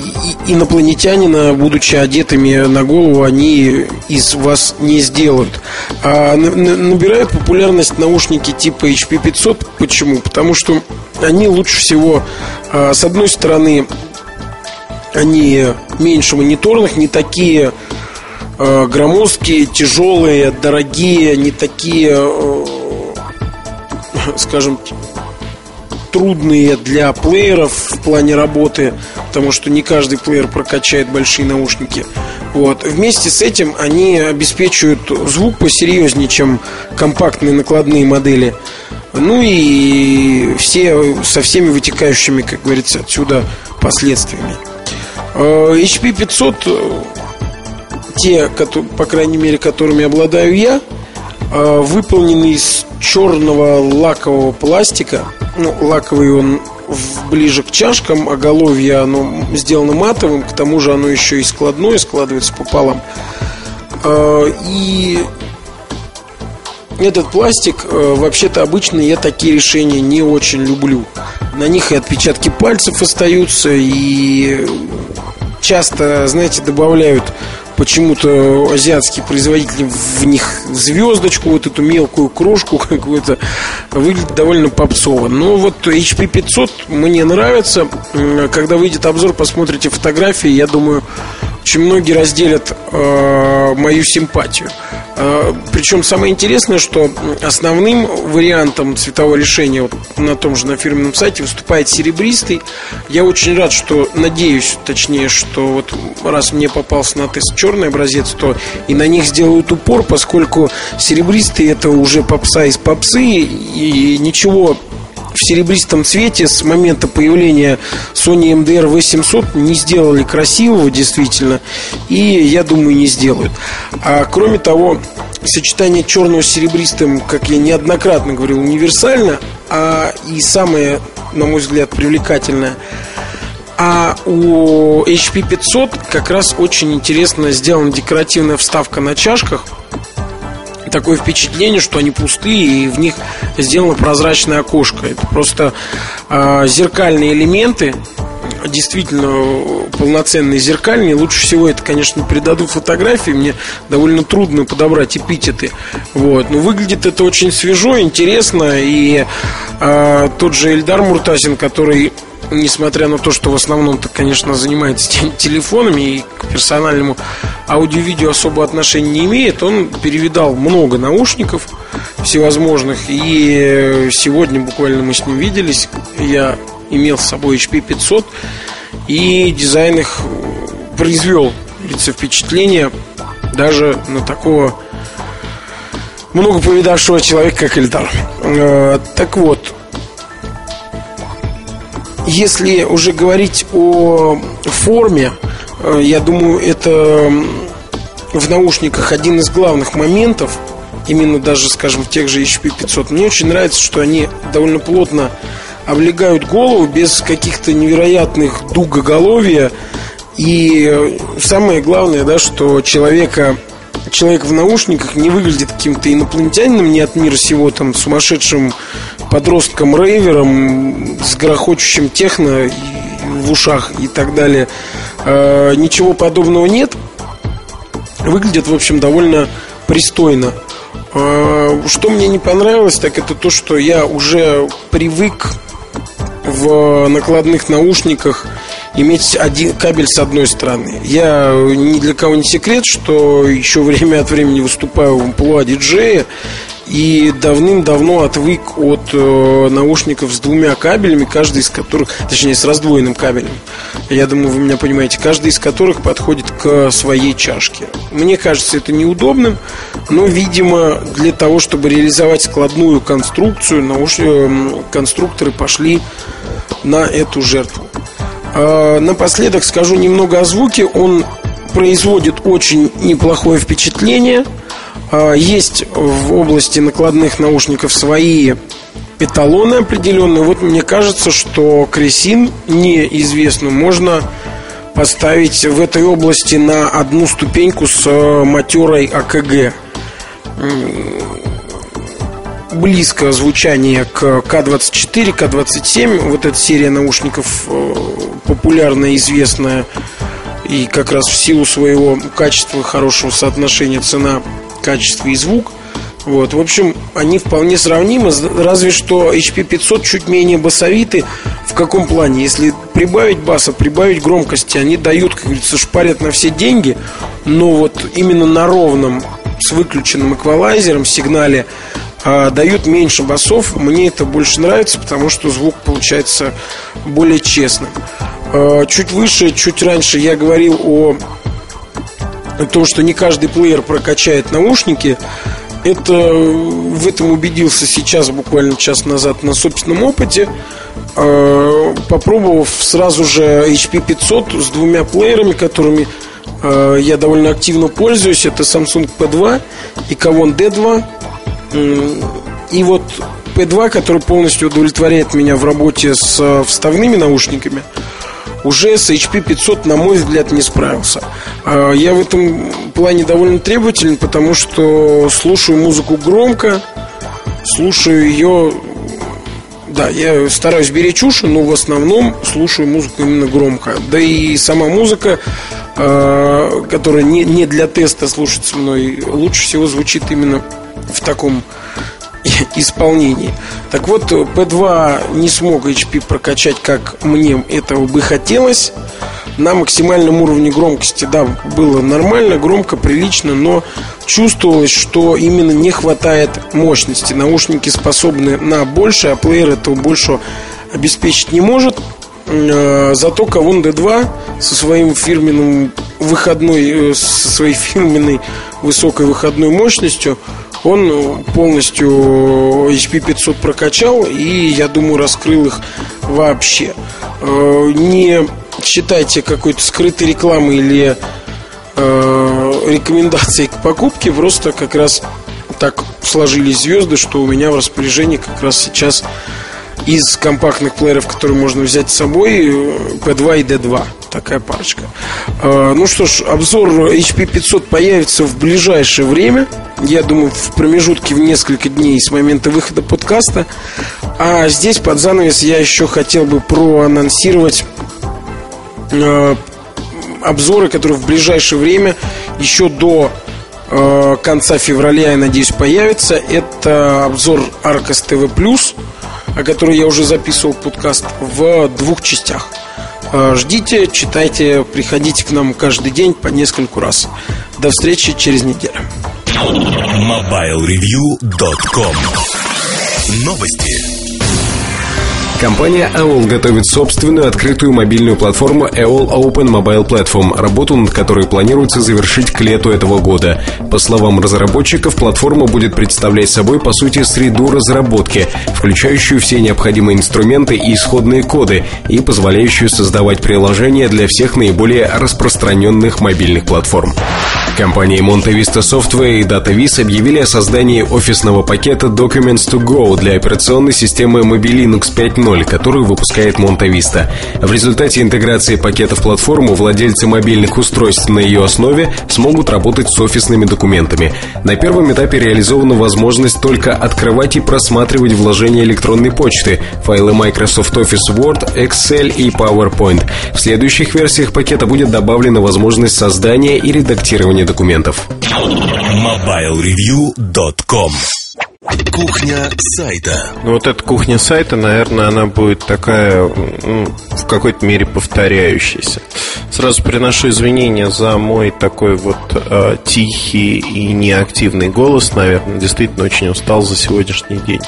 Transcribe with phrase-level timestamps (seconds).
[0.47, 5.49] инопланетянина, будучи одетыми на голову, они из вас не сделают.
[6.01, 9.67] А набирают популярность наушники типа HP500.
[9.79, 10.19] Почему?
[10.21, 10.81] Потому что
[11.21, 12.23] они лучше всего,
[12.71, 13.85] а, с одной стороны,
[15.13, 15.65] они
[15.99, 17.73] меньше мониторных, не такие
[18.59, 22.65] э, громоздкие, тяжелые, дорогие, не такие, э,
[24.37, 24.79] скажем,
[26.13, 28.93] трудные для плееров в плане работы,
[29.27, 32.05] потому что не каждый плеер прокачает большие наушники.
[32.53, 32.83] Вот.
[32.83, 36.59] Вместе с этим они обеспечивают звук посерьезнее, чем
[36.95, 38.53] компактные накладные модели.
[39.13, 43.43] Ну и все со всеми вытекающими, как говорится, отсюда
[43.81, 44.55] последствиями.
[45.33, 47.01] Э, HP 500, э,
[48.17, 48.49] те,
[48.97, 50.79] по крайней мере, которыми обладаю я,
[51.53, 55.25] выполнены из черного лакового пластика.
[55.55, 56.59] Ну, лаковый он
[57.29, 61.97] ближе к чашкам, а головье оно сделано матовым, к тому же оно еще и складное,
[61.99, 63.01] складывается пополам.
[64.67, 65.23] И
[66.99, 71.05] этот пластик, вообще-то обычно я такие решения не очень люблю.
[71.55, 74.67] На них и отпечатки пальцев остаются, и
[75.61, 77.23] часто, знаете, добавляют
[77.75, 83.37] почему-то азиатские производители в них звездочку, вот эту мелкую кружку какую-то,
[83.91, 85.27] выглядит довольно попсово.
[85.27, 87.87] Но вот HP 500 мне нравится.
[88.51, 91.03] Когда выйдет обзор, посмотрите фотографии, я думаю,
[91.63, 94.69] очень многие разделят э, мою симпатию.
[95.15, 97.09] Э, причем самое интересное, что
[97.41, 102.61] основным вариантом цветового решения вот на том же на фирменном сайте выступает серебристый.
[103.07, 105.93] Я очень рад, что надеюсь, точнее, что вот
[106.25, 108.57] раз мне попался на тест черный образец, то
[108.89, 110.69] и на них сделают упор, поскольку
[110.99, 114.77] серебристый это уже попса из попсы и ничего
[115.33, 117.79] в серебристом цвете с момента появления
[118.13, 121.59] Sony MDR 800 не сделали красивого действительно
[122.09, 123.51] и я думаю не сделают.
[124.03, 124.99] А кроме того,
[125.43, 129.39] сочетание черного с серебристым, как я неоднократно говорил, универсально,
[129.69, 130.99] а и самое,
[131.33, 132.75] на мой взгляд, привлекательное
[133.75, 139.65] а у HP 500 как раз очень интересно сделана декоративная вставка на чашках–
[140.93, 143.15] такое впечатление, что они пустые и в них
[143.57, 145.07] сделано прозрачное окошко.
[145.07, 145.73] Это просто
[146.29, 147.95] э, зеркальные элементы,
[148.67, 151.15] действительно полноценные зеркальные.
[151.15, 153.31] Лучше всего это, конечно, передадут фотографии.
[153.31, 153.55] Мне
[153.89, 155.71] довольно трудно подобрать эпитеты.
[156.13, 156.51] Вот.
[156.51, 158.79] Но выглядит это очень свежо, интересно.
[158.79, 159.25] И
[159.79, 162.13] э, тот же Эльдар Муртазин, который
[162.51, 167.17] несмотря на то, что в основном-то, конечно, занимается телефонами и к персональному
[167.67, 171.67] аудио-видео особо отношения не имеет, он перевидал много наушников
[172.23, 172.99] всевозможных.
[173.07, 175.89] И сегодня буквально мы с ним виделись.
[176.19, 176.57] Я
[176.89, 178.25] имел с собой HP 500
[179.07, 180.19] и дизайн их
[180.97, 181.51] произвел
[181.89, 182.91] лицо впечатление
[183.53, 184.79] даже на такого
[186.33, 188.09] много повидавшего человека, как Эльдар.
[188.41, 189.73] Э, так вот,
[192.27, 195.31] если уже говорить о форме,
[195.81, 197.31] э, я думаю, это
[198.33, 200.57] в наушниках один из главных моментов,
[201.07, 203.11] именно даже, скажем, в тех же HP 500.
[203.11, 205.31] Мне очень нравится, что они довольно плотно
[205.85, 209.71] облегают голову без каких-то невероятных дугоголовья.
[210.37, 213.57] И э, самое главное, да, что человека
[214.11, 218.73] человек в наушниках не выглядит каким-то инопланетянином не от мира сего, там, сумасшедшим
[219.31, 222.69] подростком-рейвером с грохочущим техно
[223.25, 224.67] в ушах и так далее.
[225.25, 226.95] Э, ничего подобного нет.
[228.19, 229.47] Выглядит, в общем, довольно
[229.87, 230.53] пристойно.
[231.13, 235.53] Э, что мне не понравилось, так это то, что я уже привык
[236.43, 238.45] в накладных наушниках
[238.95, 241.01] иметь один кабель с одной стороны.
[241.03, 246.25] Я ни для кого не секрет, что еще время от времени выступаю в амплуа диджея
[246.87, 253.15] и давным-давно отвык от э, наушников с двумя кабелями, каждый из которых, точнее, с раздвоенным
[253.15, 253.51] кабелем.
[254.09, 257.87] Я думаю, вы меня понимаете, каждый из которых подходит к своей чашке.
[258.11, 259.57] Мне кажется, это неудобным,
[260.09, 264.15] но, видимо, для того, чтобы реализовать складную конструкцию, науш...
[264.19, 264.49] Э,
[264.91, 266.01] конструкторы пошли
[266.83, 267.87] на эту жертву.
[268.53, 270.85] А, напоследок скажу немного о звуке.
[270.85, 271.25] Он
[271.73, 274.45] производит очень неплохое впечатление.
[275.15, 278.55] А, есть в области накладных наушников свои
[279.19, 280.41] эталоны определенные.
[280.41, 284.23] Вот мне кажется, что Кресин неизвестно можно
[284.95, 289.75] поставить в этой области на одну ступеньку с э, матерой АКГ
[292.71, 296.17] близко звучание к К24, К27.
[296.29, 297.93] Вот эта серия наушников э,
[298.45, 299.85] популярная, известная
[300.67, 304.41] и как раз в силу своего качества, хорошего соотношения цена,
[304.83, 305.71] качество и звук.
[306.25, 311.25] Вот, в общем, они вполне сравнимы, разве что HP 500 чуть менее басовиты.
[311.67, 312.43] В каком плане?
[312.43, 316.97] Если прибавить баса, прибавить громкости, они дают, как говорится, шпарят на все деньги,
[317.45, 319.21] но вот именно на ровном
[319.59, 321.65] с выключенным эквалайзером сигнале
[322.23, 323.75] а, дают меньше басов.
[323.75, 326.53] Мне это больше нравится, потому что звук получается
[327.05, 327.89] более честным.
[328.53, 331.17] А, чуть выше, чуть раньше я говорил о
[332.71, 335.17] том, что не каждый плеер прокачает наушники.
[335.83, 340.47] Это в этом убедился сейчас, буквально час назад, на собственном опыте.
[341.15, 346.07] А, попробовав сразу же HP 500 с двумя плеерами, которыми
[346.63, 348.45] я довольно активно пользуюсь.
[348.45, 349.61] Это Samsung P2
[350.09, 351.03] и Kavon D2.
[352.71, 353.01] И вот
[353.55, 357.83] P2, который полностью удовлетворяет меня в работе с э, вставными наушниками,
[358.63, 361.21] уже с HP 500, на мой взгляд, не справился.
[361.65, 366.81] А, я в этом плане довольно требователен, потому что слушаю музыку громко,
[367.75, 368.73] слушаю ее
[369.87, 373.95] Да, я стараюсь беречь уши, но в основном слушаю музыку именно громко.
[374.09, 375.39] Да и сама музыка,
[375.97, 380.63] э, которая не для теста слушается мной, лучше всего звучит именно
[381.13, 381.63] в таком
[382.75, 383.53] исполнении.
[383.91, 388.93] Так вот, P2 не смог HP прокачать, как мне этого бы хотелось.
[389.57, 391.45] На максимальном уровне громкости, да,
[391.75, 393.83] было нормально, громко, прилично, но
[394.25, 397.33] чувствовалось, что именно не хватает мощности.
[397.33, 400.39] Наушники способны на больше, а плеер этого больше
[400.91, 401.99] обеспечить не может.
[402.45, 404.27] Э, зато Кавун D2
[404.59, 408.39] со своим фирменным выходной, э, со своей фирменной
[408.81, 410.37] высокой выходной мощностью
[410.83, 412.09] он полностью
[412.89, 415.79] HP 500 прокачал и, я думаю, раскрыл их
[416.23, 416.93] вообще.
[417.41, 418.47] Э, не
[418.83, 421.15] считайте какой-то скрытой рекламой или
[421.95, 425.21] э, рекомендацией к покупке, просто как раз
[425.79, 429.23] так сложились звезды, что у меня в распоряжении как раз сейчас
[430.05, 434.03] из компактных плееров, которые можно взять с собой, P2 и D2.
[434.29, 435.03] Такая парочка.
[435.61, 439.67] Э, ну что ж, обзор HP 500 появится в ближайшее время.
[440.01, 443.65] Я думаю, в промежутке в несколько дней с момента выхода подкаста.
[444.39, 447.85] А здесь под занавес я еще хотел бы проанонсировать
[449.11, 449.55] э,
[450.41, 452.15] обзоры, которые в ближайшее время
[452.59, 453.31] еще до
[453.89, 456.35] э, конца февраля, я надеюсь, появятся.
[456.35, 458.49] Это обзор Arcos TV+,
[459.55, 462.67] о которой я уже записывал подкаст в двух частях.
[463.31, 467.27] Э, ждите, читайте, приходите к нам каждый день по нескольку раз.
[467.79, 468.99] До встречи через неделю.
[469.55, 472.15] MobileReview.com
[473.45, 474.22] Новости.
[475.63, 482.01] Компания AOL готовит собственную открытую мобильную платформу AOL Open Mobile Platform, работу над которой планируется
[482.01, 483.63] завершить к лету этого года.
[483.89, 488.45] По словам разработчиков, платформа будет представлять собой, по сути, среду разработки,
[488.75, 496.19] включающую все необходимые инструменты и исходные коды, и позволяющую создавать приложения для всех наиболее распространенных
[496.19, 497.13] мобильных платформ.
[497.77, 503.35] Компании Monte Vista Software и DataVis объявили о создании офисного пакета Documents to Go для
[503.35, 507.29] операционной системы Mobile Linux 5.0 2.0, которую выпускает Monta Vista.
[507.61, 513.19] В результате интеграции пакета в платформу владельцы мобильных устройств на ее основе смогут работать с
[513.19, 514.33] офисными документами.
[514.63, 521.35] На первом этапе реализована возможность только открывать и просматривать вложения электронной почты, файлы Microsoft Office
[521.35, 523.23] Word, Excel и PowerPoint.
[523.53, 528.27] В следующих версиях пакета будет добавлена возможность создания и редактирования документов.
[528.41, 531.11] MobileReview.com
[532.11, 533.49] Кухня сайта.
[533.63, 536.47] Ну, вот эта кухня сайта, наверное, она будет такая,
[536.83, 539.21] ну, в какой-то мере повторяющаяся.
[539.71, 545.79] Сразу приношу извинения за мой такой вот э, тихий и неактивный голос, наверное.
[545.79, 547.81] Действительно очень устал за сегодняшний день.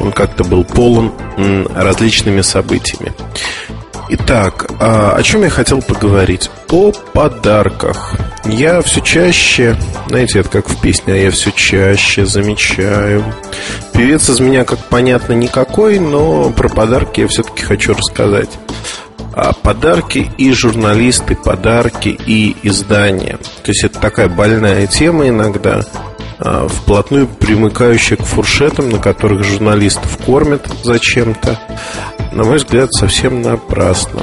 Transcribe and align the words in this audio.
Он 0.00 0.12
как-то 0.12 0.42
был 0.42 0.64
полон 0.64 1.12
м, 1.36 1.68
различными 1.74 2.40
событиями. 2.40 3.12
Итак, 4.08 4.70
а, 4.78 5.16
о 5.16 5.22
чем 5.24 5.42
я 5.42 5.50
хотел 5.50 5.82
поговорить? 5.82 6.48
О 6.70 6.92
подарках. 7.12 8.14
Я 8.44 8.80
все 8.82 9.00
чаще, 9.00 9.76
знаете, 10.06 10.40
это 10.40 10.48
как 10.48 10.68
в 10.68 10.80
песне, 10.80 11.24
я 11.24 11.32
все 11.32 11.50
чаще 11.50 12.24
замечаю. 12.24 13.24
Певец 13.92 14.28
из 14.28 14.38
меня, 14.38 14.64
как 14.64 14.78
понятно, 14.78 15.32
никакой, 15.32 15.98
но 15.98 16.50
про 16.50 16.68
подарки 16.68 17.22
я 17.22 17.28
все-таки 17.28 17.64
хочу 17.64 17.94
рассказать. 17.94 18.50
А 19.34 19.52
подарки 19.52 20.30
и 20.38 20.52
журналисты, 20.52 21.34
подарки 21.34 22.16
и 22.26 22.56
издания. 22.62 23.38
То 23.64 23.72
есть 23.72 23.82
это 23.82 23.98
такая 23.98 24.28
больная 24.28 24.86
тема 24.86 25.28
иногда, 25.28 25.84
вплотную 26.38 27.26
примыкающая 27.26 28.16
к 28.16 28.22
фуршетам, 28.22 28.90
на 28.90 28.98
которых 28.98 29.44
журналистов 29.44 30.18
кормят 30.24 30.66
зачем-то 30.82 31.58
на 32.36 32.44
мой 32.44 32.56
взгляд, 32.58 32.92
совсем 32.92 33.40
напрасно. 33.40 34.20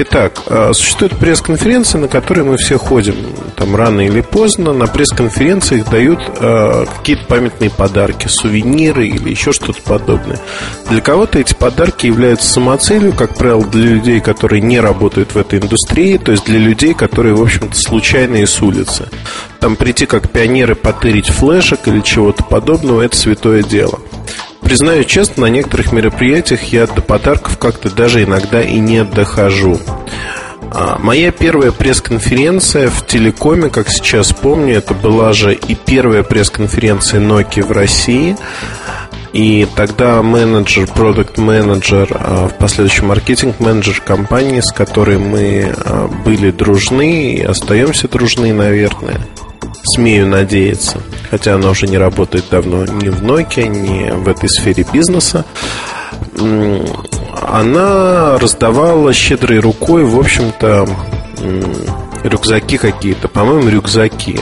Итак, 0.00 0.42
а, 0.46 0.72
существует 0.74 1.16
пресс-конференция, 1.16 2.00
на 2.00 2.06
которой 2.06 2.44
мы 2.44 2.56
все 2.56 2.78
ходим. 2.78 3.16
Там 3.56 3.74
рано 3.74 4.06
или 4.06 4.20
поздно 4.20 4.72
на 4.72 4.86
пресс-конференциях 4.86 5.90
дают 5.90 6.20
э, 6.38 6.86
какие-то 6.98 7.24
памятные 7.26 7.68
подарки, 7.68 8.28
сувениры 8.28 9.08
или 9.08 9.30
еще 9.30 9.52
что-то 9.52 9.82
подобное. 9.82 10.38
Для 10.88 11.00
кого-то 11.00 11.40
эти 11.40 11.52
подарки 11.52 12.06
являются 12.06 12.48
самоцелью, 12.48 13.12
как 13.12 13.34
правило, 13.34 13.64
для 13.64 13.86
людей, 13.86 14.20
которые 14.20 14.62
не 14.62 14.78
работают 14.78 15.34
в 15.34 15.38
этой 15.38 15.58
индустрии, 15.58 16.16
то 16.16 16.30
есть 16.30 16.44
для 16.44 16.60
людей, 16.60 16.94
которые, 16.94 17.34
в 17.34 17.42
общем-то, 17.42 17.74
случайные 17.74 18.46
с 18.46 18.62
улицы. 18.62 19.08
Там 19.58 19.74
прийти 19.74 20.06
как 20.06 20.30
пионеры, 20.30 20.76
потырить 20.76 21.26
флешек 21.26 21.88
или 21.88 22.02
чего-то 22.02 22.44
подобного– 22.44 23.02
это 23.02 23.16
святое 23.16 23.64
дело. 23.64 23.98
Признаю 24.68 25.04
честно, 25.04 25.46
на 25.46 25.46
некоторых 25.46 25.92
мероприятиях 25.92 26.62
я 26.64 26.86
до 26.86 27.00
подарков 27.00 27.56
как-то 27.56 27.88
даже 27.88 28.22
иногда 28.22 28.60
и 28.60 28.78
не 28.78 29.02
дохожу. 29.02 29.80
А, 30.70 30.98
моя 30.98 31.32
первая 31.32 31.72
пресс-конференция 31.72 32.90
в 32.90 33.06
телекоме, 33.06 33.70
как 33.70 33.88
сейчас 33.88 34.34
помню, 34.34 34.74
это 34.74 34.92
была 34.92 35.32
же 35.32 35.54
и 35.54 35.74
первая 35.74 36.22
пресс-конференция 36.22 37.18
Nokia 37.18 37.64
в 37.64 37.72
России. 37.72 38.36
И 39.32 39.66
тогда 39.74 40.22
менеджер, 40.22 40.86
продукт 40.86 41.38
менеджер, 41.38 42.08
а, 42.10 42.48
в 42.48 42.58
последующем 42.58 43.06
маркетинг 43.06 43.60
менеджер 43.60 44.02
компании, 44.02 44.60
с 44.60 44.70
которой 44.70 45.16
мы 45.16 45.72
а, 45.76 46.08
были 46.08 46.50
дружны 46.50 47.32
и 47.36 47.42
остаемся 47.42 48.06
дружны, 48.06 48.52
наверное, 48.52 49.18
смею 49.84 50.26
надеяться, 50.26 51.00
хотя 51.30 51.54
она 51.54 51.70
уже 51.70 51.86
не 51.86 51.98
работает 51.98 52.44
давно 52.50 52.84
ни 52.84 53.08
в 53.08 53.22
Nokia, 53.22 53.66
ни 53.66 54.10
в 54.10 54.28
этой 54.28 54.48
сфере 54.48 54.86
бизнеса, 54.92 55.44
она 57.46 58.38
раздавала 58.38 59.12
щедрой 59.12 59.58
рукой, 59.60 60.04
в 60.04 60.18
общем-то, 60.18 60.88
рюкзаки 62.24 62.78
какие-то, 62.78 63.28
по-моему, 63.28 63.68
рюкзаки. 63.68 64.40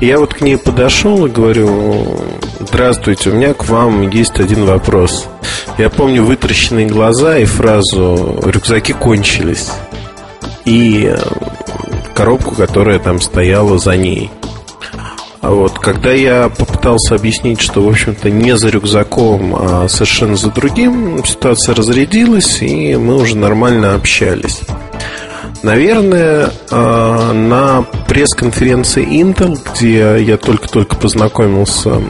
Я 0.00 0.18
вот 0.18 0.34
к 0.34 0.42
ней 0.42 0.56
подошел 0.56 1.26
и 1.26 1.30
говорю, 1.30 2.20
здравствуйте, 2.60 3.30
у 3.30 3.34
меня 3.34 3.52
к 3.52 3.68
вам 3.68 4.08
есть 4.10 4.38
один 4.38 4.64
вопрос. 4.64 5.26
Я 5.76 5.90
помню 5.90 6.24
вытращенные 6.24 6.86
глаза 6.86 7.38
и 7.38 7.44
фразу 7.44 8.40
«рюкзаки 8.44 8.92
кончились» 8.92 9.70
и 10.64 11.16
коробку, 12.18 12.56
которая 12.56 12.98
там 12.98 13.20
стояла 13.20 13.78
за 13.78 13.96
ней. 13.96 14.28
А 15.40 15.50
вот, 15.50 15.78
когда 15.78 16.10
я 16.10 16.48
попытался 16.48 17.14
объяснить, 17.14 17.60
что, 17.60 17.80
в 17.80 17.88
общем-то, 17.88 18.28
не 18.28 18.58
за 18.58 18.70
рюкзаком, 18.70 19.54
а 19.56 19.86
совершенно 19.88 20.34
за 20.34 20.50
другим, 20.50 21.24
ситуация 21.24 21.76
разрядилась, 21.76 22.60
и 22.60 22.96
мы 22.96 23.14
уже 23.18 23.36
нормально 23.36 23.94
общались. 23.94 24.62
Наверное, 25.62 26.50
а, 26.72 27.32
на 27.32 27.82
пресс-конференции 28.08 29.06
Intel, 29.06 29.56
где 29.72 30.20
я 30.20 30.38
только-только 30.38 30.96
познакомился 30.96 32.02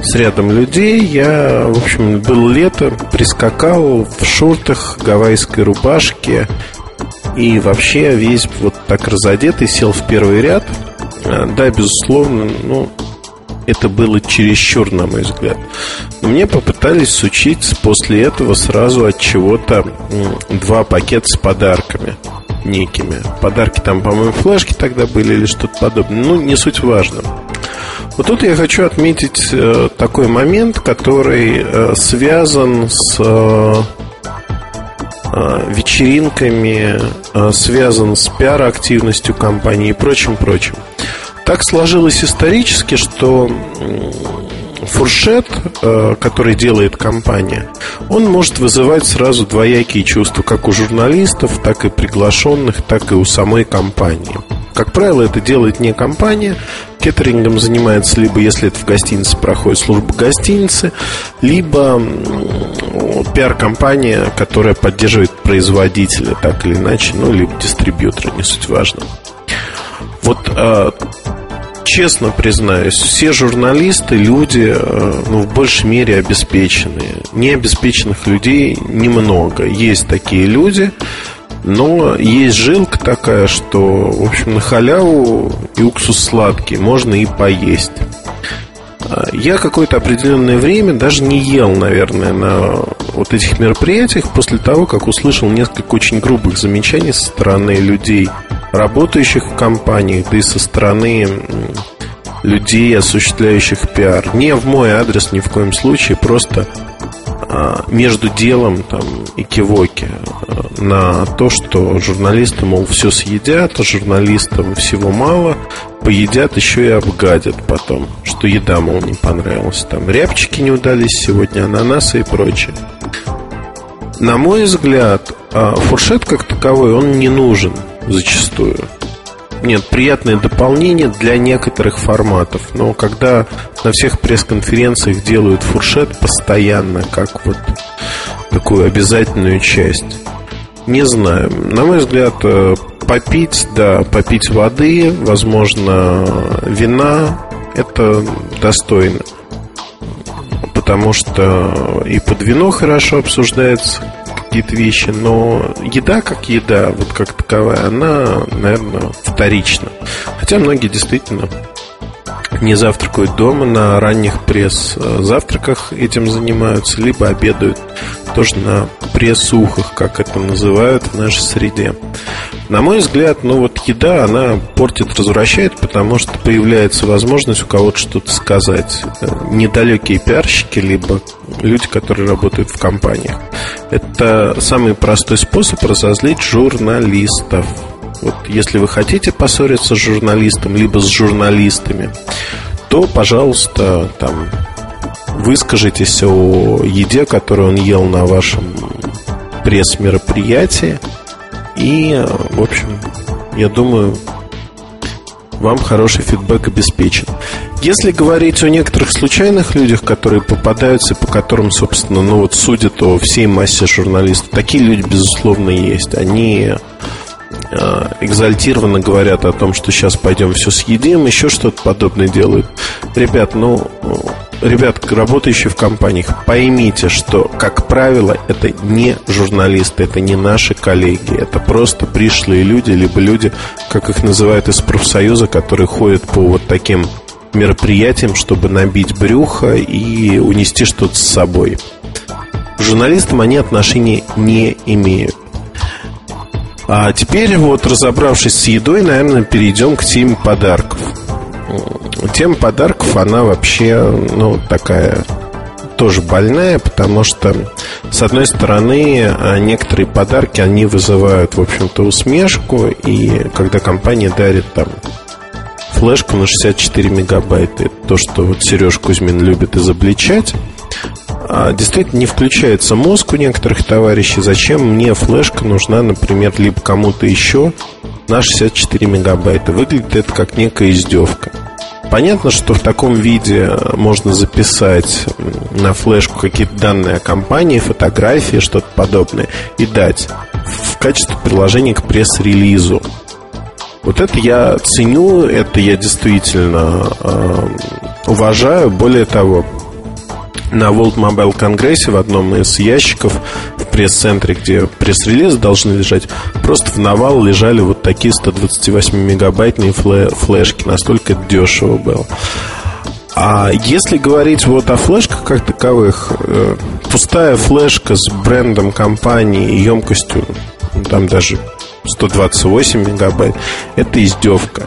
с 0.00 0.16
рядом 0.16 0.50
людей, 0.50 1.00
я, 1.00 1.66
в 1.68 1.78
общем, 1.78 2.18
был 2.18 2.48
лето, 2.48 2.90
прискакал 3.12 4.04
в 4.04 4.24
шортах, 4.24 4.98
гавайской 5.04 5.62
рубашке 5.62 6.48
и 7.36 7.58
вообще 7.58 8.14
весь 8.14 8.48
вот 8.60 8.74
так 8.86 9.06
разодетый, 9.08 9.68
сел 9.68 9.92
в 9.92 10.06
первый 10.06 10.40
ряд. 10.42 10.64
А, 11.24 11.46
да, 11.46 11.70
безусловно, 11.70 12.50
ну, 12.62 12.90
это 13.66 13.88
было 13.88 14.20
чересчур, 14.20 14.92
на 14.92 15.06
мой 15.06 15.22
взгляд. 15.22 15.56
Но 16.20 16.28
мне 16.28 16.46
попытались 16.46 17.10
сучить 17.10 17.74
после 17.82 18.22
этого 18.22 18.54
сразу 18.54 19.06
от 19.06 19.18
чего-то 19.18 19.86
два 20.48 20.84
пакета 20.84 21.28
с 21.28 21.36
подарками 21.36 22.16
некими. 22.64 23.22
Подарки 23.40 23.80
там, 23.80 24.02
по-моему, 24.02 24.32
флешки 24.32 24.72
тогда 24.72 25.06
были 25.06 25.34
или 25.34 25.46
что-то 25.46 25.78
подобное. 25.80 26.24
Ну, 26.24 26.40
не 26.40 26.56
суть 26.56 26.80
важно. 26.80 27.22
Вот 28.16 28.26
тут 28.26 28.42
я 28.42 28.54
хочу 28.54 28.84
отметить 28.84 29.48
э, 29.52 29.88
такой 29.96 30.28
момент, 30.28 30.78
который 30.80 31.64
э, 31.64 31.94
связан 31.96 32.88
с 32.88 33.16
э, 33.18 33.74
вечеринками, 35.68 37.00
э, 37.34 37.52
связан 37.52 38.16
с 38.16 38.28
пиар-активностью 38.28 39.34
компании 39.34 39.90
и 39.90 39.92
прочим-прочим. 39.92 40.74
Так 41.44 41.62
сложилось 41.62 42.24
исторически, 42.24 42.96
что 42.96 43.50
фуршет, 44.86 45.46
э, 45.82 46.16
который 46.20 46.54
делает 46.54 46.96
компания, 46.96 47.68
он 48.08 48.24
может 48.24 48.58
вызывать 48.58 49.06
сразу 49.06 49.46
двоякие 49.46 50.04
чувства, 50.04 50.42
как 50.42 50.68
у 50.68 50.72
журналистов, 50.72 51.60
так 51.62 51.84
и 51.84 51.90
приглашенных, 51.90 52.82
так 52.82 53.12
и 53.12 53.14
у 53.14 53.24
самой 53.24 53.64
компании. 53.64 54.38
Как 54.74 54.92
правило, 54.92 55.22
это 55.22 55.40
делает 55.40 55.78
не 55.78 55.92
компания. 55.92 56.56
Кеттерингом 56.98 57.60
занимается 57.60 58.20
либо, 58.20 58.40
если 58.40 58.68
это 58.68 58.78
в 58.78 58.84
гостинице, 58.84 59.36
проходит 59.36 59.78
служба 59.78 60.12
гостиницы, 60.14 60.92
либо 61.42 62.02
пиар-компания, 63.34 64.32
которая 64.36 64.74
поддерживает 64.74 65.30
производителя 65.30 66.34
так 66.40 66.66
или 66.66 66.74
иначе, 66.74 67.12
ну, 67.14 67.32
либо 67.32 67.52
дистрибьютора, 67.60 68.32
не 68.32 68.42
суть 68.42 68.68
важно. 68.68 69.02
Вот 70.22 70.38
э, 70.56 70.90
честно 71.84 72.30
признаюсь, 72.30 72.94
все 72.94 73.32
журналисты 73.32 74.16
люди, 74.16 74.74
э, 74.74 75.22
ну, 75.28 75.42
в 75.42 75.54
большей 75.54 75.86
мере 75.86 76.16
обеспеченные. 76.16 77.16
Необеспеченных 77.32 78.26
людей 78.26 78.76
немного. 78.88 79.64
Есть 79.66 80.08
такие 80.08 80.46
люди, 80.46 80.90
но 81.64 82.14
есть 82.14 82.56
жилка 82.56 82.98
такая, 82.98 83.46
что, 83.46 84.10
в 84.10 84.22
общем, 84.22 84.54
на 84.54 84.60
халяву 84.60 85.50
и 85.76 85.82
уксус 85.82 86.18
сладкий 86.18 86.76
можно 86.76 87.14
и 87.14 87.26
поесть. 87.26 87.92
А, 89.00 89.28
я 89.32 89.56
какое-то 89.56 89.96
определенное 89.96 90.58
время 90.58 90.92
даже 90.92 91.22
не 91.22 91.38
ел, 91.38 91.70
наверное, 91.70 92.34
на 92.34 92.84
вот 93.14 93.32
этих 93.32 93.58
мероприятиях 93.58 94.30
после 94.32 94.58
того, 94.58 94.84
как 94.86 95.06
услышал 95.06 95.48
несколько 95.48 95.94
очень 95.94 96.20
грубых 96.20 96.58
замечаний 96.58 97.12
со 97.12 97.26
стороны 97.26 97.72
людей, 97.72 98.28
работающих 98.72 99.44
в 99.46 99.56
компаниях, 99.56 100.26
да 100.30 100.36
и 100.36 100.42
со 100.42 100.58
стороны 100.58 101.26
людей, 102.42 102.96
осуществляющих 102.96 103.88
пиар. 103.94 104.34
Не 104.34 104.54
в 104.54 104.66
мой 104.66 104.92
адрес 104.92 105.32
ни 105.32 105.40
в 105.40 105.48
коем 105.48 105.72
случае, 105.72 106.18
просто 106.18 106.66
между 107.88 108.28
делом 108.28 108.82
там, 108.82 109.02
и 109.36 109.44
кивоки 109.44 110.08
а, 110.48 110.82
на 110.82 111.26
то, 111.26 111.50
что 111.50 111.98
журналисты, 111.98 112.66
мол, 112.66 112.86
все 112.86 113.10
съедят, 113.10 113.78
а 113.78 113.82
журналистам 113.82 114.74
всего 114.74 115.10
мало, 115.10 115.56
поедят, 116.02 116.56
еще 116.56 116.86
и 116.86 116.90
обгадят 116.90 117.56
потом, 117.66 118.06
что 118.22 118.46
еда, 118.46 118.80
мол, 118.80 119.00
не 119.00 119.14
понравилась. 119.14 119.86
Там 119.88 120.08
рябчики 120.08 120.60
не 120.60 120.70
удались 120.70 121.24
сегодня, 121.26 121.64
ананасы 121.64 122.20
и 122.20 122.24
прочее. 122.24 122.74
На 124.20 124.36
мой 124.36 124.64
взгляд, 124.64 125.32
а, 125.52 125.74
фуршет 125.74 126.24
как 126.24 126.44
таковой, 126.44 126.94
он 126.94 127.18
не 127.18 127.28
нужен 127.28 127.72
зачастую. 128.06 128.78
Нет, 129.64 129.88
приятное 129.88 130.36
дополнение 130.36 131.08
для 131.08 131.38
некоторых 131.38 131.98
форматов. 131.98 132.74
Но 132.74 132.92
когда 132.92 133.46
на 133.82 133.92
всех 133.92 134.20
пресс-конференциях 134.20 135.24
делают 135.24 135.62
фуршет 135.62 136.18
постоянно, 136.18 137.02
как 137.10 137.46
вот 137.46 137.56
такую 138.50 138.86
обязательную 138.86 139.60
часть, 139.60 140.04
не 140.86 141.06
знаю. 141.06 141.50
На 141.50 141.86
мой 141.86 141.98
взгляд, 142.00 142.34
э, 142.42 142.74
попить, 143.08 143.66
да, 143.74 144.02
попить 144.02 144.50
воды, 144.50 145.10
возможно, 145.10 146.28
вина, 146.66 147.48
это 147.74 148.22
достойно. 148.60 149.20
Потому 150.74 151.14
что 151.14 152.02
и 152.04 152.20
под 152.20 152.42
вино 152.42 152.70
хорошо 152.70 153.20
обсуждается 153.20 154.02
какие-то 154.54 154.76
вещи, 154.76 155.10
но 155.10 155.74
еда 155.82 156.20
как 156.20 156.48
еда, 156.48 156.90
вот 156.90 157.12
как 157.12 157.32
таковая, 157.32 157.86
она, 157.88 158.44
наверное, 158.52 159.10
вторична. 159.24 159.88
Хотя 160.38 160.60
многие 160.60 160.86
действительно 160.86 161.48
не 162.62 162.74
завтракают 162.74 163.36
дома, 163.36 163.64
на 163.66 164.00
ранних 164.00 164.42
пресс-завтраках 164.44 165.92
этим 165.92 166.30
занимаются, 166.30 167.00
либо 167.00 167.28
обедают 167.28 167.78
тоже 168.34 168.56
на 168.56 168.88
пресс-ухах, 169.12 169.94
как 169.94 170.20
это 170.20 170.38
называют 170.38 171.04
в 171.04 171.18
нашей 171.18 171.42
среде. 171.42 171.94
На 172.68 172.80
мой 172.82 172.98
взгляд, 172.98 173.44
ну 173.44 173.60
вот 173.60 173.78
еда, 173.86 174.24
она 174.24 174.58
портит, 174.74 175.14
развращает, 175.18 175.76
потому 175.76 176.18
что 176.18 176.36
появляется 176.38 177.06
возможность 177.06 177.62
у 177.62 177.66
кого-то 177.66 177.98
что-то 177.98 178.32
сказать. 178.32 179.04
Недалекие 179.50 180.18
пиарщики, 180.18 180.78
либо 180.78 181.20
люди, 181.60 181.86
которые 181.86 182.28
работают 182.28 182.70
в 182.70 182.78
компаниях. 182.78 183.38
Это 183.90 184.56
самый 184.60 184.94
простой 184.94 185.38
способ 185.38 185.82
разозлить 185.82 186.42
журналистов. 186.42 187.66
Вот 188.24 188.34
если 188.48 188.78
вы 188.78 188.88
хотите 188.88 189.32
поссориться 189.32 189.94
с 189.94 189.98
журналистом, 189.98 190.76
либо 190.76 190.98
с 190.98 191.06
журналистами, 191.08 192.10
то, 192.88 193.02
пожалуйста, 193.02 194.10
там 194.18 194.48
выскажитесь 195.40 196.22
о 196.22 196.82
еде, 196.82 197.26
которую 197.26 197.68
он 197.68 197.74
ел 197.74 198.04
на 198.04 198.24
вашем 198.24 198.64
пресс-мероприятии. 199.62 200.98
И, 201.76 202.24
в 202.50 202.62
общем, 202.62 202.98
я 203.58 203.68
думаю, 203.68 204.16
вам 205.52 205.76
хороший 205.76 206.22
фидбэк 206.22 206.68
обеспечен. 206.68 207.26
Если 207.82 208.10
говорить 208.10 208.62
о 208.62 208.70
некоторых 208.70 209.12
случайных 209.12 209.74
людях, 209.74 210.02
которые 210.02 210.40
попадаются, 210.40 211.14
по 211.14 211.26
которым, 211.26 211.70
собственно, 211.70 212.22
ну 212.22 212.38
вот 212.38 212.54
судят 212.54 213.02
о 213.02 213.18
всей 213.18 213.46
массе 213.46 213.86
журналистов, 213.86 214.48
такие 214.50 214.82
люди, 214.82 215.02
безусловно, 215.06 215.68
есть. 215.68 216.14
Они 216.14 216.72
экзальтированно 218.20 219.00
говорят 219.00 219.44
о 219.44 219.52
том, 219.52 219.72
что 219.74 219.90
сейчас 219.90 220.16
пойдем 220.16 220.52
все 220.52 220.70
съедим, 220.70 221.26
еще 221.26 221.48
что-то 221.48 221.82
подобное 221.82 222.28
делают. 222.28 222.66
Ребят, 223.14 223.54
ну, 223.54 223.90
ребят, 224.60 225.10
работающие 225.10 225.70
в 225.70 225.76
компаниях, 225.76 226.44
поймите, 226.44 227.08
что, 227.08 227.50
как 227.58 227.86
правило, 227.86 228.36
это 228.48 228.70
не 228.84 229.16
журналисты, 229.26 230.04
это 230.04 230.20
не 230.20 230.36
наши 230.36 230.74
коллеги, 230.74 231.36
это 231.36 231.58
просто 231.58 232.06
пришлые 232.06 232.62
люди, 232.62 232.90
либо 232.90 233.20
люди, 233.20 233.52
как 233.90 234.08
их 234.08 234.22
называют 234.22 234.68
из 234.68 234.80
профсоюза, 234.80 235.46
которые 235.46 235.86
ходят 235.86 236.22
по 236.22 236.40
вот 236.40 236.62
таким 236.66 237.06
мероприятиям, 237.52 238.34
чтобы 238.34 238.68
набить 238.68 239.18
брюхо 239.18 239.74
и 239.74 240.38
унести 240.38 240.84
что-то 240.84 241.14
с 241.14 241.22
собой. 241.22 241.78
К 242.78 242.82
журналистам 242.82 243.40
они 243.40 243.56
отношения 243.56 244.24
не 244.36 244.76
имеют. 244.86 245.36
А 246.86 247.12
теперь 247.12 247.56
вот 247.56 247.86
разобравшись 247.86 248.54
с 248.54 248.68
едой, 248.68 249.02
наверное, 249.02 249.42
перейдем 249.42 249.96
к 249.96 250.04
теме 250.04 250.36
подарков. 250.42 251.00
Тема 252.34 252.54
подарков, 252.54 253.16
она 253.16 253.42
вообще, 253.42 254.00
ну, 254.00 254.58
такая 254.68 255.24
тоже 255.96 256.20
больная, 256.20 256.78
потому 256.78 257.24
что, 257.24 257.54
с 258.10 258.22
одной 258.22 258.46
стороны, 258.46 259.24
а, 259.26 259.58
некоторые 259.58 260.06
подарки, 260.06 260.60
они 260.60 260.86
вызывают, 260.86 261.54
в 261.54 261.60
общем-то, 261.60 262.02
усмешку, 262.02 262.88
и 262.88 263.48
когда 263.54 263.78
компания 263.78 264.32
дарит 264.36 264.72
там 264.74 264.88
флешку 265.92 266.36
на 266.36 266.46
64 266.46 267.10
мегабайта, 267.10 267.84
это 267.84 268.08
то, 268.08 268.16
что 268.16 268.44
вот 268.44 268.62
Сереж 268.62 268.98
Кузьмин 268.98 269.40
любит 269.40 269.76
изобличать, 269.76 270.54
действительно 271.72 272.20
не 272.20 272.26
включается 272.26 272.94
мозг 272.94 273.32
у 273.32 273.36
некоторых 273.36 273.84
товарищей, 273.84 274.40
зачем 274.40 274.94
мне 274.94 275.14
флешка 275.14 275.64
нужна, 275.64 276.02
например, 276.02 276.52
либо 276.58 276.80
кому-то 276.80 277.26
еще 277.26 277.72
на 278.28 278.42
64 278.42 279.06
мегабайта. 279.06 279.72
Выглядит 279.72 280.16
это 280.16 280.32
как 280.32 280.56
некая 280.56 280.90
издевка. 280.90 281.52
Понятно, 282.10 282.50
что 282.50 282.74
в 282.74 282.80
таком 282.80 283.14
виде 283.14 283.70
можно 283.94 284.32
записать 284.34 285.26
на 285.72 285.94
флешку 285.94 286.38
какие-то 286.38 286.74
данные 286.74 287.16
о 287.16 287.20
компании, 287.20 287.78
фотографии, 287.78 288.58
что-то 288.60 288.86
подобное 288.94 289.48
и 289.78 289.86
дать 289.86 290.28
в 290.64 290.98
качестве 290.98 291.36
приложения 291.42 291.94
к 291.94 292.04
пресс-релизу. 292.04 293.02
Вот 294.02 294.20
это 294.20 294.38
я 294.38 294.76
ценю, 294.78 295.46
это 295.46 295.80
я 295.80 295.96
действительно 295.96 297.10
э, 297.20 297.68
уважаю. 298.26 298.90
Более 298.90 299.24
того, 299.24 299.64
на 300.74 300.84
World 300.84 301.14
Mobile 301.14 301.56
Конгрессе 301.56 302.10
в 302.10 302.16
одном 302.16 302.54
из 302.56 302.78
ящиков 302.78 303.34
в 303.78 303.84
пресс-центре, 303.86 304.54
где 304.54 304.86
пресс-релизы 304.86 305.58
должны 305.58 305.92
лежать, 305.92 306.28
просто 306.62 306.90
в 306.90 306.98
навал 306.98 307.42
лежали 307.42 307.80
вот 307.80 308.02
такие 308.02 308.32
128-мегабайтные 308.34 309.92
флешки. 310.34 310.86
Настолько 310.86 311.34
это 311.34 311.42
дешево 311.48 311.96
было. 311.96 312.26
А 313.36 313.70
если 313.72 314.16
говорить 314.16 314.66
вот 314.66 314.90
о 314.90 314.96
флешках 314.96 315.42
как 315.42 315.64
таковых, 315.64 316.32
э, 316.38 316.76
пустая 317.10 317.56
флешка 317.56 318.14
с 318.14 318.28
брендом 318.30 318.92
компании 318.92 319.70
и 319.70 319.82
емкостью, 319.82 320.44
там 321.10 321.26
даже 321.26 321.58
128 322.06 323.00
мегабайт, 323.00 323.56
это 323.96 324.22
издевка. 324.22 324.86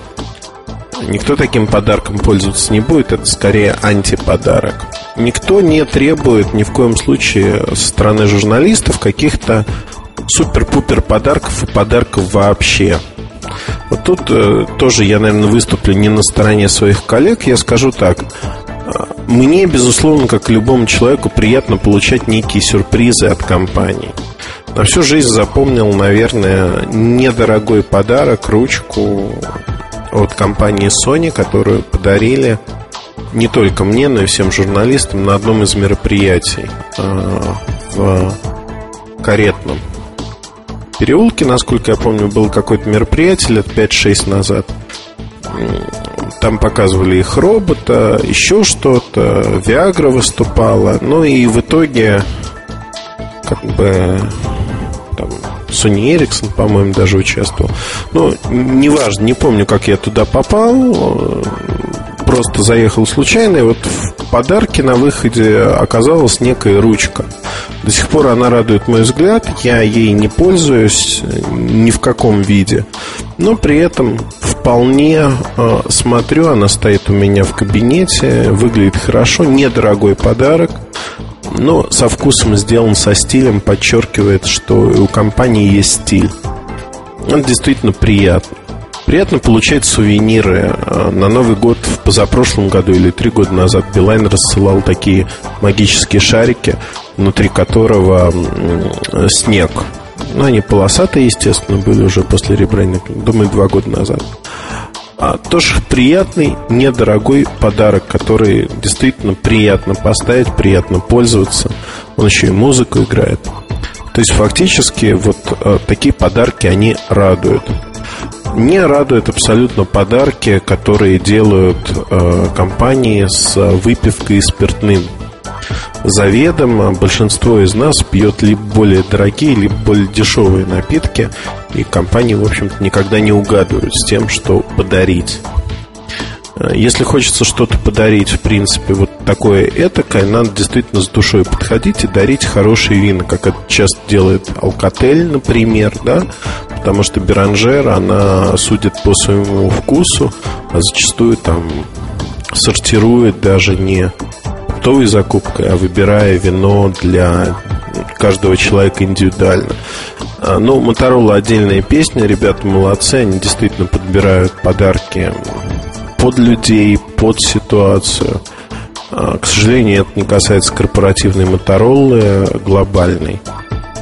Никто 1.04 1.36
таким 1.36 1.68
подарком 1.68 2.18
пользоваться 2.18 2.74
не 2.74 2.80
будет, 2.80 3.12
это 3.12 3.26
скорее 3.26 3.76
антиподарок. 3.82 4.86
Никто 5.16 5.62
не 5.62 5.86
требует 5.86 6.54
ни 6.54 6.64
в 6.64 6.72
коем 6.72 6.96
случае 6.96 7.66
со 7.76 7.88
стороны 7.88 8.28
журналистов 8.28 9.00
каких-то 9.00 9.66
супер-пупер 10.28 11.02
подарков 11.02 11.64
и 11.64 11.68
подарков 11.68 12.34
вообще. 12.34 13.00
Вот 13.90 14.04
тут 14.04 14.22
э, 14.30 14.66
тоже 14.78 15.06
я, 15.06 15.20
наверное, 15.20 15.50
выступлю 15.50 15.94
не 15.94 16.10
на 16.10 16.22
стороне 16.22 16.68
своих 16.68 17.06
коллег. 17.06 17.44
Я 17.44 17.58
скажу 17.58 17.92
так. 17.92 18.20
Мне, 19.28 19.66
безусловно, 19.66 20.28
как 20.28 20.50
любому 20.50 20.86
человеку, 20.86 21.30
приятно 21.30 21.78
получать 21.78 22.28
некие 22.28 22.62
сюрпризы 22.62 23.28
от 23.28 23.44
компании. 23.44 24.14
На 24.76 24.84
всю 24.84 25.04
жизнь 25.04 25.30
запомнил, 25.30 25.92
наверное, 25.94 26.86
недорогой 26.86 27.84
подарок, 27.84 28.48
ручку 28.50 29.34
от 30.12 30.34
компании 30.34 30.90
Sony, 30.90 31.32
которую 31.32 31.84
подарили 31.84 32.60
не 33.34 33.48
только 33.48 33.84
мне, 33.84 34.08
но 34.08 34.22
и 34.22 34.26
всем 34.26 34.52
журналистам 34.52 35.26
на 35.26 35.36
одном 35.36 35.64
из 35.64 35.76
мероприятий 35.76 36.70
э, 36.98 37.42
в 37.96 38.34
Каретном 39.24 39.80
переулке, 40.98 41.46
насколько 41.46 41.92
я 41.92 41.98
помню, 41.98 42.28
было 42.28 42.50
какое-то 42.50 42.90
мероприятие 42.90 43.58
лет 43.58 43.68
5-6 43.68 44.30
назад. 44.30 44.66
Там 46.42 46.60
показывали 46.60 47.18
их 47.18 47.38
робота, 47.38 48.20
еще 48.24 48.64
что-то, 48.64 49.62
Виагра 49.66 50.10
выступала. 50.10 50.98
Ну 51.02 51.24
и 51.24 51.46
в 51.46 51.60
итоге 51.60 52.24
как 53.44 53.64
бы 53.64 54.20
там 55.18 55.30
Sony 55.70 56.16
Ericsson, 56.16 56.54
по-моему, 56.54 56.94
даже 56.94 57.18
участвовал. 57.18 57.72
Ну, 58.14 58.34
неважно, 58.50 59.24
не 59.24 59.34
помню, 59.34 59.66
как 59.66 59.88
я 59.88 59.98
туда 59.98 60.26
попал. 60.26 61.44
Просто 62.26 62.62
заехал 62.62 63.08
случайно, 63.08 63.58
и 63.58 63.62
вот 63.62 63.78
в 63.78 64.26
подарке 64.32 64.84
на 64.84 64.96
выходе 64.96 65.60
оказалась 65.60 66.42
некая 66.42 66.82
ручка. 66.82 67.26
До 67.84 67.92
сих 67.92 68.10
пор 68.10 68.28
она 68.28 68.50
радует 68.50 68.88
мой 68.90 69.04
взгляд. 69.04 69.48
Я 69.64 69.82
ей 69.82 70.12
не 70.12 70.28
пользуюсь 70.28 71.22
ни 71.52 71.90
в 71.90 72.02
каком 72.02 72.42
виде. 72.42 72.86
Но 73.38 73.56
при 73.56 73.78
этом 73.78 74.18
вполне 74.42 75.32
э, 75.56 75.80
смотрю, 75.88 76.50
она 76.50 76.68
стоит 76.68 77.10
у 77.10 77.14
меня 77.14 77.46
в 77.46 77.56
кабинете, 77.56 78.52
выглядит 78.52 78.98
хорошо, 78.98 79.46
недорогой 79.46 80.16
подарок 80.16 80.72
но 81.58 81.90
со 81.92 82.10
вкусом 82.10 82.56
сделан, 82.56 82.96
со 82.96 83.16
стилем, 83.16 83.62
подчеркивает, 83.62 84.46
что 84.46 84.76
у 84.76 85.08
компании 85.08 85.72
есть 85.72 86.04
стиль. 86.04 86.30
Это 87.28 87.44
действительно 87.44 87.92
приятно. 87.92 88.58
Приятно 89.06 89.40
получать 89.40 89.86
сувениры. 89.86 90.76
А, 90.86 91.12
на 91.12 91.30
Новый 91.30 91.56
год 91.56 91.78
в 91.82 92.00
позапрошлом 92.00 92.68
году 92.68 92.94
или 92.94 93.10
три 93.10 93.30
года 93.30 93.54
назад 93.54 93.86
Билайн 93.96 94.28
рассылал 94.28 94.82
такие 94.82 95.28
магические 95.62 96.20
шарики, 96.20 96.76
внутри 97.16 97.48
которого 97.48 98.34
снег. 99.30 99.72
Ну, 100.34 100.44
они 100.44 100.62
полосатые, 100.62 101.28
естественно, 101.28 101.78
были 101.78 102.04
уже 102.04 102.22
после 102.22 102.56
ребрендинга, 102.56 103.14
думаю, 103.14 103.50
два 103.50 103.68
года 103.68 103.90
назад 103.90 104.22
а, 105.18 105.38
тоже 105.38 105.82
приятный, 105.90 106.56
недорогой 106.70 107.46
подарок, 107.60 108.06
который 108.08 108.70
действительно 108.82 109.34
приятно 109.34 109.96
поставить, 109.96 110.56
приятно 110.56 111.00
пользоваться. 111.00 111.72
Он 112.18 112.28
еще 112.28 112.48
и 112.48 112.52
музыку 112.52 113.00
играет. 113.00 113.42
То 113.44 114.22
есть 114.22 114.32
фактически 114.32 115.14
вот 115.14 115.38
а, 115.62 115.80
такие 115.80 116.14
подарки, 116.14 116.68
они 116.68 116.96
радуют. 117.10 117.64
Не 118.56 118.80
радуют 118.80 119.30
абсолютно 119.30 119.84
подарки, 119.84 120.60
которые 120.60 121.20
делают 121.20 121.78
э, 122.10 122.48
компании 122.56 123.28
с 123.28 123.56
выпивкой 123.56 124.38
и 124.38 124.42
спиртным 124.42 125.04
заведомо 126.04 126.92
большинство 126.94 127.60
из 127.60 127.74
нас 127.74 128.04
пьет 128.04 128.42
либо 128.42 128.62
более 128.62 129.04
дорогие, 129.04 129.56
либо 129.56 129.76
более 129.76 130.08
дешевые 130.08 130.66
напитки, 130.66 131.30
и 131.74 131.84
компании, 131.84 132.34
в 132.34 132.44
общем-то, 132.44 132.84
никогда 132.84 133.20
не 133.20 133.32
угадывают 133.32 133.94
с 133.94 134.06
тем, 134.06 134.30
что 134.30 134.60
подарить. 134.60 135.40
Э, 136.60 136.72
если 136.74 137.04
хочется 137.04 137.46
что-то 137.46 137.78
подарить, 137.78 138.30
в 138.30 138.40
принципе, 138.40 138.94
вот 138.94 139.10
такое 139.26 139.66
этакое, 139.66 140.26
надо 140.26 140.50
действительно 140.52 141.02
с 141.02 141.08
душой 141.08 141.44
подходить 141.44 142.04
и 142.04 142.08
дарить 142.08 142.46
хорошие 142.46 143.00
вина, 143.00 143.24
как 143.24 143.48
это 143.48 143.58
часто 143.68 144.00
делает 144.08 144.50
Алкотель, 144.62 145.28
например, 145.28 145.94
да, 146.04 146.24
потому 146.70 147.04
что 147.04 147.20
Беранжер, 147.20 147.88
она 147.90 148.58
судит 148.58 148.94
по 149.04 149.14
своему 149.14 149.70
вкусу, 149.70 150.34
а 150.72 150.80
зачастую 150.82 151.38
там 151.38 151.64
сортирует 152.54 153.42
даже 153.42 153.76
не 153.76 154.12
оптовой 154.78 155.08
закупкой, 155.08 155.70
а 155.70 155.76
выбирая 155.76 156.38
вино 156.38 156.92
для 157.02 157.56
каждого 158.18 158.56
человека 158.56 159.04
индивидуально. 159.04 159.70
А, 160.40 160.60
ну, 160.60 160.80
Моторола 160.80 161.36
отдельная 161.36 161.82
песня, 161.82 162.26
ребята 162.26 162.66
молодцы, 162.66 163.16
они 163.16 163.40
действительно 163.40 163.88
подбирают 163.88 164.54
подарки 164.62 165.34
под 166.18 166.38
людей, 166.38 166.98
под 167.18 167.40
ситуацию. 167.42 168.40
А, 169.12 169.38
к 169.38 169.48
сожалению, 169.48 170.04
это 170.04 170.20
не 170.20 170.26
касается 170.26 170.74
корпоративной 170.74 171.46
Моторолы 171.46 172.48
глобальной. 172.64 173.42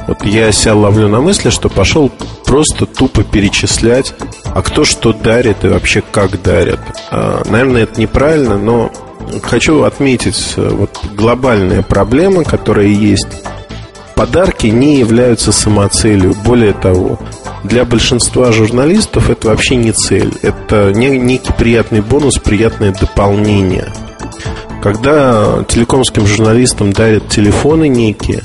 Вот 0.06 0.24
я 0.24 0.52
себя 0.52 0.74
ловлю 0.74 1.08
на 1.08 1.20
мысли, 1.20 1.50
что 1.50 1.68
пошел 1.68 2.12
просто 2.44 2.86
тупо 2.86 3.24
перечислять, 3.24 4.14
а 4.44 4.62
кто 4.62 4.84
что 4.84 5.12
дарит 5.12 5.64
и 5.64 5.68
вообще 5.68 6.02
как 6.02 6.42
дарит. 6.42 6.78
А, 7.10 7.42
наверное, 7.48 7.84
это 7.84 8.00
неправильно, 8.00 8.58
но 8.58 8.92
хочу 9.42 9.82
отметить 9.82 10.54
э, 10.56 10.68
вот 10.68 10.98
глобальная 11.14 11.82
проблема, 11.82 12.44
которая 12.44 12.86
есть. 12.86 13.28
Подарки 14.14 14.68
не 14.68 14.98
являются 14.98 15.52
самоцелью. 15.52 16.34
Более 16.44 16.72
того, 16.72 17.18
для 17.64 17.84
большинства 17.84 18.50
журналистов 18.52 19.28
это 19.28 19.48
вообще 19.48 19.76
не 19.76 19.92
цель. 19.92 20.32
Это 20.42 20.92
некий 20.92 21.52
приятный 21.52 22.00
бонус, 22.00 22.38
приятное 22.38 22.92
дополнение. 22.92 23.92
Когда 24.82 25.64
телекомским 25.68 26.26
журналистам 26.26 26.92
дарят 26.92 27.28
телефоны 27.28 27.88
некие, 27.88 28.42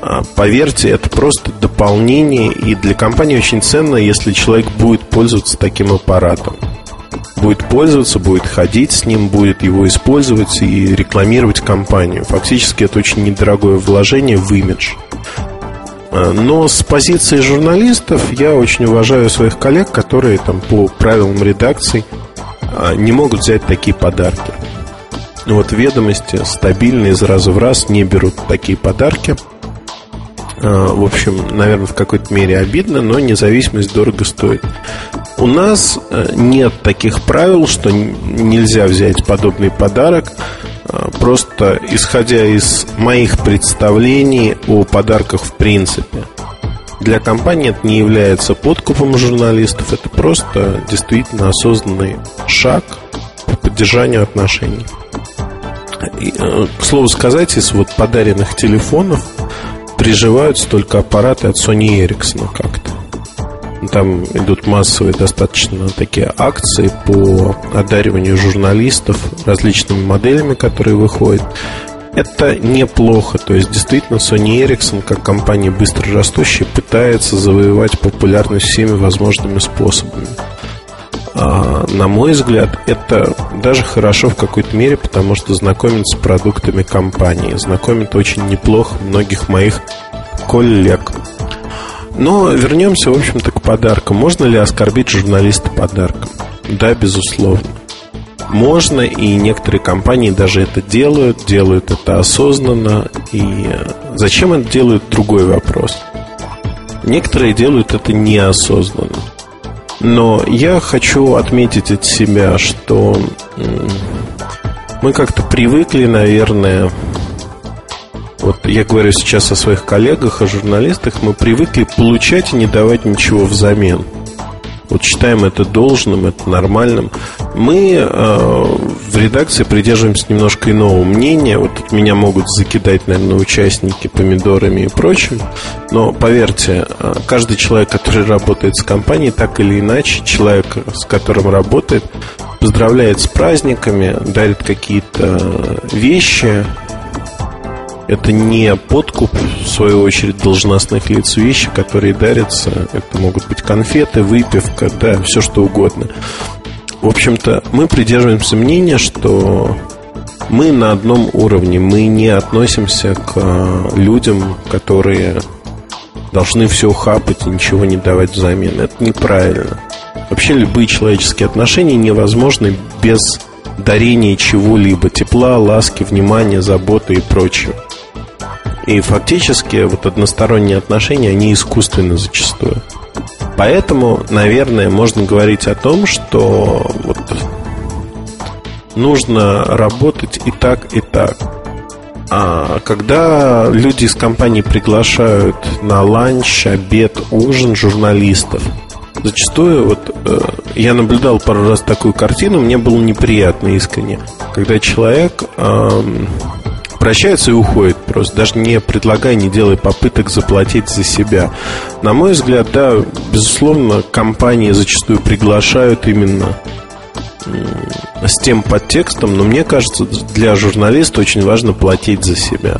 а, 0.00 0.22
поверьте, 0.34 0.90
это 0.90 1.08
просто 1.08 1.52
дополнение, 1.60 2.52
и 2.52 2.74
для 2.74 2.94
компании 2.94 3.36
очень 3.36 3.62
ценно, 3.62 3.96
если 3.96 4.32
человек 4.32 4.66
будет 4.72 5.02
пользоваться 5.02 5.56
таким 5.56 5.92
аппаратом 5.92 6.56
будет 7.36 7.66
пользоваться, 7.68 8.18
будет 8.18 8.46
ходить 8.46 8.92
с 8.92 9.04
ним, 9.04 9.28
будет 9.28 9.62
его 9.62 9.86
использовать 9.86 10.62
и 10.62 10.94
рекламировать 10.94 11.60
компанию. 11.60 12.24
Фактически 12.24 12.84
это 12.84 12.98
очень 12.98 13.24
недорогое 13.24 13.76
вложение 13.76 14.36
в 14.36 14.52
имидж. 14.52 14.90
А, 16.10 16.32
но 16.32 16.66
с 16.68 16.82
позиции 16.82 17.38
журналистов 17.40 18.32
я 18.32 18.54
очень 18.54 18.86
уважаю 18.86 19.30
своих 19.30 19.58
коллег, 19.58 19.90
которые 19.90 20.38
там 20.38 20.60
по 20.60 20.88
правилам 20.88 21.42
редакции 21.42 22.04
а, 22.76 22.94
не 22.94 23.12
могут 23.12 23.40
взять 23.40 23.64
такие 23.64 23.94
подарки. 23.94 24.52
Вот 25.46 25.72
ведомости 25.72 26.40
стабильные 26.44 27.12
из 27.12 27.22
раза 27.22 27.52
в 27.52 27.58
раз 27.58 27.88
не 27.88 28.04
берут 28.04 28.34
такие 28.48 28.76
подарки. 28.76 29.34
А, 30.60 30.94
в 30.94 31.04
общем, 31.04 31.56
наверное, 31.56 31.86
в 31.86 31.94
какой-то 31.94 32.32
мере 32.34 32.58
обидно, 32.58 33.00
но 33.00 33.18
независимость 33.18 33.94
дорого 33.94 34.24
стоит. 34.24 34.64
У 35.36 35.46
нас 35.46 35.98
э, 36.10 36.32
нет 36.34 36.72
таких 36.82 37.22
правил, 37.22 37.66
что 37.66 37.90
нельзя 37.90 38.86
взять 38.86 39.24
подобный 39.24 39.70
подарок. 39.70 40.32
Э, 40.88 41.08
просто 41.20 41.78
исходя 41.90 42.44
из 42.44 42.86
моих 42.96 43.38
представлений 43.38 44.56
о 44.66 44.84
подарках 44.84 45.42
в 45.42 45.52
принципе. 45.54 46.24
Для 47.00 47.20
компании 47.20 47.70
это 47.70 47.86
не 47.86 47.98
является 47.98 48.54
подкупом 48.54 49.16
журналистов, 49.16 49.92
это 49.92 50.08
просто 50.08 50.82
действительно 50.90 51.50
осознанный 51.50 52.16
шаг 52.48 52.82
в 53.46 53.56
поддержанию 53.58 54.24
отношений. 54.24 54.84
И, 56.20 56.32
э, 56.36 56.66
к 56.80 56.84
слову 56.84 57.06
сказать, 57.06 57.56
из 57.56 57.70
вот 57.72 57.94
подаренных 57.94 58.56
телефонов 58.56 59.24
приживаются 60.08 60.66
только 60.66 61.00
аппараты 61.00 61.48
от 61.48 61.56
Sony 61.56 62.02
Ericsson 62.02 62.48
как-то. 62.56 62.92
Там 63.88 64.24
идут 64.24 64.66
массовые 64.66 65.12
достаточно 65.12 65.86
такие 65.90 66.32
акции 66.38 66.90
по 67.04 67.54
одариванию 67.74 68.38
журналистов 68.38 69.18
различными 69.44 70.02
моделями, 70.06 70.54
которые 70.54 70.96
выходят. 70.96 71.44
Это 72.14 72.56
неплохо. 72.56 73.36
То 73.36 73.52
есть, 73.52 73.70
действительно, 73.70 74.16
Sony 74.16 74.66
Ericsson, 74.66 75.02
как 75.02 75.22
компания 75.22 75.70
быстро 75.70 76.10
растущая, 76.14 76.64
пытается 76.64 77.36
завоевать 77.36 77.98
популярность 77.98 78.64
всеми 78.64 78.92
возможными 78.92 79.58
способами. 79.58 80.26
А, 81.34 81.86
на 81.88 82.08
мой 82.08 82.32
взгляд, 82.32 82.78
это 82.86 83.34
даже 83.62 83.82
хорошо 83.82 84.28
в 84.30 84.34
какой-то 84.34 84.76
мере, 84.76 84.96
потому 84.96 85.34
что 85.34 85.54
знакомит 85.54 86.06
с 86.06 86.16
продуктами 86.16 86.82
компании. 86.82 87.54
Знакомит 87.56 88.14
очень 88.14 88.46
неплохо 88.48 88.96
многих 89.02 89.48
моих 89.48 89.80
коллег. 90.48 91.12
Но 92.16 92.50
вернемся, 92.50 93.10
в 93.10 93.16
общем-то, 93.16 93.52
к 93.52 93.62
подаркам. 93.62 94.16
Можно 94.16 94.44
ли 94.46 94.58
оскорбить 94.58 95.08
журналиста 95.08 95.70
подарком? 95.70 96.28
Да, 96.68 96.94
безусловно. 96.94 97.68
Можно, 98.48 99.02
и 99.02 99.36
некоторые 99.36 99.80
компании 99.80 100.30
даже 100.30 100.62
это 100.62 100.80
делают, 100.80 101.44
делают 101.46 101.90
это 101.90 102.18
осознанно. 102.18 103.08
И 103.32 103.68
зачем 104.16 104.52
это 104.52 104.70
делают, 104.70 105.04
другой 105.10 105.44
вопрос. 105.44 105.98
Некоторые 107.04 107.52
делают 107.52 107.94
это 107.94 108.12
неосознанно. 108.12 109.16
Но 110.00 110.42
я 110.46 110.80
хочу 110.80 111.34
отметить 111.34 111.90
от 111.90 112.04
себя, 112.04 112.56
что 112.58 113.16
мы 115.02 115.12
как-то 115.12 115.42
привыкли, 115.42 116.06
наверное, 116.06 116.90
вот 118.40 118.64
я 118.66 118.84
говорю 118.84 119.10
сейчас 119.12 119.50
о 119.50 119.56
своих 119.56 119.84
коллегах, 119.84 120.40
о 120.40 120.46
журналистах, 120.46 121.22
мы 121.22 121.32
привыкли 121.32 121.86
получать 121.96 122.52
и 122.52 122.56
не 122.56 122.66
давать 122.66 123.04
ничего 123.04 123.44
взамен. 123.44 124.04
Вот 124.90 125.02
считаем 125.02 125.44
это 125.44 125.64
должным, 125.64 126.26
это 126.26 126.48
нормальным. 126.48 127.10
Мы 127.54 127.94
э, 127.94 128.06
в 128.08 129.16
редакции 129.16 129.64
придерживаемся 129.64 130.26
немножко 130.28 130.70
иного 130.70 131.04
мнения. 131.04 131.58
Вот 131.58 131.74
тут 131.74 131.92
меня 131.92 132.14
могут 132.14 132.44
закидать, 132.48 133.06
наверное, 133.06 133.36
участники 133.36 134.08
помидорами 134.08 134.82
и 134.82 134.88
прочим. 134.88 135.40
Но 135.90 136.12
поверьте, 136.12 136.86
э, 136.98 137.14
каждый 137.26 137.56
человек, 137.56 137.90
который 137.90 138.24
работает 138.24 138.76
с 138.76 138.82
компанией, 138.82 139.30
так 139.30 139.60
или 139.60 139.80
иначе, 139.80 140.22
человек, 140.24 140.66
с 140.94 141.04
которым 141.04 141.50
работает, 141.50 142.04
поздравляет 142.60 143.20
с 143.20 143.26
праздниками, 143.26 144.16
дарит 144.26 144.62
какие-то 144.62 145.80
вещи, 145.92 146.64
это 148.08 148.32
не 148.32 148.74
подкуп, 148.74 149.30
в 149.34 149.68
свою 149.68 150.00
очередь, 150.00 150.38
должностных 150.38 151.10
лиц 151.10 151.36
вещи, 151.36 151.70
которые 151.72 152.14
дарятся. 152.14 152.70
Это 152.92 153.18
могут 153.18 153.46
быть 153.46 153.62
конфеты, 153.62 154.22
выпивка, 154.22 154.90
да, 154.98 155.22
все 155.22 155.42
что 155.42 155.62
угодно. 155.62 156.08
В 157.02 157.06
общем-то, 157.06 157.62
мы 157.70 157.86
придерживаемся 157.86 158.56
мнения, 158.56 158.96
что 158.96 159.76
мы 160.48 160.72
на 160.72 160.92
одном 160.92 161.28
уровне. 161.34 161.78
Мы 161.78 162.06
не 162.06 162.28
относимся 162.28 163.14
к 163.14 163.34
а, 163.36 163.90
людям, 163.94 164.56
которые 164.70 165.40
должны 166.32 166.66
все 166.66 166.90
хапать 166.92 167.46
и 167.46 167.50
ничего 167.50 167.84
не 167.84 167.98
давать 167.98 168.30
взамен. 168.30 168.80
Это 168.80 169.04
неправильно. 169.04 169.80
Вообще 170.30 170.54
любые 170.54 170.86
человеческие 170.86 171.46
отношения 171.46 171.96
невозможны 171.96 172.74
без 173.02 173.20
дарения 173.76 174.36
чего-либо. 174.36 175.10
Тепла, 175.10 175.58
ласки, 175.58 176.04
внимания, 176.04 176.62
заботы 176.62 177.14
и 177.14 177.20
прочего. 177.20 177.74
И 178.88 179.02
фактически 179.02 179.84
вот 179.84 180.06
односторонние 180.06 180.78
отношения, 180.78 181.28
они 181.28 181.52
искусственны 181.52 182.16
зачастую. 182.16 182.82
Поэтому, 183.58 184.24
наверное, 184.30 184.88
можно 184.88 185.24
говорить 185.24 185.66
о 185.66 185.74
том, 185.74 186.06
что 186.06 186.90
вот 187.04 187.18
нужно 188.96 189.62
работать 189.64 190.40
и 190.46 190.50
так, 190.50 190.94
и 190.94 191.02
так. 191.02 191.36
А 192.30 192.80
когда 192.80 193.68
люди 193.70 194.04
из 194.04 194.14
компании 194.14 194.62
приглашают 194.62 195.82
на 195.82 196.02
ланч, 196.02 196.66
обед, 196.66 197.20
ужин 197.30 197.76
журналистов, 197.76 198.62
зачастую 199.22 199.88
вот 199.88 200.16
э, 200.24 200.38
я 200.76 200.94
наблюдал 200.94 201.40
пару 201.40 201.68
раз 201.68 201.82
такую 201.82 202.14
картину, 202.14 202.60
мне 202.60 202.78
было 202.78 202.96
неприятно 202.96 203.68
искренне, 203.68 204.18
когда 204.54 204.78
человек 204.78 205.42
э, 205.58 206.02
прощается 206.98 207.50
и 207.50 207.54
уходит 207.54 207.96
просто, 207.96 208.36
даже 208.36 208.58
не 208.58 208.80
предлагая, 208.80 209.34
не 209.34 209.48
делая 209.48 209.76
попыток 209.76 210.30
заплатить 210.30 210.88
за 210.88 211.04
себя. 211.04 211.50
На 212.02 212.12
мой 212.12 212.32
взгляд, 212.32 212.68
да, 212.72 212.94
безусловно, 213.32 214.02
компании 214.02 214.72
зачастую 214.72 215.20
приглашают 215.20 216.06
именно 216.06 216.56
с 218.24 218.42
тем 218.42 218.62
подтекстом, 218.62 219.36
но 219.36 219.44
мне 219.44 219.64
кажется, 219.64 220.04
для 220.34 220.54
журналиста 220.56 221.20
очень 221.20 221.44
важно 221.44 221.72
платить 221.72 222.24
за 222.24 222.36
себя. 222.36 222.78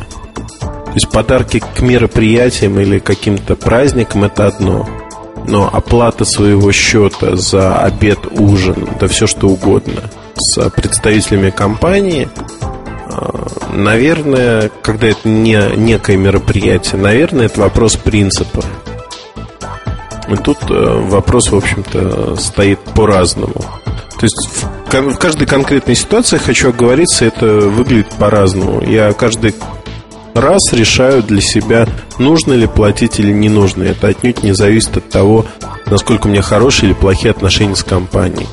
То 0.61 0.95
есть 0.95 1.09
подарки 1.11 1.61
к 1.61 1.81
мероприятиям 1.81 2.79
или 2.81 2.99
каким-то 2.99 3.57
праздникам 3.57 4.25
это 4.25 4.47
одно. 4.47 4.89
Но 5.47 5.69
оплата 5.73 6.25
своего 6.25 6.73
счета 6.73 7.37
за 7.37 7.79
обед, 7.79 8.19
ужин, 8.31 8.89
да 9.01 9.07
все 9.07 9.27
что 9.27 9.49
угодно 9.49 10.03
с 10.37 10.69
представителями 10.71 11.51
компании 11.51 12.29
Наверное, 13.73 14.71
когда 14.83 15.09
это 15.09 15.29
не 15.29 15.59
некое 15.77 16.17
мероприятие, 16.17 17.01
наверное, 17.01 17.47
это 17.47 17.61
вопрос 17.61 17.97
принципа. 17.97 18.65
И 20.29 20.37
тут 20.37 20.59
э, 20.71 20.75
вопрос, 21.09 21.51
в 21.51 21.57
общем-то, 21.57 22.37
стоит 22.37 22.81
по-разному. 22.95 23.55
То 24.19 24.25
есть 24.25 24.49
в 24.87 25.17
каждой 25.19 25.47
конкретной 25.47 25.95
ситуации, 25.95 26.39
хочу 26.39 26.71
оговориться, 26.71 27.25
это 27.25 27.47
выглядит 27.47 28.09
по-разному. 28.19 28.83
Я 28.83 29.13
каждый 29.13 29.55
раз 30.35 30.73
решаю 30.73 31.23
для 31.23 31.41
себя, 31.41 31.87
нужно 32.19 32.53
ли 32.53 32.67
платить 32.67 33.21
или 33.21 33.33
не 33.33 33.49
нужно. 33.49 33.85
Это 33.85 34.09
отнюдь 34.09 34.43
не 34.43 34.53
зависит 34.53 34.97
от 34.97 35.09
того, 35.09 35.47
насколько 35.87 36.27
у 36.27 36.31
меня 36.31 36.43
хорошие 36.43 36.91
или 36.91 36.95
плохие 36.95 37.31
отношения 37.31 37.77
с 37.77 37.85
компанией 37.85 38.49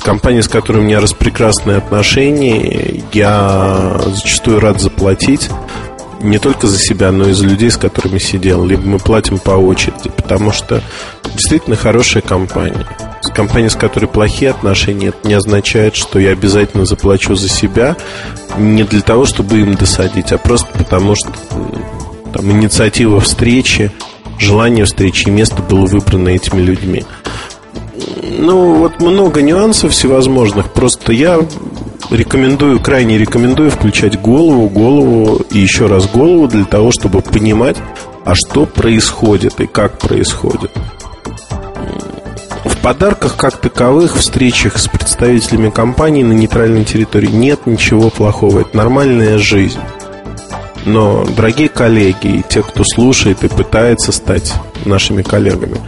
компания, 0.00 0.42
с 0.42 0.48
которой 0.48 0.78
у 0.78 0.82
меня 0.82 1.00
распрекрасные 1.00 1.78
отношения, 1.78 3.02
я 3.12 4.00
зачастую 4.06 4.60
рад 4.60 4.80
заплатить 4.80 5.50
не 6.20 6.38
только 6.38 6.66
за 6.66 6.78
себя, 6.78 7.12
но 7.12 7.28
и 7.28 7.32
за 7.32 7.46
людей, 7.46 7.70
с 7.70 7.76
которыми 7.76 8.18
сидел. 8.18 8.64
Либо 8.64 8.82
мы 8.82 8.98
платим 8.98 9.38
по 9.38 9.50
очереди, 9.50 10.10
потому 10.14 10.52
что 10.52 10.82
действительно 11.24 11.76
хорошая 11.76 12.22
компания. 12.22 12.86
С 13.22 13.30
компанией, 13.30 13.70
с 13.70 13.76
которой 13.76 14.06
плохие 14.06 14.50
отношения, 14.50 15.08
это 15.08 15.26
не 15.26 15.34
означает, 15.34 15.96
что 15.96 16.18
я 16.18 16.30
обязательно 16.30 16.86
заплачу 16.86 17.34
за 17.34 17.48
себя 17.48 17.96
не 18.56 18.84
для 18.84 19.02
того, 19.02 19.26
чтобы 19.26 19.58
им 19.60 19.74
досадить, 19.74 20.32
а 20.32 20.38
просто 20.38 20.68
потому, 20.76 21.14
что 21.14 21.32
там 22.32 22.50
инициатива 22.52 23.20
встречи, 23.20 23.92
желание 24.38 24.84
встречи 24.84 25.28
и 25.28 25.30
место 25.30 25.62
было 25.62 25.86
выбрано 25.86 26.28
этими 26.28 26.60
людьми. 26.60 27.04
Ну, 28.38 28.74
вот 28.74 29.00
много 29.00 29.42
нюансов 29.42 29.92
всевозможных. 29.92 30.72
Просто 30.72 31.12
я 31.12 31.40
рекомендую, 32.10 32.80
крайне 32.80 33.18
рекомендую 33.18 33.70
включать 33.70 34.20
голову, 34.20 34.68
голову 34.68 35.40
и 35.50 35.58
еще 35.58 35.86
раз 35.86 36.08
голову 36.08 36.48
для 36.48 36.64
того, 36.64 36.90
чтобы 36.92 37.22
понимать, 37.22 37.76
а 38.24 38.34
что 38.34 38.66
происходит 38.66 39.60
и 39.60 39.66
как 39.66 39.98
происходит. 39.98 40.70
В 42.64 42.76
подарках 42.82 43.36
как 43.36 43.56
таковых, 43.56 44.16
встречах 44.16 44.78
с 44.78 44.88
представителями 44.88 45.70
компании 45.70 46.22
на 46.22 46.32
нейтральной 46.32 46.84
территории 46.84 47.28
нет 47.28 47.66
ничего 47.66 48.10
плохого. 48.10 48.60
Это 48.60 48.76
нормальная 48.76 49.38
жизнь. 49.38 49.80
Но, 50.84 51.24
дорогие 51.24 51.68
коллеги 51.68 52.38
и 52.38 52.44
те, 52.48 52.62
кто 52.62 52.84
слушает 52.84 53.42
и 53.42 53.48
пытается 53.48 54.12
стать 54.12 54.54
нашими 54.84 55.22
коллегами, 55.22 55.78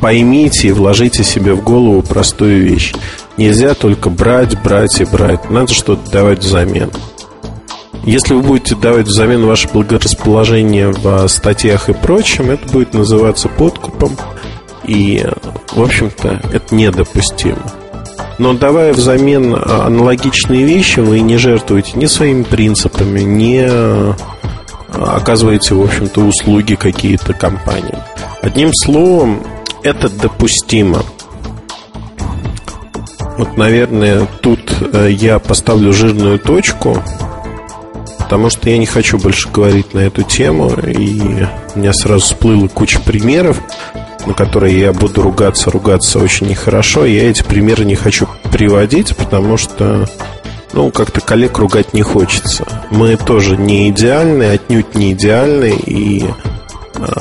поймите 0.00 0.68
и 0.68 0.72
вложите 0.72 1.24
себе 1.24 1.54
в 1.54 1.62
голову 1.62 2.02
простую 2.02 2.62
вещь. 2.64 2.92
Нельзя 3.36 3.74
только 3.74 4.10
брать, 4.10 4.60
брать 4.62 5.00
и 5.00 5.04
брать. 5.04 5.50
Надо 5.50 5.72
что-то 5.72 6.10
давать 6.10 6.40
взамен. 6.40 6.90
Если 8.04 8.34
вы 8.34 8.42
будете 8.42 8.76
давать 8.76 9.06
взамен 9.06 9.46
ваше 9.46 9.68
благорасположение 9.68 10.90
в 10.90 11.26
статьях 11.28 11.88
и 11.88 11.94
прочем, 11.94 12.50
это 12.50 12.70
будет 12.70 12.92
называться 12.92 13.48
подкупом. 13.48 14.16
И, 14.86 15.26
в 15.72 15.82
общем-то, 15.82 16.42
это 16.52 16.74
недопустимо. 16.74 17.62
Но 18.38 18.52
давая 18.52 18.92
взамен 18.92 19.54
аналогичные 19.54 20.64
вещи, 20.64 21.00
вы 21.00 21.20
не 21.20 21.38
жертвуете 21.38 21.92
ни 21.94 22.06
своими 22.06 22.42
принципами, 22.42 23.20
не 23.20 23.66
оказываете, 24.92 25.74
в 25.74 25.82
общем-то, 25.82 26.20
услуги 26.20 26.74
какие-то 26.74 27.32
компаниям. 27.32 28.00
Одним 28.42 28.70
словом, 28.74 29.42
это 29.84 30.08
допустимо. 30.08 31.02
Вот, 33.36 33.56
наверное, 33.56 34.26
тут 34.40 34.60
э, 34.80 35.10
я 35.10 35.38
поставлю 35.38 35.92
жирную 35.92 36.38
точку, 36.38 37.02
потому 38.18 38.48
что 38.48 38.70
я 38.70 38.78
не 38.78 38.86
хочу 38.86 39.18
больше 39.18 39.48
говорить 39.50 39.92
на 39.92 40.00
эту 40.00 40.22
тему, 40.22 40.70
и 40.70 41.46
у 41.74 41.78
меня 41.78 41.92
сразу 41.92 42.24
всплыла 42.24 42.68
куча 42.68 42.98
примеров, 43.00 43.60
на 44.24 44.34
которые 44.34 44.80
я 44.80 44.92
буду 44.92 45.20
ругаться, 45.20 45.70
ругаться 45.70 46.18
очень 46.18 46.46
нехорошо. 46.46 47.04
Я 47.04 47.28
эти 47.28 47.42
примеры 47.42 47.84
не 47.84 47.96
хочу 47.96 48.26
приводить, 48.52 49.14
потому 49.16 49.56
что, 49.56 50.08
ну, 50.72 50.90
как-то 50.90 51.20
коллег 51.20 51.58
ругать 51.58 51.92
не 51.92 52.02
хочется. 52.02 52.64
Мы 52.90 53.16
тоже 53.16 53.56
не 53.56 53.90
идеальны, 53.90 54.44
отнюдь 54.44 54.94
не 54.94 55.12
идеальны, 55.12 55.74
и 55.74 56.24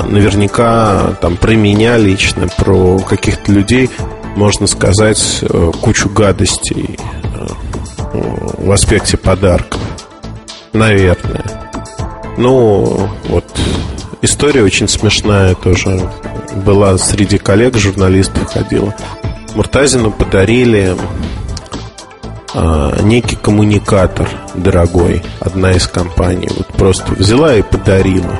наверняка 0.05 1.15
там 1.21 1.37
про 1.37 1.51
меня 1.51 1.97
лично, 1.97 2.47
про 2.57 2.99
каких-то 2.99 3.51
людей 3.51 3.89
можно 4.35 4.67
сказать 4.67 5.39
э, 5.41 5.71
кучу 5.81 6.09
гадостей 6.09 6.97
э, 6.97 7.47
в 8.57 8.71
аспекте 8.71 9.17
подарков. 9.17 9.79
Наверное. 10.73 11.45
Ну, 12.37 13.09
вот 13.25 13.45
история 14.21 14.63
очень 14.63 14.87
смешная 14.87 15.53
тоже 15.55 16.09
была 16.65 16.97
среди 16.97 17.37
коллег, 17.37 17.77
журналистов 17.77 18.51
ходила. 18.51 18.95
Муртазину 19.55 20.11
подарили 20.11 20.95
некий 23.01 23.35
коммуникатор 23.35 24.29
дорогой, 24.53 25.23
одна 25.39 25.71
из 25.71 25.87
компаний. 25.87 26.49
Вот 26.55 26.67
просто 26.67 27.11
взяла 27.13 27.55
и 27.55 27.61
подарила. 27.61 28.39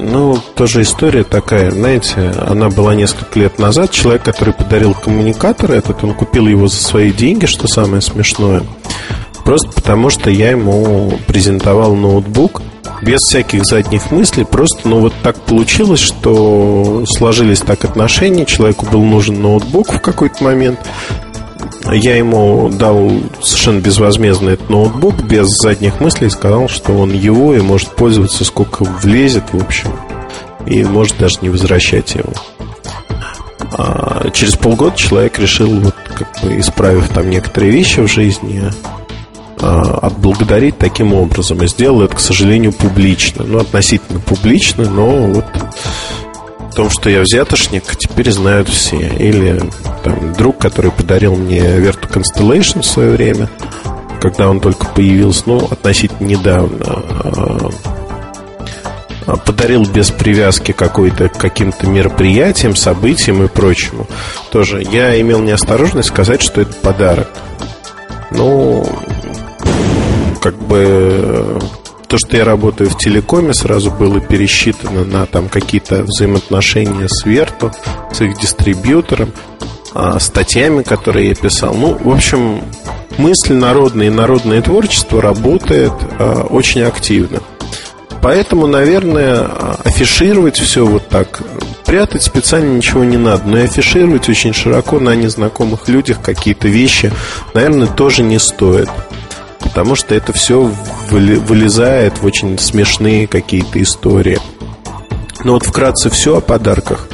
Ну, 0.00 0.38
тоже 0.54 0.82
история 0.82 1.24
такая, 1.24 1.70
знаете, 1.70 2.32
она 2.46 2.68
была 2.68 2.94
несколько 2.94 3.38
лет 3.40 3.58
назад. 3.58 3.90
Человек, 3.90 4.22
который 4.22 4.54
подарил 4.54 4.94
коммуникатор 4.94 5.72
этот, 5.72 6.04
он 6.04 6.14
купил 6.14 6.46
его 6.46 6.68
за 6.68 6.76
свои 6.76 7.12
деньги, 7.12 7.46
что 7.46 7.66
самое 7.66 8.00
смешное. 8.00 8.62
Просто 9.44 9.68
потому, 9.68 10.10
что 10.10 10.30
я 10.30 10.50
ему 10.50 11.12
презентовал 11.26 11.94
ноутбук 11.94 12.62
без 13.02 13.20
всяких 13.20 13.64
задних 13.64 14.10
мыслей. 14.10 14.44
Просто, 14.44 14.88
ну, 14.88 15.00
вот 15.00 15.14
так 15.22 15.40
получилось, 15.40 16.00
что 16.00 17.04
сложились 17.06 17.60
так 17.60 17.84
отношения. 17.84 18.44
Человеку 18.44 18.86
был 18.86 19.02
нужен 19.02 19.40
ноутбук 19.40 19.92
в 19.92 20.00
какой-то 20.00 20.44
момент. 20.44 20.78
Я 21.90 22.16
ему 22.16 22.68
дал 22.68 23.10
совершенно 23.40 23.80
безвозмездно 23.80 24.50
этот 24.50 24.68
ноутбук, 24.68 25.22
без 25.22 25.48
задних 25.48 26.00
мыслей, 26.00 26.28
сказал, 26.28 26.68
что 26.68 26.92
он 26.92 27.12
его 27.12 27.54
и 27.54 27.60
может 27.60 27.88
пользоваться 27.96 28.44
сколько 28.44 28.84
влезет, 28.84 29.44
в 29.52 29.62
общем, 29.62 29.90
и 30.66 30.84
может 30.84 31.16
даже 31.18 31.38
не 31.40 31.48
возвращать 31.48 32.14
его. 32.14 32.32
А 33.72 34.30
через 34.32 34.56
полгода 34.56 34.96
человек 34.96 35.38
решил, 35.38 35.70
вот, 35.80 35.94
как 36.14 36.28
бы 36.42 36.58
исправив 36.58 37.08
там 37.08 37.30
некоторые 37.30 37.72
вещи 37.72 38.00
в 38.00 38.08
жизни, 38.08 38.62
а, 39.60 39.98
отблагодарить 40.02 40.78
таким 40.78 41.14
образом. 41.14 41.62
И 41.62 41.68
сделал 41.68 42.02
это, 42.02 42.16
к 42.16 42.20
сожалению, 42.20 42.72
публично. 42.72 43.44
Ну, 43.44 43.58
относительно 43.58 44.20
публично, 44.20 44.88
но 44.88 45.26
вот 45.26 45.46
том, 46.74 46.90
что 46.90 47.10
я 47.10 47.20
взятошник, 47.20 47.84
теперь 47.96 48.30
знают 48.30 48.68
все. 48.68 48.98
Или 49.18 49.60
там, 50.04 50.32
друг, 50.34 50.58
который 50.58 50.90
подарил 50.90 51.34
мне 51.36 51.60
Vertu 51.60 52.08
Constellation 52.10 52.82
в 52.82 52.86
свое 52.86 53.10
время, 53.10 53.48
когда 54.20 54.48
он 54.48 54.60
только 54.60 54.86
появился, 54.86 55.42
ну, 55.46 55.58
относительно 55.70 56.26
недавно, 56.26 56.84
а, 56.84 57.70
а, 59.26 59.36
подарил 59.36 59.84
без 59.84 60.10
привязки 60.10 60.72
какой-то 60.72 61.28
каким-то 61.28 61.86
мероприятиям, 61.86 62.74
событиям 62.74 63.42
и 63.42 63.48
прочему. 63.48 64.06
Тоже 64.50 64.82
я 64.82 65.20
имел 65.20 65.40
неосторожность 65.40 66.08
сказать, 66.08 66.42
что 66.42 66.60
это 66.60 66.72
подарок. 66.74 67.28
Ну, 68.30 68.86
как 70.40 70.54
бы 70.54 71.60
то, 72.08 72.16
что 72.16 72.38
я 72.38 72.44
работаю 72.44 72.88
в 72.88 72.96
телекоме, 72.96 73.52
сразу 73.52 73.90
было 73.90 74.18
пересчитано 74.20 75.04
на 75.04 75.26
там 75.26 75.48
какие-то 75.48 76.04
взаимоотношения 76.04 77.06
с 77.06 77.24
Верту, 77.26 77.70
с 78.12 78.20
их 78.22 78.38
дистрибьютором, 78.38 79.32
а, 79.94 80.18
статьями, 80.18 80.82
которые 80.82 81.28
я 81.28 81.34
писал. 81.34 81.74
Ну, 81.74 81.98
в 82.02 82.10
общем, 82.10 82.62
мысль 83.18 83.52
народная 83.52 84.06
и 84.06 84.10
народное 84.10 84.62
творчество 84.62 85.20
работает 85.20 85.92
а, 86.18 86.46
очень 86.48 86.80
активно. 86.82 87.40
Поэтому, 88.22 88.66
наверное, 88.66 89.46
афишировать 89.84 90.56
все 90.56 90.84
вот 90.84 91.08
так, 91.08 91.42
прятать 91.84 92.22
специально 92.22 92.74
ничего 92.74 93.04
не 93.04 93.16
надо, 93.16 93.46
но 93.46 93.58
и 93.58 93.64
афишировать 93.64 94.28
очень 94.28 94.54
широко 94.54 94.98
на 94.98 95.14
незнакомых 95.14 95.88
людях 95.88 96.20
какие-то 96.22 96.68
вещи, 96.68 97.12
наверное, 97.54 97.86
тоже 97.86 98.22
не 98.22 98.40
стоит 98.40 98.88
потому 99.68 99.94
что 99.94 100.14
это 100.14 100.32
все 100.32 100.70
вылезает 101.10 102.18
в 102.18 102.24
очень 102.24 102.58
смешные 102.58 103.26
какие-то 103.26 103.80
истории. 103.82 104.38
Ну 105.44 105.52
вот 105.52 105.64
вкратце 105.64 106.10
все 106.10 106.38
о 106.38 106.40
подарках. 106.40 107.08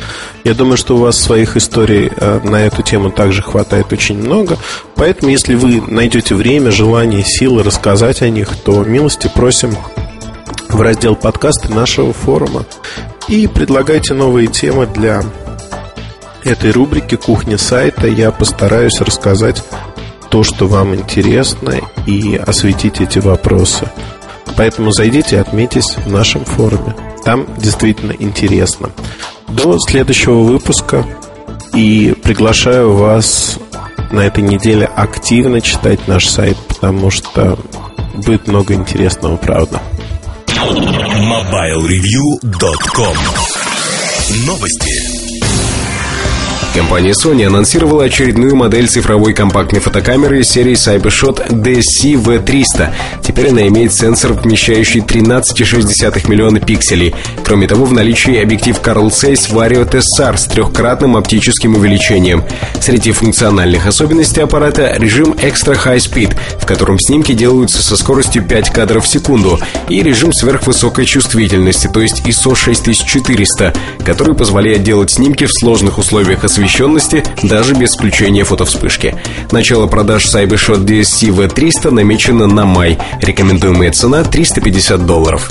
Я 0.44 0.55
думаю, 0.55 0.76
что 0.76 0.97
у 0.97 1.01
вас 1.01 1.18
своих 1.18 1.56
историй 1.56 2.10
э, 2.14 2.40
на 2.43 2.62
эту 2.62 2.82
тему 2.82 3.10
также 3.10 3.43
хватает 3.43 3.93
очень 3.93 4.18
много. 4.18 4.56
Поэтому, 4.94 5.31
если 5.31 5.55
вы 5.55 5.82
найдете 5.82 6.35
время, 6.35 6.70
желание, 6.70 7.22
силы 7.24 7.62
рассказать 7.62 8.22
о 8.22 8.28
них, 8.28 8.48
то 8.64 8.82
милости 8.85 9.31
просим 9.35 9.76
в 10.68 10.81
раздел 10.81 11.16
подкасты 11.16 11.72
нашего 11.72 12.12
форума. 12.12 12.64
И 13.28 13.47
предлагайте 13.47 14.14
новые 14.14 14.48
темы 14.48 14.86
для 14.86 15.22
этой 16.44 16.72
рубрики 16.72 17.16
«Кухня 17.16 17.59
сайта». 17.59 18.06
Я 18.06 18.31
постараюсь 18.31 19.01
рассказать 19.01 19.62
то, 20.35 20.43
что 20.43 20.66
вам 20.66 20.97
интересно, 20.97 21.77
и 22.06 22.35
осветить 22.35 23.01
эти 23.01 23.20
вопросы. 23.20 23.89
Поэтому 24.56 24.90
зайдите 24.90 25.36
и 25.36 25.39
отметьтесь 25.39 25.97
в 25.97 26.11
нашем 26.11 26.44
форуме. 26.44 26.97
Там 27.24 27.47
действительно 27.56 28.12
интересно. 28.19 28.90
До 29.47 29.78
следующего 29.78 30.40
выпуска 30.40 31.06
и 31.73 32.16
приглашаю 32.20 32.97
вас 32.97 33.61
на 34.11 34.23
этой 34.23 34.43
неделе 34.43 34.86
активно 34.86 35.61
читать 35.61 36.09
наш 36.09 36.27
сайт, 36.27 36.56
потому 36.66 37.12
что 37.12 37.56
будет 38.16 38.48
много 38.48 38.74
интересного, 38.74 39.36
правда. 39.36 39.81
MobileReview.com 40.48 43.16
Новости. 44.47 45.14
Компания 46.74 47.12
Sony 47.12 47.46
анонсировала 47.46 48.02
очередную 48.02 48.56
модель 48.56 48.88
цифровой 48.88 49.32
компактной 49.32 49.78
фотокамеры 49.78 50.42
серии 50.42 50.72
CyberShot 50.72 51.51
DSC-V300. 51.51 52.92
Теперь 53.22 53.51
она 53.51 53.68
имеет 53.68 53.94
сенсор, 53.94 54.32
вмещающий 54.32 54.98
13,6 54.98 56.28
миллиона 56.28 56.59
пикселей. 56.59 57.14
Кроме 57.44 57.68
того, 57.68 57.84
в 57.84 57.92
наличии 57.92 58.42
объектив 58.42 58.76
Carl 58.80 59.06
Zeiss 59.10 59.52
Vario 59.52 59.88
TSR 59.88 60.36
с 60.36 60.46
трехкратным 60.46 61.16
оптическим 61.16 61.76
увеличением. 61.76 62.42
Среди 62.80 63.12
функциональных 63.12 63.86
особенностей 63.86 64.40
аппарата 64.40 64.94
режим 64.98 65.30
Extra 65.34 65.78
High 65.80 65.98
Speed, 65.98 66.36
в 66.60 66.66
котором 66.66 66.98
снимки 66.98 67.34
делаются 67.34 67.84
со 67.84 67.96
скоростью 67.96 68.42
5 68.42 68.70
кадров 68.70 69.05
в 69.05 69.09
секунду, 69.09 69.60
и 69.88 70.02
режим 70.02 70.32
сверхвысокой 70.32 71.05
чувствительности, 71.05 71.86
то 71.86 72.01
есть 72.01 72.22
ISO 72.26 72.56
6400, 72.56 73.72
который 74.05 74.34
позволяет 74.34 74.82
делать 74.82 75.12
снимки 75.12 75.44
в 75.44 75.52
сложных 75.52 75.98
условиях 75.98 76.42
освещения 76.42 76.64
освещенности 76.65 77.23
даже 77.43 77.74
без 77.74 77.95
включения 77.95 78.43
фотовспышки. 78.43 79.15
Начало 79.53 79.86
продаж 79.86 80.24
Cybershot 80.24 80.85
DSC 80.85 81.28
V300 81.28 81.91
намечено 81.91 82.47
на 82.47 82.65
май. 82.65 82.99
Рекомендуемая 83.20 83.93
цена 83.93 84.24
350 84.24 85.05
долларов. 85.05 85.51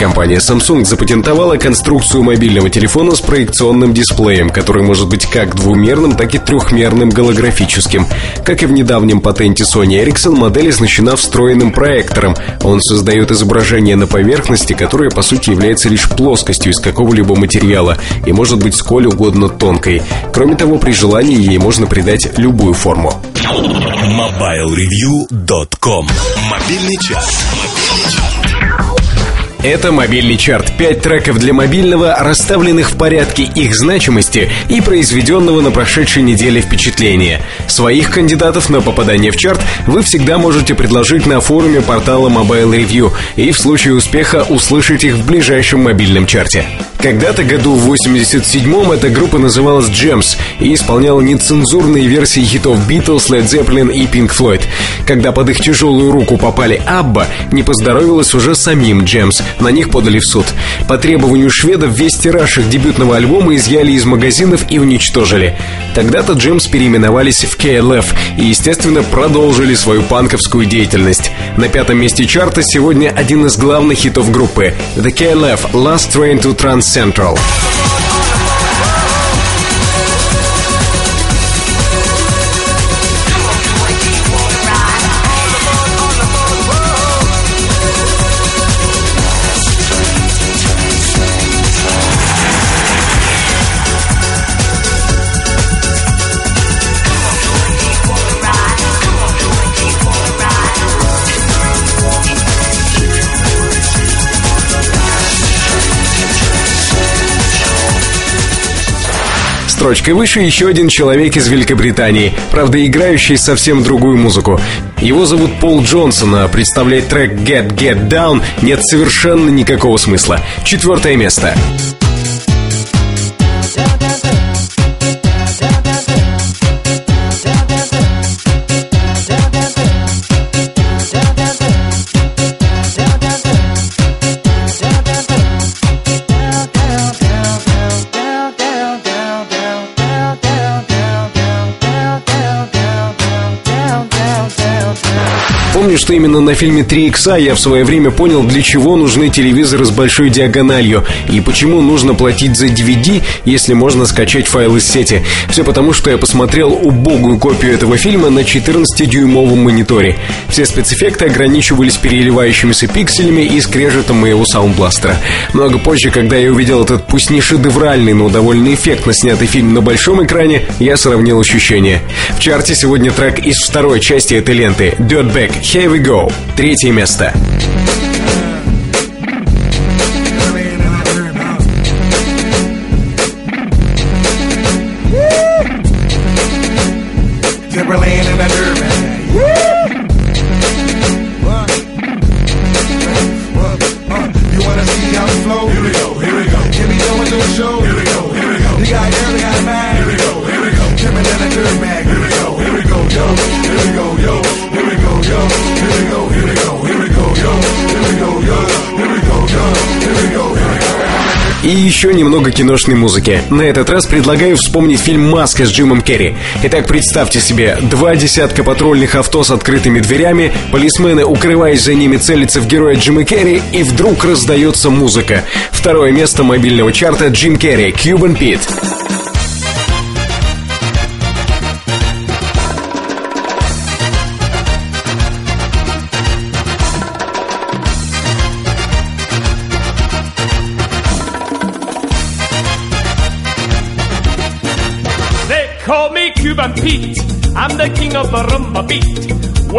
Компания 0.00 0.38
Samsung 0.38 0.84
запатентовала 0.84 1.56
конструкцию 1.56 2.24
мобильного 2.24 2.68
телефона 2.68 3.14
с 3.14 3.20
проекционным 3.20 3.94
дисплеем, 3.94 4.50
который 4.50 4.82
может 4.82 5.08
быть 5.08 5.26
как 5.26 5.54
двумерным, 5.54 6.16
так 6.16 6.34
и 6.34 6.38
трехмерным 6.38 7.10
голографическим. 7.10 8.06
Как 8.44 8.62
и 8.62 8.66
в 8.66 8.72
недавнем 8.72 9.20
патенте 9.20 9.64
Sony 9.64 10.02
Ericsson, 10.02 10.34
модель 10.34 10.70
оснащена 10.70 11.16
встроенным 11.16 11.70
проектором. 11.70 12.34
Он 12.64 12.80
создает 12.80 13.30
изображение 13.30 13.94
на 13.94 14.06
поверхности, 14.06 14.72
которая 14.72 15.10
по 15.10 15.22
сути 15.22 15.50
является 15.50 15.88
лишь 15.88 16.08
плоскостью 16.08 16.72
из 16.72 16.80
какого-либо 16.80 17.36
материала 17.36 17.98
и 18.26 18.32
может 18.32 18.58
быть 18.58 18.74
сколь 18.74 19.06
угодно 19.06 19.48
тонкой. 19.48 20.02
Кроме 20.40 20.56
того, 20.56 20.78
при 20.78 20.92
желании 20.92 21.36
ей 21.36 21.58
можно 21.58 21.86
придать 21.86 22.38
любую 22.38 22.72
форму. 22.72 23.12
MobileReview.com 23.34 26.08
Мобильный 26.48 26.96
час. 26.96 27.44
Это 29.62 29.92
мобильный 29.92 30.38
чарт. 30.38 30.72
Пять 30.78 31.02
треков 31.02 31.38
для 31.38 31.52
мобильного, 31.52 32.16
расставленных 32.18 32.90
в 32.90 32.96
порядке 32.96 33.42
их 33.42 33.76
значимости 33.76 34.50
и 34.70 34.80
произведенного 34.80 35.60
на 35.60 35.70
прошедшей 35.70 36.22
неделе 36.22 36.62
впечатления. 36.62 37.42
Своих 37.66 38.10
кандидатов 38.10 38.70
на 38.70 38.80
попадание 38.80 39.32
в 39.32 39.36
чарт 39.36 39.60
вы 39.86 40.02
всегда 40.02 40.38
можете 40.38 40.74
предложить 40.74 41.26
на 41.26 41.42
форуме 41.42 41.82
портала 41.82 42.30
Mobile 42.30 42.74
Review 42.74 43.12
и 43.36 43.52
в 43.52 43.58
случае 43.58 43.92
успеха 43.92 44.46
услышать 44.48 45.04
их 45.04 45.16
в 45.16 45.26
ближайшем 45.26 45.84
мобильном 45.84 46.26
чарте. 46.26 46.64
Когда-то 47.02 47.44
году 47.44 47.76
в 47.76 47.90
87-м 47.90 48.92
эта 48.92 49.08
группа 49.08 49.38
называлась 49.38 49.88
Gems 49.88 50.36
и 50.58 50.74
исполняла 50.74 51.22
нецензурные 51.22 52.06
версии 52.06 52.40
хитов 52.40 52.78
Beatles, 52.86 53.30
Led 53.30 53.44
Zeppelin 53.46 53.90
и 53.90 54.04
Pink 54.04 54.36
Floyd. 54.36 54.60
Когда 55.06 55.32
под 55.32 55.48
их 55.48 55.60
тяжелую 55.60 56.12
руку 56.12 56.36
попали 56.36 56.80
Абба, 56.86 57.26
не 57.52 57.62
поздоровилось 57.62 58.34
уже 58.34 58.54
самим 58.54 59.00
Gems. 59.00 59.42
На 59.60 59.68
них 59.68 59.88
подали 59.88 60.18
в 60.18 60.26
суд. 60.26 60.44
По 60.88 60.98
требованию 60.98 61.48
шведов 61.50 61.98
весь 61.98 62.18
тираж 62.18 62.58
их 62.58 62.68
дебютного 62.68 63.16
альбома 63.16 63.54
изъяли 63.54 63.92
из 63.92 64.04
магазинов 64.04 64.70
и 64.70 64.78
уничтожили. 64.78 65.56
Тогда-то 65.94 66.34
Gems 66.34 66.70
переименовались 66.70 67.44
в 67.44 67.56
KLF 67.56 68.04
и, 68.36 68.44
естественно, 68.44 69.02
продолжили 69.02 69.74
свою 69.74 70.02
панковскую 70.02 70.66
деятельность. 70.66 71.30
На 71.56 71.68
пятом 71.68 71.98
месте 71.98 72.26
чарта 72.26 72.60
сегодня 72.62 73.08
один 73.08 73.46
из 73.46 73.56
главных 73.56 73.96
хитов 73.96 74.30
группы 74.30 74.74
The 74.96 75.14
KLF 75.14 75.72
Last 75.72 76.12
Train 76.14 76.42
to 76.42 76.54
Trans 76.54 76.89
Central. 76.90 77.36
Строчкой 109.80 110.12
выше 110.12 110.40
еще 110.40 110.68
один 110.68 110.88
человек 110.88 111.38
из 111.38 111.48
Великобритании, 111.48 112.34
правда 112.50 112.84
играющий 112.84 113.38
совсем 113.38 113.82
другую 113.82 114.18
музыку. 114.18 114.60
Его 115.00 115.24
зовут 115.24 115.58
Пол 115.58 115.82
Джонсон, 115.82 116.34
а 116.34 116.48
представлять 116.48 117.08
трек 117.08 117.32
Get 117.32 117.74
Get 117.76 118.06
Down 118.06 118.42
нет 118.60 118.84
совершенно 118.84 119.48
никакого 119.48 119.96
смысла. 119.96 120.38
Четвертое 120.64 121.16
место. 121.16 121.56
Что 146.10 146.16
именно 146.16 146.40
на 146.40 146.54
фильме 146.54 146.82
3 146.82 147.06
икса 147.06 147.36
я 147.36 147.54
в 147.54 147.60
свое 147.60 147.84
время 147.84 148.10
понял, 148.10 148.42
для 148.42 148.62
чего 148.62 148.96
нужны 148.96 149.28
телевизоры 149.28 149.84
с 149.84 149.90
большой 149.90 150.28
диагональю 150.28 151.04
и 151.32 151.40
почему 151.40 151.82
нужно 151.82 152.14
платить 152.14 152.56
за 152.56 152.66
DVD, 152.66 153.22
если 153.44 153.74
можно 153.74 154.04
скачать 154.06 154.48
файл 154.48 154.74
из 154.74 154.84
сети. 154.88 155.22
Все 155.50 155.62
потому, 155.62 155.92
что 155.92 156.10
я 156.10 156.18
посмотрел 156.18 156.72
убогую 156.72 157.38
копию 157.38 157.74
этого 157.74 157.96
фильма 157.96 158.28
на 158.28 158.40
14-дюймовом 158.40 159.62
мониторе. 159.62 160.18
Все 160.48 160.66
спецэффекты 160.66 161.26
ограничивались 161.26 161.96
переливающимися 161.96 162.88
пикселями 162.88 163.42
и 163.42 163.60
скрежетом 163.60 164.16
моего 164.16 164.44
саундбластера. 164.44 165.16
Много 165.52 165.78
позже, 165.78 166.10
когда 166.10 166.34
я 166.34 166.50
увидел 166.50 166.82
этот 166.82 167.06
пусть 167.06 167.30
не 167.30 167.40
шедевральный, 167.40 168.14
но 168.14 168.28
довольно 168.28 168.74
эффектно 168.74 169.12
снятый 169.12 169.46
фильм 169.46 169.74
на 169.74 169.80
большом 169.80 170.24
экране, 170.24 170.62
я 170.80 170.96
сравнил 170.96 171.38
ощущения. 171.38 172.02
В 172.36 172.40
чарте 172.40 172.74
сегодня 172.74 173.12
трек 173.12 173.38
из 173.38 173.58
второй 173.62 174.00
части 174.00 174.34
этой 174.34 174.56
ленты 174.56 174.96
Dirtbag 174.98 175.52
we 175.99 175.99
go. 176.02 176.30
Третье 176.56 176.92
место. 176.92 177.32
Еще 212.00 212.14
немного 212.14 212.50
киношной 212.50 212.96
музыки. 212.96 213.42
На 213.50 213.60
этот 213.60 213.90
раз 213.90 214.06
предлагаю 214.06 214.56
вспомнить 214.56 215.00
фильм 215.00 215.28
«Маска» 215.28 215.66
с 215.66 215.70
Джимом 215.70 216.00
Керри. 216.00 216.34
Итак, 216.62 216.86
представьте 216.86 217.40
себе, 217.40 217.76
два 217.82 218.16
десятка 218.16 218.64
патрульных 218.64 219.14
авто 219.16 219.44
с 219.44 219.50
открытыми 219.50 220.00
дверями, 220.00 220.50
полисмены, 220.72 221.26
укрываясь 221.26 221.82
за 221.82 221.92
ними, 221.92 222.16
целятся 222.16 222.62
в 222.62 222.66
героя 222.66 222.94
Джима 222.94 223.24
Керри, 223.24 223.60
и 223.74 223.82
вдруг 223.82 224.24
раздается 224.24 224.88
музыка. 224.88 225.44
Второе 225.72 226.10
место 226.10 226.42
мобильного 226.42 226.90
чарта 226.90 227.26
Джим 227.28 227.58
Керри, 227.58 227.90
Cuban 227.90 228.34
Pete. 228.34 229.09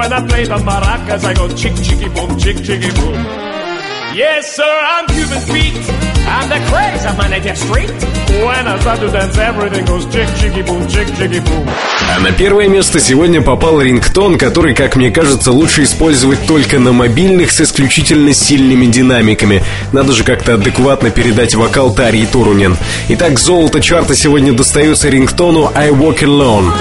When 0.01 0.13
I 0.13 0.27
play 0.27 0.45
the 0.45 0.57
maracas, 0.57 1.23
I 1.23 1.33
go 1.35 1.47
chick 1.49 1.75
chicky 1.75 2.09
boom, 2.09 2.35
chick 2.39 2.57
chicky 2.65 2.89
boom. 2.97 3.13
Yes, 4.15 4.55
sir, 4.55 4.63
I'm 4.65 5.05
Cuban 5.05 5.43
Pete. 5.45 5.77
I'm 6.25 6.49
the 6.49 6.59
craze 6.69 7.05
of 7.05 7.17
my 7.19 7.27
native 7.29 7.55
street. 7.55 7.91
When 8.41 8.67
I 8.67 8.79
start 8.79 8.99
to 9.01 9.11
dance, 9.11 9.37
everything 9.37 9.85
goes 9.85 10.05
chick 10.11 10.27
chicky 10.39 10.63
boom, 10.63 10.87
chick 10.87 11.05
chicky 11.15 11.39
boom. 11.39 11.69
А 12.09 12.19
на 12.19 12.31
первое 12.31 12.67
место 12.67 12.99
сегодня 12.99 13.43
попал 13.43 13.79
рингтон, 13.79 14.39
который, 14.39 14.73
как 14.73 14.95
мне 14.95 15.11
кажется, 15.11 15.51
лучше 15.51 15.83
использовать 15.83 16.47
только 16.47 16.79
на 16.79 16.93
мобильных 16.93 17.51
с 17.51 17.61
исключительно 17.61 18.33
сильными 18.33 18.87
динамиками. 18.87 19.63
Надо 19.91 20.13
же 20.13 20.23
как-то 20.23 20.55
адекватно 20.55 21.11
передать 21.11 21.53
вокал 21.53 21.93
Тарии 21.93 22.25
Турунен. 22.25 22.75
Итак, 23.09 23.37
золото 23.37 23.79
чарта 23.79 24.15
сегодня 24.15 24.51
достается 24.51 25.09
рингтону 25.09 25.71
I 25.75 25.91
Walk 25.91 26.23
Alone. 26.23 26.71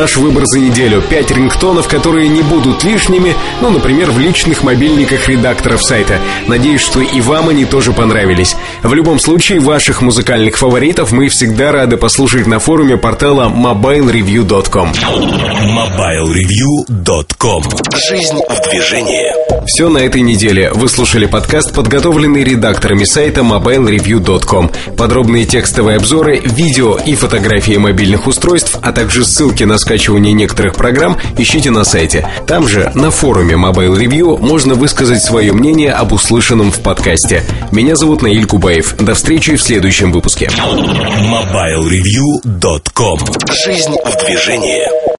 Наш 0.00 0.16
выбор 0.16 0.44
за 0.46 0.60
неделю. 0.60 1.02
Пять 1.02 1.30
рингтонов, 1.30 1.86
которые 1.86 2.28
не 2.28 2.40
будут 2.40 2.84
лишними, 2.84 3.36
ну, 3.60 3.68
например, 3.68 4.10
в 4.10 4.18
личных 4.18 4.62
мобильниках 4.62 5.28
редакторов 5.28 5.82
сайта. 5.82 6.18
Надеюсь, 6.46 6.80
что 6.80 7.02
и 7.02 7.20
вам 7.20 7.50
они 7.50 7.66
тоже 7.66 7.92
понравились. 7.92 8.56
В 8.82 8.94
любом 8.94 9.18
случае, 9.20 9.60
ваших 9.60 10.00
музыкальных 10.00 10.56
фаворитов 10.56 11.12
мы 11.12 11.28
всегда 11.28 11.70
рады 11.70 11.98
послушать 11.98 12.46
на 12.46 12.58
форуме 12.58 12.96
портала 12.96 13.48
mobilereview.com. 13.48 14.92
MobileReview.com 15.70 17.62
Жизнь 18.08 18.38
в 18.48 18.70
движении. 18.70 19.40
Все 19.66 19.88
на 19.90 19.98
этой 19.98 20.22
неделе. 20.22 20.72
Вы 20.72 20.88
слушали 20.88 21.26
подкаст, 21.26 21.74
подготовленный 21.74 22.42
редакторами 22.42 23.04
сайта 23.04 23.42
mobilereview.com. 23.42 24.70
Подробные 24.96 25.44
текстовые 25.44 25.98
обзоры, 25.98 26.40
видео 26.42 26.96
и 26.96 27.14
фотографии 27.14 27.76
мобильных 27.76 28.26
устройств, 28.26 28.78
а 28.82 28.92
также 28.92 29.26
ссылки 29.26 29.64
на 29.64 29.76
скачивание 29.76 30.32
некоторых 30.32 30.74
программ 30.74 31.18
ищите 31.36 31.70
на 31.70 31.84
сайте. 31.84 32.26
Там 32.46 32.66
же, 32.66 32.90
на 32.94 33.10
форуме 33.10 33.56
Mobile 33.56 33.96
Review, 33.96 34.38
можно 34.38 34.74
высказать 34.74 35.22
свое 35.22 35.52
мнение 35.52 35.92
об 35.92 36.12
услышанном 36.12 36.72
в 36.72 36.80
подкасте. 36.80 37.42
Меня 37.70 37.94
зовут 37.96 38.22
Наиль 38.22 38.46
Кубаев. 38.70 38.94
До 38.98 39.14
встречи 39.14 39.56
в 39.56 39.62
следующем 39.62 40.12
выпуске. 40.12 40.46
MobileReview.com 40.46 43.18
Жизнь 43.64 43.96
в 44.04 44.24
движении. 44.24 45.09